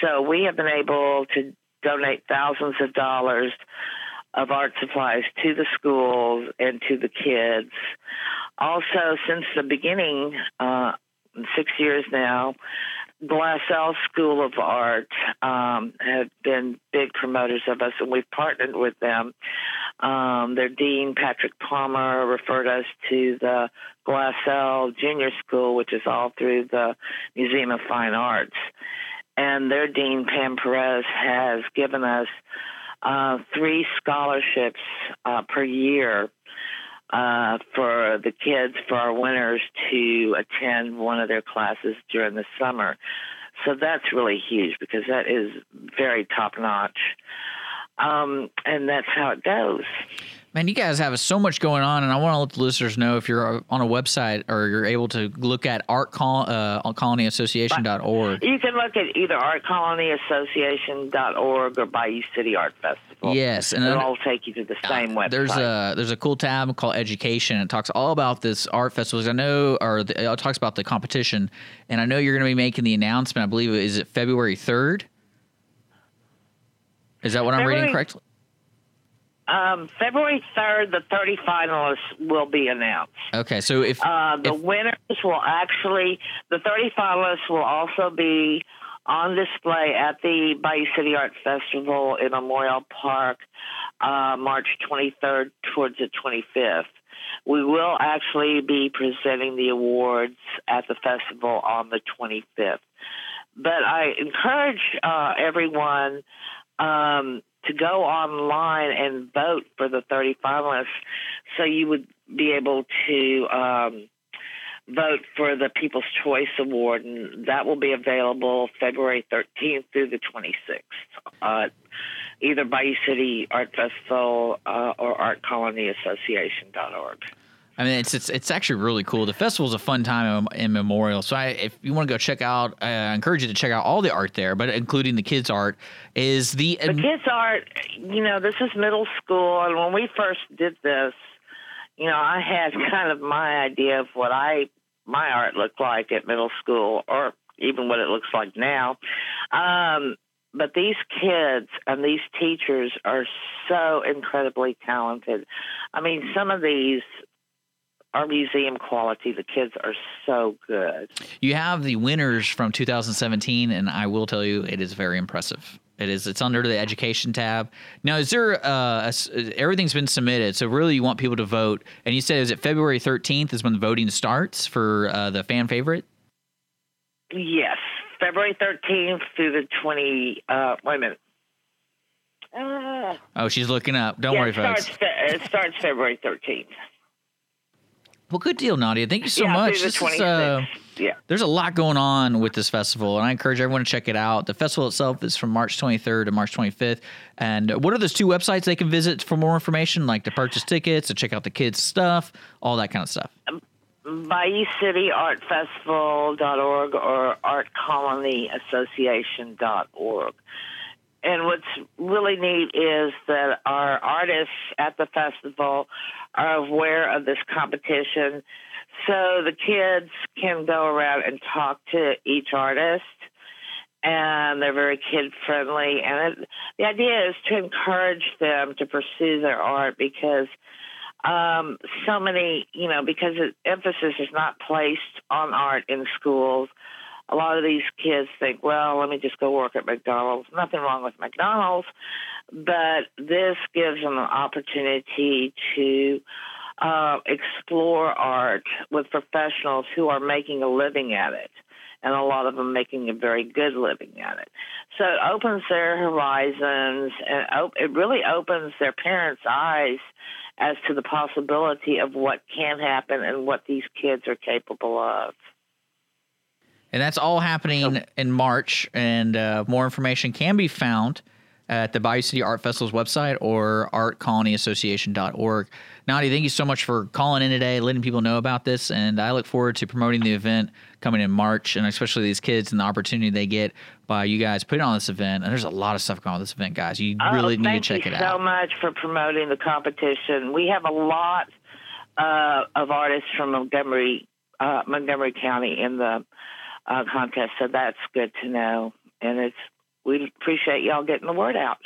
So 0.00 0.22
we 0.22 0.44
have 0.44 0.56
been 0.56 0.66
able 0.66 1.26
to 1.34 1.52
donate 1.82 2.24
thousands 2.28 2.74
of 2.80 2.92
dollars 2.92 3.52
of 4.34 4.50
art 4.50 4.72
supplies 4.80 5.22
to 5.42 5.54
the 5.54 5.66
schools 5.74 6.50
and 6.58 6.82
to 6.88 6.98
the 6.98 7.08
kids. 7.08 7.72
Also, 8.58 9.16
since 9.28 9.44
the 9.54 9.62
beginning, 9.62 10.34
uh, 10.60 10.92
six 11.56 11.70
years 11.78 12.04
now, 12.12 12.54
Glassell 13.24 13.94
School 14.10 14.44
of 14.44 14.52
Art 14.58 15.08
um, 15.40 15.94
have 16.00 16.28
been 16.44 16.78
big 16.92 17.12
promoters 17.14 17.62
of 17.66 17.80
us, 17.80 17.92
and 17.98 18.10
we've 18.10 18.30
partnered 18.30 18.76
with 18.76 18.94
them. 19.00 19.32
Um, 20.00 20.54
their 20.54 20.68
dean, 20.68 21.14
Patrick 21.16 21.52
Palmer, 21.58 22.26
referred 22.26 22.66
us 22.66 22.84
to 23.08 23.38
the 23.40 23.70
Glassell 24.06 24.94
Junior 24.96 25.30
School, 25.46 25.76
which 25.76 25.92
is 25.92 26.02
all 26.06 26.32
through 26.36 26.68
the 26.70 26.94
Museum 27.34 27.70
of 27.70 27.80
Fine 27.88 28.12
Arts. 28.12 28.56
And 29.38 29.70
their 29.70 29.88
dean, 29.88 30.26
Pam 30.26 30.56
Perez, 30.56 31.04
has 31.06 31.62
given 31.74 32.04
us 32.04 32.28
uh, 33.02 33.38
three 33.54 33.86
scholarships 33.98 34.80
uh, 35.24 35.42
per 35.48 35.64
year 35.64 36.28
uh, 37.12 37.58
for 37.74 38.18
the 38.22 38.32
kids, 38.32 38.74
for 38.88 38.96
our 38.96 39.12
winners 39.12 39.60
to 39.90 40.36
attend 40.38 40.98
one 40.98 41.20
of 41.20 41.28
their 41.28 41.42
classes 41.42 41.94
during 42.10 42.34
the 42.34 42.44
summer. 42.58 42.96
So 43.64 43.74
that's 43.80 44.12
really 44.12 44.38
huge 44.38 44.76
because 44.80 45.04
that 45.08 45.26
is 45.28 45.50
very 45.96 46.26
top 46.26 46.52
notch. 46.58 46.98
Um, 47.98 48.50
and 48.64 48.88
that's 48.88 49.08
how 49.14 49.30
it 49.30 49.42
goes. 49.42 49.84
Man, 50.56 50.66
you 50.68 50.74
guys 50.74 50.98
have 51.00 51.20
so 51.20 51.38
much 51.38 51.60
going 51.60 51.82
on, 51.82 52.02
and 52.02 52.10
I 52.10 52.16
want 52.16 52.32
to 52.32 52.38
let 52.38 52.52
the 52.52 52.62
listeners 52.62 52.96
know 52.96 53.18
if 53.18 53.28
you're 53.28 53.62
on 53.68 53.82
a 53.82 53.86
website 53.86 54.44
or 54.48 54.68
you're 54.68 54.86
able 54.86 55.06
to 55.08 55.30
look 55.36 55.66
at 55.66 55.84
art 55.86 56.12
col- 56.12 56.48
uh, 56.48 56.80
colonyassociation.org. 56.82 58.42
You 58.42 58.58
can 58.58 58.72
look 58.72 58.96
at 58.96 59.14
either 59.14 59.36
artcolonyassociation.org 59.36 61.78
or 61.78 61.84
Bayou 61.84 62.22
City 62.34 62.56
Art 62.56 62.72
Festival. 62.80 63.34
Yes, 63.34 63.74
and 63.74 63.84
it'll 63.84 63.98
all 63.98 64.16
take 64.16 64.46
you 64.46 64.54
to 64.54 64.64
the 64.64 64.76
same 64.88 65.10
website. 65.10 65.30
There's 65.30 65.54
a 65.54 65.92
there's 65.94 66.10
a 66.10 66.16
cool 66.16 66.36
tab 66.36 66.74
called 66.74 66.96
Education. 66.96 67.60
It 67.60 67.68
talks 67.68 67.90
all 67.90 68.12
about 68.12 68.40
this 68.40 68.66
art 68.68 68.94
festival. 68.94 69.28
I 69.28 69.32
know, 69.32 69.76
or 69.82 70.04
the, 70.04 70.32
it 70.32 70.38
talks 70.38 70.56
about 70.56 70.74
the 70.74 70.84
competition, 70.84 71.50
and 71.90 72.00
I 72.00 72.06
know 72.06 72.16
you're 72.16 72.32
going 72.32 72.48
to 72.48 72.50
be 72.50 72.54
making 72.54 72.84
the 72.84 72.94
announcement. 72.94 73.42
I 73.42 73.46
believe 73.46 73.74
is 73.74 73.98
it 73.98 74.08
February 74.08 74.56
third. 74.56 75.04
Is 77.26 77.32
that 77.34 77.44
what 77.44 77.54
I'm 77.54 77.66
reading 77.66 77.92
correctly? 77.92 78.22
Um, 79.48 79.88
February 79.98 80.42
3rd, 80.56 80.90
the 80.90 81.02
30 81.10 81.36
finalists 81.46 81.96
will 82.18 82.46
be 82.46 82.66
announced. 82.68 83.12
Okay, 83.32 83.60
so 83.60 83.82
if 83.82 84.04
Uh, 84.04 84.36
the 84.36 84.52
winners 84.54 84.94
will 85.22 85.40
actually, 85.40 86.18
the 86.50 86.58
30 86.58 86.90
finalists 86.98 87.48
will 87.48 87.62
also 87.62 88.10
be 88.10 88.64
on 89.06 89.36
display 89.36 89.94
at 89.94 90.20
the 90.22 90.54
Bayou 90.60 90.86
City 90.96 91.14
Art 91.14 91.32
Festival 91.44 92.16
in 92.16 92.32
Memorial 92.32 92.84
Park 92.90 93.38
uh, 94.00 94.36
March 94.36 94.66
23rd 94.90 95.50
towards 95.74 95.96
the 95.98 96.10
25th. 96.24 96.84
We 97.44 97.64
will 97.64 97.96
actually 98.00 98.60
be 98.62 98.90
presenting 98.92 99.54
the 99.56 99.68
awards 99.68 100.36
at 100.66 100.88
the 100.88 100.96
festival 100.96 101.60
on 101.64 101.88
the 101.90 102.00
25th. 102.18 102.78
But 103.56 103.84
I 103.86 104.12
encourage 104.18 104.80
uh, 105.02 105.34
everyone 105.38 106.22
um, 106.78 107.42
to 107.64 107.72
go 107.72 108.04
online 108.04 108.92
and 108.92 109.32
vote 109.32 109.64
for 109.76 109.88
the 109.88 110.02
30 110.08 110.36
finalists 110.44 110.84
so 111.56 111.64
you 111.64 111.88
would 111.88 112.06
be 112.34 112.52
able 112.52 112.84
to 113.08 113.46
um, 113.48 114.08
vote 114.88 115.20
for 115.36 115.56
the 115.56 115.68
People's 115.74 116.04
Choice 116.24 116.48
Award, 116.58 117.04
and 117.04 117.46
that 117.46 117.66
will 117.66 117.78
be 117.78 117.92
available 117.92 118.68
February 118.78 119.26
13th 119.32 119.84
through 119.92 120.10
the 120.10 120.18
26th. 120.18 120.82
Uh, 121.42 121.68
either 122.40 122.64
Bayou 122.64 122.94
City 123.06 123.48
Art 123.50 123.74
Festival 123.74 124.60
uh, 124.64 124.92
or 124.98 125.16
ArtColonyAssociation.org. 125.16 127.18
I 127.78 127.84
mean, 127.84 127.98
it's 127.98 128.14
it's 128.14 128.30
it's 128.30 128.50
actually 128.50 128.80
really 128.80 129.04
cool. 129.04 129.26
The 129.26 129.34
festival's 129.34 129.74
a 129.74 129.78
fun 129.78 130.02
time 130.02 130.46
in, 130.52 130.60
in 130.60 130.72
Memorial. 130.72 131.20
So 131.20 131.36
I, 131.36 131.48
if 131.48 131.78
you 131.82 131.92
want 131.92 132.08
to 132.08 132.14
go 132.14 132.16
check 132.16 132.40
out, 132.40 132.72
uh, 132.80 132.86
I 132.86 133.14
encourage 133.14 133.42
you 133.42 133.48
to 133.48 133.54
check 133.54 133.70
out 133.70 133.84
all 133.84 134.00
the 134.00 134.12
art 134.12 134.32
there, 134.34 134.54
but 134.54 134.70
including 134.70 135.14
the 135.16 135.22
kids' 135.22 135.50
art. 135.50 135.76
Is 136.14 136.52
the 136.52 136.78
The 136.80 136.94
kids 136.94 137.22
art, 137.30 137.68
you 137.98 138.22
know, 138.22 138.40
this 138.40 138.54
is 138.60 138.70
middle 138.74 139.06
school, 139.22 139.62
and 139.62 139.76
when 139.76 139.92
we 139.92 140.08
first 140.16 140.40
did 140.56 140.76
this, 140.82 141.12
you 141.98 142.06
know, 142.06 142.16
I 142.16 142.40
had 142.40 142.72
kind 142.90 143.12
of 143.12 143.20
my 143.20 143.64
idea 143.64 144.00
of 144.00 144.06
what 144.14 144.32
I 144.32 144.70
my 145.04 145.28
art 145.28 145.54
looked 145.54 145.80
like 145.80 146.10
at 146.12 146.26
middle 146.26 146.50
school, 146.60 147.02
or 147.06 147.34
even 147.58 147.88
what 147.88 147.98
it 147.98 148.08
looks 148.08 148.28
like 148.32 148.56
now. 148.56 148.96
Um, 149.52 150.16
but 150.54 150.72
these 150.74 150.96
kids 151.20 151.68
and 151.86 152.02
these 152.02 152.20
teachers 152.40 152.92
are 153.04 153.26
so 153.68 154.02
incredibly 154.02 154.76
talented. 154.86 155.44
I 155.92 156.00
mean, 156.00 156.32
some 156.34 156.50
of 156.50 156.62
these 156.62 157.02
are 158.16 158.26
museum 158.26 158.76
quality. 158.78 159.32
The 159.32 159.42
kids 159.44 159.72
are 159.84 159.92
so 160.24 160.56
good. 160.66 161.10
You 161.40 161.54
have 161.54 161.82
the 161.82 161.96
winners 161.96 162.48
from 162.48 162.72
2017, 162.72 163.70
and 163.70 163.90
I 163.90 164.06
will 164.06 164.26
tell 164.26 164.44
you, 164.44 164.62
it 164.62 164.80
is 164.80 164.94
very 164.94 165.18
impressive. 165.18 165.78
It 165.98 166.08
is. 166.08 166.26
It's 166.26 166.42
under 166.42 166.62
the 166.62 166.78
education 166.78 167.32
tab. 167.32 167.70
Now, 168.02 168.16
is 168.16 168.30
there? 168.30 168.64
Uh, 168.64 169.10
a 169.34 169.58
everything's 169.58 169.94
been 169.94 170.06
submitted, 170.06 170.54
so 170.56 170.66
really, 170.66 170.94
you 170.94 171.02
want 171.02 171.18
people 171.18 171.36
to 171.36 171.44
vote. 171.46 171.84
And 172.04 172.14
you 172.14 172.20
said, 172.20 172.38
is 172.38 172.50
it 172.50 172.60
February 172.60 173.00
13th 173.00 173.52
is 173.52 173.62
when 173.64 173.72
the 173.74 173.78
voting 173.78 174.10
starts 174.10 174.66
for 174.66 175.08
uh, 175.12 175.30
the 175.30 175.42
fan 175.42 175.68
favorite? 175.68 176.04
Yes, 177.32 177.78
February 178.20 178.56
13th 178.60 179.20
through 179.36 179.52
the 179.52 179.68
20. 179.82 180.42
Uh, 180.48 180.76
wait 180.84 180.96
a 180.96 180.98
minute. 180.98 181.20
Uh, 182.56 183.16
Oh, 183.34 183.48
she's 183.48 183.68
looking 183.68 183.96
up. 183.96 184.20
Don't 184.20 184.34
yeah, 184.34 184.40
worry, 184.40 184.50
it 184.50 184.54
starts, 184.54 184.86
folks. 184.86 184.98
fe- 184.98 185.34
it 185.34 185.42
starts 185.44 185.76
February 185.80 186.18
13th. 186.24 186.66
Well, 188.30 188.38
good 188.40 188.56
deal, 188.56 188.76
Nadia. 188.76 189.06
Thank 189.06 189.22
you 189.24 189.30
so 189.30 189.44
yeah, 189.44 189.52
much. 189.52 189.82
This 189.82 190.02
is, 190.02 190.20
uh, 190.20 190.62
yeah. 190.96 191.12
There's 191.28 191.42
a 191.42 191.46
lot 191.46 191.76
going 191.76 191.96
on 191.96 192.40
with 192.40 192.54
this 192.54 192.68
festival, 192.68 193.18
and 193.18 193.26
I 193.26 193.30
encourage 193.30 193.60
everyone 193.60 193.84
to 193.84 193.90
check 193.90 194.08
it 194.08 194.16
out. 194.16 194.46
The 194.46 194.54
festival 194.54 194.88
itself 194.88 195.22
is 195.22 195.36
from 195.36 195.50
March 195.50 195.80
23rd 195.80 196.24
to 196.24 196.32
March 196.32 196.56
25th. 196.56 196.98
And 197.38 197.84
what 197.84 197.94
are 197.94 197.98
those 197.98 198.12
two 198.12 198.26
websites 198.26 198.64
they 198.64 198.74
can 198.74 198.90
visit 198.90 199.22
for 199.22 199.36
more 199.36 199.54
information, 199.54 200.08
like 200.08 200.24
to 200.24 200.32
purchase 200.32 200.64
tickets, 200.64 201.06
to 201.08 201.14
check 201.14 201.32
out 201.32 201.44
the 201.44 201.50
kids' 201.50 201.80
stuff, 201.80 202.32
all 202.60 202.76
that 202.78 202.90
kind 202.90 203.04
of 203.04 203.08
stuff? 203.08 203.30
Bayou 204.04 204.64
City 204.80 205.12
Art 205.12 205.40
Festival.org 205.48 206.94
or 206.94 207.36
ArtColonyAssociation.org. 207.44 210.34
And 211.26 211.44
what's 211.44 211.88
really 211.98 212.36
neat 212.36 212.70
is 212.72 213.12
that 213.26 213.58
our 213.66 213.98
artists 213.98 214.54
at 214.78 214.96
the 214.96 215.06
festival 215.06 215.88
are 216.36 216.54
aware 216.54 217.14
of 217.16 217.24
this 217.24 217.38
competition. 217.52 218.44
So 219.08 219.42
the 219.42 219.50
kids 219.50 220.10
can 220.40 220.66
go 220.66 220.86
around 220.86 221.24
and 221.26 221.40
talk 221.52 221.80
to 221.90 222.12
each 222.24 222.48
artist, 222.54 223.02
and 224.04 224.62
they're 224.62 224.72
very 224.72 224.98
kid 224.98 225.32
friendly. 225.44 226.00
And 226.04 226.38
it, 226.38 226.48
the 226.78 226.84
idea 226.84 227.30
is 227.30 227.34
to 227.48 227.58
encourage 227.58 228.24
them 228.38 228.74
to 228.78 228.86
pursue 228.86 229.40
their 229.40 229.60
art 229.60 229.96
because 229.98 230.46
um, 231.24 231.76
so 232.06 232.20
many, 232.20 232.68
you 232.72 232.88
know, 232.88 233.04
because 233.04 233.34
emphasis 233.64 234.14
is 234.20 234.28
not 234.32 234.60
placed 234.60 235.00
on 235.28 235.52
art 235.52 235.82
in 235.88 236.04
schools. 236.18 236.68
A 237.28 237.34
lot 237.34 237.58
of 237.58 237.64
these 237.64 237.82
kids 238.02 238.28
think, 238.38 238.62
well, 238.62 238.98
let 238.98 239.08
me 239.08 239.18
just 239.18 239.38
go 239.38 239.50
work 239.50 239.74
at 239.74 239.86
McDonald's. 239.86 240.48
Nothing 240.54 240.80
wrong 240.80 241.02
with 241.02 241.14
McDonald's, 241.18 241.88
but 242.52 243.08
this 243.18 243.56
gives 243.74 244.00
them 244.00 244.12
an 244.12 244.18
opportunity 244.18 245.52
to 245.74 246.20
uh, 246.80 247.18
explore 247.26 248.12
art 248.12 248.64
with 248.90 249.10
professionals 249.10 249.86
who 249.94 250.08
are 250.08 250.20
making 250.20 250.62
a 250.62 250.68
living 250.68 251.14
at 251.14 251.32
it, 251.32 251.50
and 252.02 252.14
a 252.14 252.22
lot 252.22 252.46
of 252.46 252.54
them 252.54 252.72
making 252.72 253.08
a 253.08 253.14
very 253.14 253.44
good 253.44 253.74
living 253.74 254.20
at 254.20 254.38
it. 254.38 254.48
So 254.98 255.04
it 255.04 255.18
opens 255.32 255.62
their 255.68 255.98
horizons, 255.98 257.12
and 257.28 257.46
op- 257.50 257.76
it 257.76 257.90
really 257.92 258.20
opens 258.24 258.72
their 258.78 258.92
parents' 258.92 259.42
eyes 259.48 259.98
as 260.58 260.76
to 260.88 260.94
the 260.94 261.02
possibility 261.02 261.98
of 261.98 262.14
what 262.14 262.40
can 262.54 262.78
happen 262.78 263.22
and 263.22 263.46
what 263.46 263.62
these 263.66 263.82
kids 264.00 264.22
are 264.26 264.36
capable 264.36 264.98
of. 264.98 265.34
And 266.92 267.02
that's 267.02 267.18
all 267.18 267.40
happening 267.40 268.02
in 268.16 268.32
March. 268.32 268.88
And 268.94 269.36
uh, 269.36 269.64
more 269.66 269.84
information 269.84 270.32
can 270.32 270.56
be 270.56 270.68
found 270.68 271.22
at 271.68 271.92
the 271.92 272.00
Bayou 272.00 272.22
City 272.22 272.42
Art 272.42 272.60
Festival's 272.60 272.92
website 272.92 273.38
or 273.40 273.90
artcolonyassociation.org. 273.92 275.68
Nadia, 276.06 276.30
thank 276.30 276.44
you 276.44 276.48
so 276.48 276.64
much 276.64 276.84
for 276.84 277.06
calling 277.06 277.42
in 277.42 277.50
today, 277.50 277.80
letting 277.80 278.02
people 278.02 278.20
know 278.20 278.38
about 278.38 278.64
this. 278.64 278.92
And 278.92 279.20
I 279.20 279.32
look 279.32 279.46
forward 279.46 279.74
to 279.76 279.86
promoting 279.88 280.20
the 280.20 280.32
event 280.32 280.70
coming 281.00 281.20
in 281.20 281.30
March, 281.32 281.74
and 281.74 281.84
especially 281.84 282.22
these 282.22 282.38
kids 282.38 282.70
and 282.70 282.80
the 282.80 282.84
opportunity 282.84 283.30
they 283.30 283.46
get 283.46 283.72
by 284.06 284.24
you 284.24 284.38
guys 284.38 284.62
putting 284.62 284.84
on 284.84 284.94
this 284.94 285.08
event. 285.08 285.42
And 285.42 285.50
there's 285.50 285.64
a 285.64 285.70
lot 285.70 285.96
of 285.96 286.02
stuff 286.02 286.20
going 286.20 286.34
on 286.34 286.40
with 286.40 286.48
this 286.48 286.54
event, 286.54 286.74
guys. 286.74 287.00
You 287.00 287.16
really 287.32 287.54
oh, 287.54 287.60
need 287.60 287.82
to 287.82 287.88
check 287.98 288.06
it 288.06 288.10
so 288.10 288.14
out. 288.14 288.20
Thank 288.20 288.22
you 288.22 288.38
so 288.38 288.44
much 288.44 288.70
for 288.80 288.92
promoting 288.92 289.48
the 289.48 289.56
competition. 289.56 290.52
We 290.52 290.68
have 290.72 290.84
a 290.84 290.94
lot 290.94 291.48
uh, 292.16 292.62
of 292.76 292.92
artists 292.92 293.28
from 293.36 293.50
Montgomery, 293.50 294.28
uh, 294.60 294.82
Montgomery 294.86 295.32
County 295.32 295.80
in 295.82 295.98
the 295.98 296.24
uh, 296.86 297.04
contest, 297.12 297.52
so 297.58 297.68
that's 297.70 297.98
good 298.14 298.32
to 298.42 298.48
know. 298.48 298.92
And 299.20 299.38
it's 299.38 299.56
we 300.04 300.32
appreciate 300.40 300.82
y'all 300.82 301.04
getting 301.04 301.26
the 301.26 301.32
word 301.32 301.56
out. 301.56 301.78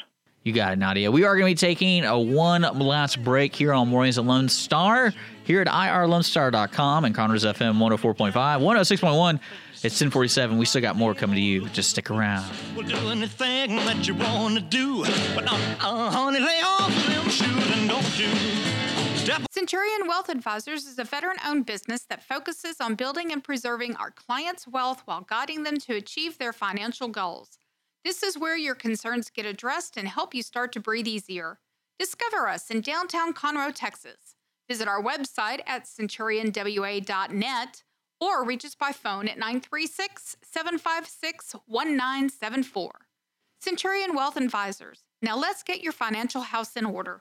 You 0.42 0.54
got 0.54 0.72
it, 0.72 0.78
Nadia. 0.78 1.10
We 1.10 1.24
are 1.24 1.36
going 1.36 1.54
to 1.54 1.62
be 1.62 1.68
taking 1.68 2.04
a 2.04 2.18
one 2.18 2.62
last 2.62 3.22
break 3.22 3.54
here 3.54 3.74
on 3.74 3.88
Mornings 3.88 4.16
at 4.16 4.24
Lone 4.24 4.48
Star 4.48 5.12
here 5.44 5.60
at 5.60 5.66
irlonestar.com 5.66 7.04
and 7.04 7.14
Conroe's 7.14 7.44
FM 7.44 7.76
104.5, 7.76 8.32
106.1. 8.32 9.40
It's 9.82 10.00
1047. 10.00 10.56
We 10.56 10.64
still 10.64 10.80
got 10.80 10.96
more 10.96 11.14
coming 11.14 11.36
to 11.36 11.42
you. 11.42 11.68
Just 11.70 11.90
stick 11.90 12.10
around. 12.10 12.50
Well, 12.74 12.86
do 12.86 12.96
anything 13.10 13.76
that 13.76 14.08
you 14.08 14.14
want 14.14 14.54
to 14.54 14.60
do. 14.62 15.04
But, 15.34 15.50
uh, 15.50 15.56
uh, 15.80 16.10
honey, 16.10 16.40
lay 16.40 16.60
off 16.64 17.06
them 17.06 17.28
shoes 17.28 17.70
and 17.76 17.88
don't 17.88 18.18
you 18.18 18.79
step 19.20 19.42
Centurion 19.50 20.08
Wealth 20.08 20.30
Advisors 20.30 20.86
is 20.86 20.98
a 20.98 21.04
veteran 21.04 21.36
owned 21.46 21.66
business 21.66 22.04
that 22.04 22.22
focuses 22.22 22.80
on 22.80 22.94
building 22.94 23.32
and 23.32 23.44
preserving 23.44 23.94
our 23.96 24.10
clients' 24.10 24.66
wealth 24.66 25.02
while 25.04 25.20
guiding 25.20 25.62
them 25.62 25.76
to 25.76 25.94
achieve 25.94 26.38
their 26.38 26.54
financial 26.54 27.06
goals. 27.06 27.58
This 28.02 28.22
is 28.22 28.38
where 28.38 28.56
your 28.56 28.74
concerns 28.74 29.28
get 29.28 29.44
addressed 29.44 29.98
and 29.98 30.08
help 30.08 30.34
you 30.34 30.42
start 30.42 30.72
to 30.72 30.80
breathe 30.80 31.06
easier. 31.06 31.58
Discover 31.98 32.48
us 32.48 32.70
in 32.70 32.80
downtown 32.80 33.34
Conroe, 33.34 33.74
Texas. 33.74 34.36
Visit 34.68 34.88
our 34.88 35.02
website 35.02 35.60
at 35.66 35.84
centurionwa.net 35.84 37.82
or 38.22 38.44
reach 38.44 38.64
us 38.64 38.74
by 38.74 38.92
phone 38.92 39.28
at 39.28 39.38
936 39.38 40.38
756 40.42 41.56
1974. 41.66 42.90
Centurion 43.60 44.14
Wealth 44.14 44.38
Advisors, 44.38 45.02
Now 45.20 45.36
let's 45.36 45.62
get 45.62 45.82
your 45.82 45.92
financial 45.92 46.40
house 46.40 46.74
in 46.74 46.86
order. 46.86 47.20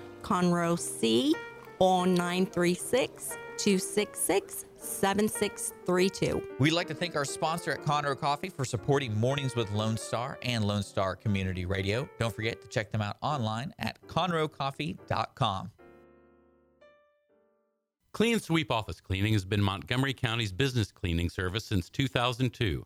Conroe 0.31 0.79
C 0.79 1.35
on 1.79 2.13
936 2.13 3.37
266 3.57 4.65
7632. 4.77 6.41
We'd 6.57 6.71
like 6.71 6.87
to 6.87 6.93
thank 6.93 7.17
our 7.17 7.25
sponsor 7.25 7.71
at 7.71 7.83
Conroe 7.83 8.17
Coffee 8.17 8.47
for 8.47 8.63
supporting 8.63 9.13
Mornings 9.19 9.57
with 9.57 9.69
Lone 9.71 9.97
Star 9.97 10.39
and 10.41 10.63
Lone 10.63 10.83
Star 10.83 11.17
Community 11.17 11.65
Radio. 11.65 12.07
Don't 12.17 12.33
forget 12.33 12.61
to 12.61 12.69
check 12.69 12.93
them 12.93 13.01
out 13.01 13.17
online 13.21 13.73
at 13.77 14.01
conroecoffee.com. 14.07 15.71
Clean 18.13 18.39
Sweep 18.39 18.71
Office 18.71 19.01
Cleaning 19.01 19.33
has 19.33 19.43
been 19.43 19.61
Montgomery 19.61 20.13
County's 20.13 20.53
business 20.53 20.93
cleaning 20.93 21.29
service 21.29 21.65
since 21.65 21.89
2002, 21.89 22.85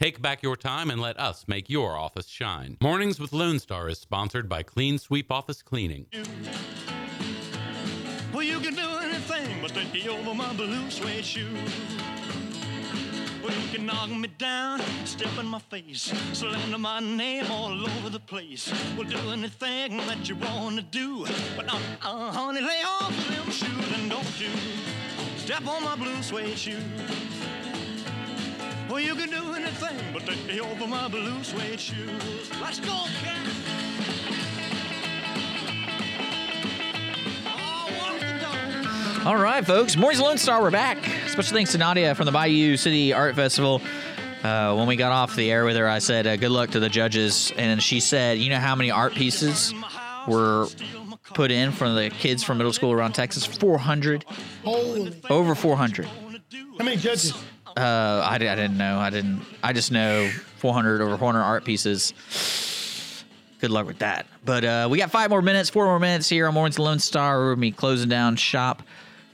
Take 0.00 0.22
back 0.22 0.42
your 0.42 0.56
time 0.56 0.90
and 0.90 0.98
let 0.98 1.20
us 1.20 1.44
make 1.46 1.68
your 1.68 1.94
office 1.94 2.26
shine. 2.26 2.78
Mornings 2.80 3.20
with 3.20 3.34
Lone 3.34 3.58
Star 3.58 3.86
is 3.86 3.98
sponsored 3.98 4.48
by 4.48 4.62
Clean 4.62 4.96
Sweep 4.96 5.30
Office 5.30 5.60
Cleaning. 5.60 6.06
Well, 8.32 8.42
you 8.42 8.60
can 8.60 8.74
do 8.74 8.88
anything 9.02 9.60
but 9.60 9.74
take 9.74 10.08
over 10.08 10.32
my 10.32 10.54
blue 10.54 10.88
suede 10.90 11.22
shoe. 11.22 11.54
Well, 13.44 13.52
you 13.52 13.68
can 13.74 13.84
knock 13.84 14.08
me 14.08 14.28
down, 14.38 14.80
step 15.04 15.36
in 15.38 15.44
my 15.44 15.58
face, 15.58 16.10
slander 16.32 16.78
my 16.78 17.00
name 17.00 17.44
all 17.50 17.70
over 17.70 18.08
the 18.08 18.20
place. 18.20 18.72
Well, 18.96 19.06
do 19.06 19.18
anything 19.30 19.98
that 19.98 20.26
you 20.26 20.36
want 20.36 20.76
to 20.76 20.82
do. 20.82 21.26
But, 21.58 21.70
uh, 21.70 21.78
uh, 22.02 22.32
honey, 22.32 22.62
lay 22.62 22.80
off 22.86 23.28
them 23.28 23.50
shoes 23.50 24.00
and 24.00 24.08
don't 24.08 24.40
you 24.40 24.48
step 25.36 25.66
on 25.66 25.84
my 25.84 25.94
blue 25.94 26.22
suede 26.22 26.56
shoe. 26.56 26.78
Well, 28.90 28.98
you 28.98 29.14
can 29.14 29.30
do 29.30 29.54
anything 29.54 29.96
but 30.12 30.26
take 30.26 30.60
over 30.60 30.84
my 30.88 31.06
blue 31.06 31.44
suede 31.44 31.78
shoes. 31.78 32.50
Let's 32.60 32.80
go, 32.80 33.04
cat. 33.22 33.46
All 39.24 39.36
right, 39.36 39.64
folks. 39.64 39.96
Morning's 39.96 40.20
Lone 40.20 40.38
Star, 40.38 40.60
we're 40.60 40.72
back. 40.72 40.98
Special 41.28 41.54
thanks 41.54 41.70
to 41.70 41.78
Nadia 41.78 42.16
from 42.16 42.26
the 42.26 42.32
Bayou 42.32 42.76
City 42.76 43.12
Art 43.12 43.36
Festival. 43.36 43.80
Uh, 44.42 44.74
when 44.74 44.88
we 44.88 44.96
got 44.96 45.12
off 45.12 45.36
the 45.36 45.52
air 45.52 45.64
with 45.64 45.76
her, 45.76 45.86
I 45.86 46.00
said, 46.00 46.26
uh, 46.26 46.34
good 46.34 46.50
luck 46.50 46.70
to 46.70 46.80
the 46.80 46.88
judges. 46.88 47.52
And 47.56 47.80
she 47.80 48.00
said, 48.00 48.38
you 48.38 48.50
know 48.50 48.58
how 48.58 48.74
many 48.74 48.90
art 48.90 49.14
pieces 49.14 49.72
were 50.26 50.66
put 51.34 51.52
in 51.52 51.70
from 51.70 51.94
the 51.94 52.10
kids 52.10 52.42
from 52.42 52.58
middle 52.58 52.72
school 52.72 52.90
around 52.90 53.12
Texas? 53.12 53.46
400. 53.46 54.24
Holy. 54.64 55.14
Over 55.30 55.54
400. 55.54 56.06
How 56.06 56.84
many 56.84 56.96
judges? 56.96 57.34
Uh, 57.80 58.22
I, 58.28 58.34
I 58.34 58.38
didn't 58.38 58.76
know. 58.76 58.98
I 58.98 59.10
didn't. 59.10 59.42
I 59.62 59.72
just 59.72 59.90
know 59.90 60.30
400 60.58 61.00
over 61.00 61.16
400 61.16 61.40
art 61.40 61.64
pieces. 61.64 62.12
Good 63.60 63.70
luck 63.70 63.86
with 63.86 63.98
that. 63.98 64.26
But 64.44 64.64
uh, 64.64 64.88
we 64.90 64.98
got 64.98 65.10
five 65.10 65.30
more 65.30 65.42
minutes, 65.42 65.70
four 65.70 65.84
more 65.86 65.98
minutes 65.98 66.28
here 66.28 66.46
on 66.46 66.54
Morning's 66.54 66.78
Lone 66.78 66.98
Star. 66.98 67.38
We're 67.38 67.52
gonna 67.52 67.60
be 67.60 67.72
closing 67.72 68.08
down 68.08 68.36
shop, 68.36 68.82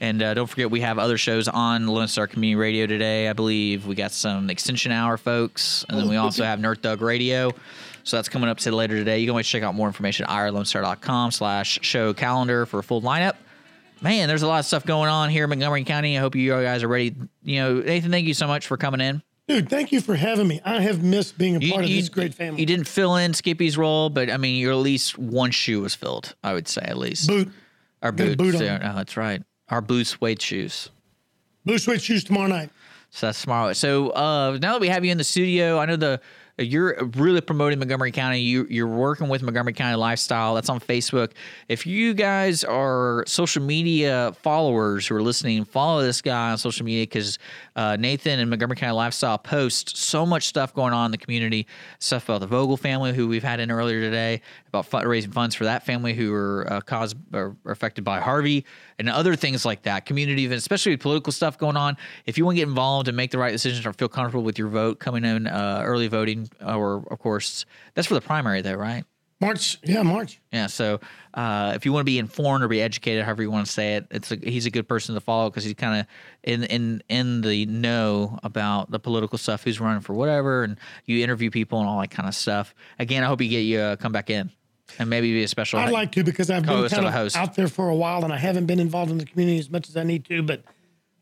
and 0.01 0.21
uh, 0.21 0.33
don't 0.33 0.47
forget 0.47 0.69
we 0.69 0.81
have 0.81 0.99
other 0.99 1.17
shows 1.17 1.47
on 1.47 1.87
Lone 1.87 2.07
Star 2.07 2.27
Community 2.27 2.55
Radio 2.59 2.87
today. 2.87 3.29
I 3.29 3.33
believe 3.33 3.85
we 3.87 3.95
got 3.95 4.11
some 4.11 4.49
Extension 4.49 4.91
Hour 4.91 5.17
folks, 5.17 5.85
and 5.87 5.97
then 5.97 6.09
we 6.09 6.17
also 6.17 6.43
have 6.43 6.59
Nerd 6.59 6.81
Thug 6.81 7.01
Radio. 7.01 7.51
So 8.03 8.17
that's 8.17 8.29
coming 8.29 8.49
up 8.49 8.57
to 8.59 8.73
later 8.73 8.95
today. 8.95 9.19
You 9.19 9.25
can 9.25 9.31
always 9.31 9.47
check 9.47 9.63
out 9.63 9.75
more 9.75 9.87
information 9.87 10.25
at 10.25 10.31
irlonestar.com 10.31 11.31
slash 11.31 11.79
show 11.81 12.13
calendar 12.13 12.65
for 12.65 12.79
a 12.79 12.83
full 12.83 13.01
lineup. 13.01 13.35
Man, 14.01 14.27
there's 14.27 14.43
a 14.43 14.47
lot 14.47 14.59
of 14.59 14.65
stuff 14.65 14.85
going 14.85 15.09
on 15.09 15.29
here 15.29 15.43
in 15.43 15.49
Montgomery 15.49 15.83
County. 15.83 16.17
I 16.17 16.21
hope 16.21 16.35
you 16.35 16.51
guys 16.51 16.83
are 16.83 16.87
ready. 16.87 17.15
You 17.43 17.59
know, 17.61 17.73
Nathan, 17.79 18.11
thank 18.11 18.27
you 18.27 18.33
so 18.33 18.47
much 18.47 18.67
for 18.67 18.77
coming 18.77 19.01
in. 19.01 19.23
Dude, 19.47 19.69
thank 19.69 19.91
you 19.91 20.01
for 20.01 20.15
having 20.15 20.47
me. 20.47 20.59
I 20.65 20.81
have 20.81 21.01
missed 21.03 21.37
being 21.37 21.55
a 21.55 21.59
You- 21.59 21.71
part 21.71 21.83
of 21.85 21.89
you- 21.89 22.01
this 22.01 22.09
great 22.09 22.33
family. 22.33 22.59
You 22.59 22.65
didn't 22.65 22.87
fill 22.87 23.15
in 23.15 23.33
Skippy's 23.33 23.77
role, 23.77 24.09
but 24.09 24.29
I 24.29 24.37
mean, 24.37 24.57
you're 24.59 24.73
at 24.73 24.77
least 24.77 25.17
one 25.17 25.51
shoe 25.51 25.81
was 25.81 25.95
filled. 25.95 26.35
I 26.43 26.53
would 26.53 26.67
say 26.67 26.81
at 26.83 26.97
least. 26.97 27.27
Boot. 27.27 27.49
Our 28.03 28.11
boots. 28.11 28.35
boot 28.35 28.55
on. 28.55 28.61
yeah, 28.61 28.77
no, 28.77 28.95
that's 28.95 29.17
right. 29.17 29.41
Our 29.69 29.81
blue 29.81 30.03
suede 30.03 30.41
shoes. 30.41 30.89
Blue 31.65 31.77
suede 31.79 32.01
shoes 32.01 32.23
tomorrow 32.23 32.47
night. 32.47 32.69
So 33.09 33.27
that's 33.27 33.41
tomorrow. 33.41 33.73
So 33.73 34.09
uh, 34.09 34.59
now 34.61 34.73
that 34.73 34.81
we 34.81 34.89
have 34.89 35.03
you 35.05 35.11
in 35.11 35.17
the 35.17 35.23
studio, 35.23 35.79
I 35.79 35.85
know 35.85 35.95
the 35.95 36.19
you're 36.57 36.95
really 37.15 37.41
promoting 37.41 37.77
Montgomery 37.79 38.11
County. 38.11 38.39
You, 38.39 38.65
you're 38.69 38.87
working 38.87 39.29
with 39.29 39.43
Montgomery 39.43 39.73
County 39.73 39.95
Lifestyle. 39.95 40.55
That's 40.55 40.69
on 40.69 40.79
Facebook. 40.79 41.31
If 41.67 41.85
you 41.85 42.13
guys 42.13 42.63
are 42.63 43.23
social 43.27 43.61
media 43.61 44.35
followers 44.41 45.05
who 45.05 45.15
are 45.15 45.21
listening, 45.21 45.65
follow 45.65 46.01
this 46.01 46.21
guy 46.21 46.51
on 46.51 46.57
social 46.57 46.85
media 46.85 47.03
because 47.03 47.37
uh, 47.77 47.95
Nathan 47.95 48.39
and 48.39 48.49
Montgomery 48.49 48.75
County 48.75 48.93
Lifestyle 48.93 49.37
post 49.37 49.95
so 49.95 50.25
much 50.25 50.47
stuff 50.47 50.73
going 50.73 50.93
on 50.93 51.05
in 51.05 51.11
the 51.11 51.17
community. 51.17 51.67
Stuff 51.99 52.27
about 52.27 52.39
the 52.39 52.47
Vogel 52.47 52.75
family, 52.75 53.13
who 53.13 53.27
we've 53.27 53.43
had 53.43 53.59
in 53.59 53.69
earlier 53.71 54.01
today, 54.01 54.41
about 54.67 54.87
fu- 54.87 55.07
raising 55.07 55.31
funds 55.31 55.53
for 55.55 55.65
that 55.65 55.85
family 55.85 56.13
who 56.13 56.31
were 56.31 56.65
uh, 56.69 56.81
caused 56.81 57.15
or 57.33 57.55
affected 57.65 58.03
by 58.03 58.19
Harvey, 58.19 58.65
and 58.97 59.07
other 59.09 59.35
things 59.35 59.63
like 59.63 59.83
that. 59.83 60.05
Community 60.05 60.43
events, 60.43 60.63
especially 60.63 60.93
with 60.93 61.01
political 61.01 61.31
stuff 61.31 61.57
going 61.57 61.77
on. 61.77 61.95
If 62.25 62.37
you 62.37 62.45
want 62.45 62.55
to 62.55 62.61
get 62.61 62.67
involved 62.67 63.07
and 63.07 63.15
make 63.15 63.31
the 63.31 63.37
right 63.37 63.51
decisions 63.51 63.85
or 63.85 63.93
feel 63.93 64.09
comfortable 64.09 64.43
with 64.43 64.57
your 64.57 64.69
vote, 64.69 64.99
coming 64.99 65.23
in 65.23 65.45
uh, 65.47 65.81
early 65.85 66.07
voting, 66.07 66.49
or 66.65 67.05
of 67.11 67.19
course, 67.19 67.65
that's 67.93 68.07
for 68.07 68.15
the 68.15 68.21
primary, 68.21 68.61
though, 68.61 68.73
right? 68.73 69.05
March. 69.39 69.77
Yeah, 69.83 70.01
March. 70.01 70.39
Yeah. 70.51 70.67
So 70.67 70.99
uh, 71.33 71.73
if 71.75 71.85
you 71.85 71.93
want 71.93 72.01
to 72.01 72.11
be 72.11 72.17
informed 72.17 72.63
or 72.63 72.67
be 72.67 72.81
educated, 72.81 73.23
however 73.23 73.43
you 73.43 73.51
want 73.51 73.67
to 73.67 73.71
say 73.71 73.95
it, 73.95 74.07
it's 74.09 74.31
a, 74.31 74.35
he's 74.35 74.65
a 74.65 74.71
good 74.71 74.87
person 74.87 75.13
to 75.13 75.21
follow 75.21 75.49
because 75.49 75.63
he's 75.63 75.75
kind 75.75 75.99
of 75.99 76.07
in 76.43 76.63
in 76.63 77.03
in 77.07 77.41
the 77.41 77.65
know 77.67 78.39
about 78.41 78.89
the 78.89 78.99
political 78.99 79.37
stuff, 79.37 79.63
who's 79.63 79.79
running 79.79 80.01
for 80.01 80.13
whatever, 80.13 80.63
and 80.63 80.79
you 81.05 81.23
interview 81.23 81.51
people 81.51 81.79
and 81.79 81.87
all 81.87 81.99
that 82.01 82.09
kind 82.09 82.27
of 82.27 82.33
stuff. 82.33 82.73
Again, 82.97 83.23
I 83.23 83.27
hope 83.27 83.41
you 83.41 83.49
get 83.49 83.59
you 83.59 83.79
uh, 83.79 83.95
come 83.95 84.11
back 84.11 84.31
in 84.31 84.49
and 84.97 85.09
maybe 85.09 85.31
be 85.31 85.43
a 85.43 85.47
special. 85.47 85.79
I'd 85.79 85.91
like 85.91 86.11
to 86.13 86.23
because 86.23 86.49
I've 86.49 86.65
been 86.65 86.89
kind 86.89 87.05
of 87.05 87.35
out 87.35 87.55
there 87.55 87.67
for 87.67 87.89
a 87.89 87.95
while 87.95 88.23
and 88.23 88.33
I 88.33 88.37
haven't 88.37 88.65
been 88.65 88.79
involved 88.79 89.11
in 89.11 89.17
the 89.17 89.25
community 89.25 89.59
as 89.59 89.69
much 89.69 89.87
as 89.89 89.97
I 89.97 90.03
need 90.03 90.25
to, 90.25 90.41
but 90.41 90.63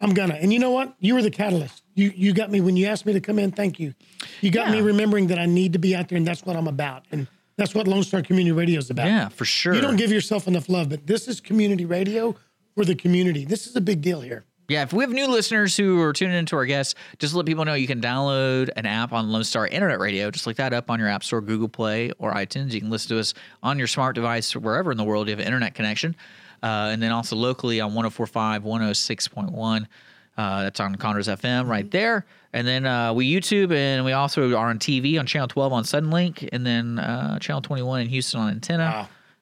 I'm 0.01 0.13
gonna. 0.13 0.35
And 0.35 0.53
you 0.53 0.59
know 0.59 0.71
what? 0.71 0.95
You 0.99 1.15
were 1.15 1.21
the 1.21 1.31
catalyst. 1.31 1.83
You 1.95 2.13
you 2.15 2.33
got 2.33 2.51
me 2.51 2.61
when 2.61 2.77
you 2.77 2.85
asked 2.87 3.05
me 3.05 3.13
to 3.13 3.21
come 3.21 3.39
in. 3.39 3.51
Thank 3.51 3.79
you. 3.79 3.93
You 4.41 4.51
got 4.51 4.69
me 4.71 4.81
remembering 4.81 5.27
that 5.27 5.39
I 5.39 5.45
need 5.45 5.73
to 5.73 5.79
be 5.79 5.95
out 5.95 6.09
there, 6.09 6.17
and 6.17 6.27
that's 6.27 6.45
what 6.45 6.55
I'm 6.55 6.67
about. 6.67 7.05
And 7.11 7.27
that's 7.57 7.73
what 7.73 7.87
Lone 7.87 8.03
Star 8.03 8.21
Community 8.21 8.51
Radio 8.51 8.79
is 8.79 8.89
about. 8.89 9.07
Yeah, 9.07 9.29
for 9.29 9.45
sure. 9.45 9.73
You 9.73 9.81
don't 9.81 9.95
give 9.95 10.11
yourself 10.11 10.47
enough 10.47 10.69
love, 10.69 10.89
but 10.89 11.07
this 11.07 11.27
is 11.27 11.39
community 11.39 11.85
radio 11.85 12.35
for 12.75 12.85
the 12.85 12.95
community. 12.95 13.45
This 13.45 13.67
is 13.67 13.75
a 13.75 13.81
big 13.81 14.01
deal 14.01 14.21
here. 14.21 14.45
Yeah, 14.67 14.81
if 14.81 14.93
we 14.93 15.03
have 15.03 15.11
new 15.11 15.27
listeners 15.27 15.77
who 15.77 16.01
are 16.01 16.11
tuning 16.11 16.35
into 16.35 16.55
our 16.55 16.65
guests, 16.65 16.95
just 17.19 17.35
let 17.35 17.45
people 17.45 17.65
know 17.65 17.75
you 17.75 17.85
can 17.85 18.01
download 18.01 18.69
an 18.75 18.87
app 18.87 19.13
on 19.13 19.29
Lone 19.29 19.43
Star 19.43 19.67
Internet 19.67 19.99
Radio. 19.99 20.31
Just 20.31 20.47
look 20.47 20.57
that 20.57 20.73
up 20.73 20.89
on 20.89 20.99
your 20.99 21.07
App 21.07 21.23
Store, 21.23 21.39
Google 21.39 21.69
Play, 21.69 22.11
or 22.17 22.33
iTunes. 22.33 22.71
You 22.71 22.81
can 22.81 22.89
listen 22.89 23.09
to 23.09 23.19
us 23.19 23.35
on 23.61 23.77
your 23.77 23.85
smart 23.85 24.15
device 24.15 24.55
wherever 24.55 24.91
in 24.91 24.97
the 24.97 25.03
world 25.03 25.27
you 25.27 25.31
have 25.31 25.39
an 25.39 25.45
internet 25.45 25.75
connection. 25.75 26.15
Uh, 26.63 26.89
and 26.91 27.01
then 27.01 27.11
also 27.11 27.35
locally 27.35 27.79
on 27.79 27.93
1045, 27.93 28.63
106.1. 28.63 29.85
Uh, 30.37 30.63
that's 30.63 30.79
on 30.79 30.95
Conroe's 30.95 31.27
FM 31.27 31.67
right 31.67 31.89
there. 31.91 32.25
And 32.51 32.67
then 32.67 32.85
uh, 32.85 33.13
we 33.13 33.31
YouTube 33.31 33.73
and 33.73 34.03
we 34.05 34.11
also 34.11 34.51
are 34.55 34.69
on 34.69 34.79
TV 34.79 35.19
on 35.19 35.25
Channel 35.25 35.47
12 35.47 35.73
on 35.73 35.83
Suddenlink 35.83 36.49
and 36.51 36.65
then 36.65 36.99
uh, 36.99 37.39
Channel 37.39 37.61
21 37.61 38.01
in 38.01 38.07
Houston 38.09 38.39
on 38.39 38.49
Antenna. 38.49 38.83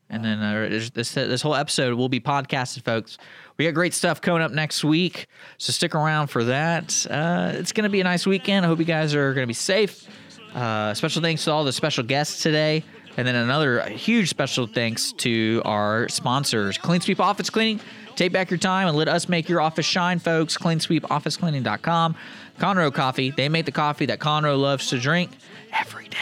And 0.09 0.23
then 0.23 0.39
uh, 0.39 0.69
this 0.93 1.13
this 1.13 1.41
whole 1.41 1.55
episode 1.55 1.95
will 1.95 2.09
be 2.09 2.19
podcasted, 2.19 2.83
folks. 2.83 3.17
We 3.57 3.65
got 3.65 3.73
great 3.73 3.93
stuff 3.95 4.21
coming 4.21 4.43
up 4.43 4.51
next 4.51 4.83
week, 4.83 5.27
so 5.57 5.71
stick 5.71 5.95
around 5.95 6.27
for 6.27 6.43
that. 6.43 7.07
Uh, 7.09 7.53
it's 7.55 7.71
going 7.71 7.85
to 7.85 7.89
be 7.89 8.01
a 8.01 8.03
nice 8.03 8.27
weekend. 8.27 8.65
I 8.65 8.69
hope 8.69 8.77
you 8.77 8.85
guys 8.85 9.15
are 9.15 9.33
going 9.33 9.43
to 9.43 9.47
be 9.47 9.53
safe. 9.53 10.07
Uh, 10.53 10.93
special 10.93 11.21
thanks 11.21 11.43
to 11.45 11.51
all 11.51 11.63
the 11.63 11.73
special 11.73 12.03
guests 12.03 12.43
today. 12.43 12.83
And 13.17 13.27
then 13.27 13.35
another 13.35 13.81
huge 13.89 14.29
special 14.29 14.65
thanks 14.67 15.13
to 15.13 15.61
our 15.65 16.09
sponsors, 16.09 16.77
Clean 16.77 16.99
Sweep 17.01 17.19
Office 17.19 17.49
Cleaning. 17.49 17.79
Take 18.15 18.31
back 18.31 18.51
your 18.51 18.59
time 18.59 18.87
and 18.87 18.95
let 18.97 19.07
us 19.07 19.27
make 19.27 19.49
your 19.49 19.61
office 19.61 19.85
shine, 19.85 20.19
folks. 20.19 20.57
CleanSweepOfficeCleaning.com. 20.57 22.15
Conroe 22.59 22.93
Coffee. 22.93 23.31
They 23.31 23.49
make 23.49 23.65
the 23.65 23.71
coffee 23.71 24.05
that 24.05 24.19
Conroe 24.19 24.59
loves 24.59 24.89
to 24.89 24.99
drink 24.99 25.31
every 25.71 26.07
day. 26.07 26.17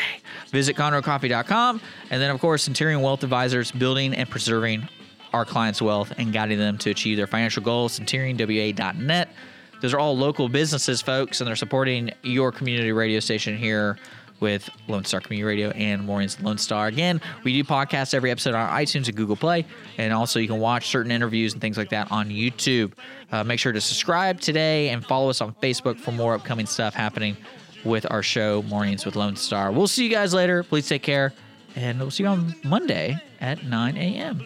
Visit 0.49 0.75
ConroeCoffee.com. 0.75 1.81
And 2.09 2.21
then, 2.21 2.29
of 2.29 2.39
course, 2.39 2.63
Centurion 2.63 3.01
Wealth 3.01 3.23
Advisors, 3.23 3.71
building 3.71 4.13
and 4.13 4.29
preserving 4.29 4.87
our 5.33 5.45
clients' 5.45 5.81
wealth 5.81 6.13
and 6.17 6.33
guiding 6.33 6.57
them 6.57 6.77
to 6.79 6.89
achieve 6.89 7.17
their 7.17 7.27
financial 7.27 7.63
goals. 7.63 7.99
CenturionWA.net. 7.99 9.29
Those 9.81 9.93
are 9.93 9.99
all 9.99 10.15
local 10.15 10.47
businesses, 10.47 11.01
folks, 11.01 11.41
and 11.41 11.47
they're 11.47 11.55
supporting 11.55 12.11
your 12.21 12.51
community 12.51 12.91
radio 12.91 13.19
station 13.19 13.57
here 13.57 13.97
with 14.41 14.69
Lone 14.87 15.05
Star 15.05 15.21
Community 15.21 15.45
Radio 15.45 15.69
and 15.69 16.05
Mornings 16.05 16.35
with 16.35 16.45
Lone 16.45 16.57
Star. 16.57 16.87
Again, 16.87 17.21
we 17.43 17.53
do 17.53 17.63
podcasts 17.63 18.13
every 18.13 18.31
episode 18.31 18.55
on 18.55 18.69
iTunes 18.69 19.07
and 19.07 19.15
Google 19.15 19.37
Play, 19.37 19.65
and 19.97 20.11
also 20.11 20.39
you 20.39 20.47
can 20.47 20.59
watch 20.59 20.89
certain 20.89 21.11
interviews 21.11 21.53
and 21.53 21.61
things 21.61 21.77
like 21.77 21.89
that 21.91 22.11
on 22.11 22.29
YouTube. 22.29 22.91
Uh, 23.31 23.43
make 23.45 23.59
sure 23.59 23.71
to 23.71 23.79
subscribe 23.79 24.41
today 24.41 24.89
and 24.89 25.05
follow 25.05 25.29
us 25.29 25.39
on 25.39 25.53
Facebook 25.61 25.97
for 25.97 26.11
more 26.11 26.33
upcoming 26.33 26.65
stuff 26.65 26.93
happening 26.93 27.37
with 27.85 28.05
our 28.11 28.21
show, 28.21 28.61
Mornings 28.63 29.05
with 29.05 29.15
Lone 29.15 29.35
Star. 29.35 29.71
We'll 29.71 29.87
see 29.87 30.03
you 30.03 30.09
guys 30.09 30.33
later. 30.33 30.63
Please 30.63 30.87
take 30.87 31.03
care, 31.03 31.33
and 31.75 31.99
we'll 31.99 32.11
see 32.11 32.23
you 32.23 32.29
on 32.29 32.55
Monday 32.63 33.17
at 33.39 33.63
9 33.63 33.97
a.m. 33.97 34.45